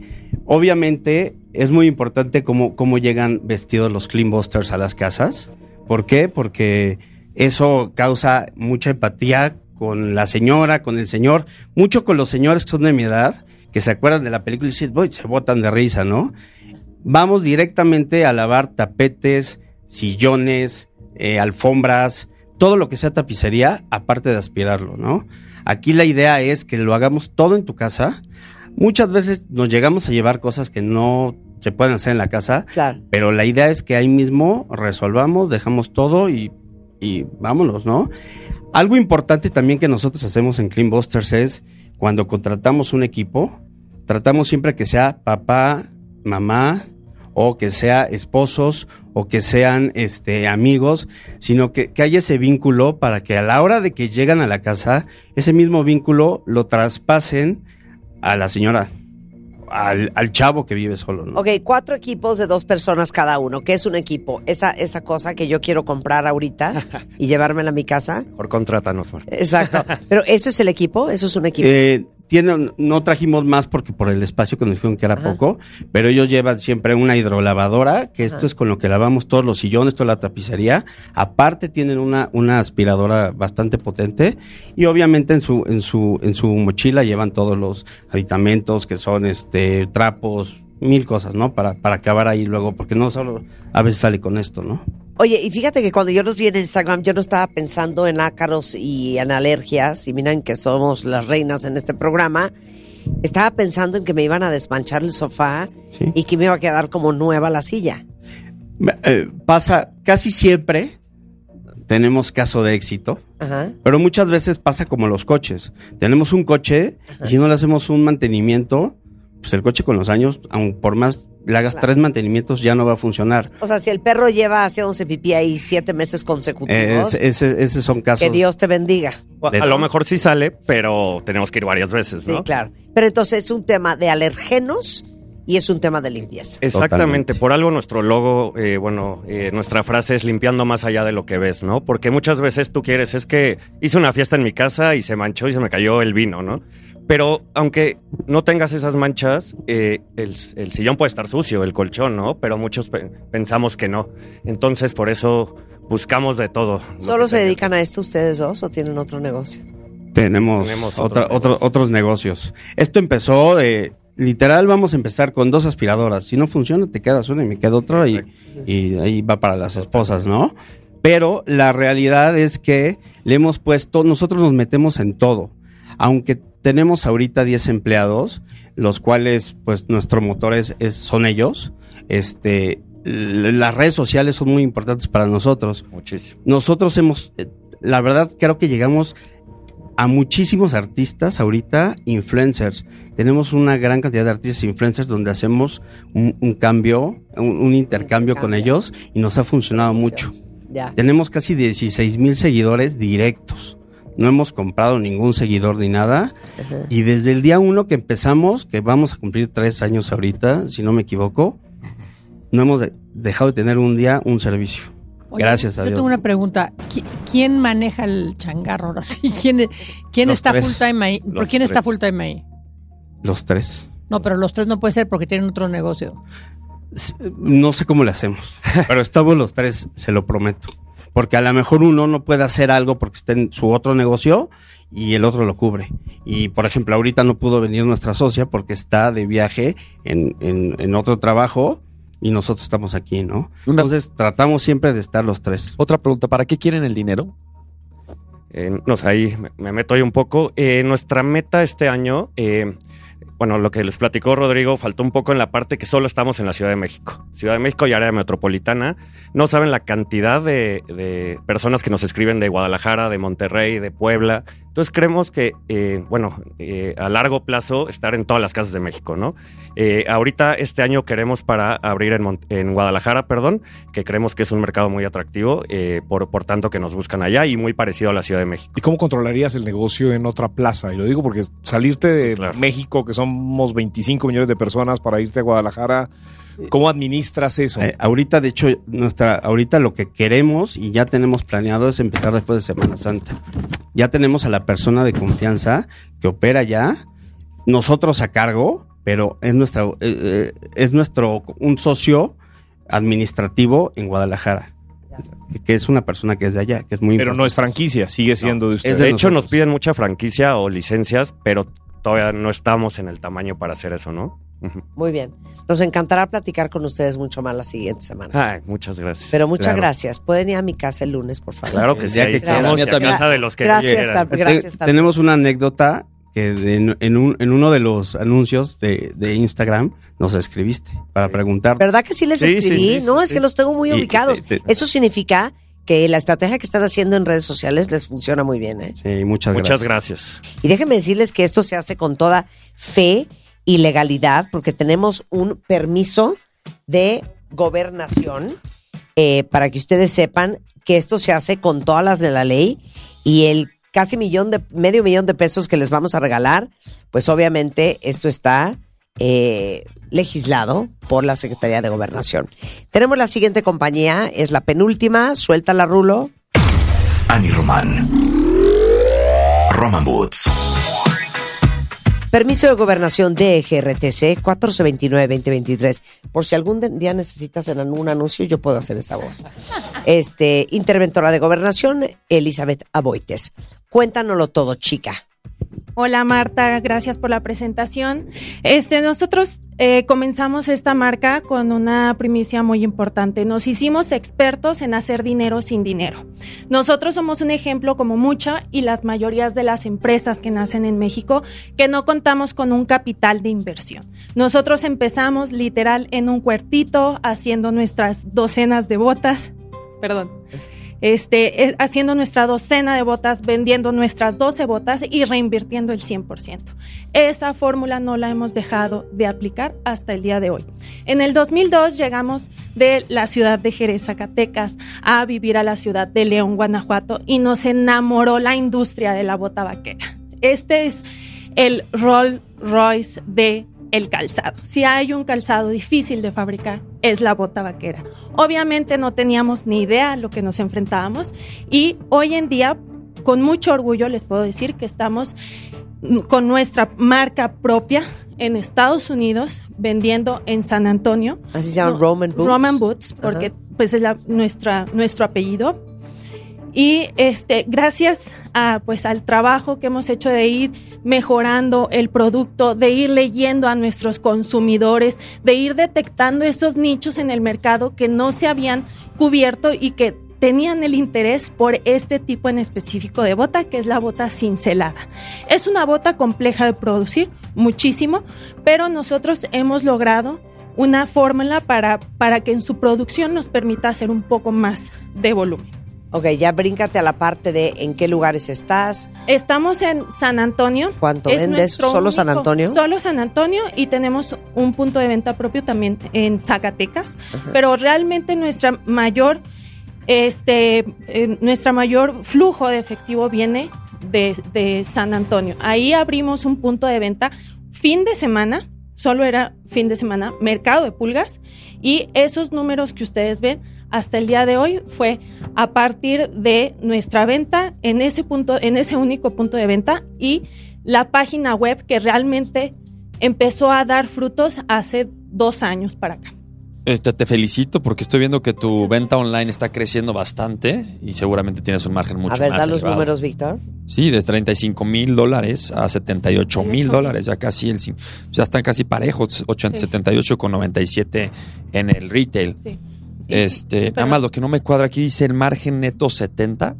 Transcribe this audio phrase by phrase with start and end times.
[0.45, 5.53] Obviamente es muy importante cómo, cómo llegan vestidos los Clean Busters a las casas.
[5.87, 6.29] ¿Por qué?
[6.29, 6.99] Porque
[7.37, 12.73] eso causa mucha empatía con la señora, con el señor, mucho con los señores que
[12.73, 15.71] son de mi edad, que se acuerdan de la película y dicen, se botan de
[15.71, 16.33] risa, ¿no?
[17.05, 22.29] Vamos directamente a lavar tapetes, sillones, eh, alfombras,
[22.61, 25.27] todo lo que sea tapicería, aparte de aspirarlo, ¿no?
[25.65, 28.23] Aquí la idea es que lo hagamos todo en tu casa.
[28.77, 32.67] Muchas veces nos llegamos a llevar cosas que no se pueden hacer en la casa,
[32.73, 33.01] Claro.
[33.11, 36.53] pero la idea es que ahí mismo resolvamos, dejamos todo y,
[37.01, 38.11] y vámonos, ¿no?
[38.75, 41.65] Algo importante también que nosotros hacemos en Clean Busters es
[41.97, 43.59] cuando contratamos un equipo,
[44.05, 45.85] tratamos siempre que sea papá,
[46.25, 46.87] mamá
[47.43, 51.09] o que sea esposos o que sean este amigos,
[51.39, 54.47] sino que, que haya ese vínculo para que a la hora de que llegan a
[54.47, 55.07] la casa,
[55.37, 57.65] ese mismo vínculo lo traspasen
[58.21, 58.91] a la señora,
[59.71, 61.41] al, al chavo que vive solo, ¿no?
[61.41, 63.63] Ok, cuatro equipos de dos personas cada uno.
[63.63, 64.43] ¿Qué es un equipo?
[64.45, 66.75] Esa, esa cosa que yo quiero comprar ahorita
[67.19, 68.23] y llevármela a mi casa.
[68.37, 69.35] Por contrátanos, Marta.
[69.35, 69.83] Exacto.
[70.11, 71.09] Pero ¿eso es el equipo?
[71.09, 71.67] ¿Eso es un equipo?
[71.67, 75.59] Eh, tienen, no trajimos más porque por el espacio que nos dijeron que era poco,
[75.91, 78.47] pero ellos llevan siempre una hidrolavadora, que esto Ajá.
[78.47, 80.85] es con lo que lavamos todos los sillones, toda la tapicería.
[81.13, 84.39] Aparte tienen una, una aspiradora bastante potente
[84.77, 89.27] y obviamente en su, en su, en su mochila llevan todos los aditamentos que son
[89.27, 91.53] este trapos, mil cosas, ¿no?
[91.53, 93.43] Para, para acabar ahí luego, porque no solo
[93.73, 94.85] a veces sale con esto, ¿no?
[95.21, 98.21] Oye, y fíjate que cuando yo los vi en Instagram, yo no estaba pensando en
[98.21, 102.55] ácaros y en alergias, y miren que somos las reinas en este programa.
[103.23, 105.69] Estaba pensando en que me iban a desmanchar el sofá
[106.15, 108.07] y que me iba a quedar como nueva la silla.
[109.03, 110.99] Eh, pasa casi siempre
[111.87, 113.19] tenemos caso de éxito.
[113.41, 113.73] Ajá.
[113.85, 115.75] Pero muchas veces pasa como los coches.
[115.99, 118.97] Tenemos un coche y si no le hacemos un mantenimiento,
[119.43, 121.87] pues el coche con los años, aun por más le hagas Claro.
[121.89, 123.51] tres mantenimientos, ya no va a funcionar.
[123.61, 127.85] O sea, si el perro lleva haciéndose pipí ahí siete meses consecutivos, Es- ese- esos
[127.85, 128.21] son casos.
[128.27, 129.13] que Dios te bendiga.
[129.43, 132.45] A lo mejor sí sale, pero tenemos que ir varias veces, Sí, ¿no?
[132.45, 132.71] claro.
[132.95, 135.07] Pero entonces es un tema de alergenos
[135.47, 136.59] y es un tema de limpieza.
[136.61, 141.13] Exactamente, por algo nuestro logo, eh, bueno, eh, nuestra frase es limpiando más allá de
[141.13, 141.85] lo que ves, ¿no?
[141.85, 145.17] Porque muchas veces tú quieres, es que hice una fiesta en mi casa y se
[145.17, 146.61] manchó y se me cayó el vino, ¿no?
[147.11, 152.15] Pero aunque no tengas esas manchas, eh, el, el sillón puede estar sucio, el colchón,
[152.15, 152.39] ¿no?
[152.39, 154.11] Pero muchos pe- pensamos que no.
[154.45, 155.57] Entonces, por eso
[155.89, 156.79] buscamos de todo.
[156.95, 159.65] lo ¿Solo se dedican a esto ustedes dos o tienen otro negocio?
[160.15, 162.55] Tenemos, Tenemos otra- otros otro- otros negocios.
[162.77, 166.27] Esto empezó de, literal, vamos a empezar con dos aspiradoras.
[166.27, 168.21] Si no funciona, te quedas una y me quedo otra y,
[168.67, 170.55] y ahí va para las esposas, ¿no?
[171.03, 175.51] Pero la realidad es que le hemos puesto, nosotros nos metemos en todo.
[175.99, 178.43] Aunque tenemos ahorita 10 empleados,
[178.77, 181.73] los cuales, pues, nuestro motor es, es- son ellos,
[182.09, 185.85] este, las redes sociales son muy importantes para nosotros.
[185.91, 186.41] Muchísimo.
[186.45, 187.47] Nosotros hemos, eh,
[187.81, 189.17] la verdad, creo que llegamos
[189.97, 192.87] a muchísimos artistas ahorita, influencers.
[193.17, 195.83] Tenemos una gran cantidad de artistas influencers donde hacemos
[196.15, 200.31] un, un cambio, un, un intercambio con ellos y nos ha funcionado mucho.
[200.71, 200.93] Ya.
[200.95, 203.77] Tenemos casi 16 mil seguidores directos.
[204.21, 206.35] No hemos comprado ningún seguidor ni nada.
[206.61, 206.77] Ajá.
[206.89, 210.83] Y desde el día uno que empezamos, que vamos a cumplir tres años ahorita, si
[210.85, 211.59] no me equivoco,
[212.53, 214.85] no hemos de- dejado de tener un día un servicio.
[215.31, 215.95] Oye, Gracias a Yo Dios.
[215.97, 216.73] tengo una pregunta.
[216.93, 219.31] ¿Qui- ¿Quién maneja el changarro ahora sí?
[219.41, 219.69] ¿Quién,
[220.13, 220.67] quién está tres.
[220.67, 221.21] full time ahí?
[221.21, 221.85] ¿Por Los quién está tres.
[221.85, 222.45] full time ahí?
[223.23, 223.89] Los tres.
[224.11, 226.23] No, pero los tres no puede ser porque tienen otro negocio.
[227.39, 228.57] No sé cómo le hacemos,
[228.89, 230.69] pero estamos los tres, se lo prometo.
[231.13, 234.49] Porque a lo mejor uno no puede hacer algo porque está en su otro negocio
[234.93, 235.89] y el otro lo cubre.
[236.25, 240.77] Y por ejemplo, ahorita no pudo venir nuestra socia porque está de viaje en, en-
[240.79, 241.81] en otro trabajo
[242.21, 243.51] y nosotros estamos aquí, ¿no?
[243.67, 245.75] Entonces tratamos siempre de estar los tres.
[245.79, 247.35] Otra pregunta, ¿para qué quieren el dinero?
[248.53, 250.53] Eh, no sé, ahí me, me meto ahí un poco.
[250.57, 252.77] Eh, nuestra meta este año, eh,
[253.41, 256.41] bueno, lo que les platicó Rodrigo, faltó un poco en la parte que solo estamos
[256.41, 257.27] en la Ciudad de México.
[257.33, 258.99] Ciudad de México y área metropolitana.
[259.33, 263.91] No saben la cantidad de, de personas que nos escriben de Guadalajara, de Monterrey, de
[263.91, 264.45] Puebla.
[264.71, 268.79] Entonces creemos que, eh, bueno, eh, a largo plazo estar en todas las casas de
[268.79, 269.35] México, ¿no?
[269.75, 274.53] Eh, ahorita este año queremos para abrir en, en Guadalajara, perdón, que creemos que es
[274.53, 278.11] un mercado muy atractivo, eh, por, por tanto que nos buscan allá y muy parecido
[278.11, 278.73] a la Ciudad de México.
[278.77, 280.93] ¿Y cómo controlarías el negocio en otra plaza?
[280.93, 285.41] Y lo digo porque salirte de México, que somos 25 millones de personas, para irte
[285.41, 286.11] a Guadalajara,
[286.69, 287.81] ¿cómo administras eso?
[287.81, 292.33] Eh, ahorita, de hecho, nuestra, ahorita lo que queremos y ya tenemos planeado es empezar
[292.33, 293.33] después de Semana Santa.
[294.01, 295.87] Ya tenemos a la persona de confianza
[296.23, 297.07] que opera ya,
[297.67, 302.35] nosotros a cargo, pero es nuestra, eh, eh, es nuestro un socio
[302.89, 304.73] administrativo en Guadalajara,
[305.67, 308.09] que es una persona que es de allá, que es muy Pero no es franquicia,
[308.09, 308.97] sigue siendo de ustedes.
[308.97, 311.67] de hecho, nos piden mucha franquicia o licencias, pero
[312.01, 314.41] todavía no estamos en el tamaño para hacer eso, ¿no?
[314.97, 315.33] Muy bien.
[315.69, 318.31] Nos encantará platicar con ustedes mucho más la siguiente semana.
[318.55, 319.31] Ay, muchas gracias.
[319.31, 319.79] Pero muchas Claro.
[319.79, 320.19] gracias.
[320.21, 321.71] Pueden ir a mi casa el lunes, por favor.
[321.75, 323.01] Claro que sí, ahí estamos, Gracias.
[323.01, 324.77] casa de los que Gracias, gracias.
[324.77, 329.35] Te- tenemos una anécdota que de- en, un- en uno de los anuncios de, de
[329.35, 331.79] Instagram nos escribiste para preguntar.
[331.79, 333.01] ¿Verdad que sí les Sí, escribí?
[333.01, 333.35] sí, no, sí, es sí.
[333.37, 334.43] que los tengo muy Y- ubicados.
[334.43, 335.53] te- Eso significa
[335.87, 338.81] que la estrategia que están haciendo en redes sociales les funciona muy bien.
[338.81, 338.93] ¿eh?
[339.03, 340.41] Sí, muchas, Muchas gracias.
[340.63, 342.47] Y déjenme decirles que esto se hace con toda
[342.77, 343.27] fe
[343.65, 346.37] y legalidad, porque tenemos un permiso
[346.87, 348.49] de gobernación
[349.17, 352.79] eh, para que ustedes sepan que esto se hace con todas las de la ley
[353.25, 356.69] y el casi millón de medio millón de pesos que les vamos a regalar,
[357.11, 358.79] pues obviamente esto está
[359.19, 362.49] eh, legislado por la Secretaría de Gobernación.
[362.91, 366.31] Tenemos la siguiente compañía, es la penúltima, suelta la rulo.
[367.29, 368.09] Annie Román.
[369.73, 370.70] Roman Woods.
[372.31, 376.01] Permiso de gobernación DGRTC 1429-2023.
[376.31, 379.43] Por si algún día necesitas en algún anuncio, yo puedo hacer esa voz.
[380.07, 383.53] Este, interventora de gobernación, Elizabeth Aboites.
[383.89, 385.27] Cuéntanoslo todo, chica.
[385.95, 388.29] Hola Marta, gracias por la presentación.
[388.63, 393.45] Este, nosotros eh, comenzamos esta marca con una primicia muy importante.
[393.45, 396.27] Nos hicimos expertos en hacer dinero sin dinero.
[396.69, 400.99] Nosotros somos un ejemplo como mucha y las mayorías de las empresas que nacen en
[400.99, 401.43] México
[401.77, 404.07] que no contamos con un capital de inversión.
[404.37, 409.53] Nosotros empezamos literal en un cuartito haciendo nuestras docenas de botas.
[410.01, 410.31] Perdón
[411.01, 416.59] este, haciendo nuestra docena de botas, vendiendo nuestras 12 botas y reinvirtiendo el 100%.
[417.13, 420.65] Esa fórmula no la hemos dejado de aplicar hasta el día de hoy.
[421.07, 426.07] En el 2002 llegamos de la ciudad de Jerez, Zacatecas, a vivir a la ciudad
[426.07, 430.19] de León, Guanajuato, y nos enamoró la industria de la bota vaquera.
[430.41, 431.05] Este es
[431.57, 434.57] el Rolls Royce de el calzado.
[434.63, 438.05] Si hay un calzado difícil de fabricar, es la bota vaquera.
[438.37, 441.35] Obviamente no teníamos ni idea a lo que nos enfrentábamos
[441.71, 442.77] y hoy en día,
[443.25, 445.37] con mucho orgullo, les puedo decir que estamos
[446.29, 448.03] con nuestra marca propia
[448.39, 451.39] en Estados Unidos, vendiendo en San Antonio.
[451.53, 452.47] Así se llaman Roman Boots.
[452.47, 455.85] Roman Boots, porque pues es la- nuestra, nuestro apellido.
[456.73, 458.31] Y este, gracias
[458.85, 460.73] pues, al trabajo que hemos hecho de ir
[461.05, 467.31] mejorando el producto, de ir leyendo a nuestros consumidores, de ir detectando esos nichos en
[467.31, 468.85] el mercado que no se habían
[469.17, 473.87] cubierto y que tenían el interés por este tipo en específico de bota, que es
[473.87, 475.09] la bota cincelada.
[475.49, 478.25] Es una bota compleja de producir, muchísimo,
[478.65, 480.41] pero nosotros hemos logrado
[480.77, 485.33] una fórmula para, para que en su producción nos permita hacer un poco más de
[485.33, 485.80] volumen.
[486.13, 489.09] Ok, ya bríncate a la parte de en qué lugares estás.
[489.29, 490.93] Estamos en San Antonio.
[490.99, 491.75] ¿Cuánto Es vendes?
[491.75, 492.75] ¿Solo San Antonio?
[492.75, 497.17] Solo San Antonio y tenemos un punto de venta propio también en Zacatecas.
[497.53, 499.41] Pero realmente nuestra mayor,
[500.09, 503.71] este, eh, nuestra mayor flujo de efectivo viene
[504.11, 505.55] de, de San Antonio.
[505.61, 507.31] Ahí abrimos un punto de venta
[507.71, 508.69] fin de semana.
[508.95, 511.41] Solo era fin de semana, mercado de pulgas.
[511.81, 515.21] Y esos números que ustedes ven hasta el día de hoy fue
[515.57, 520.43] a partir de nuestra venta en ese punto, en ese único punto de venta y
[520.85, 522.75] la página web que realmente
[523.21, 526.33] empezó a dar frutos hace dos años para acá.
[526.87, 531.61] Este, te felicito porque estoy viendo que tu venta online está creciendo bastante y seguramente
[531.61, 532.95] tienes un margen mucho a ver, más da los elevado.
[532.97, 533.59] números, Víctor.
[533.85, 537.77] Sí, de 35 mil dólares a 78 mil dólares, ya casi el,
[538.31, 539.85] ya están casi parejos, 80, Sí.
[539.85, 541.31] 78 con 97
[541.73, 542.57] en el retail.
[542.63, 542.79] Sí.
[543.31, 546.77] Este, nada más lo que no me cuadra aquí dice el margen neto 70.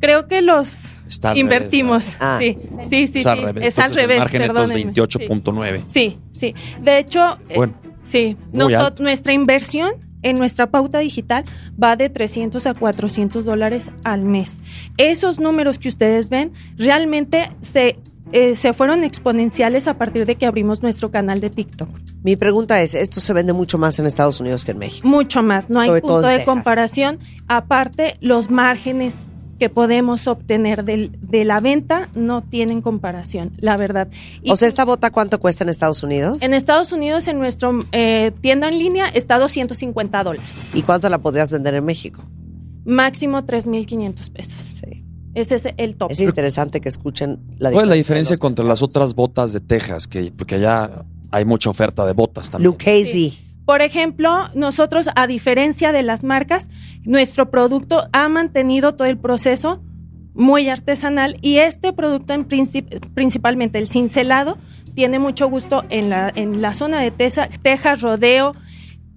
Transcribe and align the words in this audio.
Creo 0.00 0.26
que 0.26 0.42
los 0.42 0.84
Está 1.06 1.36
invertimos. 1.36 2.16
Ah. 2.18 2.38
Sí, 2.40 2.58
sí, 2.90 3.06
sí. 3.06 3.20
Es 3.20 3.26
al 3.26 3.38
sí. 3.38 3.44
revés. 3.44 3.64
Es 3.64 3.78
al 3.78 3.84
Entonces, 3.84 4.02
revés. 4.02 4.16
El 4.16 4.20
margen 4.20 4.40
neto 4.40 4.62
es 4.62 4.68
perdónenme. 4.68 4.92
28.9. 4.94 5.82
Sí, 5.86 6.18
sí. 6.32 6.54
De 6.80 6.98
hecho, 6.98 7.38
eh, 7.48 7.54
Bueno, 7.56 7.74
sí, 8.02 8.36
nuestra 8.52 9.32
inversión 9.32 9.92
en 10.22 10.38
nuestra 10.38 10.70
pauta 10.70 10.98
digital 10.98 11.44
va 11.82 11.96
de 11.96 12.08
300 12.08 12.66
a 12.66 12.74
400 12.74 13.44
dólares 13.44 13.90
al 14.04 14.24
mes. 14.24 14.58
Esos 14.96 15.38
números 15.38 15.78
que 15.78 15.88
ustedes 15.88 16.30
ven 16.30 16.52
realmente 16.76 17.50
se, 17.60 17.98
eh, 18.32 18.56
se 18.56 18.72
fueron 18.72 19.04
exponenciales 19.04 19.86
a 19.86 19.98
partir 19.98 20.26
de 20.26 20.36
que 20.36 20.46
abrimos 20.46 20.82
nuestro 20.82 21.10
canal 21.10 21.40
de 21.40 21.50
TikTok. 21.50 21.88
Mi 22.22 22.36
pregunta 22.36 22.80
es, 22.82 22.94
¿esto 22.94 23.20
se 23.20 23.32
vende 23.32 23.52
mucho 23.52 23.78
más 23.78 23.98
en 23.98 24.06
Estados 24.06 24.38
Unidos 24.40 24.64
que 24.64 24.70
en 24.70 24.78
México? 24.78 25.06
Mucho 25.08 25.42
más, 25.42 25.68
no 25.70 25.80
hay 25.80 25.88
Sobre 25.88 26.00
punto 26.02 26.20
de 26.20 26.28
Texas. 26.28 26.46
comparación. 26.46 27.18
Aparte, 27.48 28.16
los 28.20 28.48
márgenes 28.50 29.26
que 29.58 29.68
podemos 29.68 30.26
obtener 30.28 30.84
del- 30.84 31.16
de 31.20 31.44
la 31.44 31.60
venta 31.60 32.08
no 32.14 32.42
tienen 32.42 32.80
comparación, 32.80 33.52
la 33.58 33.76
verdad. 33.76 34.08
Y 34.42 34.50
O 34.50 34.56
sea, 34.56 34.66
¿esta 34.68 34.84
bota 34.84 35.10
cuánto 35.10 35.38
cuesta 35.40 35.62
en 35.64 35.70
Estados 35.70 36.02
Unidos? 36.02 36.42
en 36.42 36.54
Estados 36.54 36.92
Unidos, 36.92 37.26
en 37.28 37.38
nuestra 37.38 37.70
tienda 38.40 38.68
en 38.68 38.78
línea, 38.78 39.08
está 39.08 39.38
250 39.38 40.22
dólares. 40.24 40.68
¿Y 40.74 40.82
cuánto 40.82 41.08
la 41.08 41.18
podrías 41.18 41.50
vender 41.50 41.74
en 41.74 41.84
México? 41.84 42.24
Máximo 42.84 43.44
3.500 43.44 44.30
pesos. 44.30 44.72
Sí. 44.74 45.04
Ese 45.34 45.54
es 45.54 45.68
el 45.76 45.96
top. 45.96 46.10
Es 46.10 46.20
interesante 46.20 46.80
que 46.80 46.88
escuchen 46.88 47.38
la 47.58 47.70
¿Cuál 47.70 47.84
es 47.84 47.88
la 47.88 47.94
diferencia. 47.94 47.96
diferencia 47.96 48.36
contra 48.38 48.64
las 48.64 48.82
otras 48.82 49.14
botas 49.14 49.52
de 49.52 49.60
Texas? 49.60 50.06
Que, 50.08 50.32
porque 50.36 50.56
allá 50.56 51.04
hay 51.32 51.44
mucha 51.44 51.70
oferta 51.70 52.06
de 52.06 52.12
botas 52.12 52.50
también. 52.50 52.70
Lucchese. 52.70 53.32
Por 53.64 53.80
ejemplo, 53.80 54.48
nosotros, 54.54 55.08
a 55.14 55.26
diferencia 55.26 55.92
de 55.92 56.02
las 56.02 56.24
marcas, 56.24 56.68
nuestro 57.04 57.50
producto 57.50 58.08
ha 58.12 58.28
mantenido 58.28 58.94
todo 58.94 59.08
el 59.08 59.18
proceso 59.18 59.82
muy 60.34 60.68
artesanal 60.68 61.36
y 61.42 61.58
este 61.58 61.92
producto, 61.92 62.32
en 62.34 62.48
princip- 62.48 63.00
principalmente 63.14 63.78
el 63.78 63.86
cincelado, 63.88 64.58
tiene 64.94 65.18
mucho 65.18 65.48
gusto 65.48 65.84
en 65.90 66.10
la, 66.10 66.30
en 66.34 66.60
la 66.60 66.74
zona 66.74 67.00
de 67.00 67.12
Tesa- 67.12 67.48
Texas, 67.62 68.00
Rodeo, 68.02 68.52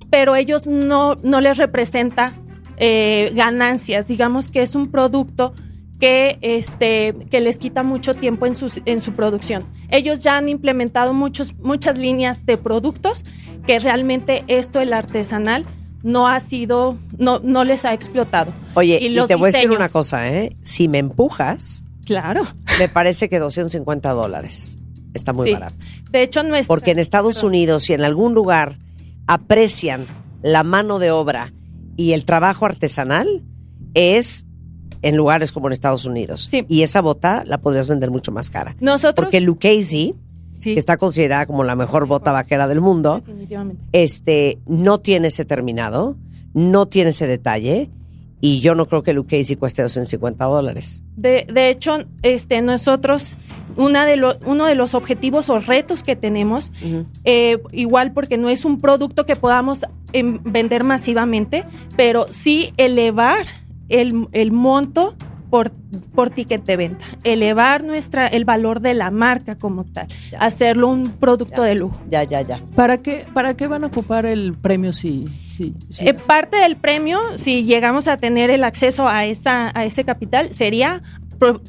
pero 0.09 0.35
ellos 0.35 0.67
no, 0.67 1.15
no 1.23 1.41
les 1.41 1.57
representa 1.57 2.33
eh, 2.77 3.31
ganancias. 3.33 4.07
Digamos 4.07 4.49
que 4.49 4.61
es 4.61 4.75
un 4.75 4.87
producto 4.91 5.53
que, 5.99 6.37
este, 6.41 7.15
que 7.31 7.39
les 7.41 7.57
quita 7.57 7.83
mucho 7.83 8.15
tiempo 8.15 8.45
en, 8.45 8.55
sus- 8.55 8.81
en 8.85 9.01
su 9.01 9.13
producción. 9.13 9.63
Ellos 9.89 10.21
ya 10.23 10.37
han 10.37 10.49
implementado 10.49 11.13
muchos, 11.13 11.55
muchas 11.59 11.97
líneas 11.97 12.45
de 12.45 12.57
productos 12.57 13.23
que 13.65 13.79
realmente 13.79 14.43
esto, 14.47 14.79
el 14.81 14.93
artesanal, 14.93 15.65
no 16.03 16.27
ha 16.27 16.39
sido, 16.39 16.97
no, 17.17 17.39
no 17.39 17.63
les 17.63 17.83
ha 17.85 17.93
explotado. 17.93 18.51
Oye, 18.75 18.99
y, 19.01 19.15
te 19.25 19.35
voy 19.35 19.49
a 19.49 19.51
decir 19.53 19.71
una 19.71 19.89
cosa, 19.89 20.29
¿eh? 20.31 20.55
Si 20.61 20.87
me 20.87 20.99
empujas, 20.99 21.83
Claro. 22.05 22.43
me 22.77 22.87
parece 22.89 23.27
que 23.29 23.39
250 23.39 24.11
dólares 24.11 24.79
está 25.15 25.33
muy 25.33 25.47
Sí. 25.47 25.53
barato. 25.53 25.75
De 26.11 26.21
hecho, 26.21 26.43
nuestra, 26.43 26.67
Porque 26.67 26.91
en 26.91 26.99
Estados 26.99 27.41
Unidos, 27.41 27.83
si 27.83 27.93
en 27.93 28.03
algún 28.03 28.33
lugar 28.35 28.77
aprecian 29.27 30.05
la 30.43 30.63
mano 30.63 30.99
de 30.99 31.09
obra 31.11 31.51
y 31.97 32.11
el 32.11 32.25
trabajo 32.25 32.65
artesanal, 32.65 33.41
es 33.95 34.45
en 35.05 35.15
lugares 35.15 35.51
como 35.51 35.67
en 35.67 35.73
Estados 35.73 36.03
Unidos. 36.05 36.49
Y 36.67 36.81
esa 36.81 36.99
bota 37.01 37.43
la 37.45 37.59
podrías 37.59 37.87
vender 37.87 38.09
mucho 38.11 38.31
más 38.31 38.49
cara. 38.49 38.75
Nosotros, 38.79 39.25
Porque 39.25 39.39
Lucchese, 39.39 40.15
Sí. 40.59 40.73
que 40.73 40.79
está 40.79 40.97
considerada 40.97 41.45
como 41.45 41.63
la 41.63 41.75
mejor 41.75 42.07
bota 42.07 42.31
vaquera 42.31 42.67
del 42.67 42.81
mundo, 42.81 43.21
este, 43.91 44.57
no 44.65 44.99
tiene 44.99 45.27
ese 45.27 45.45
terminado, 45.45 46.15
no 46.53 46.87
tiene 46.87 47.11
ese 47.11 47.27
detalle, 47.27 47.89
y 48.41 48.59
yo 48.59 48.75
no 48.75 48.85
creo 48.87 49.03
que 49.03 49.13
Lucchese 49.13 49.57
cueste 49.57 49.81
250 49.81 50.45
dólares. 50.45 51.03
De, 51.15 51.45
de 51.51 51.69
hecho, 51.69 51.99
este, 52.21 52.61
nosotros, 52.61 53.35
una 53.77 54.05
de 54.05 54.17
lo- 54.17 54.37
uno 54.45 54.65
de 54.65 54.75
los 54.75 54.93
objetivos 54.93 55.49
o 55.49 55.59
retos 55.59 56.03
que 56.03 56.15
tenemos, 56.15 56.71
eh, 57.23 57.59
igual 57.71 58.11
porque 58.13 58.37
no 58.37 58.49
es 58.49 58.65
un 58.65 58.81
producto 58.81 59.25
que 59.25 59.35
podamos 59.35 59.85
em, 60.13 60.39
vender 60.43 60.83
masivamente, 60.83 61.65
pero 61.97 62.27
sí 62.29 62.73
elevar 62.77 63.45
el, 63.89 64.27
el 64.31 64.51
monto 64.51 65.15
por, 65.49 65.71
por 66.13 66.31
ticket 66.31 66.65
de 66.65 66.75
venta, 66.75 67.05
elevar 67.23 67.83
nuestra, 67.83 68.27
el 68.27 68.43
valor 68.45 68.81
de 68.81 68.93
la 68.93 69.11
marca 69.11 69.55
como 69.57 69.85
tal, 69.85 70.07
hacerlo 70.39 70.89
un 70.89 71.11
producto 71.11 71.61
de 71.61 71.75
lujo. 71.75 72.01
Ya, 72.09 72.23
ya, 72.23 72.41
ya. 72.41 72.59
¿Para 72.75 72.97
qué, 72.97 73.25
¿Para 73.33 73.55
qué 73.55 73.67
van 73.67 73.83
a 73.83 73.87
ocupar 73.87 74.25
el 74.25 74.53
premio 74.53 74.91
si... 74.91 75.25
si, 75.49 75.73
si- 75.89 76.07
Eh, 76.07 76.13
parte 76.13 76.57
del 76.57 76.75
premio, 76.75 77.19
si 77.37 77.63
llegamos 77.63 78.07
a 78.07 78.17
tener 78.17 78.49
el 78.49 78.63
acceso 78.63 79.07
a, 79.07 79.25
esa, 79.25 79.71
a 79.77 79.85
ese 79.85 80.03
capital, 80.03 80.51
sería 80.53 81.01
pro- 81.37 81.61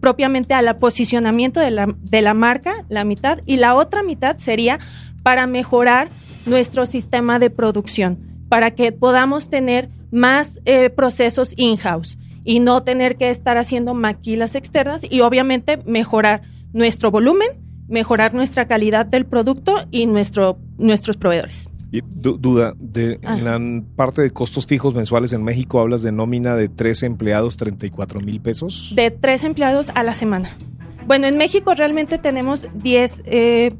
propiamente 0.00 0.52
al 0.52 0.76
posicionamiento 0.78 1.60
de 1.60 1.70
la, 1.70 1.94
de 2.02 2.22
la 2.22 2.34
marca, 2.34 2.84
la 2.88 3.04
mitad, 3.04 3.38
y 3.46 3.56
la 3.56 3.74
otra 3.74 4.02
mitad 4.02 4.36
sería 4.38 4.78
para 5.22 5.46
mejorar 5.46 6.08
nuestro 6.46 6.84
sistema 6.84 7.38
de 7.38 7.48
producción, 7.50 8.18
para 8.48 8.72
que 8.72 8.92
podamos 8.92 9.48
tener 9.50 9.88
más 10.10 10.60
eh, 10.64 10.90
procesos 10.90 11.54
in-house 11.56 12.18
y 12.44 12.60
no 12.60 12.82
tener 12.82 13.16
que 13.16 13.30
estar 13.30 13.58
haciendo 13.58 13.94
maquilas 13.94 14.54
externas 14.54 15.02
y 15.08 15.20
obviamente 15.20 15.78
mejorar 15.86 16.42
nuestro 16.72 17.10
volumen, 17.10 17.48
mejorar 17.88 18.34
nuestra 18.34 18.66
calidad 18.66 19.06
del 19.06 19.26
producto 19.26 19.86
y 19.90 20.06
nuestro, 20.06 20.58
nuestros 20.78 21.16
proveedores. 21.16 21.68
Y 21.92 22.02
du- 22.02 22.38
duda, 22.38 22.72
de, 22.78 23.18
Ah. 23.24 23.36
en 23.36 23.44
la 23.44 23.84
parte 23.96 24.22
de 24.22 24.30
costos 24.30 24.64
fijos 24.66 24.94
mensuales 24.94 25.32
en 25.32 25.42
México 25.42 25.80
hablas 25.80 26.02
de 26.02 26.12
nómina 26.12 26.54
de 26.54 26.68
tres 26.68 27.02
empleados, 27.02 27.56
34 27.56 28.20
mil 28.20 28.40
pesos. 28.40 28.92
de 28.94 29.10
tres 29.10 29.42
empleados 29.44 29.90
a 29.94 30.02
la 30.04 30.14
semana. 30.14 30.56
Bueno, 31.06 31.26
en 31.26 31.36
México 31.36 31.74
realmente 31.74 32.18
tenemos 32.18 32.66
10, 32.80 33.22
eh, 33.24 33.72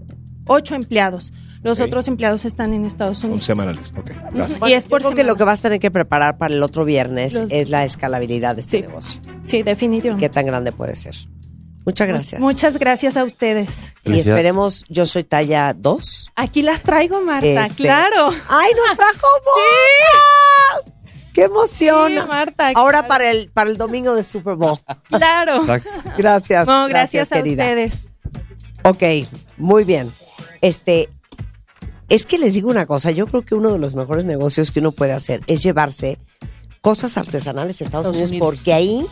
8 0.49 0.75
empleados. 0.75 1.33
Los 1.63 1.79
otros 1.81 2.09
empleados 2.09 2.45
están 2.47 2.73
en 2.73 2.85
Estados 2.87 3.23
Unidos. 3.23 3.45
semanales, 3.45 3.93
ok. 3.97 4.11
Gracias. 4.33 4.61
Y 4.69 4.73
es 4.73 4.85
por 4.87 5.03
yo 5.03 5.09
creo 5.09 5.17
que 5.17 5.25
lo 5.25 5.37
que 5.37 5.45
vas 5.45 5.59
a 5.61 5.63
tener 5.65 5.79
que 5.81 5.91
preparar 5.91 6.39
para 6.39 6.55
el 6.55 6.63
otro 6.63 6.85
viernes 6.87 7.35
Los- 7.35 7.53
es 7.53 7.69
la 7.69 7.85
escalabilidad 7.85 8.55
de 8.55 8.63
este 8.63 8.81
negocio. 8.81 9.21
Sí, 9.45 9.63
definitivamente. 9.63 10.25
¿Qué 10.27 10.31
tan 10.33 10.47
grande 10.47 10.73
puede 10.73 10.95
ser? 10.97 11.15
Muchas 11.85 12.09
gracias. 12.09 12.41
Muchas 12.41 12.79
gracias 12.79 13.17
a 13.17 13.25
ustedes. 13.25 13.93
Y 14.05 14.19
esperemos, 14.19 14.85
yo 14.89 15.05
soy 15.07 15.25
talla 15.25 15.75
2. 15.77 16.31
Aquí 16.37 16.63
las 16.63 16.83
traigo, 16.83 17.21
Marta, 17.21 17.47
Este- 17.67 17.75
claro. 17.75 18.31
¡Ay, 18.49 18.71
nos 18.87 18.97
trajo 18.97 19.27
botas! 19.45 20.95
¡Qué 21.35 21.45
emoción! 21.45 22.13
Sí, 22.13 22.19
Marta, 22.29 22.73
Ahora 22.75 23.07
para 23.07 23.31
el, 23.31 23.51
para 23.51 23.71
el 23.71 23.77
domingo 23.77 24.15
de 24.15 24.23
Super 24.23 24.55
Bowl. 24.57 24.79
Claro. 25.09 25.63
Gracias. 26.17 26.67
No, 26.67 26.89
gracias, 26.89 27.33
a 27.33 27.37
querida. 27.37 27.65
ustedes. 27.65 28.09
Ok, 28.85 29.03
muy 29.59 29.85
bien. 29.85 30.11
Este, 30.61 31.09
es 32.11 32.27
que 32.27 32.37
les 32.39 32.55
digo 32.55 32.69
una 32.69 32.85
cosa, 32.87 33.11
yo 33.11 33.27
creo 33.27 33.43
que 33.43 33.55
uno 33.55 33.73
de 33.73 33.79
los 33.79 33.95
mejores 33.95 34.27
negocios 34.27 34.71
que 34.71 34.81
uno 34.81 34.93
puede 34.93 35.13
hacer 35.13 35.41
es 35.47 35.63
llevarse 35.63 36.19
cosas 36.83 37.17
artesanales 37.17 37.81
a 37.81 37.85
Estados, 37.85 38.07
Estados 38.07 38.17
Unidos, 38.17 38.31
Unidos. 38.31 38.47
porque 38.49 38.73
ahí 38.75 39.07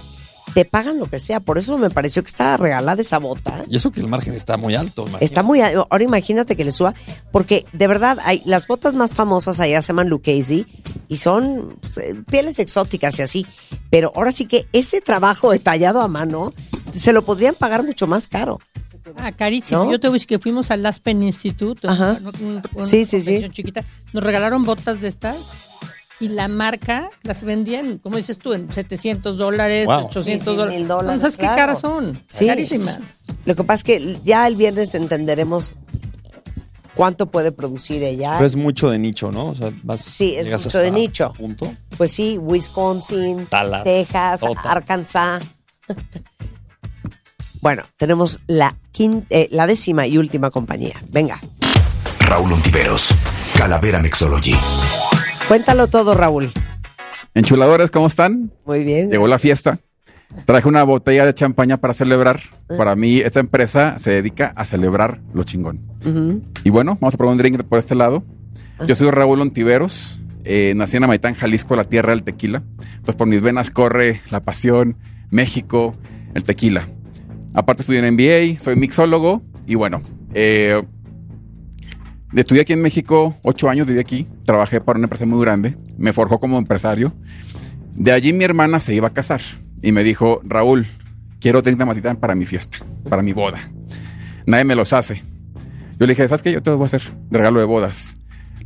te 0.55 0.65
pagan 0.65 0.99
lo 0.99 1.05
que 1.11 1.19
sea. 1.19 1.41
Por 1.41 1.59
eso 1.59 1.77
me 1.77 1.91
pareció 1.91 2.23
que 2.23 2.29
estaba 2.29 2.57
regalada 2.57 3.01
esa 3.03 3.19
bota. 3.19 3.63
Y 3.69 3.77
eso 3.77 3.91
que 3.93 4.01
el 4.01 4.09
margen 4.09 4.33
está 4.33 4.57
muy 4.57 4.75
alto. 4.75 5.03
imagínate. 5.03 5.25
Está 5.27 5.43
muy. 5.43 5.61
a- 5.61 5.73
Ahora 5.91 6.03
imagínate 6.05 6.57
que 6.57 6.65
le 6.65 6.73
suba, 6.73 6.95
porque 7.31 7.67
de 7.75 7.87
verdad 7.87 8.19
hay 8.25 8.41
las 8.47 8.67
botas 8.67 8.95
más 8.95 9.13
famosas 9.13 9.61
allá 9.61 9.83
se 9.83 9.89
llaman 9.89 10.09
Lucchese 10.09 10.65
y 11.09 11.17
son 11.19 11.77
pues, 11.83 11.99
eh, 11.99 12.15
pieles 12.31 12.59
exóticas 12.59 13.19
y 13.19 13.23
así. 13.23 13.47
Pero 13.91 14.11
ahora 14.17 14.33
sí 14.33 14.47
que 14.47 14.67
ese 14.73 15.03
trabajo 15.03 15.51
detallado 15.53 16.01
a 16.01 16.09
mano 16.09 16.55
se 16.95 17.13
lo 17.13 17.21
podrían 17.23 17.55
pagar 17.55 17.85
mucho 17.85 18.07
más 18.07 18.27
caro. 18.27 18.59
Ah, 19.17 19.33
carísimo. 19.33 19.85
¿No? 19.85 19.93
Yo 19.93 20.01
te 20.01 20.09
voy 20.09 20.15
a 20.15 20.17
decir 20.17 20.29
que 20.29 20.39
fuimos 20.39 20.71
al 20.71 20.85
Aspen 20.87 21.23
Institute, 21.23 21.87
Ajá. 21.87 22.19
una 22.75 22.87
Sí, 22.87 23.05
sí, 23.05 23.21
sí. 23.21 23.49
chiquita. 23.51 23.85
Nos 24.13 24.23
regalaron 24.25 24.63
botas 24.65 25.01
de 25.01 25.09
estas 25.09 25.65
y 26.21 26.29
la 26.29 26.49
marca 26.49 27.09
las 27.23 27.43
vendían, 27.45 27.99
como 27.99 28.17
dices 28.17 28.39
tú, 28.39 28.53
en 28.53 28.73
700 28.73 29.39
dólares, 29.39 29.87
Wow. 29.87 30.07
800 30.07 30.25
Sí, 30.25 30.39
sí, 30.51 30.57
dólares. 30.57 30.89
dólares, 30.89 31.21
¿Sabes 31.21 31.37
claro. 31.37 31.55
qué 31.55 31.61
caras 31.61 31.81
son? 31.81 32.21
Sí. 32.29 32.47
Carísimas. 32.47 33.23
Lo 33.45 33.55
que 33.55 33.63
pasa 33.65 33.75
es 33.75 33.85
que 33.85 34.19
ya 34.25 34.47
el 34.47 34.57
viernes 34.57 34.95
entenderemos 34.95 35.77
cuánto 36.97 37.27
puede 37.27 37.53
producir 37.53 38.03
ella. 38.03 38.33
Pero 38.35 38.47
es 38.47 38.57
mucho 38.57 38.91
de 38.91 38.99
nicho, 38.99 39.31
¿no? 39.31 39.51
O 39.51 39.55
sea, 39.55 39.73
vas, 39.85 40.01
Sí, 40.01 40.35
es 40.35 40.49
mucho 40.49 40.79
de 40.81 40.91
nicho. 40.91 41.33
Punto. 41.35 41.73
Pues 41.97 42.11
sí, 42.11 42.37
Wisconsin, 42.39 43.47
Dallas, 43.49 43.85
Texas, 43.85 44.41
Tota. 44.41 44.61
Arkansas. 44.73 45.45
Bueno, 47.63 47.85
tenemos 47.97 48.41
la, 48.47 48.75
quin- 48.93 49.25
eh, 49.31 49.49
la 49.51 49.67
décima 49.67 50.07
y 50.07 50.19
última 50.19 50.51
compañía. 50.51 50.95
Venga, 51.11 51.39
Raúl 52.21 52.53
Ontiveros, 52.53 53.15
Calavera 53.57 54.01
Mixology. 54.01 54.55
cuéntalo 55.49 55.89
todo, 55.89 56.15
Raúl. 56.15 56.53
Enchuladores, 57.35 57.91
¿cómo 57.91 58.07
están? 58.07 58.51
Muy 58.67 58.85
bien. 58.85 59.11
Llegó 59.11 59.27
la 59.29 59.39
fiesta. 59.39 59.79
Traje 60.45 60.69
una 60.69 60.83
botella 60.83 61.25
de 61.25 61.33
champaña 61.35 61.79
para 61.79 61.95
celebrar. 61.95 62.41
Ah. 62.69 62.75
Para 62.77 62.97
mí, 62.97 63.19
esta 63.21 63.41
empresa 63.41 63.99
se 63.99 64.11
dedica 64.11 64.53
a 64.57 64.65
celebrar 64.65 65.21
lo 65.33 65.43
chingón. 65.45 65.81
Y 66.65 66.71
bueno, 66.71 66.99
vamos 67.01 67.15
a 67.15 67.17
probar 67.17 67.33
un 67.33 67.39
drink 67.39 67.63
por 67.65 67.79
este 67.79 67.95
lado. 67.95 68.25
Yo 68.87 68.95
soy 68.95 69.11
Raúl 69.11 69.41
Ontiveros. 69.41 70.19
eh, 70.45 70.73
nací 70.77 70.97
en 70.97 71.05
Amaitán, 71.05 71.35
Jalisco, 71.35 71.77
la 71.77 71.85
tierra 71.85 72.11
del 72.11 72.23
tequila. 72.23 72.63
Entonces, 72.97 73.15
por 73.17 73.27
mis 73.27 73.41
venas 73.43 73.71
corre 73.71 74.21
la 74.31 74.41
pasión, 74.41 74.97
México, 75.31 75.95
el 76.35 76.43
tequila. 76.45 76.89
Aparte, 77.59 77.83
estudié 77.83 77.99
en 77.99 78.15
MBA, 78.15 78.61
soy 78.61 78.77
mixólogo. 78.77 79.43
Y 79.67 79.75
bueno, 79.75 80.01
eh, 80.33 80.81
estudié 82.33 82.63
aquí 82.63 82.73
en 82.73 82.81
México, 82.81 83.35
ocho 83.43 83.69
años 83.69 83.85
viví 83.85 83.99
aquí. 83.99 84.29
Trabajé 84.45 84.81
para 84.81 84.97
una 84.97 85.07
empresa 85.07 85.27
muy 85.27 85.41
grande. 85.41 85.77
Me 85.97 86.13
forjó 86.13 86.39
como 86.39 86.57
empresario. 86.57 87.13
De 87.95 88.13
allí 88.13 88.33
mi 88.33 88.45
hermana 88.45 88.79
se 88.79 88.95
iba 88.95 89.09
a 89.09 89.13
casar 89.13 89.41
y 89.83 89.91
me 89.91 90.05
dijo, 90.05 90.41
Raúl, 90.45 90.87
quiero 91.41 91.61
30 91.61 91.85
matitas 91.85 92.17
para 92.19 92.37
mi 92.37 92.47
fiesta, 92.47 92.79
para 93.09 93.23
mi 93.23 93.33
boda. 93.33 93.59
Nadie 94.47 94.63
me 94.63 94.77
los 94.77 94.93
hace. 94.93 95.17
Yo 95.99 96.07
le 96.07 96.13
dije, 96.13 96.29
¿sabes 96.29 96.45
qué? 96.45 96.53
Yo 96.53 96.63
te 96.63 96.71
voy 96.71 96.85
a 96.85 96.87
hacer 96.87 97.03
de 97.29 97.39
regalo 97.39 97.59
de 97.59 97.67
bodas. 97.67 98.15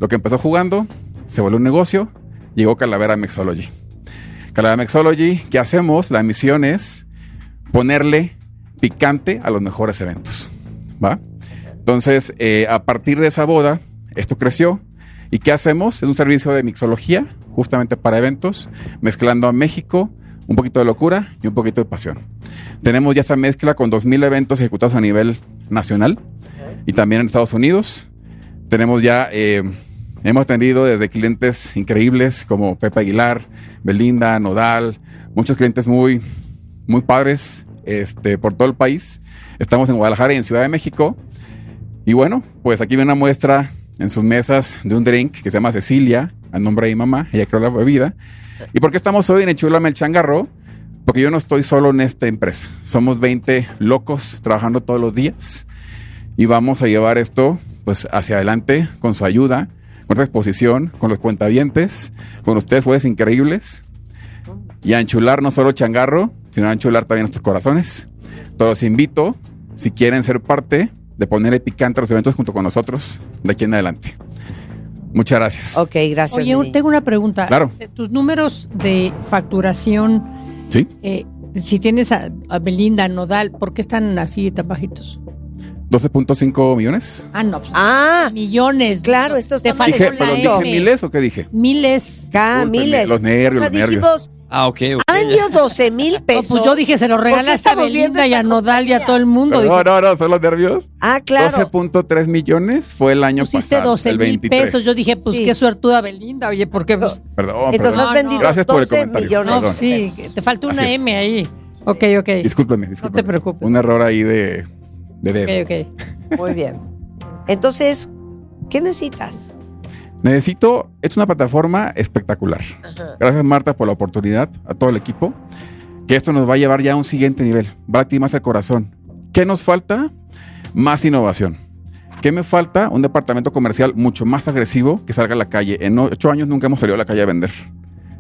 Lo 0.01 0.09
que 0.09 0.16
empezó 0.16 0.36
jugando, 0.36 0.86
se 1.28 1.40
volvió 1.40 1.56
un 1.56 1.62
negocio, 1.62 2.10
llegó 2.55 2.77
Calavera 2.77 3.16
Mixology. 3.16 3.70
Calavera 4.52 4.82
Mixology, 4.82 5.39
¿qué 5.48 5.59
hacemos? 5.59 6.10
La 6.10 6.23
misión 6.23 6.62
es 6.66 7.06
ponerle 7.73 8.36
picante 8.83 9.41
a 9.45 9.51
los 9.51 9.63
mejores 9.63 10.01
eventos. 10.01 10.51
¿Va? 11.03 11.21
Entonces, 11.73 12.35
eh, 12.39 12.67
a 12.69 12.83
partir 12.83 13.21
de 13.21 13.29
esa 13.29 13.45
boda, 13.45 13.81
esto 14.17 14.37
creció. 14.37 14.81
¿Y 15.31 15.39
qué 15.39 15.53
hacemos? 15.53 16.03
Es 16.03 16.09
un 16.09 16.17
servicio 16.17 16.51
de 16.51 16.65
mixología, 16.65 17.25
justamente 17.53 17.97
para 17.97 18.19
eventos, 18.19 18.69
mezclando 19.01 19.47
a 19.47 19.53
México, 19.53 20.11
un 20.49 20.57
poquito 20.57 20.81
de 20.81 20.87
locura 20.87 21.29
y 21.41 21.47
un 21.47 21.55
poquito 21.55 21.81
de 21.81 21.85
pasión. 21.85 22.19
Tenemos 22.83 23.15
ya 23.15 23.21
esta 23.21 23.37
mezcla 23.37 23.75
con 23.75 23.89
2.000 23.89 24.25
eventos 24.25 24.59
ejecutados 24.59 24.97
a 24.97 25.01
nivel 25.01 25.37
nacional 25.71 26.19
y 26.85 26.93
también 26.93 27.21
en 27.21 27.29
Estados 27.29 27.53
Unidos. 27.53 28.09
Tenemos 28.69 29.01
ya, 29.01 29.29
eh, 29.31 29.63
hemos 30.25 30.43
atendido 30.43 30.87
desde 30.87 31.09
clientes 31.09 31.77
increíbles 31.77 32.45
como 32.45 32.77
Pepe 32.77 32.99
Aguilar, 32.99 33.43
Belinda, 33.85 34.41
Nodal, 34.41 34.99
muchos 35.37 35.57
clientes 35.57 35.87
muy, 35.87 36.21
muy 36.89 37.03
padres 37.03 37.65
este, 37.85 38.39
por 38.39 38.55
todo 38.55 38.69
el 38.69 38.75
país. 38.75 39.21
Estamos 39.59 39.89
en 39.89 39.97
Guadalajara 39.97 40.35
y 40.35 40.37
en 40.37 40.45
Ciudad 40.45 40.63
de 40.63 40.69
México. 40.69 41.17
Y 42.05 42.15
bueno, 42.15 42.43
pues 42.63 42.81
aquí 42.81 42.97
viene 42.97 43.13
una 43.13 43.15
muestra 43.15 43.71
en 43.99 44.09
sus 44.11 44.25
mesas 44.25 44.79
de 44.83 44.95
un 44.97 45.05
drink 45.05 45.33
que 45.43 45.51
se 45.51 45.57
llama 45.57 45.73
Cecilia, 45.73 46.33
a 46.51 46.59
nombre 46.59 46.89
de 46.89 46.95
mi 46.95 46.99
mamá, 46.99 47.29
ella 47.33 47.47
creó 47.47 47.61
la 47.61 47.71
bebida. 47.71 48.15
¿Y 48.73 48.81
por 48.81 48.91
qué 48.91 48.97
estamos 48.97 49.29
hoy 49.31 49.43
en 49.43 49.49
Enchulame 49.49 49.89
el 49.89 49.95
Changarro? 49.95 50.49
Porque 51.05 51.21
yo 51.21 51.31
no 51.31 51.37
estoy 51.37 51.63
solo 51.63 51.91
en 51.91 52.01
esta 52.01 52.27
empresa. 52.27 52.67
Somos 52.85 53.21
20 53.21 53.67
locos 53.79 54.41
trabajando 54.43 54.83
todos 54.83 55.01
los 55.01 55.15
días 55.15 55.67
y 56.37 56.47
vamos 56.47 56.83
a 56.83 56.87
llevar 56.87 57.19
esto 57.19 57.59
pues 57.85 58.07
hacia 58.13 58.37
adelante 58.37 58.89
con 59.01 59.15
su 59.15 59.25
ayuda, 59.25 59.69
con 60.07 60.15
esta 60.15 60.25
exposición, 60.25 60.93
con 60.99 61.11
los 61.11 61.19
cuentavientes, 61.19 62.13
con 62.45 62.57
ustedes 62.57 62.85
jueces 62.85 63.11
increíbles 63.11 63.83
y 64.83 64.93
a 64.95 65.01
enchular 65.01 65.43
no 65.43 65.51
solo 65.51 65.73
changarro, 65.73 66.33
sino 66.51 66.69
a 66.69 66.73
enchular 66.73 67.05
también 67.05 67.23
nuestros 67.25 67.43
corazones. 67.43 68.09
Todos 68.57 68.71
los 68.73 68.83
invito, 68.83 69.37
si 69.75 69.91
quieren 69.91 70.23
ser 70.23 70.41
parte, 70.41 70.91
de 71.17 71.27
ponerle 71.27 71.61
picante 71.61 72.01
a 72.01 72.03
los 72.03 72.11
eventos 72.11 72.35
junto 72.35 72.53
con 72.53 72.65
nosotros 72.65 73.21
de 73.43 73.53
aquí 73.53 73.65
en 73.65 73.75
adelante. 73.75 74.17
Muchas 75.13 75.39
gracias. 75.39 75.77
Ok, 75.77 75.95
gracias. 76.11 76.41
Oye, 76.47 76.71
tengo 76.73 76.89
una 76.89 77.03
pregunta. 77.03 77.47
Claro. 77.47 77.71
Tus 77.95 78.11
números 78.11 78.69
de 78.75 79.13
facturación, 79.29 80.23
¿Sí? 80.71 80.89
eh, 81.03 81.25
si 81.55 81.79
tienes 81.79 82.13
a, 82.13 82.31
a 82.49 82.59
Belinda, 82.59 83.07
Nodal, 83.09 83.51
¿por 83.51 83.75
qué 83.75 83.83
están 83.83 84.19
así 84.19 84.51
tan 84.51 84.69
bajitos? 84.69 85.21
12.5 85.91 86.77
millones. 86.79 87.29
Ah, 87.35 87.43
no. 87.45 87.59
pues, 87.61 87.71
Ah, 87.75 88.31
millones. 88.33 89.03
Claro, 89.03 89.37
esto 89.37 89.57
está 89.57 89.71
Te 89.73 89.75
faltó 89.77 89.99
Dije, 89.99 90.11
dije 90.11 90.59
miles 90.63 91.05
o 91.05 91.11
qué 91.11 91.21
dije? 91.21 91.49
Miles. 91.53 92.31
Discúlpenme, 92.33 92.71
miles. 92.71 93.09
los 93.11 93.21
nervios, 93.21 93.57
O 93.57 93.59
sea, 93.59 93.69
los 93.69 93.91
nervios. 93.91 94.31
Ah, 94.55 94.66
ok, 94.69 94.81
ok. 94.97 95.03
ha 95.07 95.15
vendido 95.15 95.49
12 95.49 95.91
mil 95.91 96.23
pesos. 96.23 96.49
pues 96.49 96.62
yo 96.65 96.74
dije, 96.74 96.99
se 96.99 97.09
lo 97.09 97.16
¿Por 97.16 97.24
qué 97.24 97.31
regalaste 97.31 97.70
a 97.70 97.74
Belinda 97.74 98.27
y 98.27 98.35
a 98.35 98.43
Nodal 98.43 98.87
y 98.87 98.93
a 98.93 99.07
todo 99.07 99.16
el 99.16 99.24
mundo. 99.24 99.57
No, 99.57 99.62
Dije, 99.62 99.85
no, 99.85 100.01
no, 100.03 100.16
son 100.16 100.31
los 100.31 100.41
nervios. 100.43 100.91
Ah, 101.01 101.20
claro. 101.24 101.57
12.3 101.70 102.27
millones 102.27 102.93
fue 102.93 103.12
el 103.12 103.24
año 103.24 103.45
pusiste 103.45 103.77
pasado. 103.77 103.93
12 103.93 104.11
el 104.11 104.19
mil 104.19 104.27
23. 104.39 104.62
pesos. 104.62 104.85
Yo 104.85 104.95
dije, 104.95 105.16
pues 105.16 105.37
Sí. 105.37 105.45
qué 105.47 105.55
suertuda 105.55 106.03
Belinda. 106.03 106.49
Oye, 106.51 106.66
¿por 106.66 106.85
qué? 106.85 106.99
Pues, 106.99 107.23
Perdón, 107.35 107.73
Entonces 107.73 107.81
perdón. 107.97 108.01
has 108.09 108.12
vendido 108.15 108.41
Gracias 108.41 108.66
por 108.66 108.83
el 108.83 108.89
12 108.89 108.97
comentario. 109.01 109.27
millones. 109.29 109.51
no, 109.55 109.61
perdón. 109.61 109.77
sí, 109.77 110.12
te 110.35 110.43
falta 110.43 110.66
una 110.66 110.83
Así. 110.83 110.95
M 110.97 111.16
ahí. 111.16 111.49
Ok, 111.85 112.05
ok. 112.19 112.29
Discúlpeme, 112.43 112.87
discúlpeme. 112.89 113.23
No 113.23 113.24
te 113.24 113.24
preocupes. 113.24 113.66
Un 113.66 113.77
error 113.77 114.03
ahí 114.03 114.23
de, 114.23 114.66
de 115.23 115.33
dedo. 115.33 115.62
Ok, 115.62 115.87
ok. 116.31 116.39
Muy 116.39 116.53
bien. 116.53 116.79
Entonces, 117.49 118.11
¿qué 118.69 118.81
necesitas? 118.83 119.55
Necesito, 120.23 120.90
es 121.03 121.16
una 121.16 121.27
plataforma 121.27 121.93
espectacular. 121.97 122.61
Ajá. 122.82 123.16
Gracias 123.19 123.44
Marta 123.44 123.77
por 123.77 123.86
la 123.86 123.93
oportunidad, 123.93 124.49
a 124.66 124.74
todo 124.74 124.90
el 124.90 124.97
equipo, 124.97 125.35
que 126.07 126.16
esto 126.16 126.32
nos 126.32 126.49
va 126.49 126.55
a 126.55 126.57
llevar 126.57 126.82
ya 126.82 126.93
a 126.93 126.97
un 126.97 127.05
siguiente 127.05 127.44
nivel, 127.44 127.69
va 127.93 128.01
a 128.01 128.09
ti 128.09 128.20
más 128.20 128.35
el 128.35 128.43
corazón. 128.43 128.94
¿Qué 129.32 129.44
nos 129.47 129.62
falta? 129.62 130.11
Más 130.74 131.05
innovación. 131.05 131.57
¿Qué 132.23 132.31
me 132.31 132.44
falta? 132.44 132.89
Un 132.89 133.03
departamento 133.03 133.53
comercial 133.53 133.94
mucho 133.97 134.24
más 134.24 134.47
agresivo 134.47 135.05
que 135.05 135.12
salga 135.12 135.35
a 135.35 135.36
la 135.39 135.49
calle. 135.49 135.78
En 135.81 135.99
ocho 135.99 136.31
años 136.31 136.47
nunca 136.47 136.69
hemos 136.69 136.78
salido 136.78 136.94
a 136.94 136.99
la 136.99 137.05
calle 137.05 137.23
a 137.23 137.27
vender. 137.27 137.51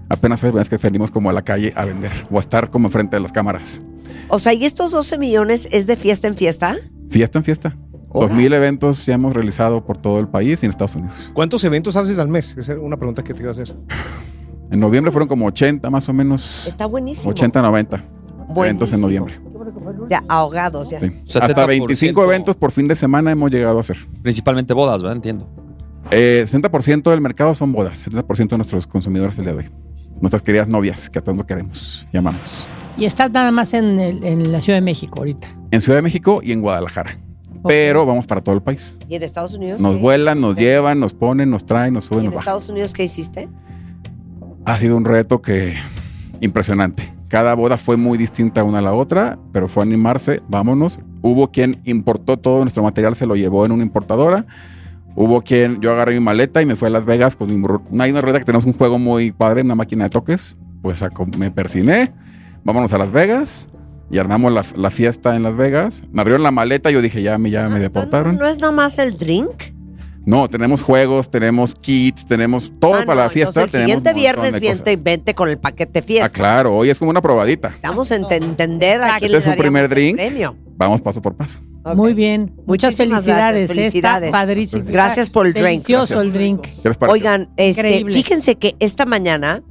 Apenas 0.08 0.42
es 0.42 0.68
que 0.68 0.76
salimos 0.76 1.10
como 1.10 1.30
a 1.30 1.32
la 1.32 1.42
calle 1.42 1.72
a 1.76 1.84
vender 1.84 2.10
o 2.30 2.36
a 2.36 2.40
estar 2.40 2.70
como 2.70 2.88
enfrente 2.88 3.16
de 3.16 3.20
las 3.20 3.30
cámaras. 3.30 3.80
O 4.28 4.40
sea, 4.40 4.52
¿y 4.52 4.64
estos 4.64 4.90
12 4.90 5.18
millones 5.18 5.68
es 5.70 5.86
de 5.86 5.96
fiesta 5.96 6.26
en 6.26 6.34
fiesta? 6.34 6.76
Fiesta 7.10 7.38
en 7.38 7.44
fiesta. 7.44 7.76
Dos 8.14 8.30
mil 8.32 8.52
eventos 8.52 9.06
ya 9.06 9.14
hemos 9.14 9.32
realizado 9.32 9.84
por 9.84 9.96
todo 9.98 10.18
el 10.20 10.28
país 10.28 10.62
y 10.62 10.66
en 10.66 10.70
Estados 10.70 10.94
Unidos. 10.94 11.30
¿Cuántos 11.34 11.62
eventos 11.64 11.96
haces 11.96 12.18
al 12.18 12.28
mes? 12.28 12.56
Esa 12.58 12.72
era 12.72 12.80
una 12.80 12.96
pregunta 12.96 13.22
que 13.24 13.32
te 13.34 13.40
iba 13.42 13.48
a 13.48 13.52
hacer. 13.52 13.74
En 14.70 14.80
noviembre 14.80 15.10
fueron 15.12 15.28
como 15.28 15.46
80 15.46 15.88
más 15.90 16.08
o 16.08 16.12
menos. 16.12 16.66
Está 16.66 16.86
buenísimo. 16.86 17.30
80, 17.30 17.62
90 17.62 18.04
eventos 18.56 18.92
en 18.92 19.00
noviembre. 19.00 19.38
Ya, 20.08 20.22
ahogados 20.28 20.90
ya. 20.90 20.98
Sí. 20.98 21.12
Hasta 21.40 21.66
25 21.66 22.24
eventos 22.24 22.56
por 22.56 22.70
fin 22.72 22.88
de 22.88 22.94
semana 22.94 23.30
hemos 23.30 23.50
llegado 23.50 23.78
a 23.78 23.80
hacer. 23.80 23.96
Principalmente 24.22 24.74
bodas, 24.74 25.00
¿verdad? 25.02 25.16
Entiendo. 25.16 25.48
Eh, 26.10 26.44
60% 26.50 27.10
del 27.10 27.20
mercado 27.20 27.54
son 27.54 27.72
bodas. 27.72 28.06
70% 28.06 28.48
de 28.50 28.56
nuestros 28.58 28.86
consumidores 28.86 29.38
el 29.38 29.44
día 29.44 29.52
de 29.54 29.58
hoy. 29.60 29.70
Nuestras 30.20 30.42
queridas 30.42 30.68
novias, 30.68 31.08
que 31.08 31.18
a 31.18 31.22
todos 31.22 31.44
queremos, 31.44 32.06
llamamos. 32.12 32.66
Y 32.96 33.06
estás 33.06 33.30
nada 33.30 33.50
más 33.52 33.72
en, 33.74 33.98
el- 34.00 34.22
en 34.24 34.52
la 34.52 34.60
Ciudad 34.60 34.76
de 34.78 34.82
México 34.82 35.18
ahorita. 35.20 35.48
En 35.70 35.80
Ciudad 35.80 35.98
de 35.98 36.02
México 36.02 36.40
y 36.42 36.52
en 36.52 36.60
Guadalajara. 36.60 37.16
Pero 37.66 38.06
vamos 38.06 38.26
para 38.26 38.40
todo 38.40 38.54
el 38.54 38.62
país. 38.62 38.96
¿Y 39.08 39.14
en 39.14 39.22
Estados 39.22 39.54
Unidos? 39.54 39.80
Nos 39.80 39.96
qué? 39.96 40.02
vuelan, 40.02 40.40
nos 40.40 40.56
llevan, 40.56 41.00
nos 41.00 41.14
ponen, 41.14 41.50
nos 41.50 41.64
traen, 41.64 41.94
nos 41.94 42.06
¿Y 42.06 42.08
suben, 42.08 42.20
en 42.20 42.26
nos 42.26 42.34
bajan. 42.36 42.50
Estados 42.50 42.68
Unidos 42.68 42.92
qué 42.92 43.04
hiciste? 43.04 43.48
Ha 44.64 44.76
sido 44.76 44.96
un 44.96 45.04
reto 45.04 45.42
que 45.42 45.74
impresionante. 46.40 47.12
Cada 47.28 47.54
boda 47.54 47.78
fue 47.78 47.96
muy 47.96 48.18
distinta 48.18 48.62
una 48.64 48.80
a 48.80 48.82
la 48.82 48.92
otra, 48.92 49.38
pero 49.52 49.68
fue 49.68 49.82
animarse, 49.82 50.42
vámonos. 50.48 50.98
Hubo 51.22 51.50
quien 51.50 51.80
importó 51.84 52.36
todo 52.36 52.60
nuestro 52.60 52.82
material, 52.82 53.16
se 53.16 53.26
lo 53.26 53.36
llevó 53.36 53.64
en 53.64 53.72
una 53.72 53.82
importadora. 53.82 54.44
Hubo 55.14 55.42
quien, 55.42 55.80
yo 55.80 55.92
agarré 55.92 56.14
mi 56.14 56.20
maleta 56.20 56.60
y 56.62 56.66
me 56.66 56.76
fui 56.76 56.88
a 56.88 56.90
Las 56.90 57.04
Vegas 57.04 57.36
con 57.36 57.48
mi, 57.48 57.54
una, 57.90 58.04
hay 58.04 58.10
una 58.10 58.20
rueda 58.20 58.38
que 58.38 58.44
tenemos 58.44 58.64
un 58.64 58.72
juego 58.72 58.98
muy 58.98 59.30
padre, 59.30 59.62
una 59.62 59.74
máquina 59.74 60.04
de 60.04 60.10
toques. 60.10 60.56
Pues 60.82 61.02
me 61.38 61.50
persiné, 61.50 62.12
vámonos 62.64 62.92
a 62.92 62.98
Las 62.98 63.12
Vegas 63.12 63.68
y 64.10 64.18
armamos 64.18 64.52
la, 64.52 64.64
la 64.76 64.90
fiesta 64.90 65.36
en 65.36 65.42
Las 65.42 65.56
Vegas. 65.56 66.02
Me 66.12 66.20
abrieron 66.20 66.42
la 66.42 66.50
maleta 66.50 66.90
y 66.90 66.94
yo 66.94 67.02
dije, 67.02 67.22
ya 67.22 67.38
me, 67.38 67.50
ya 67.50 67.68
me 67.68 67.78
deportaron. 67.78 68.36
¿No 68.36 68.46
es 68.46 68.58
nada 68.58 68.72
más 68.72 68.98
el 68.98 69.16
drink? 69.16 69.50
No, 70.24 70.48
tenemos 70.48 70.82
juegos, 70.82 71.30
tenemos 71.30 71.74
kits, 71.74 72.26
tenemos 72.26 72.70
todo 72.78 72.94
Ah, 72.94 73.02
para 73.04 73.22
no, 73.22 73.24
la 73.24 73.30
fiesta. 73.30 73.60
entonces 73.60 73.80
el 73.80 73.86
siguiente 73.86 74.10
un 74.10 74.16
viernes 74.16 74.60
vente, 74.60 74.96
vente 74.96 75.34
con 75.34 75.48
el 75.48 75.58
paquete 75.58 75.98
Ah, 75.98 76.02
fiesta. 76.02 76.28
claro, 76.30 76.76
hoy 76.76 76.90
es 76.90 76.98
como 77.00 77.10
una 77.10 77.20
probadita. 77.20 77.72
Vamos 77.82 78.12
a 78.12 78.18
ent- 78.18 78.30
entender 78.30 79.02
a 79.02 79.18
quién 79.18 79.32
le 79.32 79.38
Este 79.38 79.50
es 79.50 79.54
su 79.56 79.60
primer 79.60 79.88
drink. 79.88 80.14
premio. 80.16 80.56
Vamos 80.76 81.00
paso 81.02 81.20
por 81.20 81.34
paso. 81.34 81.58
Muy 81.96 82.14
bien. 82.14 82.52
Muchas 82.66 82.92
Muchísimas 82.92 83.24
felicidades. 83.24 83.54
gracias, 83.62 83.76
felicidades. 83.76 84.26
Está 84.28 84.38
padrísimo. 84.38 84.84
Gracias 84.86 85.30
por 85.30 85.46
el 85.48 85.54
drink. 85.54 85.66
Delicioso 85.66 86.14
Gracias. 86.14 86.24
el 86.24 86.32
drink. 86.32 86.62
¿Qué 86.82 86.88
les 86.88 86.96
pareció? 86.96 87.12
Oigan, 87.14 87.48
este, 87.56 88.04
fíjense 88.04 88.54
que 88.54 88.76
esta 88.78 89.04
mañana 89.04 89.62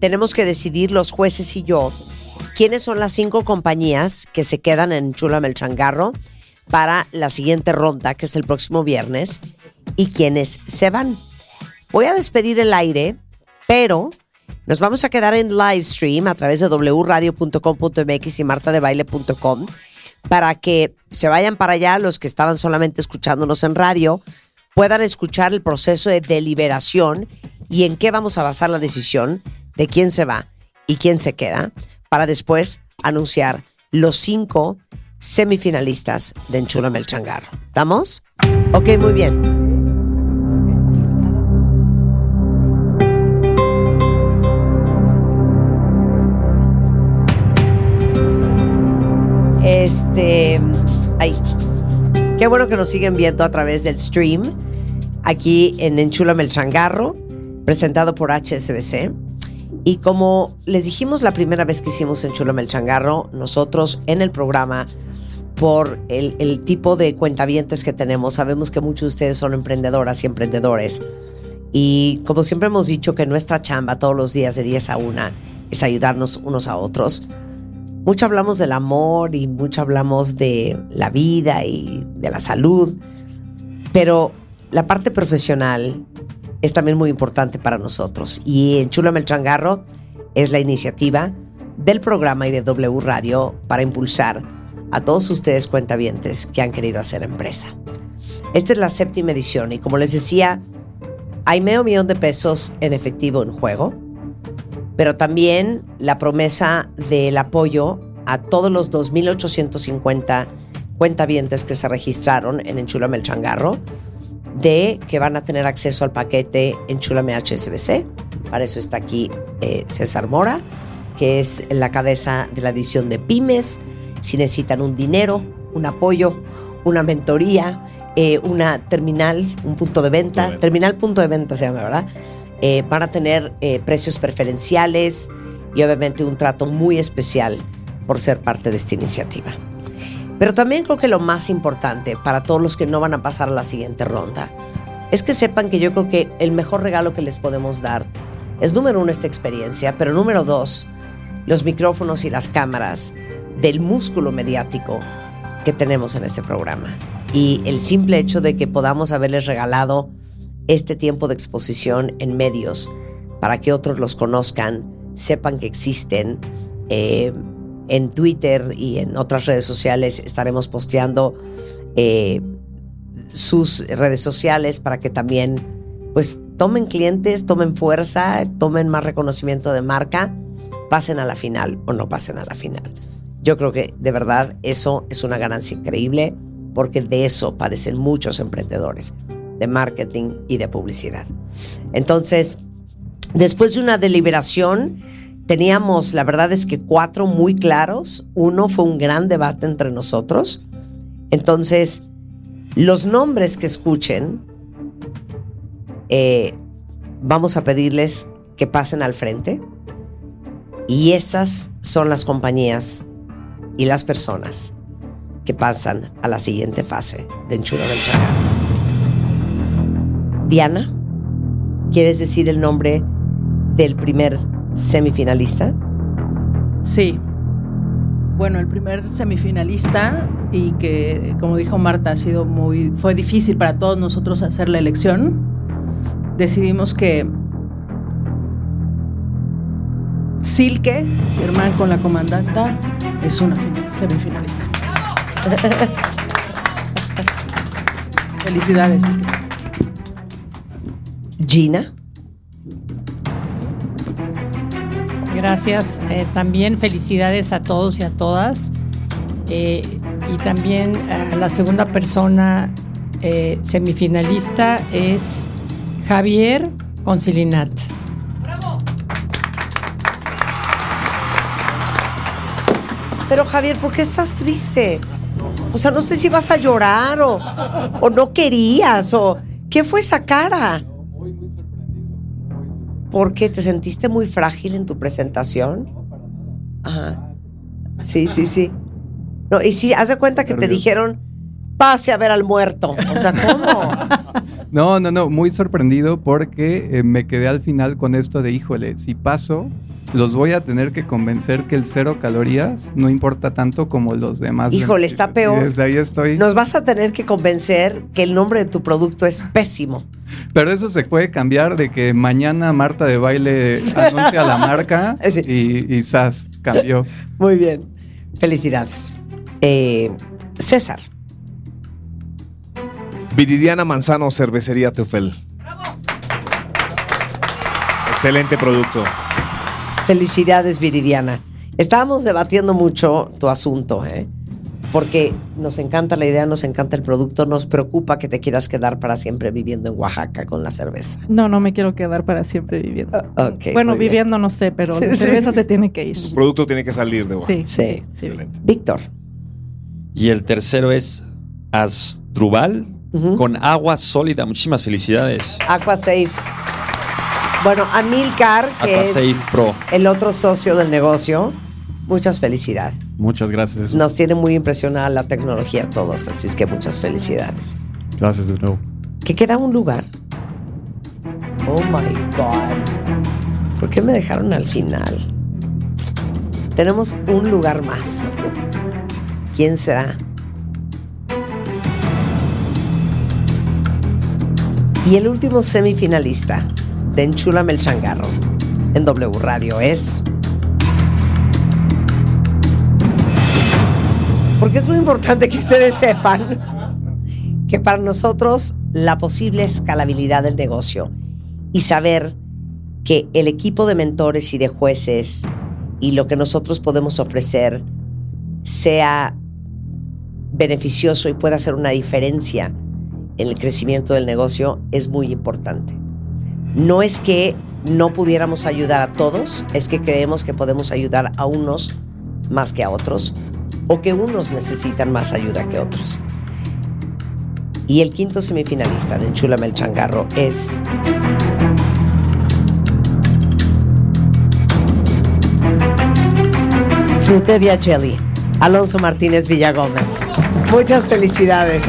tenemos 0.00 0.34
que 0.34 0.44
decidir 0.44 0.90
los 0.92 1.12
jueces 1.12 1.56
y 1.56 1.62
yo 1.62 1.90
quiénes 2.54 2.82
son 2.82 2.98
las 2.98 3.12
cinco 3.12 3.44
compañías 3.44 4.26
que 4.32 4.44
se 4.44 4.60
quedan 4.60 4.92
en 4.92 5.14
Chula 5.14 5.38
el 5.38 5.54
Changarro 5.54 6.12
para 6.70 7.06
la 7.12 7.28
siguiente 7.28 7.72
ronda, 7.72 8.14
que 8.14 8.26
es 8.26 8.36
el 8.36 8.44
próximo 8.44 8.84
viernes, 8.84 9.40
y 9.96 10.08
quiénes 10.08 10.60
se 10.66 10.90
van. 10.90 11.16
Voy 11.90 12.06
a 12.06 12.14
despedir 12.14 12.58
el 12.58 12.72
aire, 12.72 13.16
pero 13.66 14.10
nos 14.66 14.78
vamos 14.80 15.04
a 15.04 15.10
quedar 15.10 15.34
en 15.34 15.56
live 15.56 15.82
stream 15.82 16.26
a 16.26 16.34
través 16.34 16.60
de 16.60 16.68
wradio.com.mx 16.68 18.40
y 18.40 18.44
martadebaile.com 18.44 19.66
para 20.28 20.54
que 20.54 20.94
se 21.10 21.28
vayan 21.28 21.56
para 21.56 21.74
allá 21.74 21.98
los 21.98 22.18
que 22.18 22.26
estaban 22.26 22.56
solamente 22.56 23.00
escuchándonos 23.00 23.62
en 23.62 23.74
radio, 23.74 24.22
puedan 24.74 25.02
escuchar 25.02 25.52
el 25.52 25.62
proceso 25.62 26.10
de 26.10 26.20
deliberación 26.20 27.28
y 27.68 27.84
en 27.84 27.96
qué 27.96 28.10
vamos 28.10 28.38
a 28.38 28.42
basar 28.42 28.70
la 28.70 28.78
decisión 28.78 29.42
de 29.76 29.86
quién 29.86 30.10
se 30.10 30.24
va 30.24 30.48
y 30.86 30.96
quién 30.96 31.18
se 31.18 31.34
queda, 31.34 31.72
para 32.14 32.26
después 32.26 32.80
anunciar 33.02 33.64
los 33.90 34.14
cinco 34.14 34.78
semifinalistas 35.18 36.32
de 36.46 36.58
Enchúlame 36.58 37.00
el 37.00 37.06
Changarro. 37.06 37.48
¿Estamos? 37.66 38.22
Ok, 38.72 38.90
muy 39.00 39.12
bien. 39.12 39.42
Este. 49.64 50.60
Ay. 51.18 51.34
Qué 52.38 52.46
bueno 52.46 52.68
que 52.68 52.76
nos 52.76 52.90
siguen 52.90 53.16
viendo 53.16 53.42
a 53.42 53.50
través 53.50 53.82
del 53.82 53.98
stream. 53.98 54.44
Aquí 55.24 55.74
en 55.80 55.98
Enchúlame 55.98 56.44
el 56.44 56.48
Changarro, 56.48 57.16
presentado 57.64 58.14
por 58.14 58.30
HSBC. 58.30 59.23
Y 59.84 59.98
como 59.98 60.56
les 60.64 60.84
dijimos 60.84 61.22
la 61.22 61.32
primera 61.32 61.64
vez 61.64 61.82
que 61.82 61.90
hicimos 61.90 62.24
Enchúlame 62.24 62.62
el 62.62 62.68
Changarro, 62.68 63.28
nosotros 63.32 64.02
en 64.06 64.22
el 64.22 64.30
programa, 64.30 64.86
por 65.56 65.98
el, 66.08 66.34
el 66.38 66.64
tipo 66.64 66.96
de 66.96 67.14
cuentavientes 67.14 67.84
que 67.84 67.92
tenemos, 67.92 68.34
sabemos 68.34 68.70
que 68.70 68.80
muchos 68.80 69.00
de 69.02 69.06
ustedes 69.08 69.36
son 69.36 69.54
emprendedoras 69.54 70.24
y 70.24 70.26
emprendedores. 70.26 71.02
Y 71.72 72.22
como 72.26 72.42
siempre 72.42 72.68
hemos 72.68 72.86
dicho 72.86 73.14
que 73.14 73.26
nuestra 73.26 73.62
chamba 73.62 73.98
todos 73.98 74.16
los 74.16 74.32
días 74.32 74.54
de 74.54 74.62
10 74.62 74.90
a 74.90 74.96
1 74.96 75.20
es 75.70 75.82
ayudarnos 75.82 76.36
unos 76.38 76.68
a 76.68 76.76
otros. 76.76 77.26
Mucho 78.04 78.26
hablamos 78.26 78.58
del 78.58 78.72
amor 78.72 79.34
y 79.34 79.46
mucho 79.46 79.80
hablamos 79.80 80.36
de 80.36 80.78
la 80.90 81.10
vida 81.10 81.64
y 81.64 82.06
de 82.16 82.30
la 82.30 82.38
salud, 82.38 82.94
pero 83.92 84.32
la 84.70 84.86
parte 84.86 85.10
profesional 85.10 86.04
es 86.64 86.72
también 86.72 86.96
muy 86.96 87.10
importante 87.10 87.58
para 87.58 87.78
nosotros. 87.78 88.42
Y 88.44 88.78
en 88.78 88.90
Chulame 88.90 89.20
el 89.20 89.24
Changarro 89.24 89.84
es 90.34 90.50
la 90.50 90.58
iniciativa 90.58 91.32
del 91.76 92.00
programa 92.00 92.46
y 92.48 92.52
de 92.52 92.62
W 92.62 93.00
Radio 93.00 93.54
para 93.68 93.82
impulsar 93.82 94.42
a 94.90 95.00
todos 95.00 95.28
ustedes 95.30 95.66
cuentavientes 95.66 96.46
que 96.46 96.62
han 96.62 96.72
querido 96.72 97.00
hacer 97.00 97.22
empresa. 97.22 97.74
Esta 98.54 98.72
es 98.72 98.78
la 98.78 98.88
séptima 98.88 99.32
edición 99.32 99.72
y 99.72 99.78
como 99.78 99.98
les 99.98 100.12
decía, 100.12 100.60
hay 101.44 101.60
medio 101.60 101.84
millón 101.84 102.06
de 102.06 102.14
pesos 102.14 102.74
en 102.80 102.92
efectivo 102.92 103.42
en 103.42 103.52
juego 103.52 104.04
pero 104.96 105.16
también 105.16 105.82
la 105.98 106.18
promesa 106.18 106.88
del 107.10 107.36
apoyo 107.36 108.00
a 108.26 108.38
todos 108.38 108.70
los 108.70 108.90
2.850 108.90 110.46
cuentavientes 110.98 111.64
que 111.64 111.74
se 111.74 111.88
registraron 111.88 112.64
en 112.64 112.78
Enchulame 112.78 113.16
el 113.16 113.22
Changarro, 113.22 113.78
de 114.54 115.00
que 115.08 115.18
van 115.18 115.36
a 115.36 115.44
tener 115.44 115.66
acceso 115.66 116.04
al 116.04 116.12
paquete 116.12 116.74
Enchulame 116.88 117.34
HSBC. 117.34 118.04
Para 118.50 118.64
eso 118.64 118.78
está 118.78 118.98
aquí 118.98 119.30
eh, 119.60 119.84
César 119.86 120.28
Mora, 120.28 120.60
que 121.18 121.40
es 121.40 121.64
la 121.70 121.90
cabeza 121.90 122.48
de 122.54 122.62
la 122.62 122.70
edición 122.70 123.08
de 123.08 123.18
Pymes. 123.18 123.80
Si 124.20 124.36
necesitan 124.36 124.80
un 124.80 124.94
dinero, 124.94 125.42
un 125.74 125.86
apoyo, 125.86 126.42
una 126.84 127.02
mentoría, 127.02 127.88
eh, 128.16 128.38
una 128.38 128.78
terminal, 128.78 129.44
un 129.64 129.74
punto 129.74 130.00
de 130.00 130.10
venta, 130.10 130.56
terminal 130.56 130.94
punto 130.94 131.20
de 131.20 131.26
venta 131.26 131.56
se 131.56 131.66
llama, 131.66 131.82
¿verdad? 131.82 132.06
Eh, 132.60 132.84
van 132.88 133.02
a 133.02 133.10
tener 133.10 133.52
eh, 133.60 133.80
precios 133.84 134.18
preferenciales 134.18 135.30
y 135.74 135.82
obviamente 135.82 136.24
un 136.24 136.36
trato 136.36 136.66
muy 136.66 136.98
especial 136.98 137.58
por 138.06 138.20
ser 138.20 138.40
parte 138.40 138.70
de 138.70 138.76
esta 138.76 138.94
iniciativa. 138.94 139.50
Pero 140.38 140.54
también 140.54 140.84
creo 140.84 140.96
que 140.96 141.08
lo 141.08 141.20
más 141.20 141.50
importante 141.50 142.16
para 142.22 142.42
todos 142.42 142.60
los 142.60 142.76
que 142.76 142.86
no 142.86 143.00
van 143.00 143.14
a 143.14 143.22
pasar 143.22 143.48
a 143.48 143.52
la 143.52 143.62
siguiente 143.62 144.04
ronda 144.04 144.50
es 145.10 145.22
que 145.22 145.34
sepan 145.34 145.70
que 145.70 145.78
yo 145.78 145.92
creo 145.92 146.08
que 146.08 146.28
el 146.38 146.50
mejor 146.50 146.82
regalo 146.82 147.12
que 147.12 147.22
les 147.22 147.38
podemos 147.38 147.82
dar 147.82 148.06
es 148.60 148.72
número 148.72 149.00
uno 149.00 149.12
esta 149.12 149.26
experiencia, 149.26 149.96
pero 149.98 150.12
número 150.12 150.44
dos, 150.44 150.90
los 151.46 151.64
micrófonos 151.64 152.24
y 152.24 152.30
las 152.30 152.48
cámaras 152.48 153.14
del 153.60 153.80
músculo 153.80 154.32
mediático 154.32 155.00
que 155.64 155.72
tenemos 155.72 156.14
en 156.14 156.24
este 156.24 156.42
programa. 156.42 156.96
Y 157.32 157.62
el 157.64 157.80
simple 157.80 158.18
hecho 158.18 158.40
de 158.40 158.56
que 158.56 158.66
podamos 158.66 159.12
haberles 159.12 159.46
regalado 159.46 160.10
este 160.66 160.96
tiempo 160.96 161.28
de 161.28 161.34
exposición 161.34 162.12
en 162.18 162.36
medios 162.36 162.90
para 163.40 163.58
que 163.58 163.72
otros 163.72 163.98
los 163.98 164.14
conozcan, 164.14 164.84
sepan 165.14 165.58
que 165.58 165.66
existen. 165.66 166.38
Eh, 166.88 167.32
en 167.88 168.10
Twitter 168.10 168.72
y 168.76 168.98
en 168.98 169.16
otras 169.16 169.46
redes 169.46 169.64
sociales 169.64 170.18
estaremos 170.18 170.68
posteando 170.68 171.34
eh, 171.96 172.40
sus 173.32 173.86
redes 173.88 174.20
sociales 174.20 174.80
para 174.80 175.00
que 175.00 175.10
también 175.10 175.56
pues 176.12 176.40
tomen 176.56 176.86
clientes, 176.86 177.46
tomen 177.46 177.76
fuerza, 177.76 178.44
tomen 178.58 178.88
más 178.88 179.04
reconocimiento 179.04 179.72
de 179.72 179.82
marca, 179.82 180.32
pasen 180.88 181.18
a 181.18 181.24
la 181.24 181.34
final 181.34 181.78
o 181.86 181.92
no 181.92 182.08
pasen 182.08 182.38
a 182.38 182.44
la 182.44 182.54
final. 182.54 182.92
Yo 183.42 183.56
creo 183.56 183.72
que 183.72 183.92
de 183.98 184.12
verdad 184.12 184.56
eso 184.62 185.06
es 185.10 185.24
una 185.24 185.38
ganancia 185.38 185.76
increíble 185.76 186.34
porque 186.72 187.02
de 187.02 187.24
eso 187.24 187.58
padecen 187.58 187.98
muchos 187.98 188.40
emprendedores, 188.40 189.14
de 189.58 189.66
marketing 189.66 190.30
y 190.48 190.58
de 190.58 190.68
publicidad. 190.68 191.26
Entonces, 191.92 192.58
después 193.34 193.74
de 193.74 193.80
una 193.80 193.98
deliberación, 193.98 195.02
teníamos, 195.46 196.14
la 196.14 196.24
verdad 196.24 196.52
es 196.52 196.66
que 196.66 196.80
cuatro 196.80 197.26
muy 197.26 197.54
claros. 197.54 198.26
Uno 198.34 198.68
fue 198.68 198.84
un 198.84 198.98
gran 198.98 199.28
debate 199.28 199.66
entre 199.66 199.90
nosotros. 199.90 200.66
Entonces, 201.30 202.06
los 202.74 203.06
nombres 203.06 203.56
que 203.56 203.66
escuchen, 203.66 204.40
eh, 206.08 206.54
vamos 207.22 207.56
a 207.56 207.64
pedirles 207.64 208.30
que 208.56 208.66
pasen 208.66 209.02
al 209.02 209.14
frente. 209.14 209.60
Y 210.86 211.12
esas 211.12 211.72
son 211.80 212.08
las 212.08 212.24
compañías 212.24 213.06
y 213.76 213.86
las 213.86 214.04
personas 214.04 214.76
que 215.44 215.54
pasan 215.54 216.12
a 216.22 216.28
la 216.28 216.38
siguiente 216.38 216.82
fase 216.82 217.26
de 217.48 217.56
Enchulo 217.56 217.82
del 217.82 217.98
Chacal. 218.02 218.54
Diana, 220.48 220.94
¿quieres 221.90 222.18
decir 222.18 222.48
el 222.48 222.60
nombre 222.60 223.02
del 223.76 223.96
primer 223.96 224.38
semifinalista? 224.74 225.72
Sí. 226.82 227.18
Bueno, 228.36 228.58
el 228.58 228.66
primer 228.66 229.08
semifinalista 229.08 230.28
y 230.50 230.72
que, 230.72 231.36
como 231.38 231.56
dijo 231.56 231.78
Marta, 231.78 232.10
ha 232.12 232.16
sido 232.16 232.44
muy, 232.44 232.92
fue 232.96 233.14
difícil 233.14 233.56
para 233.56 233.78
todos 233.78 233.96
nosotros 233.98 234.42
hacer 234.42 234.68
la 234.68 234.78
elección. 234.78 235.38
Decidimos 236.36 236.94
que 236.94 237.28
Silke, 240.42 241.06
Germán 241.38 241.72
con 241.72 241.88
la 241.88 241.96
comandanta, 241.98 242.78
es 243.22 243.40
una 243.40 243.56
final- 243.56 243.88
semifinalista. 243.90 244.64
Felicidades. 248.44 249.02
Gina. 251.46 251.84
Gracias. 255.34 256.00
Eh, 256.08 256.26
también 256.32 256.78
felicidades 256.78 257.52
a 257.52 257.62
todos 257.62 257.98
y 257.98 258.02
a 258.02 258.10
todas. 258.10 258.70
Eh, 259.48 259.82
y 260.32 260.36
también 260.38 260.96
a 261.10 261.36
la 261.36 261.50
segunda 261.50 261.84
persona 261.86 262.72
eh, 263.20 263.58
semifinalista 263.62 264.80
es 264.92 265.50
Javier 266.06 266.70
Concilinat. 267.04 267.70
Pero 273.28 273.44
Javier, 273.44 273.76
¿por 273.78 273.92
qué 273.92 274.02
estás 274.02 274.32
triste? 274.34 275.00
O 275.72 275.78
sea, 275.78 275.90
no 275.90 276.00
sé 276.00 276.16
si 276.16 276.28
vas 276.28 276.50
a 276.50 276.56
llorar 276.56 277.20
o, 277.20 277.38
o 278.00 278.08
no 278.10 278.32
querías 278.32 279.12
o 279.12 279.38
qué 279.68 279.82
fue 279.82 280.00
esa 280.00 280.24
cara. 280.24 280.84
¿Por 283.14 283.32
qué 283.32 283.48
te 283.48 283.62
sentiste 283.62 284.08
muy 284.08 284.26
frágil 284.26 284.74
en 284.74 284.86
tu 284.86 284.98
presentación? 284.98 285.88
Ajá. 286.82 287.32
Sí, 288.02 288.26
sí, 288.26 288.44
sí. 288.48 288.72
No, 289.52 289.62
y 289.62 289.70
sí, 289.70 289.92
haz 289.92 290.08
de 290.08 290.18
cuenta 290.18 290.42
que 290.44 290.54
te 290.54 290.66
dijeron, 290.66 291.20
pase 291.76 292.10
a 292.10 292.16
ver 292.16 292.32
al 292.32 292.42
muerto. 292.42 292.96
O 293.14 293.18
sea, 293.18 293.32
¿cómo? 293.32 294.42
No, 294.72 294.98
no, 294.98 295.12
no, 295.12 295.30
muy 295.30 295.52
sorprendido 295.52 296.20
porque 296.20 296.98
eh, 296.98 297.04
me 297.04 297.28
quedé 297.28 297.46
al 297.46 297.60
final 297.60 297.96
con 297.96 298.16
esto 298.16 298.42
de, 298.42 298.50
híjole, 298.50 298.98
si 298.98 299.14
paso, 299.14 299.68
los 300.14 300.32
voy 300.34 300.52
a 300.52 300.60
tener 300.62 300.92
que 300.92 301.06
convencer 301.06 301.64
que 301.64 301.74
el 301.76 301.84
cero 301.84 302.18
calorías 302.20 302.92
no 302.94 303.10
importa 303.10 303.52
tanto 303.52 303.88
como 303.88 304.14
los 304.14 304.38
demás. 304.38 304.72
Híjole, 304.72 305.06
está 305.06 305.28
Y 305.30 305.32
peor. 305.34 305.64
desde 305.64 305.82
ahí 305.82 305.96
estoy. 305.96 306.38
Nos 306.38 306.54
vas 306.54 306.74
a 306.74 306.84
tener 306.84 307.12
que 307.12 307.26
convencer 307.26 308.04
que 308.14 308.22
el 308.22 308.32
nombre 308.34 308.64
de 308.64 308.70
tu 308.70 308.82
producto 308.82 309.26
es 309.26 309.42
pésimo. 309.52 310.04
Pero 310.52 310.70
eso 310.70 310.88
se 310.88 311.04
puede 311.04 311.30
cambiar 311.30 311.76
de 311.76 311.90
que 311.90 312.14
mañana 312.14 312.72
Marta 312.72 313.04
de 313.04 313.18
baile 313.18 313.78
anuncia 313.96 314.44
la 314.44 314.56
marca 314.56 315.16
y, 315.46 315.94
y 315.96 316.02
¡zas! 316.02 316.48
cambió. 316.62 317.04
Muy 317.38 317.56
bien. 317.56 317.82
Felicidades. 318.38 319.12
Eh, 319.60 320.10
César. 320.58 321.00
Viridiana 323.36 323.84
Manzano, 323.84 324.30
Cervecería 324.30 324.92
Teufel. 324.92 325.34
Excelente 328.12 328.56
producto. 328.56 329.04
Felicidades, 330.06 330.78
Viridiana. 330.78 331.40
Estábamos 331.78 332.24
debatiendo 332.24 332.74
mucho 332.74 333.32
tu 333.38 333.48
asunto, 333.48 334.04
¿eh? 334.04 334.26
Porque 334.92 335.32
nos 335.58 335.78
encanta 335.78 336.14
la 336.14 336.24
idea, 336.26 336.46
nos 336.46 336.62
encanta 336.62 336.94
el 336.94 337.02
producto, 337.02 337.46
nos 337.46 337.66
preocupa 337.66 338.16
que 338.18 338.28
te 338.28 338.38
quieras 338.38 338.68
quedar 338.68 339.00
para 339.00 339.16
siempre 339.16 339.50
viviendo 339.50 339.90
en 339.92 339.98
Oaxaca 339.98 340.46
con 340.46 340.62
la 340.62 340.70
cerveza. 340.70 341.18
No, 341.28 341.48
no 341.48 341.58
me 341.58 341.72
quiero 341.72 341.96
quedar 341.96 342.24
para 342.24 342.44
siempre 342.44 342.80
viviendo. 342.80 343.18
Ok, 343.36 343.72
bueno, 343.72 343.92
bien. 343.96 343.98
viviendo 344.10 344.38
no 344.38 344.50
sé, 344.50 344.70
pero 344.70 344.94
Sí, 344.94 345.06
la 345.06 345.14
sí. 345.14 345.24
cerveza 345.24 345.50
se 345.50 345.64
tiene 345.64 345.90
que 345.90 346.04
ir. 346.04 346.16
El 346.16 346.32
producto 346.34 346.64
tiene 346.66 346.84
que 346.84 346.92
salir 346.92 347.26
de 347.26 347.34
Oaxaca. 347.34 347.64
Sí, 347.66 348.02
sí. 348.14 348.30
Víctor. 348.62 349.00
Y 350.14 350.28
el 350.28 350.44
tercero 350.44 350.92
es 350.92 351.24
Asdrubal 351.72 352.86
con 353.36 353.56
agua 353.56 353.96
sólida. 353.96 354.44
Muchísimas 354.46 354.84
felicidades. 354.84 355.58
Aquasafe. 355.66 356.28
Bueno, 357.64 357.84
Amilcar, 357.94 358.68
que 358.82 358.94
Aquasafe 358.96 359.30
es 359.30 359.36
Pro. 359.50 359.74
el 359.90 360.06
otro 360.06 360.34
socio 360.34 360.76
del 360.76 360.90
negocio, 360.90 361.50
muchas 362.06 362.38
felicidades. 362.38 362.94
Muchas 363.16 363.50
gracias. 363.50 363.94
Nos 363.94 364.12
tiene 364.12 364.34
muy 364.34 364.54
impresionada 364.54 365.08
la 365.08 365.22
tecnología 365.22 365.84
a 365.84 365.90
todos, 365.90 366.28
así 366.28 366.46
es 366.46 366.56
que 366.56 366.66
muchas 366.66 367.00
felicidades. 367.00 367.78
Gracias 368.20 368.48
de 368.48 368.58
nuevo. 368.58 368.78
¿Que 369.24 369.34
queda 369.34 369.56
un 369.56 369.72
lugar? 369.72 370.04
Oh 371.66 371.80
my 371.84 372.12
God. 372.36 373.80
¿Por 373.80 373.88
qué 373.88 374.02
me 374.02 374.12
dejaron 374.12 374.52
al 374.52 374.66
final? 374.66 375.16
Tenemos 376.76 377.16
un 377.26 377.50
lugar 377.50 377.80
más. 377.80 378.36
¿Quién 379.56 379.78
será? 379.78 380.18
Y 385.10 385.16
el 385.16 385.28
último 385.28 385.62
semifinalista 385.62 386.66
de 387.14 387.22
Enchúlame 387.22 387.72
el 387.72 387.78
Changarro 387.78 388.28
en 388.94 389.04
W 389.04 389.38
Radio 389.38 389.80
es. 389.80 390.22
Porque 394.58 394.78
es 394.78 394.88
muy 394.88 394.96
importante 394.96 395.48
que 395.48 395.58
ustedes 395.58 395.94
sepan 395.94 397.66
que 397.68 397.80
para 397.80 397.98
nosotros 397.98 398.76
la 398.92 399.18
posible 399.18 399.64
escalabilidad 399.64 400.42
del 400.42 400.56
negocio 400.56 401.10
y 401.72 401.80
saber 401.80 402.34
que 403.04 403.28
el 403.32 403.48
equipo 403.48 403.86
de 403.86 403.94
mentores 403.94 404.54
y 404.54 404.58
de 404.58 404.68
jueces 404.68 405.46
y 406.00 406.12
lo 406.12 406.26
que 406.26 406.36
nosotros 406.36 406.80
podemos 406.80 407.20
ofrecer 407.20 407.82
sea 408.62 409.36
beneficioso 410.52 411.28
y 411.28 411.34
pueda 411.34 411.56
hacer 411.56 411.74
una 411.74 411.90
diferencia 411.90 412.72
en 413.36 413.48
el 413.48 413.58
crecimiento 413.58 414.14
del 414.14 414.24
negocio 414.24 414.80
es 414.92 415.08
muy 415.08 415.32
importante. 415.32 416.03
No 416.74 417.02
es 417.02 417.20
que 417.20 417.54
no 417.84 418.12
pudiéramos 418.12 418.66
ayudar 418.66 419.02
a 419.02 419.12
todos, 419.12 419.64
es 419.74 419.88
que 419.88 420.00
creemos 420.00 420.42
que 420.42 420.54
podemos 420.54 420.90
ayudar 420.90 421.32
a 421.36 421.46
unos 421.46 421.96
más 422.50 422.72
que 422.72 422.82
a 422.82 422.90
otros 422.90 423.34
o 423.86 424.00
que 424.00 424.12
unos 424.12 424.50
necesitan 424.50 425.12
más 425.12 425.32
ayuda 425.32 425.68
que 425.68 425.78
otros. 425.78 426.20
Y 427.86 428.00
el 428.00 428.10
quinto 428.10 428.40
semifinalista 428.40 429.18
de 429.18 429.26
Enchúlame 429.26 429.66
el 429.66 429.74
Changarro 429.74 430.26
es 430.36 430.80
Frutevia 437.20 437.78
Jelly, 437.80 438.16
Alonso 438.60 438.98
Martínez 438.98 439.46
Villagómez. 439.46 440.20
Muchas 440.70 441.06
felicidades. 441.06 441.82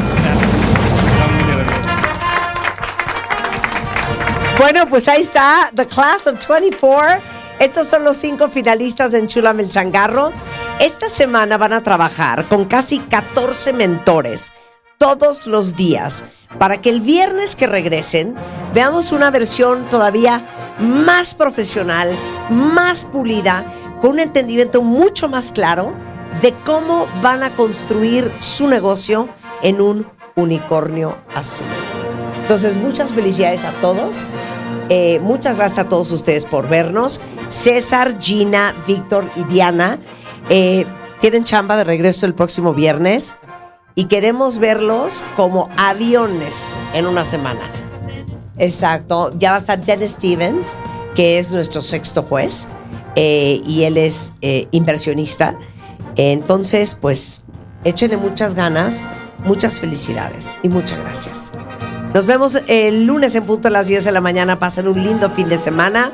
Bueno, 4.65 4.89
pues 4.89 5.07
ahí 5.07 5.21
está, 5.21 5.69
The 5.75 5.85
Class 5.85 6.25
of 6.25 6.43
24. 6.47 7.21
Estos 7.59 7.85
son 7.85 8.03
los 8.03 8.17
cinco 8.17 8.49
finalistas 8.49 9.11
de 9.11 9.19
Enchúlame 9.19 9.61
el 9.61 9.69
Changarro. 9.69 10.31
Esta 10.79 11.07
semana 11.07 11.59
van 11.59 11.71
a 11.71 11.83
trabajar 11.83 12.45
con 12.47 12.65
casi 12.65 12.97
14 12.97 13.73
mentores 13.73 14.53
todos 14.97 15.45
los 15.45 15.75
días 15.75 16.25
para 16.57 16.81
que 16.81 16.89
el 16.89 17.01
viernes 17.01 17.55
que 17.55 17.67
regresen 17.67 18.33
veamos 18.73 19.11
una 19.11 19.29
versión 19.29 19.85
todavía 19.85 20.47
más 20.79 21.35
profesional, 21.35 22.09
más 22.49 23.05
pulida, 23.05 23.71
con 24.01 24.13
un 24.13 24.19
entendimiento 24.19 24.81
mucho 24.81 25.29
más 25.29 25.51
claro 25.51 25.93
de 26.41 26.55
cómo 26.65 27.05
van 27.21 27.43
a 27.43 27.51
construir 27.51 28.31
su 28.39 28.67
negocio 28.67 29.29
en 29.61 29.79
un 29.79 30.07
unicornio 30.35 31.15
azul. 31.35 31.67
Entonces, 32.45 32.77
muchas 32.77 33.11
felicidades 33.11 33.63
a 33.63 33.71
todos. 33.81 34.27
Eh, 34.89 35.19
muchas 35.19 35.57
gracias 35.57 35.85
a 35.85 35.89
todos 35.89 36.11
ustedes 36.11 36.45
por 36.45 36.67
vernos. 36.69 37.21
César, 37.49 38.17
Gina, 38.19 38.75
Víctor 38.87 39.29
y 39.35 39.43
Diana 39.45 39.99
eh, 40.49 40.85
tienen 41.19 41.43
chamba 41.43 41.75
de 41.77 41.83
regreso 41.83 42.25
el 42.25 42.35
próximo 42.35 42.73
viernes 42.73 43.37
y 43.95 44.05
queremos 44.05 44.59
verlos 44.59 45.23
como 45.35 45.69
aviones 45.77 46.77
en 46.93 47.07
una 47.07 47.23
semana. 47.23 47.71
Exacto. 48.57 49.31
Ya 49.37 49.51
va 49.51 49.57
a 49.57 49.59
estar 49.59 49.83
Dennis 49.83 50.11
Stevens, 50.11 50.77
que 51.15 51.39
es 51.39 51.51
nuestro 51.51 51.81
sexto 51.81 52.23
juez, 52.23 52.67
eh, 53.15 53.61
y 53.65 53.83
él 53.83 53.97
es 53.97 54.33
inversionista. 54.71 55.57
Entonces, 56.15 56.95
pues, 56.95 57.43
échenle 57.83 58.17
muchas 58.17 58.55
ganas, 58.55 59.05
muchas 59.45 59.79
felicidades 59.79 60.57
y 60.63 60.69
muchas 60.69 60.99
gracias. 60.99 61.51
Nos 62.13 62.25
vemos 62.25 62.57
el 62.67 63.05
lunes 63.05 63.35
en 63.35 63.43
punto 63.43 63.67
a 63.67 63.71
las 63.71 63.87
10 63.87 64.05
de 64.05 64.11
la 64.13 64.21
mañana. 64.21 64.57
Pasen 64.57 64.87
un 64.87 65.03
lindo 65.03 65.29
fin 65.31 65.49
de 65.49 65.57
semana. 65.57 66.11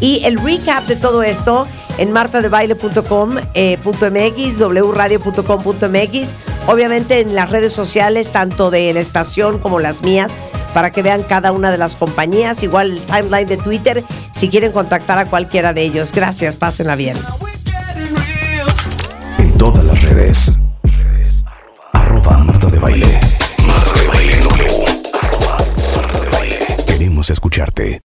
Y 0.00 0.24
el 0.24 0.36
recap 0.36 0.84
de 0.86 0.96
todo 0.96 1.22
esto 1.22 1.68
en 1.98 2.10
martadebaile.com.mx, 2.10 3.48
eh, 3.54 3.78
punto 3.82 4.10
MX, 4.10 4.58
wradio.com.mx, 4.58 6.34
obviamente 6.66 7.20
en 7.20 7.36
las 7.36 7.50
redes 7.50 7.72
sociales, 7.72 8.32
tanto 8.32 8.72
de 8.72 8.92
la 8.92 8.98
estación 8.98 9.60
como 9.60 9.78
las 9.78 10.02
mías, 10.02 10.32
para 10.74 10.90
que 10.90 11.02
vean 11.02 11.22
cada 11.22 11.52
una 11.52 11.70
de 11.70 11.78
las 11.78 11.94
compañías. 11.94 12.64
Igual 12.64 12.90
el 12.90 13.00
timeline 13.00 13.46
de 13.46 13.56
Twitter, 13.56 14.04
si 14.32 14.48
quieren 14.48 14.72
contactar 14.72 15.18
a 15.18 15.26
cualquiera 15.26 15.72
de 15.72 15.82
ellos. 15.82 16.12
Gracias, 16.12 16.56
pásenla 16.56 16.96
bien. 16.96 17.16
En 19.38 19.56
todas 19.56 19.84
redes. 20.02 20.53
Escucharte. 27.30 28.02